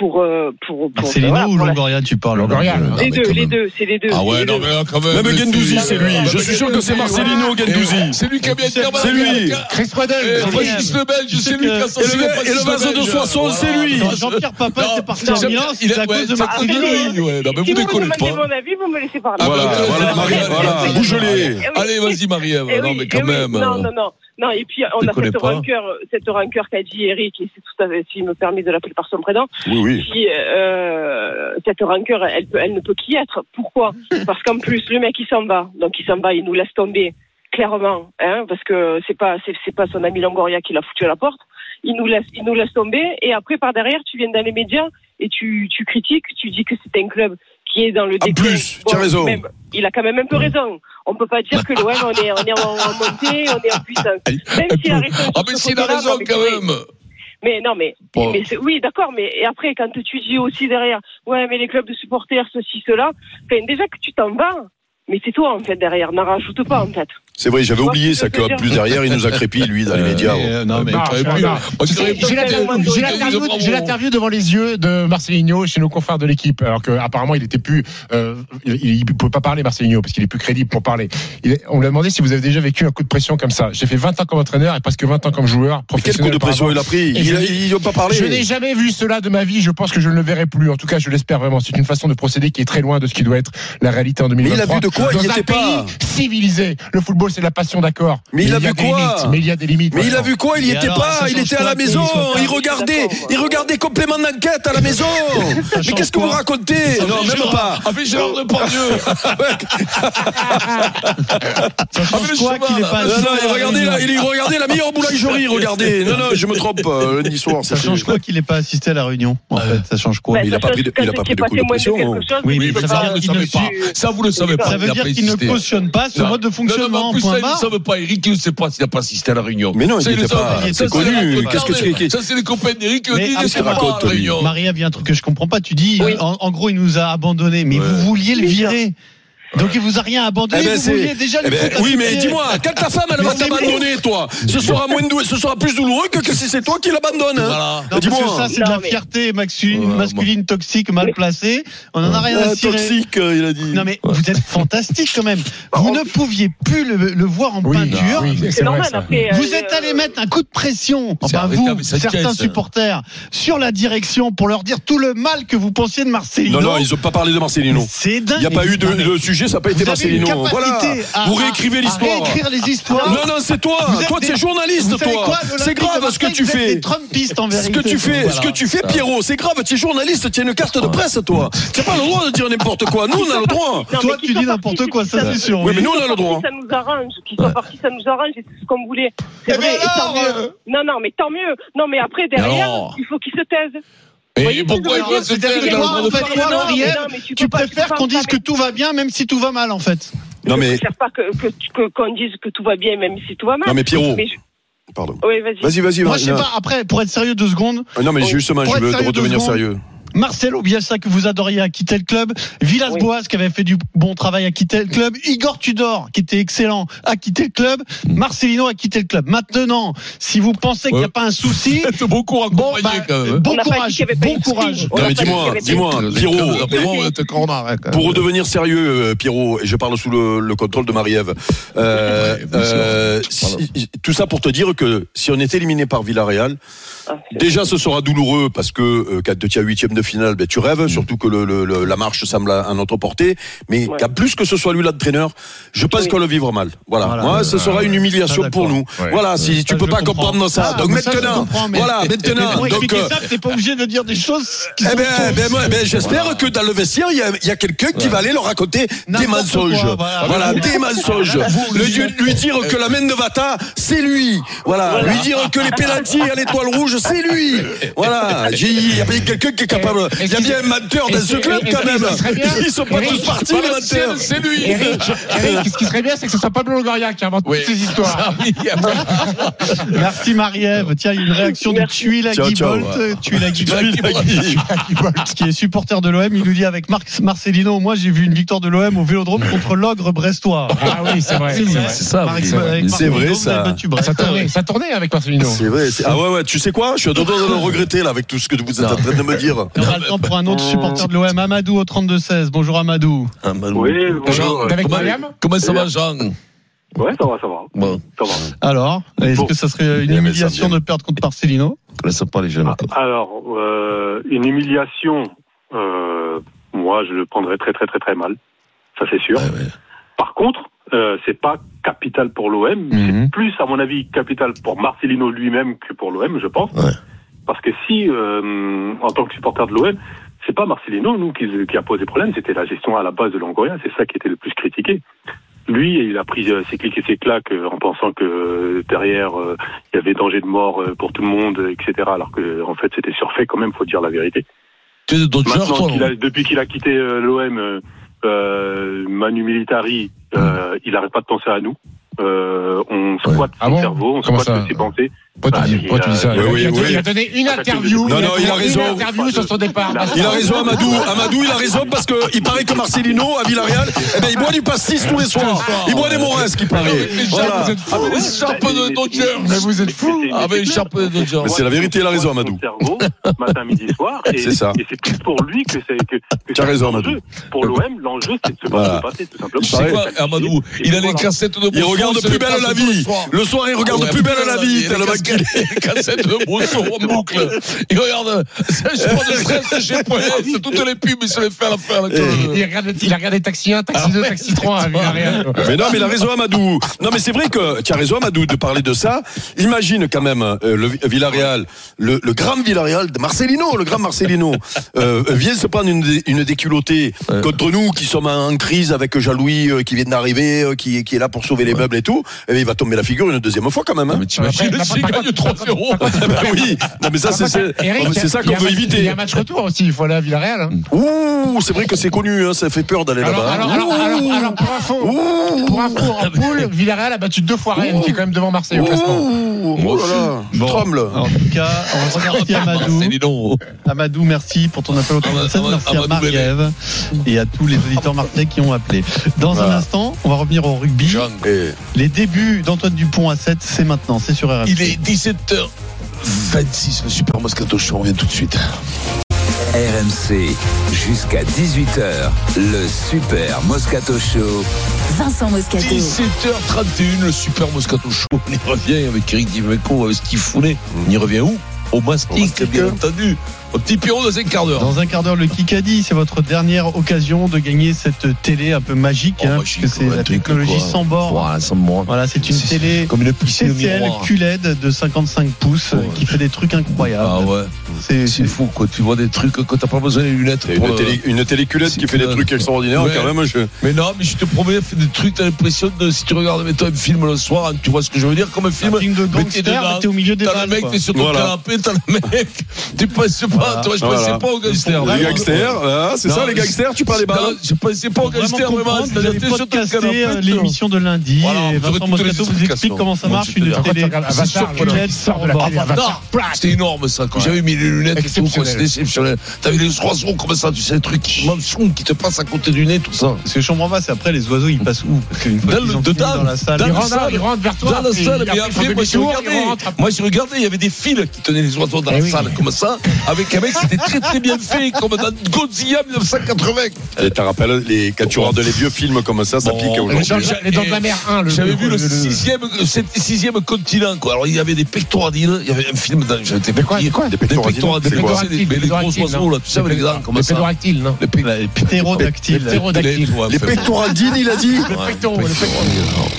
[0.00, 0.92] euh, pour pour.
[0.92, 2.76] pour ben voilà, ou pour Longoria, tu parles Longoria.
[2.98, 4.08] Les deux, les deux, c'est les deux.
[4.12, 5.22] Ah ouais, non mais quand même.
[5.24, 6.14] Mais Gendouzi, c'est lui.
[6.26, 8.12] Je suis sûr que c'est Marcelino Gendouzi.
[8.12, 8.80] C'est lui qui a bien dit.
[8.94, 9.52] C'est lui.
[9.52, 10.40] Euh, Chris Waddell.
[10.40, 12.50] Francis euh, le Belge, c'est lui qui a.
[12.50, 13.98] Et le vaso de Soissons, c'est lui.
[13.98, 17.42] Jean-Pierre Papa était parti en Milan, c'est à cause de Marcelino.
[17.42, 18.30] Non mais vous déconnez pas.
[18.30, 19.44] Mon avis, vous me laissez parler.
[19.44, 20.84] Voilà, voilà, Marie, voilà.
[20.94, 21.56] Bougelez.
[21.74, 22.66] Allez, vas-y Marie-Ève.
[22.70, 23.52] Eh non mais quand eh même.
[23.52, 24.12] Non, non, non.
[24.38, 27.82] Non, et puis on a cette rancœur, cette rancœur qu'a dit Eric, et c'est tout
[27.82, 29.46] à fait, s'il me permet de l'appeler par son prénom.
[29.66, 30.28] Oui, oui.
[30.30, 33.44] Euh, cette rancœur, elle, elle ne peut qu'y être.
[33.52, 33.92] Pourquoi?
[34.26, 35.68] Parce qu'en plus, le mec, il s'en va.
[35.80, 37.14] Donc il s'en va, il nous laisse tomber,
[37.50, 41.08] clairement, hein, parce que c'est pas, c'est, pas son ami Longoria qui l'a foutu à
[41.08, 41.40] la porte.
[41.82, 44.52] Il nous laisse, il nous laisse tomber, et après, par derrière, tu viens dans les
[44.52, 44.88] médias
[45.20, 47.36] et tu, tu critiques, tu dis que c'est un club
[47.72, 48.44] qui est dans le déclin.
[48.44, 49.26] En plus, tu as raison.
[49.72, 50.80] Il a quand même un peu raison.
[51.06, 53.74] On ne peut pas dire que l'OM, on est, on est en, montée, on est
[53.74, 54.20] en puissance.
[54.56, 55.32] Même s'il a raison.
[55.34, 56.70] Ah, mais s'il a raison quand même.
[57.42, 57.94] Mais non, mais,
[58.62, 61.94] oui, d'accord, mais et après, quand tu dis aussi derrière, ouais, mais les clubs de
[61.94, 63.12] supporters, ceci, cela,
[63.48, 64.66] déjà que tu t'en vas,
[65.08, 67.08] mais c'est toi, en fait, derrière, n'en rajoute pas, en fait.
[67.40, 70.02] C'est vrai, j'avais oublié ça que plus derrière, il nous a crépi lui dans les
[70.02, 70.34] euh, médias.
[70.34, 70.64] Euh,
[73.60, 77.44] j'ai l'interview devant les yeux de Marcelinho chez nos confrères de l'équipe alors qu'apparemment il
[77.44, 78.34] était plus euh,
[78.64, 81.08] il ne pouvait pas parler Marcelinho parce qu'il est plus crédible pour parler.
[81.68, 83.68] On lui a demandé si vous avez déjà vécu un coup de pression comme ça.
[83.70, 86.16] J'ai fait 20 ans comme entraîneur et presque 20 ans comme joueur professionnel.
[86.16, 88.16] Quel coup de pression il a pris Il n'a pas parlé.
[88.16, 90.46] Je n'ai jamais vu cela de ma vie, je pense que je ne le verrai
[90.46, 90.72] plus.
[90.72, 91.60] En tout cas, je l'espère vraiment.
[91.60, 93.92] C'est une façon de procéder qui est très loin de ce qui doit être la
[93.92, 94.56] réalité en 2023.
[94.56, 95.86] Il a vu de quoi il un était pays pas
[96.18, 96.76] civilisé.
[96.92, 98.18] Le football c'est la passion, d'accord.
[98.32, 99.94] Mais, il, a, vu quoi Mais il y a des limites.
[99.94, 101.26] Mais il a vu quoi Il n'y était pas.
[101.30, 102.04] Il était à la maison.
[102.40, 103.08] Il regardait.
[103.30, 105.06] Il regardait complément d'enquête à la maison.
[105.76, 107.78] Mais qu'est-ce que vous racontez Non, même pas.
[107.84, 108.80] Ah, Avec Gérard Depardieu.
[114.10, 115.46] Il regardait la meilleure boulangerie.
[115.58, 116.04] Regardez.
[116.04, 116.80] Non, non, je me trompe.
[116.86, 117.64] Euh, lundi soir.
[117.64, 119.36] Ça change quoi qu'il n'ait pas assisté à la réunion
[119.88, 121.94] ça change quoi Il n'a pas pris de coup de pression.
[122.44, 122.72] Oui, mais
[123.94, 124.70] ça vous le savez pas.
[124.70, 127.38] Ça veut dire qu'il ne cautionne pas ce mode de fonctionnement point.
[127.38, 129.42] Ils ne savent pas, Eric, ils ne savent pas s'il n'a pas assisté à la
[129.42, 129.72] réunion.
[129.74, 130.60] Mais non, il n'était pas.
[130.72, 131.44] C'est connu.
[131.50, 134.04] Qu'est-ce que Ça, c'est les copains d'Eric qui ont dit qu'est-ce qu'il raconte,
[134.42, 135.60] Maria, il y a un truc que je ne comprends pas.
[135.60, 138.94] Tu dis, euh, en gros, il nous a abandonnés, mais vous vouliez le virer.
[139.56, 140.62] Donc il vous a rien abandonné.
[140.62, 143.34] Eh ben, vous vouliez déjà eh ben oui, mais dis-moi, quand ta femme elle va
[143.34, 145.22] t'abandonner, toi, ce sera moins dou...
[145.24, 147.38] ce sera plus douloureux que, si c'est toi qui l'abandonne.
[147.38, 147.84] Hein.
[147.88, 148.00] Voilà.
[148.00, 148.36] Dis-moi.
[148.36, 151.64] Ça c'est de la fierté masculine, toxique mal placée.
[151.94, 152.72] On en a rien à cirer.
[152.72, 153.72] Toxique, euh, il a dit.
[153.72, 155.38] Non mais vous êtes fantastique quand même.
[155.78, 155.94] Vous oh.
[155.94, 158.24] ne pouviez plus le, voir en bah peinture.
[158.50, 158.88] C'est normal.
[158.92, 162.34] Après, euh, vous êtes allé mettre un coup de pression, vous, certains hein.
[162.34, 166.60] supporters, sur la direction pour leur dire tout le mal que vous pensiez de Marcelino.
[166.60, 167.86] Non non, ils n'ont pas parlé de Marcelino.
[167.88, 168.38] C'est dingue.
[168.38, 170.26] Il n'y a pas eu de sujet ça n'a pas été Marcelino.
[170.50, 170.80] Voilà.
[171.26, 172.10] Vous réécrivez l'histoire.
[172.10, 173.10] réécrire les histoires.
[173.10, 173.78] Non, non, c'est toi.
[174.08, 175.38] Toi, tu es journaliste, toi.
[175.58, 176.80] C'est grave ce que tu fais.
[176.80, 179.62] Ce que tu fais, ce que tu fais, Pierrot, c'est grave.
[179.64, 181.50] Tu es journaliste, tu as une carte de presse, toi.
[181.72, 183.06] Tu n'as pas le droit de dire n'importe quoi.
[183.06, 183.84] Nous, on a le droit.
[184.00, 185.64] Toi, tu dis n'importe quoi, ça, c'est sûr.
[185.64, 186.40] Mais nous, on a le droit.
[186.42, 187.12] Ça nous arrange.
[187.24, 188.30] Qui soit parti, ça nous arrange.
[188.34, 189.12] C'est ce qu'on voulait.
[189.46, 190.48] Eh euh.
[190.66, 191.54] Non, non, mais tant mieux.
[191.74, 193.82] Non, mais après, derrière, il faut qu'ils se taisent.
[194.44, 195.52] Mais pourquoi il doit se taire
[197.36, 200.12] Tu préfères qu'on dise que tout va bien, même si tout va mal, en fait.
[200.46, 200.76] Non mais.
[200.76, 201.10] Je préfère pas
[201.94, 203.68] qu'on dise que tout va bien, même si tout va mal.
[203.68, 204.16] Non mais Pierrot.
[204.94, 205.18] Pardon.
[205.22, 205.60] Oui, vas-y.
[205.60, 206.02] Vas-y, vas-y.
[206.04, 206.50] Moi, je sais pas.
[206.56, 207.84] Après, pour être sérieux deux secondes.
[207.96, 209.78] Ah, non mais justement, je veux redevenir sérieux.
[210.14, 212.32] Marcelo Bielsa que vous adoriez a quitté le club,
[212.62, 216.38] Villas-Boas qui avait fait du bon travail a quitté le club, Igor Tudor qui était
[216.38, 219.28] excellent a quitté le club, Marcelino a quitté le club.
[219.28, 222.90] Maintenant, si vous pensez qu'il n'y a pas un souci, beaucoup bon, bah,
[223.40, 223.94] bon On n'a pas dit
[224.40, 225.14] courage, bon courage.
[225.14, 225.90] dis-moi, dis-moi.
[226.68, 226.94] Pierrot,
[227.92, 228.78] pour redevenir sérieux,
[229.10, 231.34] euh, Pierrot, et je parle sous le, le contrôle de Marie-Ève,
[231.76, 236.56] euh, euh, si- tout ça pour te dire que si on est éliminé par Villarreal,
[237.32, 240.58] déjà ce sera douloureux parce que euh, quand tu as huitième de finale, ben, tu
[240.58, 243.36] rêves, surtout que le, le- le- la marche semble à, notre portée,
[243.68, 245.30] mais qu'à plus que ce soit lui l'entraîneur,
[245.72, 246.70] je pense qu'on le vivra mal.
[246.86, 247.22] Voilà, Voilà.
[247.22, 247.96] moi ce Ouais, sera ouais, une ouais.
[247.98, 248.84] humiliation pour nous.
[249.00, 249.10] Ouais.
[249.10, 250.26] Voilà, si Ça, tu peux pas comprends.
[250.32, 253.50] comprendre ça, Ah, donc ça, maintenant, mais- voilà, maintenant, pour donc euh, ça, t'es pas
[253.50, 255.04] obligé de dire des choses qui eh ben,
[255.34, 258.44] ben, ben, j'espère que dans le vestiaire, il y a, quelqu'un qui va aller leur
[258.44, 259.80] raconter des mensonges.
[259.96, 260.54] quoi, voilà.
[260.54, 261.38] Des mensonges.
[262.20, 264.40] Lui dire que la main de Vata, c'est lui.
[264.64, 265.02] Voilà.
[265.02, 267.60] Lui dire que les pénaltys à l'étoile rouge, c'est lui.
[267.96, 268.48] Voilà.
[268.52, 270.00] J'ai- Il y a bien quelqu'un qui est capable.
[270.20, 272.04] Il y a bien un menteur dans ce club, quand même.
[272.64, 274.16] Ils sont pas tous partis, les menteurs.
[274.18, 274.64] C'est lui.
[274.64, 277.72] Eric, ce qui serait bien, c'est que ce soit Pablo Longoria qui invente toutes ces
[277.82, 278.34] histoires.
[279.90, 280.94] Merci Marie-Ève.
[280.96, 282.32] Tiens, il y a une réaction de Tuila.
[282.32, 283.20] Guibolt.
[283.20, 284.14] Tuila Tuila Guibolt,
[285.34, 286.28] qui est supporter de l'OM.
[286.34, 289.42] Il nous dit avec Marc Marcelino, moi j'ai vu une victoire de l'OM au Vélodrome
[289.50, 290.68] contre l'Ogre brestois.
[290.80, 291.54] Ah oui, c'est vrai.
[291.54, 292.26] C'est ça,
[292.88, 293.64] C'est vrai, ça.
[294.48, 295.48] Ça tournait, avec Marcelino.
[295.56, 295.88] C'est vrai.
[296.04, 296.44] Ah ouais, ouais.
[296.44, 296.87] Tu sais quoi?
[296.96, 298.90] Je suis à deux doigts de le regretter, là, avec tout ce que vous êtes
[298.90, 299.56] en train de me dire.
[299.58, 302.50] On a le temps pour un autre supporter de l'OM, Amadou au 32-16.
[302.50, 303.28] Bonjour Amadou.
[303.42, 303.90] Ah, bah, Oui,
[304.70, 306.16] avec comment, Mariam comment ça va, Jean
[306.96, 307.60] Ouais, ça va, ça va.
[307.74, 308.68] Bon, Ça va.
[308.68, 309.46] Alors, est-ce Bon.
[309.46, 312.72] que ça serait une mais ça humiliation de perdre contre Marcelino laisse pas les jeunes.
[312.92, 315.24] Alors, euh, une humiliation,
[315.74, 316.40] euh,
[316.72, 318.36] moi, je le prendrais très, très, très, très mal.
[318.98, 319.38] Ça, c'est sûr.
[320.16, 320.60] Par contre,
[320.92, 322.74] euh, c'est pas capital pour l'OM.
[322.78, 322.90] Mhm.
[322.90, 326.72] C'est plus, à mon avis, capital pour Marcelino lui-même que pour l'OM, je pense.
[326.72, 326.92] Ouais.
[327.46, 329.96] Parce que si, euh, en tant que supporter de l'OM,
[330.46, 333.32] c'est pas Marcelino, nous, qui, qui a posé problème, c'était la gestion à la base
[333.32, 333.76] de Longoria.
[333.82, 335.00] C'est ça qui était le plus critiqué.
[335.66, 338.82] Lui, il a pris euh, ses clics et ses claques euh, en pensant que euh,
[338.88, 339.30] derrière,
[339.92, 342.08] il y avait danger de mort pour tout le monde, etc.
[342.10, 344.46] Alors que, en fait, c'était surfait quand même, faut dire la vérité.
[345.58, 347.80] Maintenant a- depuis qu'il a quitté l'OM,
[348.24, 351.74] euh, Manu Militari, euh, il n'arrête pas de penser à nous.
[352.20, 355.12] Euh, on squatte Ah son bon cerveau, on squatte ses pensées.
[355.40, 358.08] Pourquoi tu dis, pourquoi tu dis ça Bah, il, a, donné une interview.
[358.08, 358.80] Non, non, il a raison.
[358.80, 359.92] Une interview sur son départ.
[360.16, 360.92] Il a raison, Amadou.
[361.08, 364.38] Amadou, il a raison parce que il paraît que Marcelino à Villarreal, eh ben, il
[364.38, 365.64] boit du pastis tous les soirs.
[365.86, 367.08] Il boit des Morins, qui paraît.
[367.30, 367.66] Voilà.
[367.92, 369.38] Ah, mais les charpes de Dodgers.
[369.48, 370.24] Mais vous êtes fous.
[370.32, 371.40] Ah, mais les charpes de Dodgers.
[371.44, 372.58] Mais c'est la vérité, il a raison, Amadou.
[373.38, 374.20] matin, midi, soir.
[374.36, 374.72] C'est ça.
[374.78, 376.16] Et c'est plus pour lui que c'est que,
[376.46, 377.10] que Tu as raison, l'enjeu.
[377.10, 377.20] Amadou.
[377.50, 379.62] Pour l'OM, l'enjeu, c'est de se passer, tout simplement.
[379.62, 380.60] Tu sais quoi, Amadou?
[380.84, 383.04] Il a les cassettes de Il regarde plus belle la vie.
[383.30, 384.86] Le soir, il regarde plus belle la vie.
[385.80, 387.48] Cassettes de Brousseau en boucle.
[387.90, 391.50] Il regarde, je pas de stress chez Poel, c'est toutes les pubs, il se les
[391.50, 392.08] fait à la fin.
[392.54, 395.46] Il regarde, il a regardé Taxi 1, Taxi 2, Taxi 3 à Villarreal.
[395.68, 396.78] Mais non, mais il a raison, Amadou.
[397.00, 399.22] Non, mais c'est vrai que tu as raison, Amadou, de parler de ça.
[399.58, 401.66] Imagine quand même euh, le Vi- Villarreal,
[401.98, 404.54] le, le grand Villarreal de Marcelino, le grand Marcelino,
[404.96, 409.18] euh, vient se prendre une, dé- une déculottée contre nous qui sommes en crise avec
[409.18, 412.02] Jean-Louis euh, qui vient d'arriver, euh, qui, qui est là pour sauver les meubles et
[412.02, 412.22] tout.
[412.48, 414.10] Et bien, il va tomber la figure une deuxième fois quand même.
[414.10, 414.20] Hein.
[415.02, 416.28] Mais t'imagines, Après, s'il par gagne contre, 3-0.
[416.42, 419.08] Ben oui, non, mais ça, c'est ça qu'on veut un- Il y éviter.
[419.08, 420.62] a un match retour aussi, il faut aller à Villarreal.
[420.62, 420.70] hein.
[420.92, 423.52] Ouh, c'est vrai que c'est connu, hein, ça fait peur d'aller Alors, là-bas.
[423.52, 423.74] alors, hein.
[423.74, 424.94] alors, alors, alors, pour info,
[425.66, 428.50] pour info, en poule, Villarreal a battu deux fois Rennes, qui est quand même devant
[428.50, 429.18] Marseille au classement.
[429.18, 430.98] Ouh, oh là là, je tremble.
[431.00, 433.56] En tout cas, on remercie Amadou.
[433.86, 435.62] Amadou, merci pour ton appel au 37.
[435.70, 436.70] Merci à Marie-Ève
[437.26, 439.04] et à tous les auditeurs marseillais qui ont appelé.
[439.38, 441.16] Dans un instant, on va revenir au rugby.
[441.94, 444.97] Les débuts d'Antoine Dupont à 7, c'est maintenant, c'est sur RMC.
[445.06, 448.58] Il est 17h26, le Super Moscato Show, on revient tout de suite.
[449.74, 450.56] RMC,
[450.92, 454.64] jusqu'à 18h, le Super Moscato Show.
[455.18, 455.84] Vincent Moscato.
[455.84, 458.26] 17h31, le Super Moscato Show.
[458.32, 460.38] On y revient avec Eric Dimeco, avec ce qu'il.
[460.56, 461.56] On y revient où?
[461.92, 463.36] Au mastic, bien entendu.
[463.74, 464.80] Au petit Pierrot dans un quart d'heure.
[464.80, 468.80] Dans un quart d'heure, le Kikadi, c'est votre dernière occasion de gagner cette télé un
[468.80, 471.32] peu magique, Oh, hein, magique, puisque c'est la technologie sans bord.
[471.32, 472.04] Voilà, sans bord.
[472.04, 474.10] Voilà, c'est une télé Comme une TCL.
[474.24, 476.00] QLED de 55 pouces Ouais.
[476.14, 477.28] qui fait des trucs incroyables.
[477.28, 477.64] Ah ouais,
[478.00, 478.86] C'est fou quoi.
[478.90, 480.66] Tu vois des trucs que t'as pas besoin des lunettes.
[480.70, 482.36] Et pour Une, le- télé, une téléculette C'est qui fait des clair.
[482.36, 483.12] trucs extraordinaires, Ouais.
[483.14, 483.44] quand même.
[483.44, 483.58] Je...
[483.82, 486.32] Mais non, mais je te promets, elle fait des trucs, t'as l'impression de, si tu
[486.32, 488.64] regardes mettons, un film le soir, hein, tu vois ce que je veux dire, comme
[488.64, 488.94] un film.
[488.94, 491.32] un film de t'es gangster, t'es au milieu des T'as le mec, t'es sur ton
[491.32, 494.20] canapé, t'as le mec, passes pas pas, toi, je Voilà.
[494.20, 495.04] pensais pas aux gangsters.
[495.04, 498.30] Les gangsters, c'est ça, les gangsters, tu parles des balles Non, Je pensais pas aux
[498.30, 499.06] gangsters, vraiment.
[499.70, 503.48] canapé, euh, l'émission de lundi et aurez Vincent les Moscato vous explique comment ça marche
[503.54, 504.06] je une télé.
[506.54, 507.26] C'était énorme ça.
[507.30, 509.36] Quand j'avais mis les lunettes et tout, c'était exceptionnel.
[509.60, 512.44] T'avais les oiseaux comme ça, tu sais, le truc qui chou, qui te passe à
[512.44, 513.34] côté du nez, tout ça.
[513.42, 515.20] Parce que je comprends pas, c'est après les oiseaux ils passent où?
[515.30, 517.92] Parce qu'une fois Dans la salle, dans ils la rentrent- salle, ils rentrent vers toi,
[517.92, 519.92] Dans la puis salle, mais après, moi, ils rentrent.
[519.98, 522.50] Moi, j'ai regardé, il y avait des fils qui tenaient les oiseaux dans la salle,
[522.56, 526.80] comme ça, avec un mec, c'était très très bien fait, comme dans Godzilla 1980.
[527.22, 530.24] Et t'as rappelles, les, quand tu regardes les vieux films comme ça, ça pique aujourd'hui.
[530.64, 532.86] Les dents de la mer 1, le J'avais vu le le- le- sixième, le
[533.20, 534.32] sixième continent, quoi.
[534.34, 537.00] Alors, il y avait des pectoradiles, il y avait un film dans, j'étais Des quoi,
[537.00, 537.36] des quoi Des
[538.08, 540.54] c'est quoi c'est les, les gros oiseaux, là, tu sais, les dents, comme Les ça.
[540.54, 541.26] pédoractyles, non Les
[541.60, 542.64] Les ptérodactyles.
[542.64, 544.86] Les Les pectoraldines, il a dit Les les.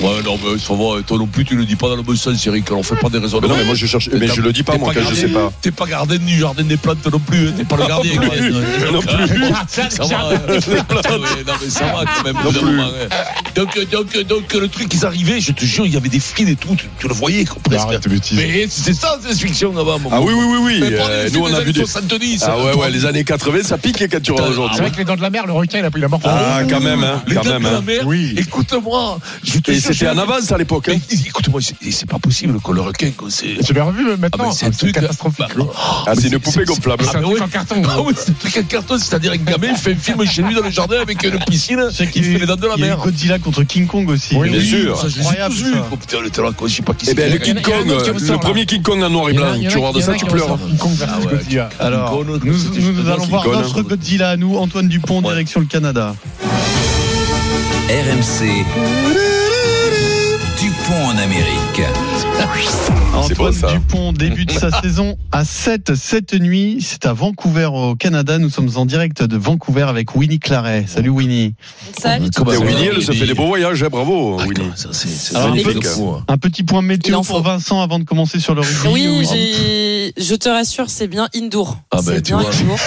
[0.02, 2.16] Ouais, non, mais ça va, toi non plus, tu le dis pas dans le bon
[2.16, 3.40] sens, Eric, on fait pas des raisons.
[3.42, 5.28] Mais non, mais moi je cherche, mais je le dis pas, moi, quand je sais
[5.28, 5.52] pas.
[5.62, 8.14] T'es pas gardien du jardin des plantes non plus, hein, t'es pas le gardien.
[8.16, 8.36] Non quoi.
[8.38, 8.52] plus,
[8.92, 9.54] non plus.
[9.90, 12.36] Ça va, euh, ouais, non, mais ça va quand même.
[12.44, 13.08] Moment, ouais.
[13.56, 16.48] Donc, donc, donc, le truc, ils arrivaient, je te jure, il y avait des fils
[16.50, 17.86] et tout, tu, tu le voyais, quoi, presque.
[17.88, 18.38] Arrête tes bêtises.
[18.38, 20.00] Mais c'était ça, cette fiction avant.
[20.00, 20.80] mon Ah oui, oui, oui, oui.
[20.84, 21.80] Euh, Nous, on des a vu des.
[21.80, 22.44] 70.
[22.48, 24.80] Ah ouais, ouais, les années 80, ça pique quand tu regardes C'est aujourd'hui.
[24.82, 26.20] vrai que les dents de la mer, le requin, il a pris la mort.
[26.24, 27.64] Ah, quand même, hein, Les quand dents même.
[27.64, 27.84] de la hein.
[27.86, 28.36] mer, Oui.
[28.38, 29.20] écoute-moi,
[29.68, 30.90] Et c'était en avance à l'époque.
[30.90, 30.98] hein.
[31.26, 33.58] Écoute-moi, c'est c'est pas possible que le requin, quoi, c'est.
[33.66, 35.46] Tu l'as revu maintenant Ah, c'est Ah, un truc catastrophique.
[35.58, 35.66] Bah,
[36.08, 36.89] Ah, c'est une poupée gonflable.
[37.00, 37.42] C'est un Ah, truc oui.
[37.42, 37.82] en carton.
[37.88, 40.42] Ah oui, c'est un truc en carton, c'est-à-dire un gamin, il fait un film chez
[40.42, 41.80] lui dans le jardin avec une piscine,
[42.16, 42.98] il fait les dents de la il y a eu mer.
[43.00, 44.36] Godzilla contre King Kong aussi.
[44.36, 44.98] Oui, bien sûr.
[45.08, 45.64] Je tous.
[45.92, 46.30] Oh, putain, le
[46.68, 47.14] je sais pas qui Eh c'est.
[47.16, 47.62] ben, le King.
[47.62, 50.06] Kong, un qui le premier King Kong en noir et blanc, tu regardes y en
[50.06, 50.44] ça, tu pleures.
[50.44, 51.70] ressort King Kong versus Ah.
[51.80, 53.84] Alors, nous, c'est- c'est allons voir notre hein.
[53.88, 56.16] Godzilla à nous, Antoine Dupont, direction le Canada.
[57.90, 58.66] RMC.
[60.60, 61.82] Dupont en Amérique.
[63.30, 63.68] C'est Antoine ça.
[63.74, 66.80] Dupont débute sa saison à 7 cette nuit.
[66.82, 68.40] C'est à Vancouver au Canada.
[68.40, 70.86] Nous sommes en direct de Vancouver avec Winnie Claret.
[70.88, 71.54] Salut Winnie.
[72.02, 72.32] Salut.
[72.36, 74.72] Comment ça Winnie, elle se fait des beaux voyages, hein, bravo, Ah, Winnie.
[74.76, 75.86] ça, c'est- c'est Alors, magnifique,
[76.28, 77.44] un petit point météo en pour faut.
[77.44, 78.88] Vincent avant de commencer sur le rugby.
[78.92, 81.78] Oui, je te rassure, c'est bien indoor.
[81.92, 82.52] Ah ben, c'est tu bien vois.
[82.52, 82.78] indoor.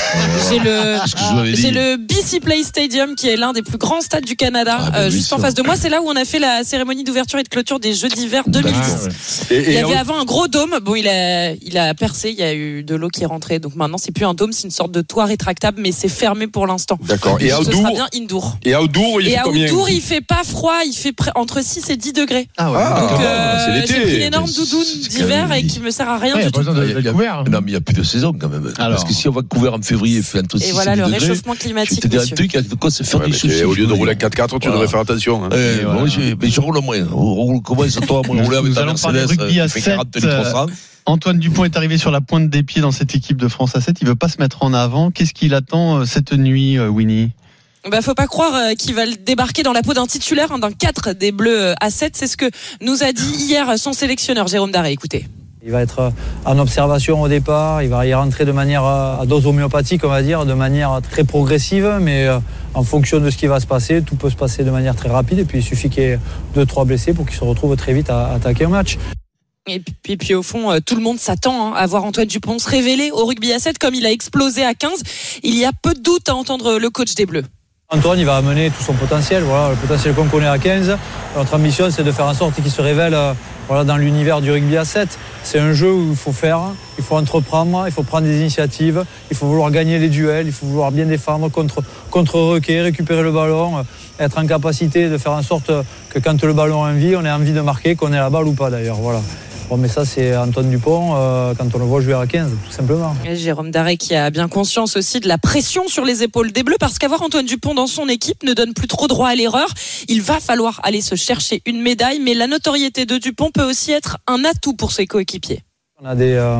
[1.55, 4.91] J'ai le, BC Play Stadium qui est l'un des plus grands stades du Canada, Ah
[4.91, 5.77] ben euh, juste en face de moi.
[5.77, 8.43] C'est là où on a fait la cérémonie d'ouverture et de clôture des Jeux d'hiver
[8.49, 9.47] 2010.
[9.51, 10.75] Et, Il y avait avant un gros dôme.
[10.83, 12.31] Bon, il a, il a percé.
[12.31, 13.59] Il y a eu de l'eau qui est rentrée.
[13.59, 16.47] Donc maintenant, c'est plus un dôme, c'est une sorte de toit rétractable, mais c'est fermé
[16.47, 16.99] pour l'instant.
[17.07, 17.37] D'accord.
[17.41, 18.59] Et Ce sera outdoor, bien indoor.
[18.65, 20.79] et outdoor, il Et fait à combien outdoor, il fait pas froid.
[20.87, 22.49] Il fait entre 6 et 10 degrés.
[22.57, 22.79] Ah ouais.
[22.83, 23.95] Ah, Donc, c'est euh, l'été.
[23.95, 26.41] j'ai pris l'énorme Mais doudoune c'est- c'est d'hiver et qui me sert à rien Ouais,
[26.43, 26.71] il y du a tout.
[26.77, 27.39] Ah, y y couvert.
[27.39, 27.45] hein.
[27.51, 28.73] Non, mais il n'y a plus de saison quand même.
[28.79, 28.97] Alors.
[28.97, 30.95] Parce que si on va couvrir en février, il fait entre 6 Et et voilà
[30.95, 32.07] 10 le degrés, réchauffement climatique.
[32.07, 33.93] dis un truc, il y a de quoi se faire des tu- Au lieu de
[33.93, 34.29] rouler en dire.
[34.31, 35.45] 4x4, tu devrais faire attention.
[35.45, 35.49] hein.
[35.53, 36.97] Eh, Et mais je roule moins.
[37.11, 39.69] Roule- Comment est-ce toi, moi, rouler avec Nous ta allons parler Mercedes rugby à
[40.23, 40.75] fait 7, 40 litres au cent.
[41.05, 43.81] Antoine Dupont est arrivé sur la pointe des pieds dans cette équipe de France à
[43.81, 43.97] 7.
[44.01, 45.11] Il veut pas se mettre en avant.
[45.11, 47.33] Qu'est-ce qu'il attend euh, cette nuit, euh, Winnie
[47.91, 50.59] Bah, faut pas croire euh, qu'il va le débarquer dans la peau d'un titulaire, hein,
[50.59, 52.17] d'un 4 des Bleus euh, à 7.
[52.17, 52.49] C'est ce que
[52.81, 54.93] nous a dit hier son sélectionneur Jérôme Daré.
[54.93, 55.27] Écoutez.
[55.65, 56.13] Il va être
[56.45, 60.09] en observation au départ, il va y rentrer de manière euh, à dose homéopathique, on
[60.09, 62.41] va dire, de manière très progressive, mais euh,
[62.75, 65.09] en fonction de ce qui va se passer, tout peut se passer de manière très
[65.09, 66.19] rapide, et puis il suffit qu'il y ait
[66.57, 68.99] deux, trois blessés pour qu'il se retrouve très vite à attaquer un match.
[69.69, 72.69] Et puis, au fond, euh, tout le monde s'attend hein, à voir Antoine Dupont se
[72.69, 75.03] révéler au rugby à 7 comme il a explosé à 15.
[75.45, 77.45] Il y a peu de doute à entendre le coach des Bleus.
[77.89, 80.97] Antoine, il va amener tout son potentiel, voilà, le potentiel qu'on connaît à 15.
[81.37, 83.35] Notre ambition, c'est de faire en sorte qu'il se révèle euh,
[83.69, 85.17] voilà, dans l'univers du rugby à 7.
[85.45, 86.61] C'est un jeu où il faut faire,
[86.99, 90.53] il faut entreprendre, il faut prendre des initiatives, il faut vouloir gagner les duels, il
[90.53, 93.83] faut vouloir bien défendre contre, contre requet, récupérer le ballon, euh,
[94.19, 95.71] être en capacité de faire en sorte
[96.11, 98.49] que quand le ballon a envie, on ait envie de marquer, qu'on ait la balle
[98.49, 98.97] ou pas d'ailleurs.
[98.97, 99.21] Voilà.
[99.77, 103.15] Mais ça, c'est Antoine Dupont euh, quand on le voit jouer à 15, tout simplement.
[103.33, 106.77] Jérôme Daré qui a bien conscience aussi de la pression sur les épaules des Bleus
[106.79, 109.69] parce qu'avoir Antoine Dupont dans son équipe ne donne plus trop droit à l'erreur.
[110.09, 113.93] Il va falloir aller se chercher une médaille, mais la notoriété de Dupont peut aussi
[113.93, 115.63] être un atout pour ses coéquipiers.
[116.05, 116.57] On a des, euh,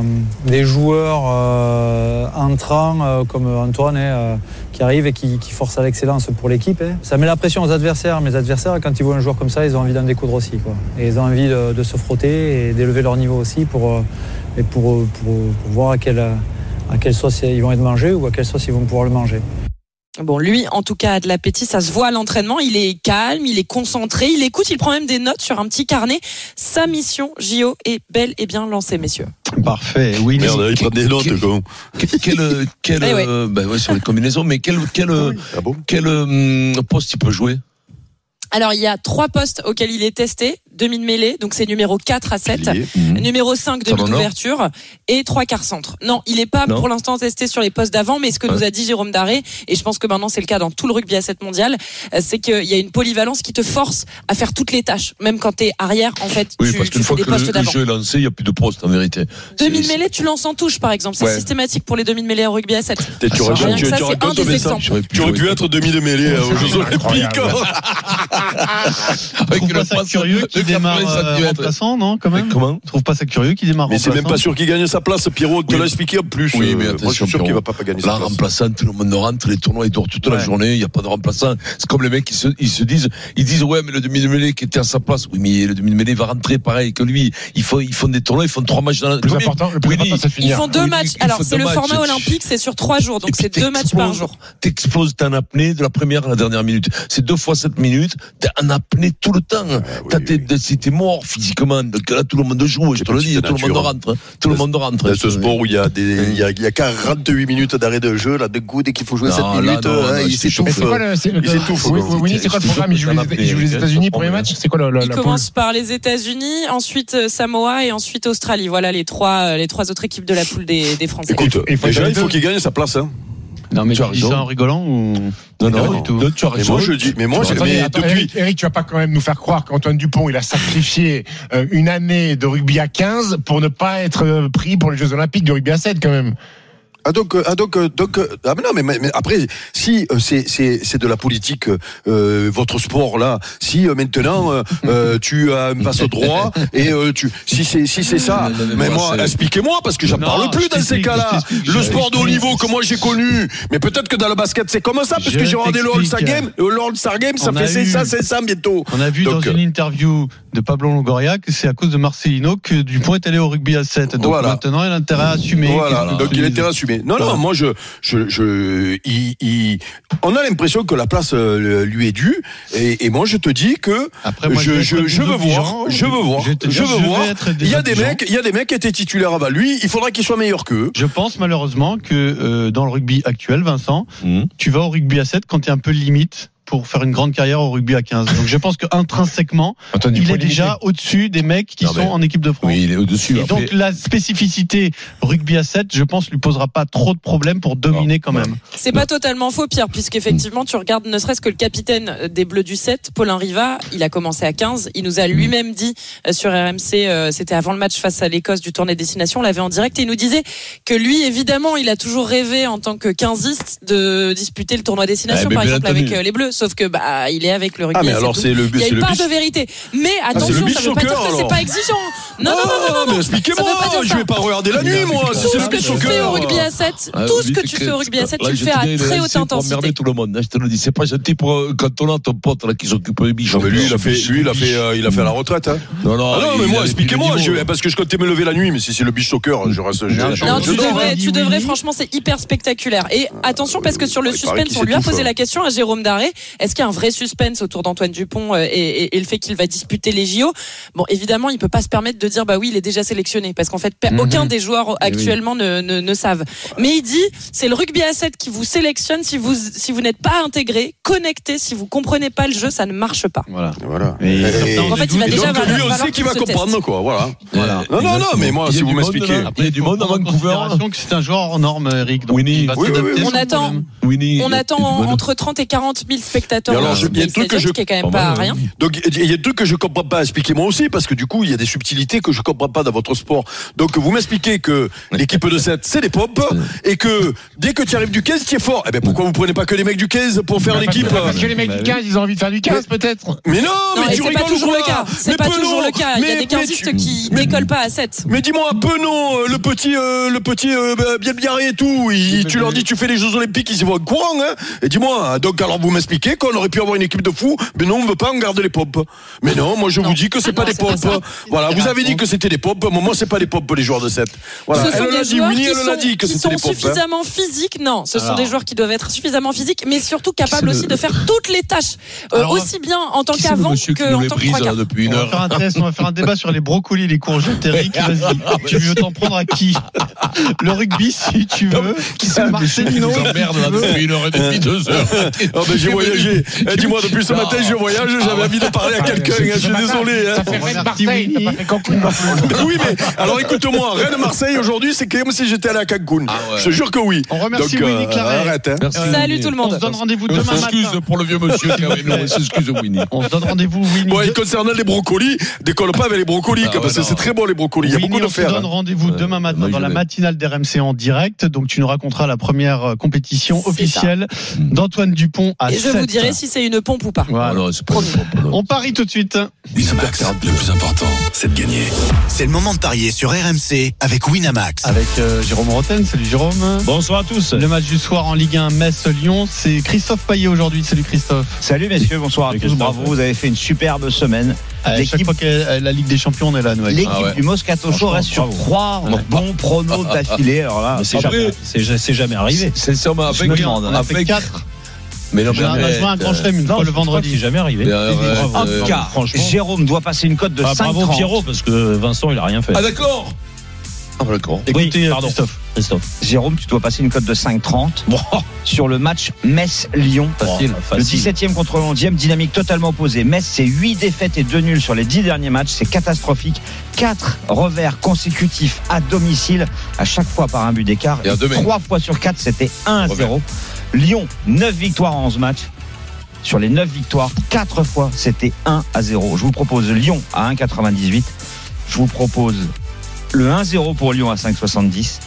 [0.47, 4.37] des joueurs euh, entrants euh, comme Antoine hein, euh,
[4.71, 6.81] qui arrivent et qui, qui forcent à l'excellence pour l'équipe.
[6.81, 6.97] hein.
[7.03, 8.21] Ça met la pression aux adversaires.
[8.21, 10.59] Mes adversaires, quand ils voient un joueur comme ça, ils ont envie d'en découdre aussi.
[10.59, 10.75] Quoi.
[10.97, 14.05] Et ils ont envie de, de se frotter et d'élever leur niveau aussi pour, euh,
[14.57, 18.25] et pour, pour, pour voir à quelle, à quelle sauce ils vont être mangés ou
[18.27, 19.41] à quelle sauce ils vont pouvoir le manger.
[20.21, 22.61] Bon, lui, en tout cas, a de l'appétit, ça se voit à l'entraînement.
[22.61, 25.67] Il est calme, il est concentré, il écoute, il prend même des notes sur un
[25.69, 26.21] petit carnet.
[26.55, 29.27] Sa mission, JO, est belle et bien lancée, messieurs.
[29.65, 30.17] Parfait.
[30.21, 31.63] Oui, Merde, il prend des notes, con.
[31.99, 33.25] Quel, quel, quel, Eh ouais.
[33.27, 35.11] euh, ben ouais, sur les combinaisons, mais quel, quel,
[35.57, 37.57] Ah bon quel euh, poste il peut jouer?
[38.51, 42.33] Alors, il y a trois postes auxquels il est testé demi-mêlée, donc c'est numéro 4
[42.33, 43.13] à 7, mmh.
[43.21, 44.69] numéro 5 demi d'ouverture
[45.09, 45.97] et trois quarts centre.
[46.03, 48.63] Non, il n'est pas pour l'instant testé sur les postes d'avant, mais ce que nous
[48.63, 50.93] a dit Jérôme Daré, et je pense que maintenant c'est le cas dans tout le
[50.93, 51.77] rugby à 7 mondial,
[52.15, 55.15] euh, c'est qu'il y a une polyvalence qui te force à faire toutes les tâches,
[55.21, 56.49] même quand tu es arrière en fait.
[56.61, 58.45] Oui, tu, parce qu'une fois que le, le, jeu est lancé, il n'y a plus
[58.45, 59.25] de poste en vérité.
[59.59, 62.53] Demi-mêlée, tu lances en touche par exemple, c'est systématique pour les demi de mêlée au
[62.53, 62.99] rugby à 7.
[63.21, 63.55] Tu aurais,
[65.03, 67.29] pu, tu aurais être demi euh, de mêlée aux Jeux Olympiques.
[70.11, 72.49] Curieux qui démarre euh, euh non Quand même.
[72.49, 74.87] Comment tu trouves pas ça curieux qui démarre Mais c'est même pas sûr qu'il gagne
[74.87, 75.29] sa place.
[75.35, 76.53] Pierrot, te l'a expliqué en plus.
[76.55, 78.21] Oui, mais euh, attention, Moi, je suis sûr qu'il va pas gagner sa place.
[78.21, 80.73] Là, remplaçant, tout le monde rentre, les tournois ils dorment toute la journée.
[80.75, 81.55] Il y a pas de remplaçant.
[81.79, 84.21] C'est comme les mecs qui se, ils se disent, ils disent ouais, mais le demi
[84.21, 85.27] de mêlée qui était à sa place.
[85.33, 87.33] Oui, mais le demi de mêlée va rentrer pareil que lui.
[87.55, 89.19] Ils font, ils font des tournois, ils font trois matchs dans la.
[89.19, 89.71] Plus important.
[90.39, 91.13] Ils font deux matchs.
[91.21, 94.37] Alors c'est le format olympique, c'est sur trois jours, donc c'est deux matchs par jour.
[94.61, 96.89] T'exploses, t'es en apnée de la première à la dernière minute.
[97.09, 98.17] C'est deux fois sept minutes.
[98.41, 99.67] T'es en apnée tout le temps.
[99.69, 100.19] Ah
[100.59, 101.83] c'était mort physiquement.
[101.83, 103.41] Donc là, tout le monde joue, je te le dis, hein.
[103.43, 104.17] tout le monde rentre.
[104.41, 105.15] Tout le monde rentre.
[105.15, 106.27] Ce sport où il y a, des, euh.
[106.31, 108.93] il y a, il y a 48 minutes d'arrêt de jeu, là, de coup, dès
[108.93, 110.69] qu'il faut jouer 7 minutes, non, hein, non, il s'étouffe.
[110.69, 110.83] C'est
[112.39, 112.93] c'est quoi le programme?
[112.93, 112.99] Il
[113.47, 117.29] joue les États-Unis, premier match C'est quoi le, Il commence par les États-Unis, ensuite euh,
[117.29, 118.69] Samoa et ensuite Australie.
[118.69, 121.33] Voilà les trois, euh, les trois autres équipes de la poule des, Français.
[121.33, 122.97] Écoute, déjà, il faut qu'il gagne sa place.
[122.97, 123.11] Hein.
[123.73, 125.15] Non, mais tu, as dis ça en rigolant ou
[125.61, 126.31] Non, non, non, du tout.
[126.31, 126.75] tu as raison.
[126.75, 127.71] Moi, je dis, mais moi, j'ai depuis.
[128.11, 131.25] Eric, Eric, tu vas pas quand même nous faire croire qu'Antoine Dupont, il a sacrifié
[131.55, 134.97] euh, une année de rugby à 15 pour ne pas être euh, pris pour les
[134.97, 136.35] Jeux Olympiques de rugby à 7, quand même.
[137.05, 140.99] Ah donc, euh, ah, donc, euh, donc euh, ah mais non, mais, après, si c'est
[140.99, 141.69] de la politique,
[142.07, 144.63] votre sport là, si maintenant
[145.21, 149.81] tu as un passe droit et tu, si c'est si c'est ça, mais, moi, expliquez-moi
[149.83, 151.41] parce que j'en parle plus dans ces cas-là.
[151.67, 154.71] Le sport de haut niveau que moi j'ai connu, mais peut-être que dans le basket
[154.71, 157.37] c'est comme ça parce que j'ai regardé le All Star Game, le All Star Game,
[157.37, 158.85] ça fait eu, ça, c'est ça bientôt.
[158.93, 161.97] On a vu donc, dans une interview de Pablo Longoria que c'est à cause de
[161.97, 164.17] Marcelino que Dupont est allé au rugby à 7.
[164.17, 165.73] Donc maintenant, il a intérêt à assumer.
[165.73, 167.67] Voilà, donc il a intérêt à assumer non, non, moi je,
[170.23, 172.43] on a l'impression que la place euh, lui est due,
[172.75, 174.11] et, moi je te dis que
[174.61, 176.45] je, veux voir, je veux voir,
[176.83, 177.21] veux voir.
[177.61, 179.79] Il y a des mecs, qui étaient titulaires avant lui.
[179.83, 180.91] Il faudra qu'ils soient meilleurs qu'eux.
[180.97, 184.43] Je pense malheureusement que euh, dans le rugby actuel, Vincent, mmh.
[184.57, 187.13] tu vas au rugby à 7 quand tu es un peu limite pour faire une
[187.13, 188.27] grande carrière au rugby à 15.
[188.27, 189.77] Donc je pense que intrinsèquement,
[190.15, 192.71] il est déjà au-dessus des mecs qui sont en équipe de France.
[192.71, 193.39] Oui, il est au-dessus.
[193.39, 194.91] Et donc la spécificité
[195.21, 198.57] rugby à 7, je pense, lui posera pas trop de problèmes pour dominer quand même.
[198.77, 202.65] C'est pas totalement faux, Pierre, puisqu'effectivement, tu regardes ne serait-ce que le capitaine des Bleus
[202.65, 204.91] du 7, Paulin Riva, il a commencé à 15.
[204.95, 205.95] Il nous a lui-même dit
[206.27, 209.43] euh, sur RMC, euh, c'était avant le match face à l'Écosse du tournée Destination, on
[209.43, 210.43] l'avait en direct, et il nous disait
[210.85, 215.07] que lui, évidemment, il a toujours rêvé en tant que 15 de disputer le tournoi
[215.07, 218.01] Destination, par exemple, avec euh, les Bleus sauf que bah il est avec le rugby.
[218.01, 219.67] Ah mais alors c'est le Il y a une part de vérité.
[219.93, 221.95] Mais ah, attention, ça veut pas dire que c'est pas exigeant.
[222.39, 223.13] Non non non non.
[223.13, 223.71] non Expliquez-moi,
[224.05, 225.31] je vais pas regarder la nuit moi.
[225.33, 227.91] Tout ce que tu fais au rugby à 7, ah, tout ce que tu fais
[227.91, 229.93] au rugby à 7, tu le fais à très haute intensité.
[229.93, 230.37] tout le monde.
[230.37, 232.65] Hein, je te le dis, c'est pas gentil pour euh, quand on a ton pote
[232.65, 233.55] là qui s'occupe des biches.
[233.55, 235.31] Ah, mais lui il a fait lui il a fait euh, il a fait la
[235.31, 235.79] retraite hein.
[236.05, 236.41] Non non.
[236.41, 239.05] non mais moi expliquez-moi parce que je comptais me lever la nuit mais si c'est
[239.05, 241.17] le beach soccer, je reste Non, tu devrais hein.
[241.21, 243.07] tu devrais franchement c'est hyper spectaculaire.
[243.11, 246.03] Et attention parce que sur le suspense on lui a posé la question à Jérôme
[246.03, 249.39] Daré est-ce qu'il y a un vrai suspense autour d'Antoine Dupont euh, et, le fait
[249.39, 250.53] qu'il va disputer les JO
[250.95, 253.55] Bon, évidemment, il peut pas se permettre de dire bah oui, il est déjà sélectionné
[253.55, 254.21] parce qu'en fait, mhm.
[254.21, 256.45] aucun des joueurs eh actuellement ne, ne, savent.
[256.79, 260.01] Mais il dit c'est le rugby à 7 qui vous sélectionne si vous si vous
[260.01, 263.45] n'êtes pas intégré, connecté, si vous comprenez pas le jeu, ça ne marche pas.
[263.49, 263.73] Voilà.
[263.85, 264.17] voilà.
[264.21, 267.01] Et, et donc, en fait, il va déjà donc, lui aussi qui va comprendre quoi.
[267.01, 267.31] Voilà.
[267.91, 269.33] Non non non, mais moi si vous m'expliquez.
[269.33, 270.57] Euh, après du monde à Vancouver,
[270.91, 272.25] que c'est un joueur hors norme, Eric.
[272.31, 272.69] Winnie.
[272.77, 273.75] On attend.
[274.03, 276.21] On attend entre 30 et 40 000
[276.69, 278.57] alors, il y a des trucs que je, quand même pas rien.
[278.79, 280.21] Donc il y a que je comprends pas.
[280.23, 282.83] Expliquez-moi aussi parce que du coup il y a des subtilités que je comprends pas
[282.83, 283.45] dans votre sport.
[283.77, 286.43] Donc vous m'expliquez que l'équipe de 7 c'est des pompes
[286.85, 288.85] et que dès que tu arrives du 15 tu es fort.
[288.87, 291.09] Eh ben pourquoi vous prenez pas que les mecs du 15 pour faire bah, l'équipe
[291.09, 293.41] Parce que les mecs bah du 15 ils ont envie de faire du 15 peut-être.
[293.47, 295.05] Mais non, mais tu rigoles toujours le cas.
[295.17, 296.17] C'est pas toujours le cas.
[296.19, 298.25] Il y a des 15 qui décollent pas à 7.
[298.29, 302.11] Mais dis-moi Penon euh, le petit euh, le petit euh, bah, bien biarré et tout,
[302.49, 304.55] tu leur dis tu fais les Jeux Olympiques ils y vont courant hein.
[304.83, 307.87] Et dis-moi donc alors vous m'expliquez qu'on aurait pu avoir une équipe de fous, mais
[307.87, 309.07] non, on ne veut pas en garder les pompes.
[309.43, 311.23] Mais non, moi je vous dis que c'est ah pas des pompes.
[311.51, 313.83] Voilà, vous avez dit que c'était des pompes, mais moi c'est pas des pompes les
[313.83, 314.29] joueurs de 7.
[314.67, 316.75] Voilà, ce elle l'a dit, Winnie, l'a dit que c'était des pompes.
[316.75, 320.33] sont suffisamment physiques, non, ce sont des joueurs qui doivent être suffisamment physiques, mais surtout
[320.33, 321.97] capables aussi de faire toutes les tâches,
[322.33, 325.23] euh, aussi bien en tant qu'avant qu'en tant que depuis une heure.
[325.23, 327.65] On va faire un test, on va faire un débat sur les brocolis, les courgettes,
[327.65, 328.37] Eric, vas-y.
[328.47, 329.75] Ah tu veux t'en prendre à qui?
[330.63, 331.95] Le rugby, si tu veux.
[332.19, 335.07] Qui c'est ah, Marcelino Merde, depuis une heure et demie, deux heures.
[335.55, 335.77] Ah, ben,
[336.73, 339.33] Eh, Dis-moi, depuis ce matin, je voyage, j'avais envie de parler à quelqu'un.
[339.33, 340.27] hein, Je suis désolé.
[340.29, 340.35] hein.
[340.37, 341.95] Ça fait Rennes Marseille, t'as pas fait Cancun.
[342.65, 346.27] oui, mais alors écoute-moi, Rennes-Marseille aujourd'hui, c'est comme si j'étais allé à Cancun.
[346.59, 347.23] Je te jure que oui.
[347.31, 348.37] On remercie Donc, euh, Winnie Claret.
[348.49, 348.91] Arrête, hein.
[348.91, 349.75] Salut tout le On monde.
[349.75, 350.69] se donne rendez-vous demain matin.
[350.71, 352.13] Excuse pour le vieux monsieur qui nous.
[352.15, 353.01] Excuse Winnie.
[353.11, 354.11] On se donne rendez-vous Winnie.
[354.11, 357.33] Bon, et concernant les brocolis, décolle pas avec les brocolis, Ah parce que c'est très
[357.33, 357.89] bon les brocolis.
[357.89, 360.37] Il y a Winnie, beaucoup de on se donne rendez-vous demain matin dans la matinale
[360.37, 361.45] d'RMC en direct.
[361.47, 364.27] Donc tu nous raconteras la première euh, compétition officielle
[364.59, 365.93] d'Antoine Dupont à Et je 7.
[366.03, 367.27] Vous dirai si c'est une pompe ou pas.
[367.29, 367.49] Voilà.
[367.51, 368.01] Ah non, c'est pas pas-
[368.53, 369.39] On parie tout de suite.
[369.75, 371.85] Winamax, le plus important, c'est de gagner.
[372.29, 374.85] C'est le moment de parier sur RMC avec Winamax.
[374.87, 376.05] Avec euh, Jérôme Roten.
[376.05, 376.79] Salut Jérôme.
[376.85, 377.55] Bonsoir à tous.
[377.55, 380.83] Le match du soir en Ligue 1 Metz-Lyon, c'est Christophe Payet aujourd'hui.
[380.85, 381.47] Salut Christophe.
[381.61, 382.75] Salut messieurs, bonsoir à tous.
[382.75, 384.55] Bravo, vous avez fait une superbe semaine.
[384.85, 386.95] À chaque L'équipe fois que euh, la Ligue des Champions, on est là, Noël.
[386.97, 387.35] l'équipe Ah ouais.
[387.35, 390.63] du Moscato Show reste sur trois bons pronos d'affilée.
[390.63, 392.73] Alors là, c'est jamais, c'est- c'est jamais arrivé.
[392.73, 394.65] Me demande, On a fait 4.
[395.33, 397.31] Mais non, mais joué un grand chelem une Non, fois je le vendredi.
[397.33, 397.85] c'est jamais arrivé.
[397.85, 398.17] Mais arrête,
[398.55, 399.43] En euh, tout cas, franchement.
[399.43, 402.45] Jérôme doit passer une cote de Ah, 5 bravo Pierrot, parce que Vincent, il a
[402.45, 402.73] rien fait.
[402.77, 403.33] Ah d'accord.
[404.21, 404.61] Ah d'accord.
[404.67, 405.27] Écoutez, euh, pardon.
[405.29, 405.59] Christophe.
[405.75, 406.03] Christophe.
[406.23, 408.05] Jérôme, tu dois passer une cote de 5,30
[408.63, 410.29] sur le match Metz-Lyon.
[410.39, 410.75] Facile.
[410.93, 413.25] Le 17e contre le 11e, dynamique totalement opposée.
[413.25, 415.71] Metz, c'est 8 défaites et 2 nuls sur les 10 derniers matchs.
[415.71, 416.61] C'est catastrophique.
[416.97, 419.67] 4 revers consécutifs à domicile,
[419.99, 421.19] à chaque fois par un but d'écart.
[421.25, 421.63] Et à deux mêmes.
[421.63, 423.17] 3 fois sur 4, c'était 1 Revers.
[423.17, 423.43] 0.
[423.95, 425.69] Lyon, 9 victoires en 11 matchs.
[426.43, 429.37] Sur les 9 victoires, 4 fois, c'était 1 à 0.
[429.37, 431.23] Je vous propose Lyon à 1,98.
[431.89, 432.57] Je vous propose
[433.33, 435.21] le 1-0 pour Lyon à 5,70.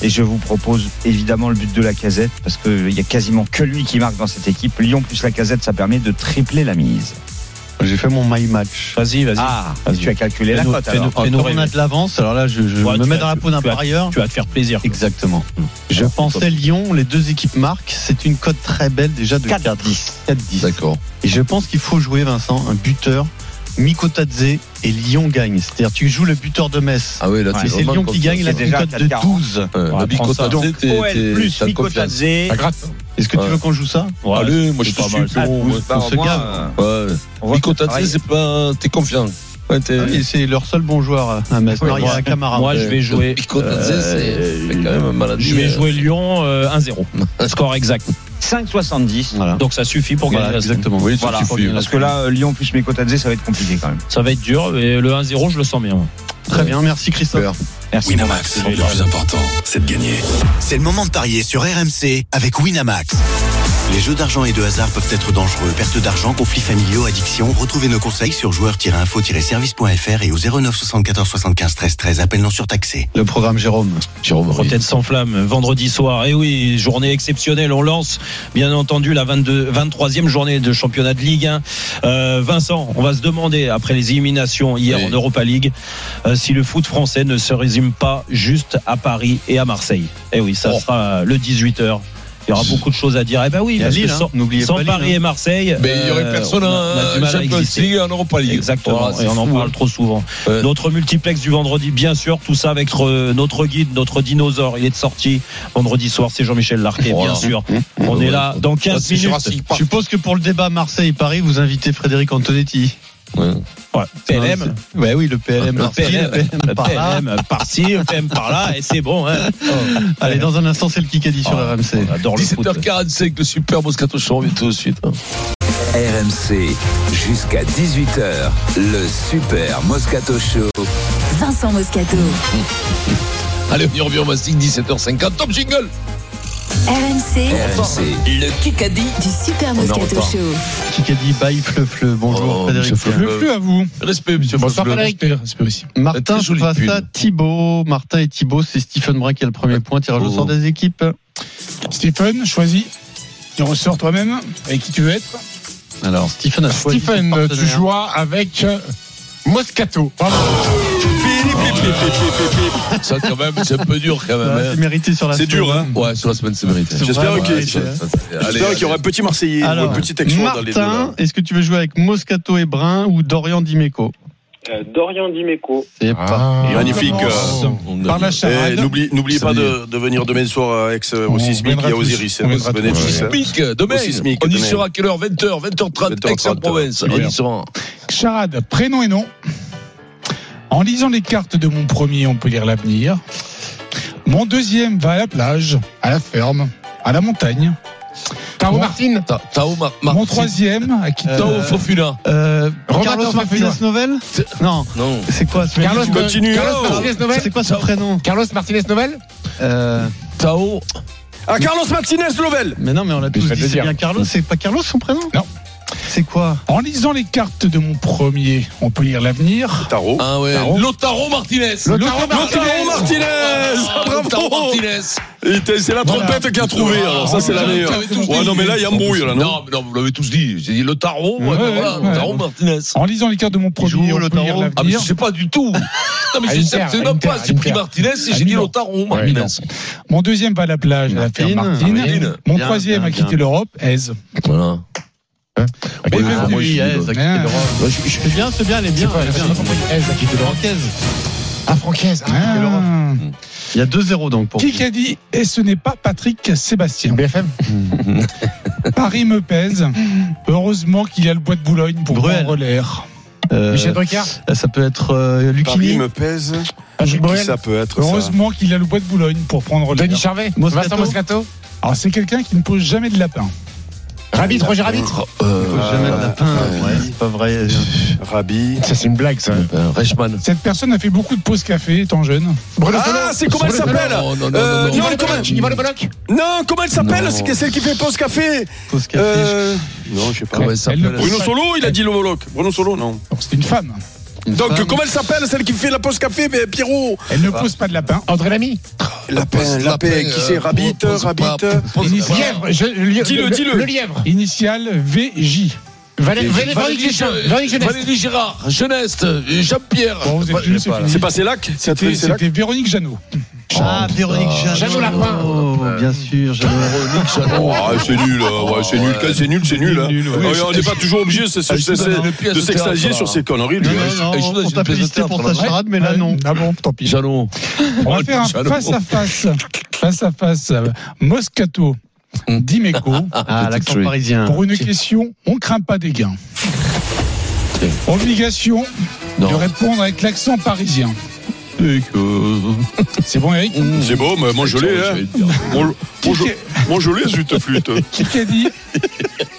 [0.00, 3.44] Et je vous propose évidemment le but de la casette parce qu'il y a quasiment
[3.50, 4.78] que lui qui marque dans cette équipe.
[4.78, 7.14] Lyon plus la casette, ça permet de tripler la mise.
[7.82, 8.94] J'ai fait mon my match.
[8.96, 9.36] Vas-y, vas-y.
[9.38, 12.98] Ah, tu as calculé la cote on a de l'avance, alors là, je, je Ouais,
[12.98, 14.10] me tu mets vas- dans la peau d'un vas- parieur.
[14.12, 14.80] Tu vas te faire plaisir.
[14.84, 15.44] Exactement.
[15.90, 17.94] Je pensais Lyon, les deux équipes marquent.
[17.96, 20.12] C'est une cote très belle déjà de 4-10.
[20.26, 20.60] 4-10.
[20.62, 20.96] D'accord.
[21.22, 23.26] Et je pense qu'il faut jouer, Vincent, un buteur.
[23.78, 24.58] Mikotadze et
[24.90, 25.58] Lyon gagne.
[25.60, 27.18] C'est-à-dire, tu joues le buteur de Metz.
[27.20, 29.22] Ah oui, là, c'est Lyon qui gagne, une déjà cote de 4,40.
[29.22, 29.68] 12.
[29.76, 30.06] Euh, la ça.
[30.06, 31.62] Bicotadze, Donc, OL plus.
[31.62, 32.22] Mikotadze.
[32.22, 33.48] Est-ce que tu Ouais.
[33.48, 34.06] veux qu'on joue ça
[34.36, 35.18] Allez, moi je te pas suis.
[35.18, 35.28] mal.
[35.48, 35.80] ouais.
[35.90, 36.26] on se Ouais.
[36.26, 38.70] va Mikotadze, c'est pas.
[38.78, 39.26] T'es confiant.
[39.70, 41.80] Ouais, Ah, Et c'est leur seul bon joueur à Metz.
[41.80, 42.58] Ouais, Non, il y a moi- Camara.
[42.58, 43.34] moi, je vais jouer.
[43.54, 45.44] Euh, c'est c'est quand même un maladie.
[45.44, 45.74] Je vais euh.
[45.74, 47.04] jouer Lyon euh, 1-0.
[47.48, 48.06] Score exact.
[48.40, 49.34] 5,70.
[49.36, 49.54] Voilà.
[49.56, 50.98] Donc ça suffit pour Voilà, gagner exactement.
[51.02, 51.44] Oui, ça Voilà.
[51.44, 51.66] suffit.
[51.68, 53.98] Parce que là, euh, Lyon plus Mikotadze, ça va être compliqué quand même.
[54.08, 54.76] Ça va être dur.
[54.78, 55.96] Et le 1-0, je le sens bien.
[56.48, 57.58] Très bien, merci Christophe.
[57.92, 58.10] Merci.
[58.10, 60.14] Winamax, le plus important, c'est de gagner.
[60.60, 63.16] C'est le moment de parier sur RMC avec Winamax.
[63.92, 65.72] Les jeux d'argent et de hasard peuvent être dangereux.
[65.76, 67.52] Perte d'argent, conflits familiaux, addiction.
[67.52, 72.20] Retrouvez nos conseils sur joueurs-info-service.fr et au 09 74 75 13 13.
[72.20, 73.08] Appel non surtaxé.
[73.16, 73.90] Le programme Jérôme.
[74.22, 74.68] Jérôme, oui.
[74.80, 76.26] Sans flamme, vendredi soir.
[76.26, 77.72] Et oui, journée exceptionnelle.
[77.72, 78.20] On lance,
[78.54, 81.62] bien entendu, la 22, 23e journée de championnat de Ligue 1.
[82.04, 85.06] Euh, Vincent, on va se demander, après les éliminations hier Oui.
[85.06, 85.72] en Europa League,
[86.26, 90.04] euh, si le foot français ne se résume pas juste à Paris et à Marseille.
[90.32, 90.78] Et oui, ça Oh.
[90.78, 92.00] sera le 18h.
[92.48, 93.42] Il y aura beaucoup de choses à dire.
[93.46, 94.16] Eh ben oui, Il y a parce Lille, que hein.
[94.18, 95.16] sans, N'oubliez sans pas Lille, Paris hein.
[95.16, 97.28] et Marseille, Mais il y aurait euh, personne on a- on a du en mal
[97.28, 97.80] à Champions exister.
[97.82, 98.52] League et en Europa League.
[98.52, 99.72] Exactement, Voilà, c'est et on en fou, parle hein.
[99.72, 100.24] trop souvent.
[100.46, 100.62] Ouais.
[100.62, 104.78] Notre multiplex du vendredi, bien sûr, tout ça avec euh, notre guide, notre dinosaure.
[104.78, 105.40] Il est de sortie
[105.74, 107.32] vendredi soir, c'est Jean-Michel Larquet, Voilà.
[107.32, 107.62] bien sûr.
[107.98, 109.30] On est là dans 15 c'est minutes.
[109.70, 112.96] Je suppose que pour le débat Marseille-Paris, vous invitez Frédéric Antonetti.
[113.36, 113.52] Ouais.
[113.94, 114.74] Ouais, PLM.
[114.96, 115.76] Ouais, oui, le PLM.
[115.76, 116.30] Le PLM,
[116.66, 117.16] le par là.
[117.20, 119.26] PLM par-ci, le PM par là, et c'est bon.
[119.26, 119.36] Hein.
[120.20, 122.06] Allez, dans un instant, c'est le Kikadi sur Oh, RMC.
[122.08, 122.66] on adore le foot.
[122.66, 124.98] 17h45, le super Moscato Show, on revient tout de suite.
[125.04, 125.12] hein.
[125.94, 126.76] RMC,
[127.26, 130.70] jusqu'à 18h, le super Moscato Show.
[131.38, 132.16] Vincent Moscato.
[133.72, 135.88] Allez, on y revient au Mastic, 17h50, top jingle
[136.68, 139.02] RMC RMC, le Kikadi.
[139.02, 140.16] du Super Moscato.
[140.20, 140.38] Show.
[140.92, 142.90] Kikadi by Fleu Bonjour Oh, Frédéric.
[142.92, 143.26] monsieur Fleu.
[143.26, 143.86] Le plus à vous.
[144.02, 144.94] Respect, monsieur Bonsoir Fleu.
[144.94, 145.40] Frédéric.
[145.40, 145.84] Respect aussi.
[145.96, 147.84] Martin face à Thibaut.
[147.84, 150.00] Martin et Thibaut, c'est Stephen Brun qui a le premier point.
[150.00, 150.34] Tirage au Oh.
[150.34, 151.04] sort des équipes.
[151.90, 152.84] Stephen, choisis.
[153.56, 154.38] Tu ressors toi-même.
[154.66, 155.38] Avec qui tu veux être
[156.02, 157.00] Alors, Stephen a choisi.
[157.00, 158.78] Stephen, tu joueras avec euh,
[159.46, 160.12] Moscato.
[160.18, 160.36] Bravo.
[163.02, 164.48] Ça, quand même, c'est un peu dur, quand même.
[164.56, 164.70] Ouais, hein.
[164.74, 165.56] C'est mérité sur la C'est semaine.
[165.64, 166.96] dur, hein Ouais, sur la semaine, c'est mérité.
[166.96, 167.78] C'est J'espère vraiment que- mérité.
[168.42, 170.80] J'espère qu'il y aura un petit Marseillais ou Alors, un petit Texan dans les deux.
[170.80, 171.14] Martin, là.
[171.18, 174.12] est-ce que tu veux jouer avec Moscato et Brun ou Dorian Dimeco?
[174.94, 175.84] Dorian Dimeco.
[176.00, 176.26] C'est Ah.
[176.26, 176.62] pas.
[176.74, 177.14] Magnifique.
[177.86, 178.78] On Par la Eh, charade.
[178.80, 181.96] N'oublie n'oubliez pas de, de venir demain soir avec ce- au On Sismic et à.
[181.96, 182.40] Osiris.
[182.44, 182.58] On.
[182.94, 183.98] Sismic, demain.
[183.98, 185.18] Sismic, on y sera à quelle heure?
[185.18, 187.04] 20h, 20h30, 20h30, Aix-en-Provence.
[187.10, 187.64] On y sera.
[188.10, 189.24] Charade, prénom et nom.
[190.70, 193.16] En lisant les cartes de mon premier, on peut lire l'avenir.
[194.26, 196.68] Mon deuxième va à la plage, à la ferme,
[197.04, 197.72] à la montagne.
[198.58, 198.78] Tao Bon.
[198.78, 199.20] Martin.
[199.26, 202.16] Ta- Tao Mar- Mon troisième, à qui Tao Fofuna.
[202.26, 203.66] Euh, Roberto Carlos Fafuna.
[203.66, 204.10] Martinez Novel
[204.60, 204.84] Non.
[204.96, 205.20] Non.
[205.30, 206.54] C'est quoi ce Carlos, Continue.
[206.54, 206.82] Carlos Oh.
[206.90, 207.40] Martinez Novel.
[207.42, 209.18] C'est quoi son prénom Carlos Martinez Novel.
[209.60, 210.06] euh,
[210.38, 210.80] Tao.
[211.46, 212.74] Ah, Carlos Martinez Lovel.
[212.78, 213.68] Mais non, mais on l'a tous dit.
[213.68, 214.24] C'est bien Carlos.
[214.24, 215.44] C'est pas Carlos son prénom Non.
[216.08, 219.86] C'est quoi En lisant les cartes de mon premier, on peut lire l'avenir.
[219.88, 220.18] Taro.
[220.20, 220.54] Ah ouais.
[220.78, 221.74] Lotaro Martinez.
[221.86, 223.24] Lotaro Lotaro Martinez.
[223.24, 224.66] Ah, Lotaro Bravo.
[224.66, 225.78] Martinez.
[225.80, 226.98] C'est la trompette qui a trouvé.
[226.98, 227.90] Alors ça, c'est la meilleure.
[228.28, 230.58] Ouais, non, mais là, il y a embrouille, là, non Non, vous l'avez tous dit.
[230.58, 231.38] J'ai dit le Taro.
[231.40, 232.08] Ouais, Ouais, ouais, voilà, ouais.
[232.10, 232.78] Lotaro Martinez.
[232.94, 235.14] En lisant les cartes de mon premier, joue, on peut lire Ah, mais je sais
[235.14, 235.72] pas du tout.
[236.34, 237.36] Non, mais je sais même pas.
[237.44, 237.72] J'ai pris.
[237.72, 238.52] Martinez et j'ai dit.
[238.52, 239.46] Lotaro Ouais, Martinez.
[240.10, 242.34] Mon deuxième va à la plage, l'affaire Martine.
[242.46, 244.12] Mon troisième a quitté l'Europe, Aise.
[244.44, 244.78] Voilà.
[245.60, 246.80] Moi, oui, nul.
[246.80, 247.38] Aise, a quitté Ah.
[247.42, 247.54] l'Europe.
[247.82, 249.10] Ouais, je- bien, c'est bien, elle est bien.
[249.20, 250.36] elle est a quitté.
[251.66, 252.24] Ah, Francaise.
[252.26, 252.82] Ah, quitté l'Europe.
[252.82, 253.12] Ah.
[253.74, 254.60] Il y a 2-0 donc pour.
[254.60, 257.12] Qui a dit Et ce n'est pas Patrick Sébastien.
[257.12, 257.46] BFM.
[258.96, 259.86] Paris me pèse.
[260.46, 262.44] Heureusement qu'il y a le bois de Boulogne pour Bruel.
[262.44, 263.04] prendre l'air.
[263.52, 264.22] Euh, Michel Drucker.
[264.52, 265.96] Ça peut être euh, Paris Lucchini.
[265.98, 266.54] me pèse.
[266.96, 267.44] Patrick Bruel.
[267.44, 270.06] ça peut être Heureusement qu'il y a le bois de Boulogne pour prendre l'air.
[270.06, 270.50] Denis Charvet.
[270.56, 270.88] Moscato.
[270.88, 271.46] Vincent Moscato.
[271.82, 273.48] Alors c'est quelqu'un qui ne pose jamais de lapin.
[274.32, 275.02] Rabbit, Roger Rabbit.
[275.42, 276.44] Euh, jamais de lapin.
[276.44, 277.66] Ouais, c'est pas vrai.
[278.30, 278.78] Rabi.
[278.84, 279.52] Ça, c'est une blague, ça.
[279.52, 280.38] euh, Reichmann.
[280.42, 282.54] Cette personne a fait beaucoup de pauses café étant jeune.
[282.78, 282.98] Bruno.
[283.04, 284.96] Ah, c'est comment elle s'appelle Non, non, non, Euh, non, non.
[285.10, 286.08] non, comment- Yvan Le Bolloc.
[286.30, 287.30] Non, comment elle s'appelle Non.
[287.30, 288.66] C'est celle qui fait pause café.
[288.90, 289.24] Pause café.
[289.26, 289.76] Euh,
[290.12, 290.56] Non, je sais pas.
[290.58, 292.40] Comment elle Elle s'appelle Bruno Solo, il a dit le Voloc.
[292.54, 293.12] Bruno Solo, non.
[293.30, 293.92] Donc c'est une femme.
[294.56, 294.86] Donc, femme.
[294.86, 297.88] comment elle s'appelle, celle qui fait la pause café, mais Pierrot Elle ne pose pas
[297.88, 298.20] de lapin.
[298.26, 298.80] André Lamy.
[299.28, 301.42] Lapin, Lapin, lapin, qui c'est euh, Rabbit, pose Rabbit.
[301.42, 301.56] pas-
[301.94, 302.34] pose pas.
[302.34, 302.66] Lièvre.
[302.70, 303.26] je- le lièvre.
[303.26, 303.74] Dis-le, le- dis-le.
[303.76, 304.22] Le lièvre.
[304.26, 305.76] Initiale VJ.
[306.18, 306.48] Valérie.
[306.48, 309.18] Valérie Girard, Jeunesse,
[309.60, 310.18] Jean-Pierre.
[310.46, 310.78] C'est fini.
[311.08, 313.18] C'est passé lac C'était c'était Véronique Jeannot.
[313.80, 314.76] Ah, Véronique Jeannot.
[314.76, 315.38] Jeannot Lapin.
[315.44, 316.72] Oh, bien sûr, Jeannot.
[317.60, 320.00] Oh, ah, c'est nul, euh, ouais, c'est nul, c'est nul, c'est nul.
[320.00, 320.08] hein.
[320.08, 320.28] Nul.
[320.28, 323.80] Ouais, on n'est pas toujours obligé de Ah, s'extasier sur ces conneries.
[323.80, 324.32] Non, hein.
[324.40, 326.36] non, non, on t'a félicité pour ta charade, mais là, non.
[326.44, 327.06] Ah bon, tant pis.
[327.06, 327.48] Jeannot.
[328.06, 328.70] On va faire un Jeannot.
[328.70, 329.46] face à face.
[329.94, 330.72] Face à face.
[331.20, 331.94] Moscato.
[332.48, 333.12] Dimeco.
[333.32, 334.46] Ah, l'accent parisien.
[334.46, 336.34] Pour une question, on craint pas des gains.
[338.06, 338.84] Obligation
[339.38, 341.10] de répondre avec l'accent parisien.
[343.24, 343.72] C'est bon, Eric
[344.02, 344.98] C'est beau, mais moi je l'ai.
[344.98, 345.26] Hein.
[345.72, 345.94] Moi,
[346.88, 347.90] moi, je, l'ai, zut flûte.
[348.12, 348.68] Qui a dit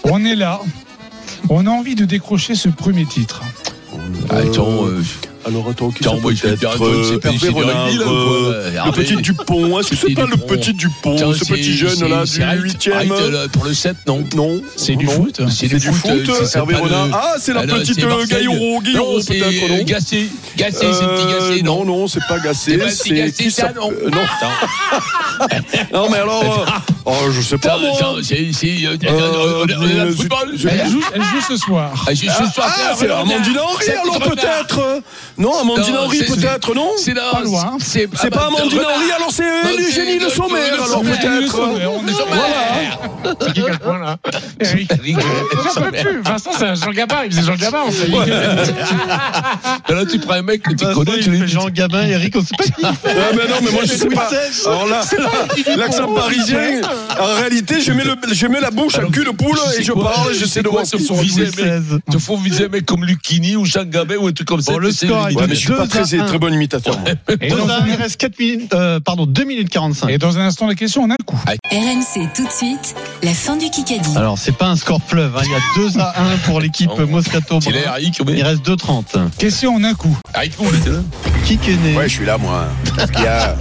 [0.04, 0.60] On est là.
[1.50, 3.42] On a envie de décrocher ce premier titre.
[4.30, 5.02] Attends, euh,
[5.46, 6.46] Alors attends, qui ça peut être
[6.82, 8.70] euh, euh.
[8.70, 8.92] Le Hervé.
[8.92, 12.08] petit Dupont, est-ce que c'est pas le petit Dupont, Tiens, ce c'est- petit jeune c'est-
[12.10, 14.62] là c'est du arrête, 8 arrête, e là, Pour le 7, non Non.
[14.76, 15.42] C'est du foot.
[15.50, 17.08] C'est du foot, c'est Hervé Renard.
[17.14, 17.98] Ah, c'est la petite.
[18.00, 20.30] Gaillero, Gaillero peut-être, non Gassé.
[20.58, 22.98] Gassé, c'est petit Gassé, non, non non, c'est pas C'est Gassé.
[23.04, 23.92] C'est Gassé, qui ça, non.
[23.92, 24.22] euh, Non.
[25.94, 26.44] Non, mais alors.
[26.68, 26.72] euh,
[27.06, 27.78] Oh, je sais pas,
[28.22, 28.36] c'est.
[28.86, 31.92] euh, Euh, Elle joue, elle joue ce soir.
[32.08, 33.20] Ah, je- je suis sûr Ah, c'est Renard.
[33.22, 35.02] Amandine Henry, C'est alors peut-être
[35.40, 37.14] Non, Amandine Henry, peut-être, non C'est.
[37.14, 37.78] Pas loin.
[37.80, 38.80] C'est pas Amandine.
[38.80, 39.44] Henry, alors c'est
[39.80, 41.60] Eugénie Le Sommer, alors peut-être.
[43.42, 44.18] C'est qui quel point, là
[44.60, 44.92] Eric.
[45.64, 46.22] J'en peux plus.
[46.22, 47.16] Vincent, c'est un Jean Gabin.
[47.26, 48.08] Il faisait Jean Gabin, en fait.
[49.94, 51.48] Là, tu prends un mec que tu connais, il tu lui.
[51.48, 53.08] Jean Gabin, Eric, on sait pas qui il fait.
[53.08, 54.30] Ouais, mais non, mais moi je sais pas.
[54.66, 55.02] Alors là,
[55.78, 56.82] l'accent parisien,
[57.20, 59.84] en réalité, je mets, le, je mets la bouche à cul de poule sais et
[59.84, 61.48] je parle, j'essaie de quoi, voir ce qui faut sont viser.
[62.14, 64.72] Il faut viser un mec comme Lucchini ou Jean Gabin ou un truc comme ça.
[64.74, 66.26] Bon, le C'est- score, c'est- il Ouais, mais je suis pas 2 à très, 1.
[66.26, 66.98] très bon imitateur.
[67.42, 70.10] Et dans, un, il reste 4 minutes, euh, pardon, 2 minutes 45.
[70.10, 71.40] et dans un instant, la question en un coup.
[71.72, 74.16] RMC tout de suite, la fin du Kikadi.
[74.18, 75.42] Alors, c'est pas un score fleuve, hein.
[75.46, 77.08] il y a 2 à 1 pour l'équipe Non.
[77.08, 77.60] Moscato.
[77.68, 77.76] Il
[78.36, 79.30] Il reste 2,30.
[79.38, 80.16] Question en un coup.
[80.58, 81.00] Vous, il était là.
[81.46, 82.68] Qui est né Ouais, je suis là, moi.
[83.14, 83.56] Qu'il y a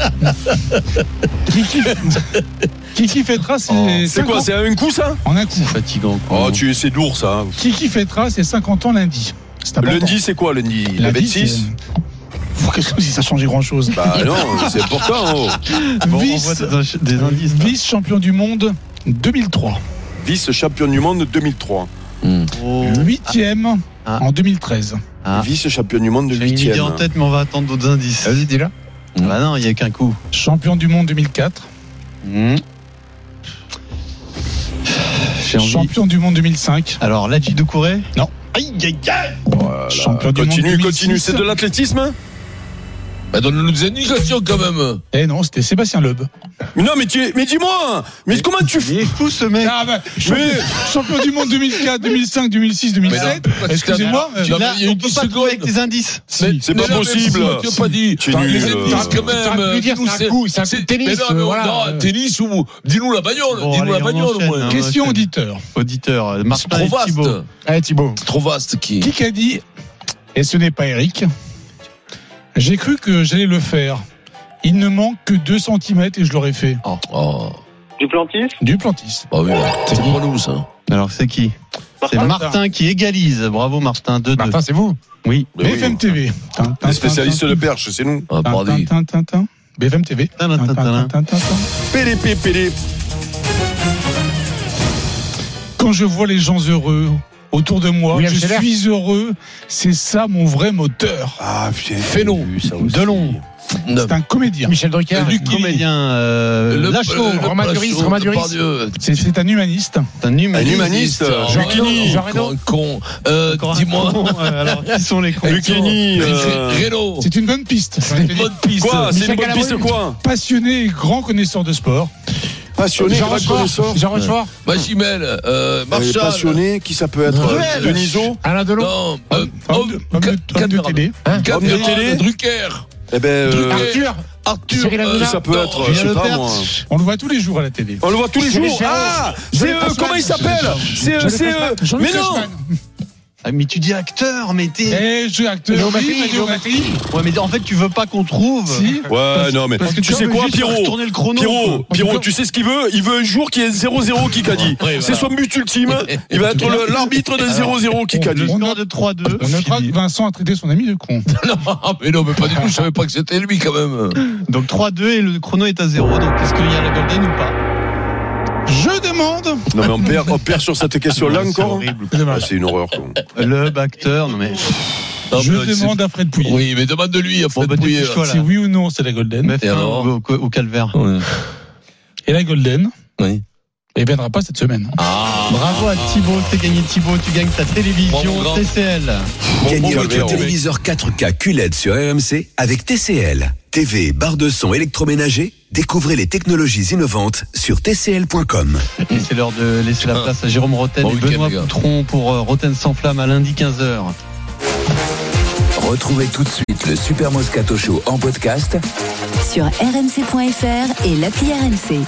[3.09, 3.86] qui fêtera ses Oh.
[3.89, 5.62] C'est 50 quoi C'est un coup, ça En un coup.
[5.65, 6.19] Fatigant.
[6.28, 6.47] quoi.
[6.47, 7.45] Oh, tu c'est lourd, ça.
[7.57, 9.35] Qui qui fêtera ses 50 ans lundi.
[9.82, 10.85] Lundi, c'est quoi, lundi?
[10.85, 13.90] Le Lundi, 26 c'est- Faut que si ça change grand chose?
[13.94, 14.35] Bah non,
[14.70, 15.14] c'est important.
[15.36, 15.48] oh.
[16.09, 17.52] Bon, on Vice, voit des, des indices.
[17.55, 18.74] vice champion du monde
[19.06, 19.78] 2003.
[20.26, 21.89] Vice-champion du monde 2003.
[22.64, 22.85] Oh.
[23.05, 24.18] Huitième Ah.
[24.22, 24.97] en 2013.
[25.24, 25.40] Ah.
[25.44, 27.89] Vice-champion du monde de J'ai une idée 8 en tête, mais on va attendre d'autres
[27.89, 28.26] indices.
[28.26, 28.66] Vas-y, dis-le.
[29.20, 30.14] Bah non, il n'y a qu'un coup.
[30.32, 31.62] Champion du monde 2004.
[32.26, 32.56] Mmh.
[35.57, 36.99] Champion du monde 2005.
[37.01, 37.99] Alors, Ladji Doucouré?
[38.16, 38.29] Non.
[38.55, 39.35] Aïe, aïe, aïe
[39.91, 40.83] Champion du monde Continue, 2006.
[40.83, 41.19] continue.
[41.19, 42.12] C'est de l'athlétisme
[43.33, 45.01] Bah, donne-nous des indications quand même.
[45.13, 46.23] Eh non, c'était Sébastien Loeb.
[46.77, 49.45] Mais non, mais, tu es- mais dis-moi, mais comment tu fais Il est fou ce
[49.45, 49.67] mec.
[49.71, 50.45] Ah bah, champion,
[50.93, 53.43] champion du monde 2004, 2005, 2006, 2007.
[53.43, 54.31] parce que Excusez-moi.
[54.35, 55.79] euh, tu l'as- Là, il y a on eu peut 10 pas trouver avec tes
[55.79, 56.23] indices.
[56.41, 57.41] Mais- C'est mais pas mais possible.
[57.61, 58.17] Tu as pas dit.
[58.17, 59.37] Tu es nul, les euh, indices quand même.
[60.17, 62.65] c'est un coup, c'est un coup de tennis, Mais non, mais euh, non, tennis ou.
[62.87, 63.61] Dis-nous la bagnole.
[63.73, 64.63] Dis-nous la bagnole au enchaîne, moins.
[64.63, 64.69] hein.
[64.71, 65.59] Question auditeur.
[65.75, 67.07] Auditeur, Martin trop et vaste.
[67.09, 67.29] Thibaut.
[67.67, 68.15] Allez, Thibaut.
[68.25, 69.01] Trop vaste qui.
[69.01, 69.61] Qui a dit,
[70.35, 71.25] et ce n'est pas Eric,
[72.59, 73.98] j'ai cru que j'allais le faire.
[74.64, 76.76] Il ne manque que 2 cm et je l'aurais fait.
[77.12, 77.51] Oh.
[77.98, 78.48] Du plantis?
[78.60, 79.24] Du plantis.
[79.30, 79.52] Bah oui,
[79.86, 80.68] c'est pas nous ça.
[80.90, 81.52] Alors, c'est qui?
[82.10, 83.43] C'est Martin qui égalise.
[83.43, 84.20] Bravo, Martin.
[84.20, 84.36] 2-2.
[84.36, 84.97] Martin, c'est vous?
[85.26, 85.47] Oui.
[85.56, 85.70] Mais oui.
[85.72, 86.32] BFM TV.
[86.85, 88.24] Les spécialistes de perche, c'est nous.
[88.30, 89.47] Ah, tin.
[89.78, 90.30] BFM TV.
[92.43, 92.72] PD.
[95.76, 97.10] Quand je vois les gens heureux
[97.53, 98.59] autour de moi, William je Scheller.
[98.59, 99.33] suis heureux.
[99.69, 101.37] C'est ça mon vrai moteur.
[101.41, 101.97] Ah, putain.
[101.97, 102.47] Fénon.
[102.83, 103.35] Delon.
[103.86, 104.69] C'est un comédien.
[104.69, 105.16] Michel Drucker.
[105.51, 105.93] Comédien.
[105.93, 107.12] Euh, Le- Lachaud.
[107.32, 108.39] le- le- Romain le- Duris, Romain Duris.
[108.99, 109.99] C'est- C'est un humaniste.
[110.23, 110.74] Un Un humaniste.
[110.74, 111.24] humaniste.
[111.53, 112.47] Jean Lucchini, Jean Reno.
[112.49, 112.59] Reno.
[112.65, 113.01] Con.
[113.27, 114.12] Euh, un Dis-moi.
[114.40, 116.20] euh, Alors, qui sont les cons Lucchini.
[116.20, 117.19] euh, Renault.
[117.23, 117.99] C'est une bonne piste.
[118.01, 118.86] C'est une bonne piste.
[118.86, 122.09] Quoi C'est une bonne piste quoi Passionné et grand connaisseur de sport.
[122.77, 123.57] Passionné, Jean grand Rochefort.
[123.57, 123.97] connaisseur.
[123.97, 124.47] Jean Rochefort.
[124.66, 125.23] Magimel.
[125.23, 126.12] Euh, Euh, Marshall.
[126.23, 127.43] Passionné, qui ça peut être.
[127.82, 128.82] Denisot Alain Delon.
[128.85, 129.20] Non.
[129.32, 130.89] euh, Homme Homme de- homme de- Ca- homme de Cameron.
[130.93, 131.12] télé.
[131.27, 132.15] Hein Homme de télé.
[132.15, 132.86] Drucker.
[133.12, 133.70] Eh ben, euh.
[133.70, 134.14] Arthur.
[134.44, 134.90] Arthur.
[134.90, 136.39] Qui ça peut non, être Je Julien sais pas Lepers.
[136.39, 136.51] moi.
[136.90, 137.98] On le voit tous les jours à la télé.
[138.02, 138.80] On le voit tous les jours.
[138.85, 140.68] Ah, c'est euh, comment il s'appelle?
[140.97, 142.35] C'est euh, c'est euh, mais non.
[143.44, 144.90] Ah, mais tu dis acteur, mais t'es.
[144.90, 145.77] Eh, je suis acteur.
[145.77, 146.73] Léo Oui, Léo Mattei.
[147.12, 148.69] Ouais, mais en fait, tu veux pas qu'on trouve.
[148.69, 149.01] Si.
[149.09, 151.86] Ouais, non, mais parce que tu sais quoi, Pierrot le chrono, Pierrot, quoi.
[151.93, 154.43] Pierrot, tu sais ce qu'il veut Il veut un jour qu'il y ait 0-0 qui.
[154.82, 155.94] Oui, C'est son but ultime.
[156.31, 158.19] Il va être l'arbitre de 0-0 qui.
[158.19, 159.39] Le On de 3-2.
[159.40, 161.23] On Vincent a traité son ami de con.
[161.47, 161.56] Non,
[162.02, 162.66] mais non, mais pas du tout.
[162.66, 164.10] Je savais pas que c'était lui quand même.
[164.48, 166.19] Donc 3-2 et le chrono est à 0.
[166.19, 167.52] Donc est-ce qu'il y a la golden ou pas?
[168.66, 168.98] Je.
[169.74, 171.73] Non, mais on perd, on perd sur cette question-là C'est encore.
[171.74, 172.07] horrible.
[172.12, 172.89] Ah, C'est une horreur.
[172.89, 173.45] quoi.
[173.45, 174.53] Le acteur, non mais.
[175.31, 176.51] Non, Je mais c'est- demande à Fred Pouillet.
[176.53, 178.01] Oui, mais demande de lui, à Fred Bon, bah, Pouillet.
[178.01, 178.32] dépêche-toi, là.
[178.32, 179.59] Si oui ou non, c'est la Golden.
[179.59, 180.90] Fin alors au, au- au calvaire.
[180.97, 181.19] Ouais.
[182.27, 182.89] Et la Golden,
[183.20, 183.43] Oui.
[184.01, 184.89] Elle viendra pas cette semaine.
[184.99, 185.49] Ah.
[185.51, 188.55] Bravo à Thibaut, c'est gagné Thibaut, tu gagnes ta télévision Bon.
[188.55, 189.12] TCL.
[189.69, 193.55] Gagnez bon, votre téléviseur 4K QLED sur RMC avec TCL.
[193.73, 198.79] TV, barre de son électroménager, découvrez les technologies innovantes sur tcl.com.
[199.11, 201.51] Et c'est l'heure de laisser la place à Jérôme Roten Bon et Benoît.
[201.51, 203.99] Poutron pour euh, Roten sans flamme à lundi 15h.
[205.89, 208.77] Retrouvez tout de suite le Super Moscato Show en podcast
[209.53, 212.05] Sur rmc.fr et l'appli RMC.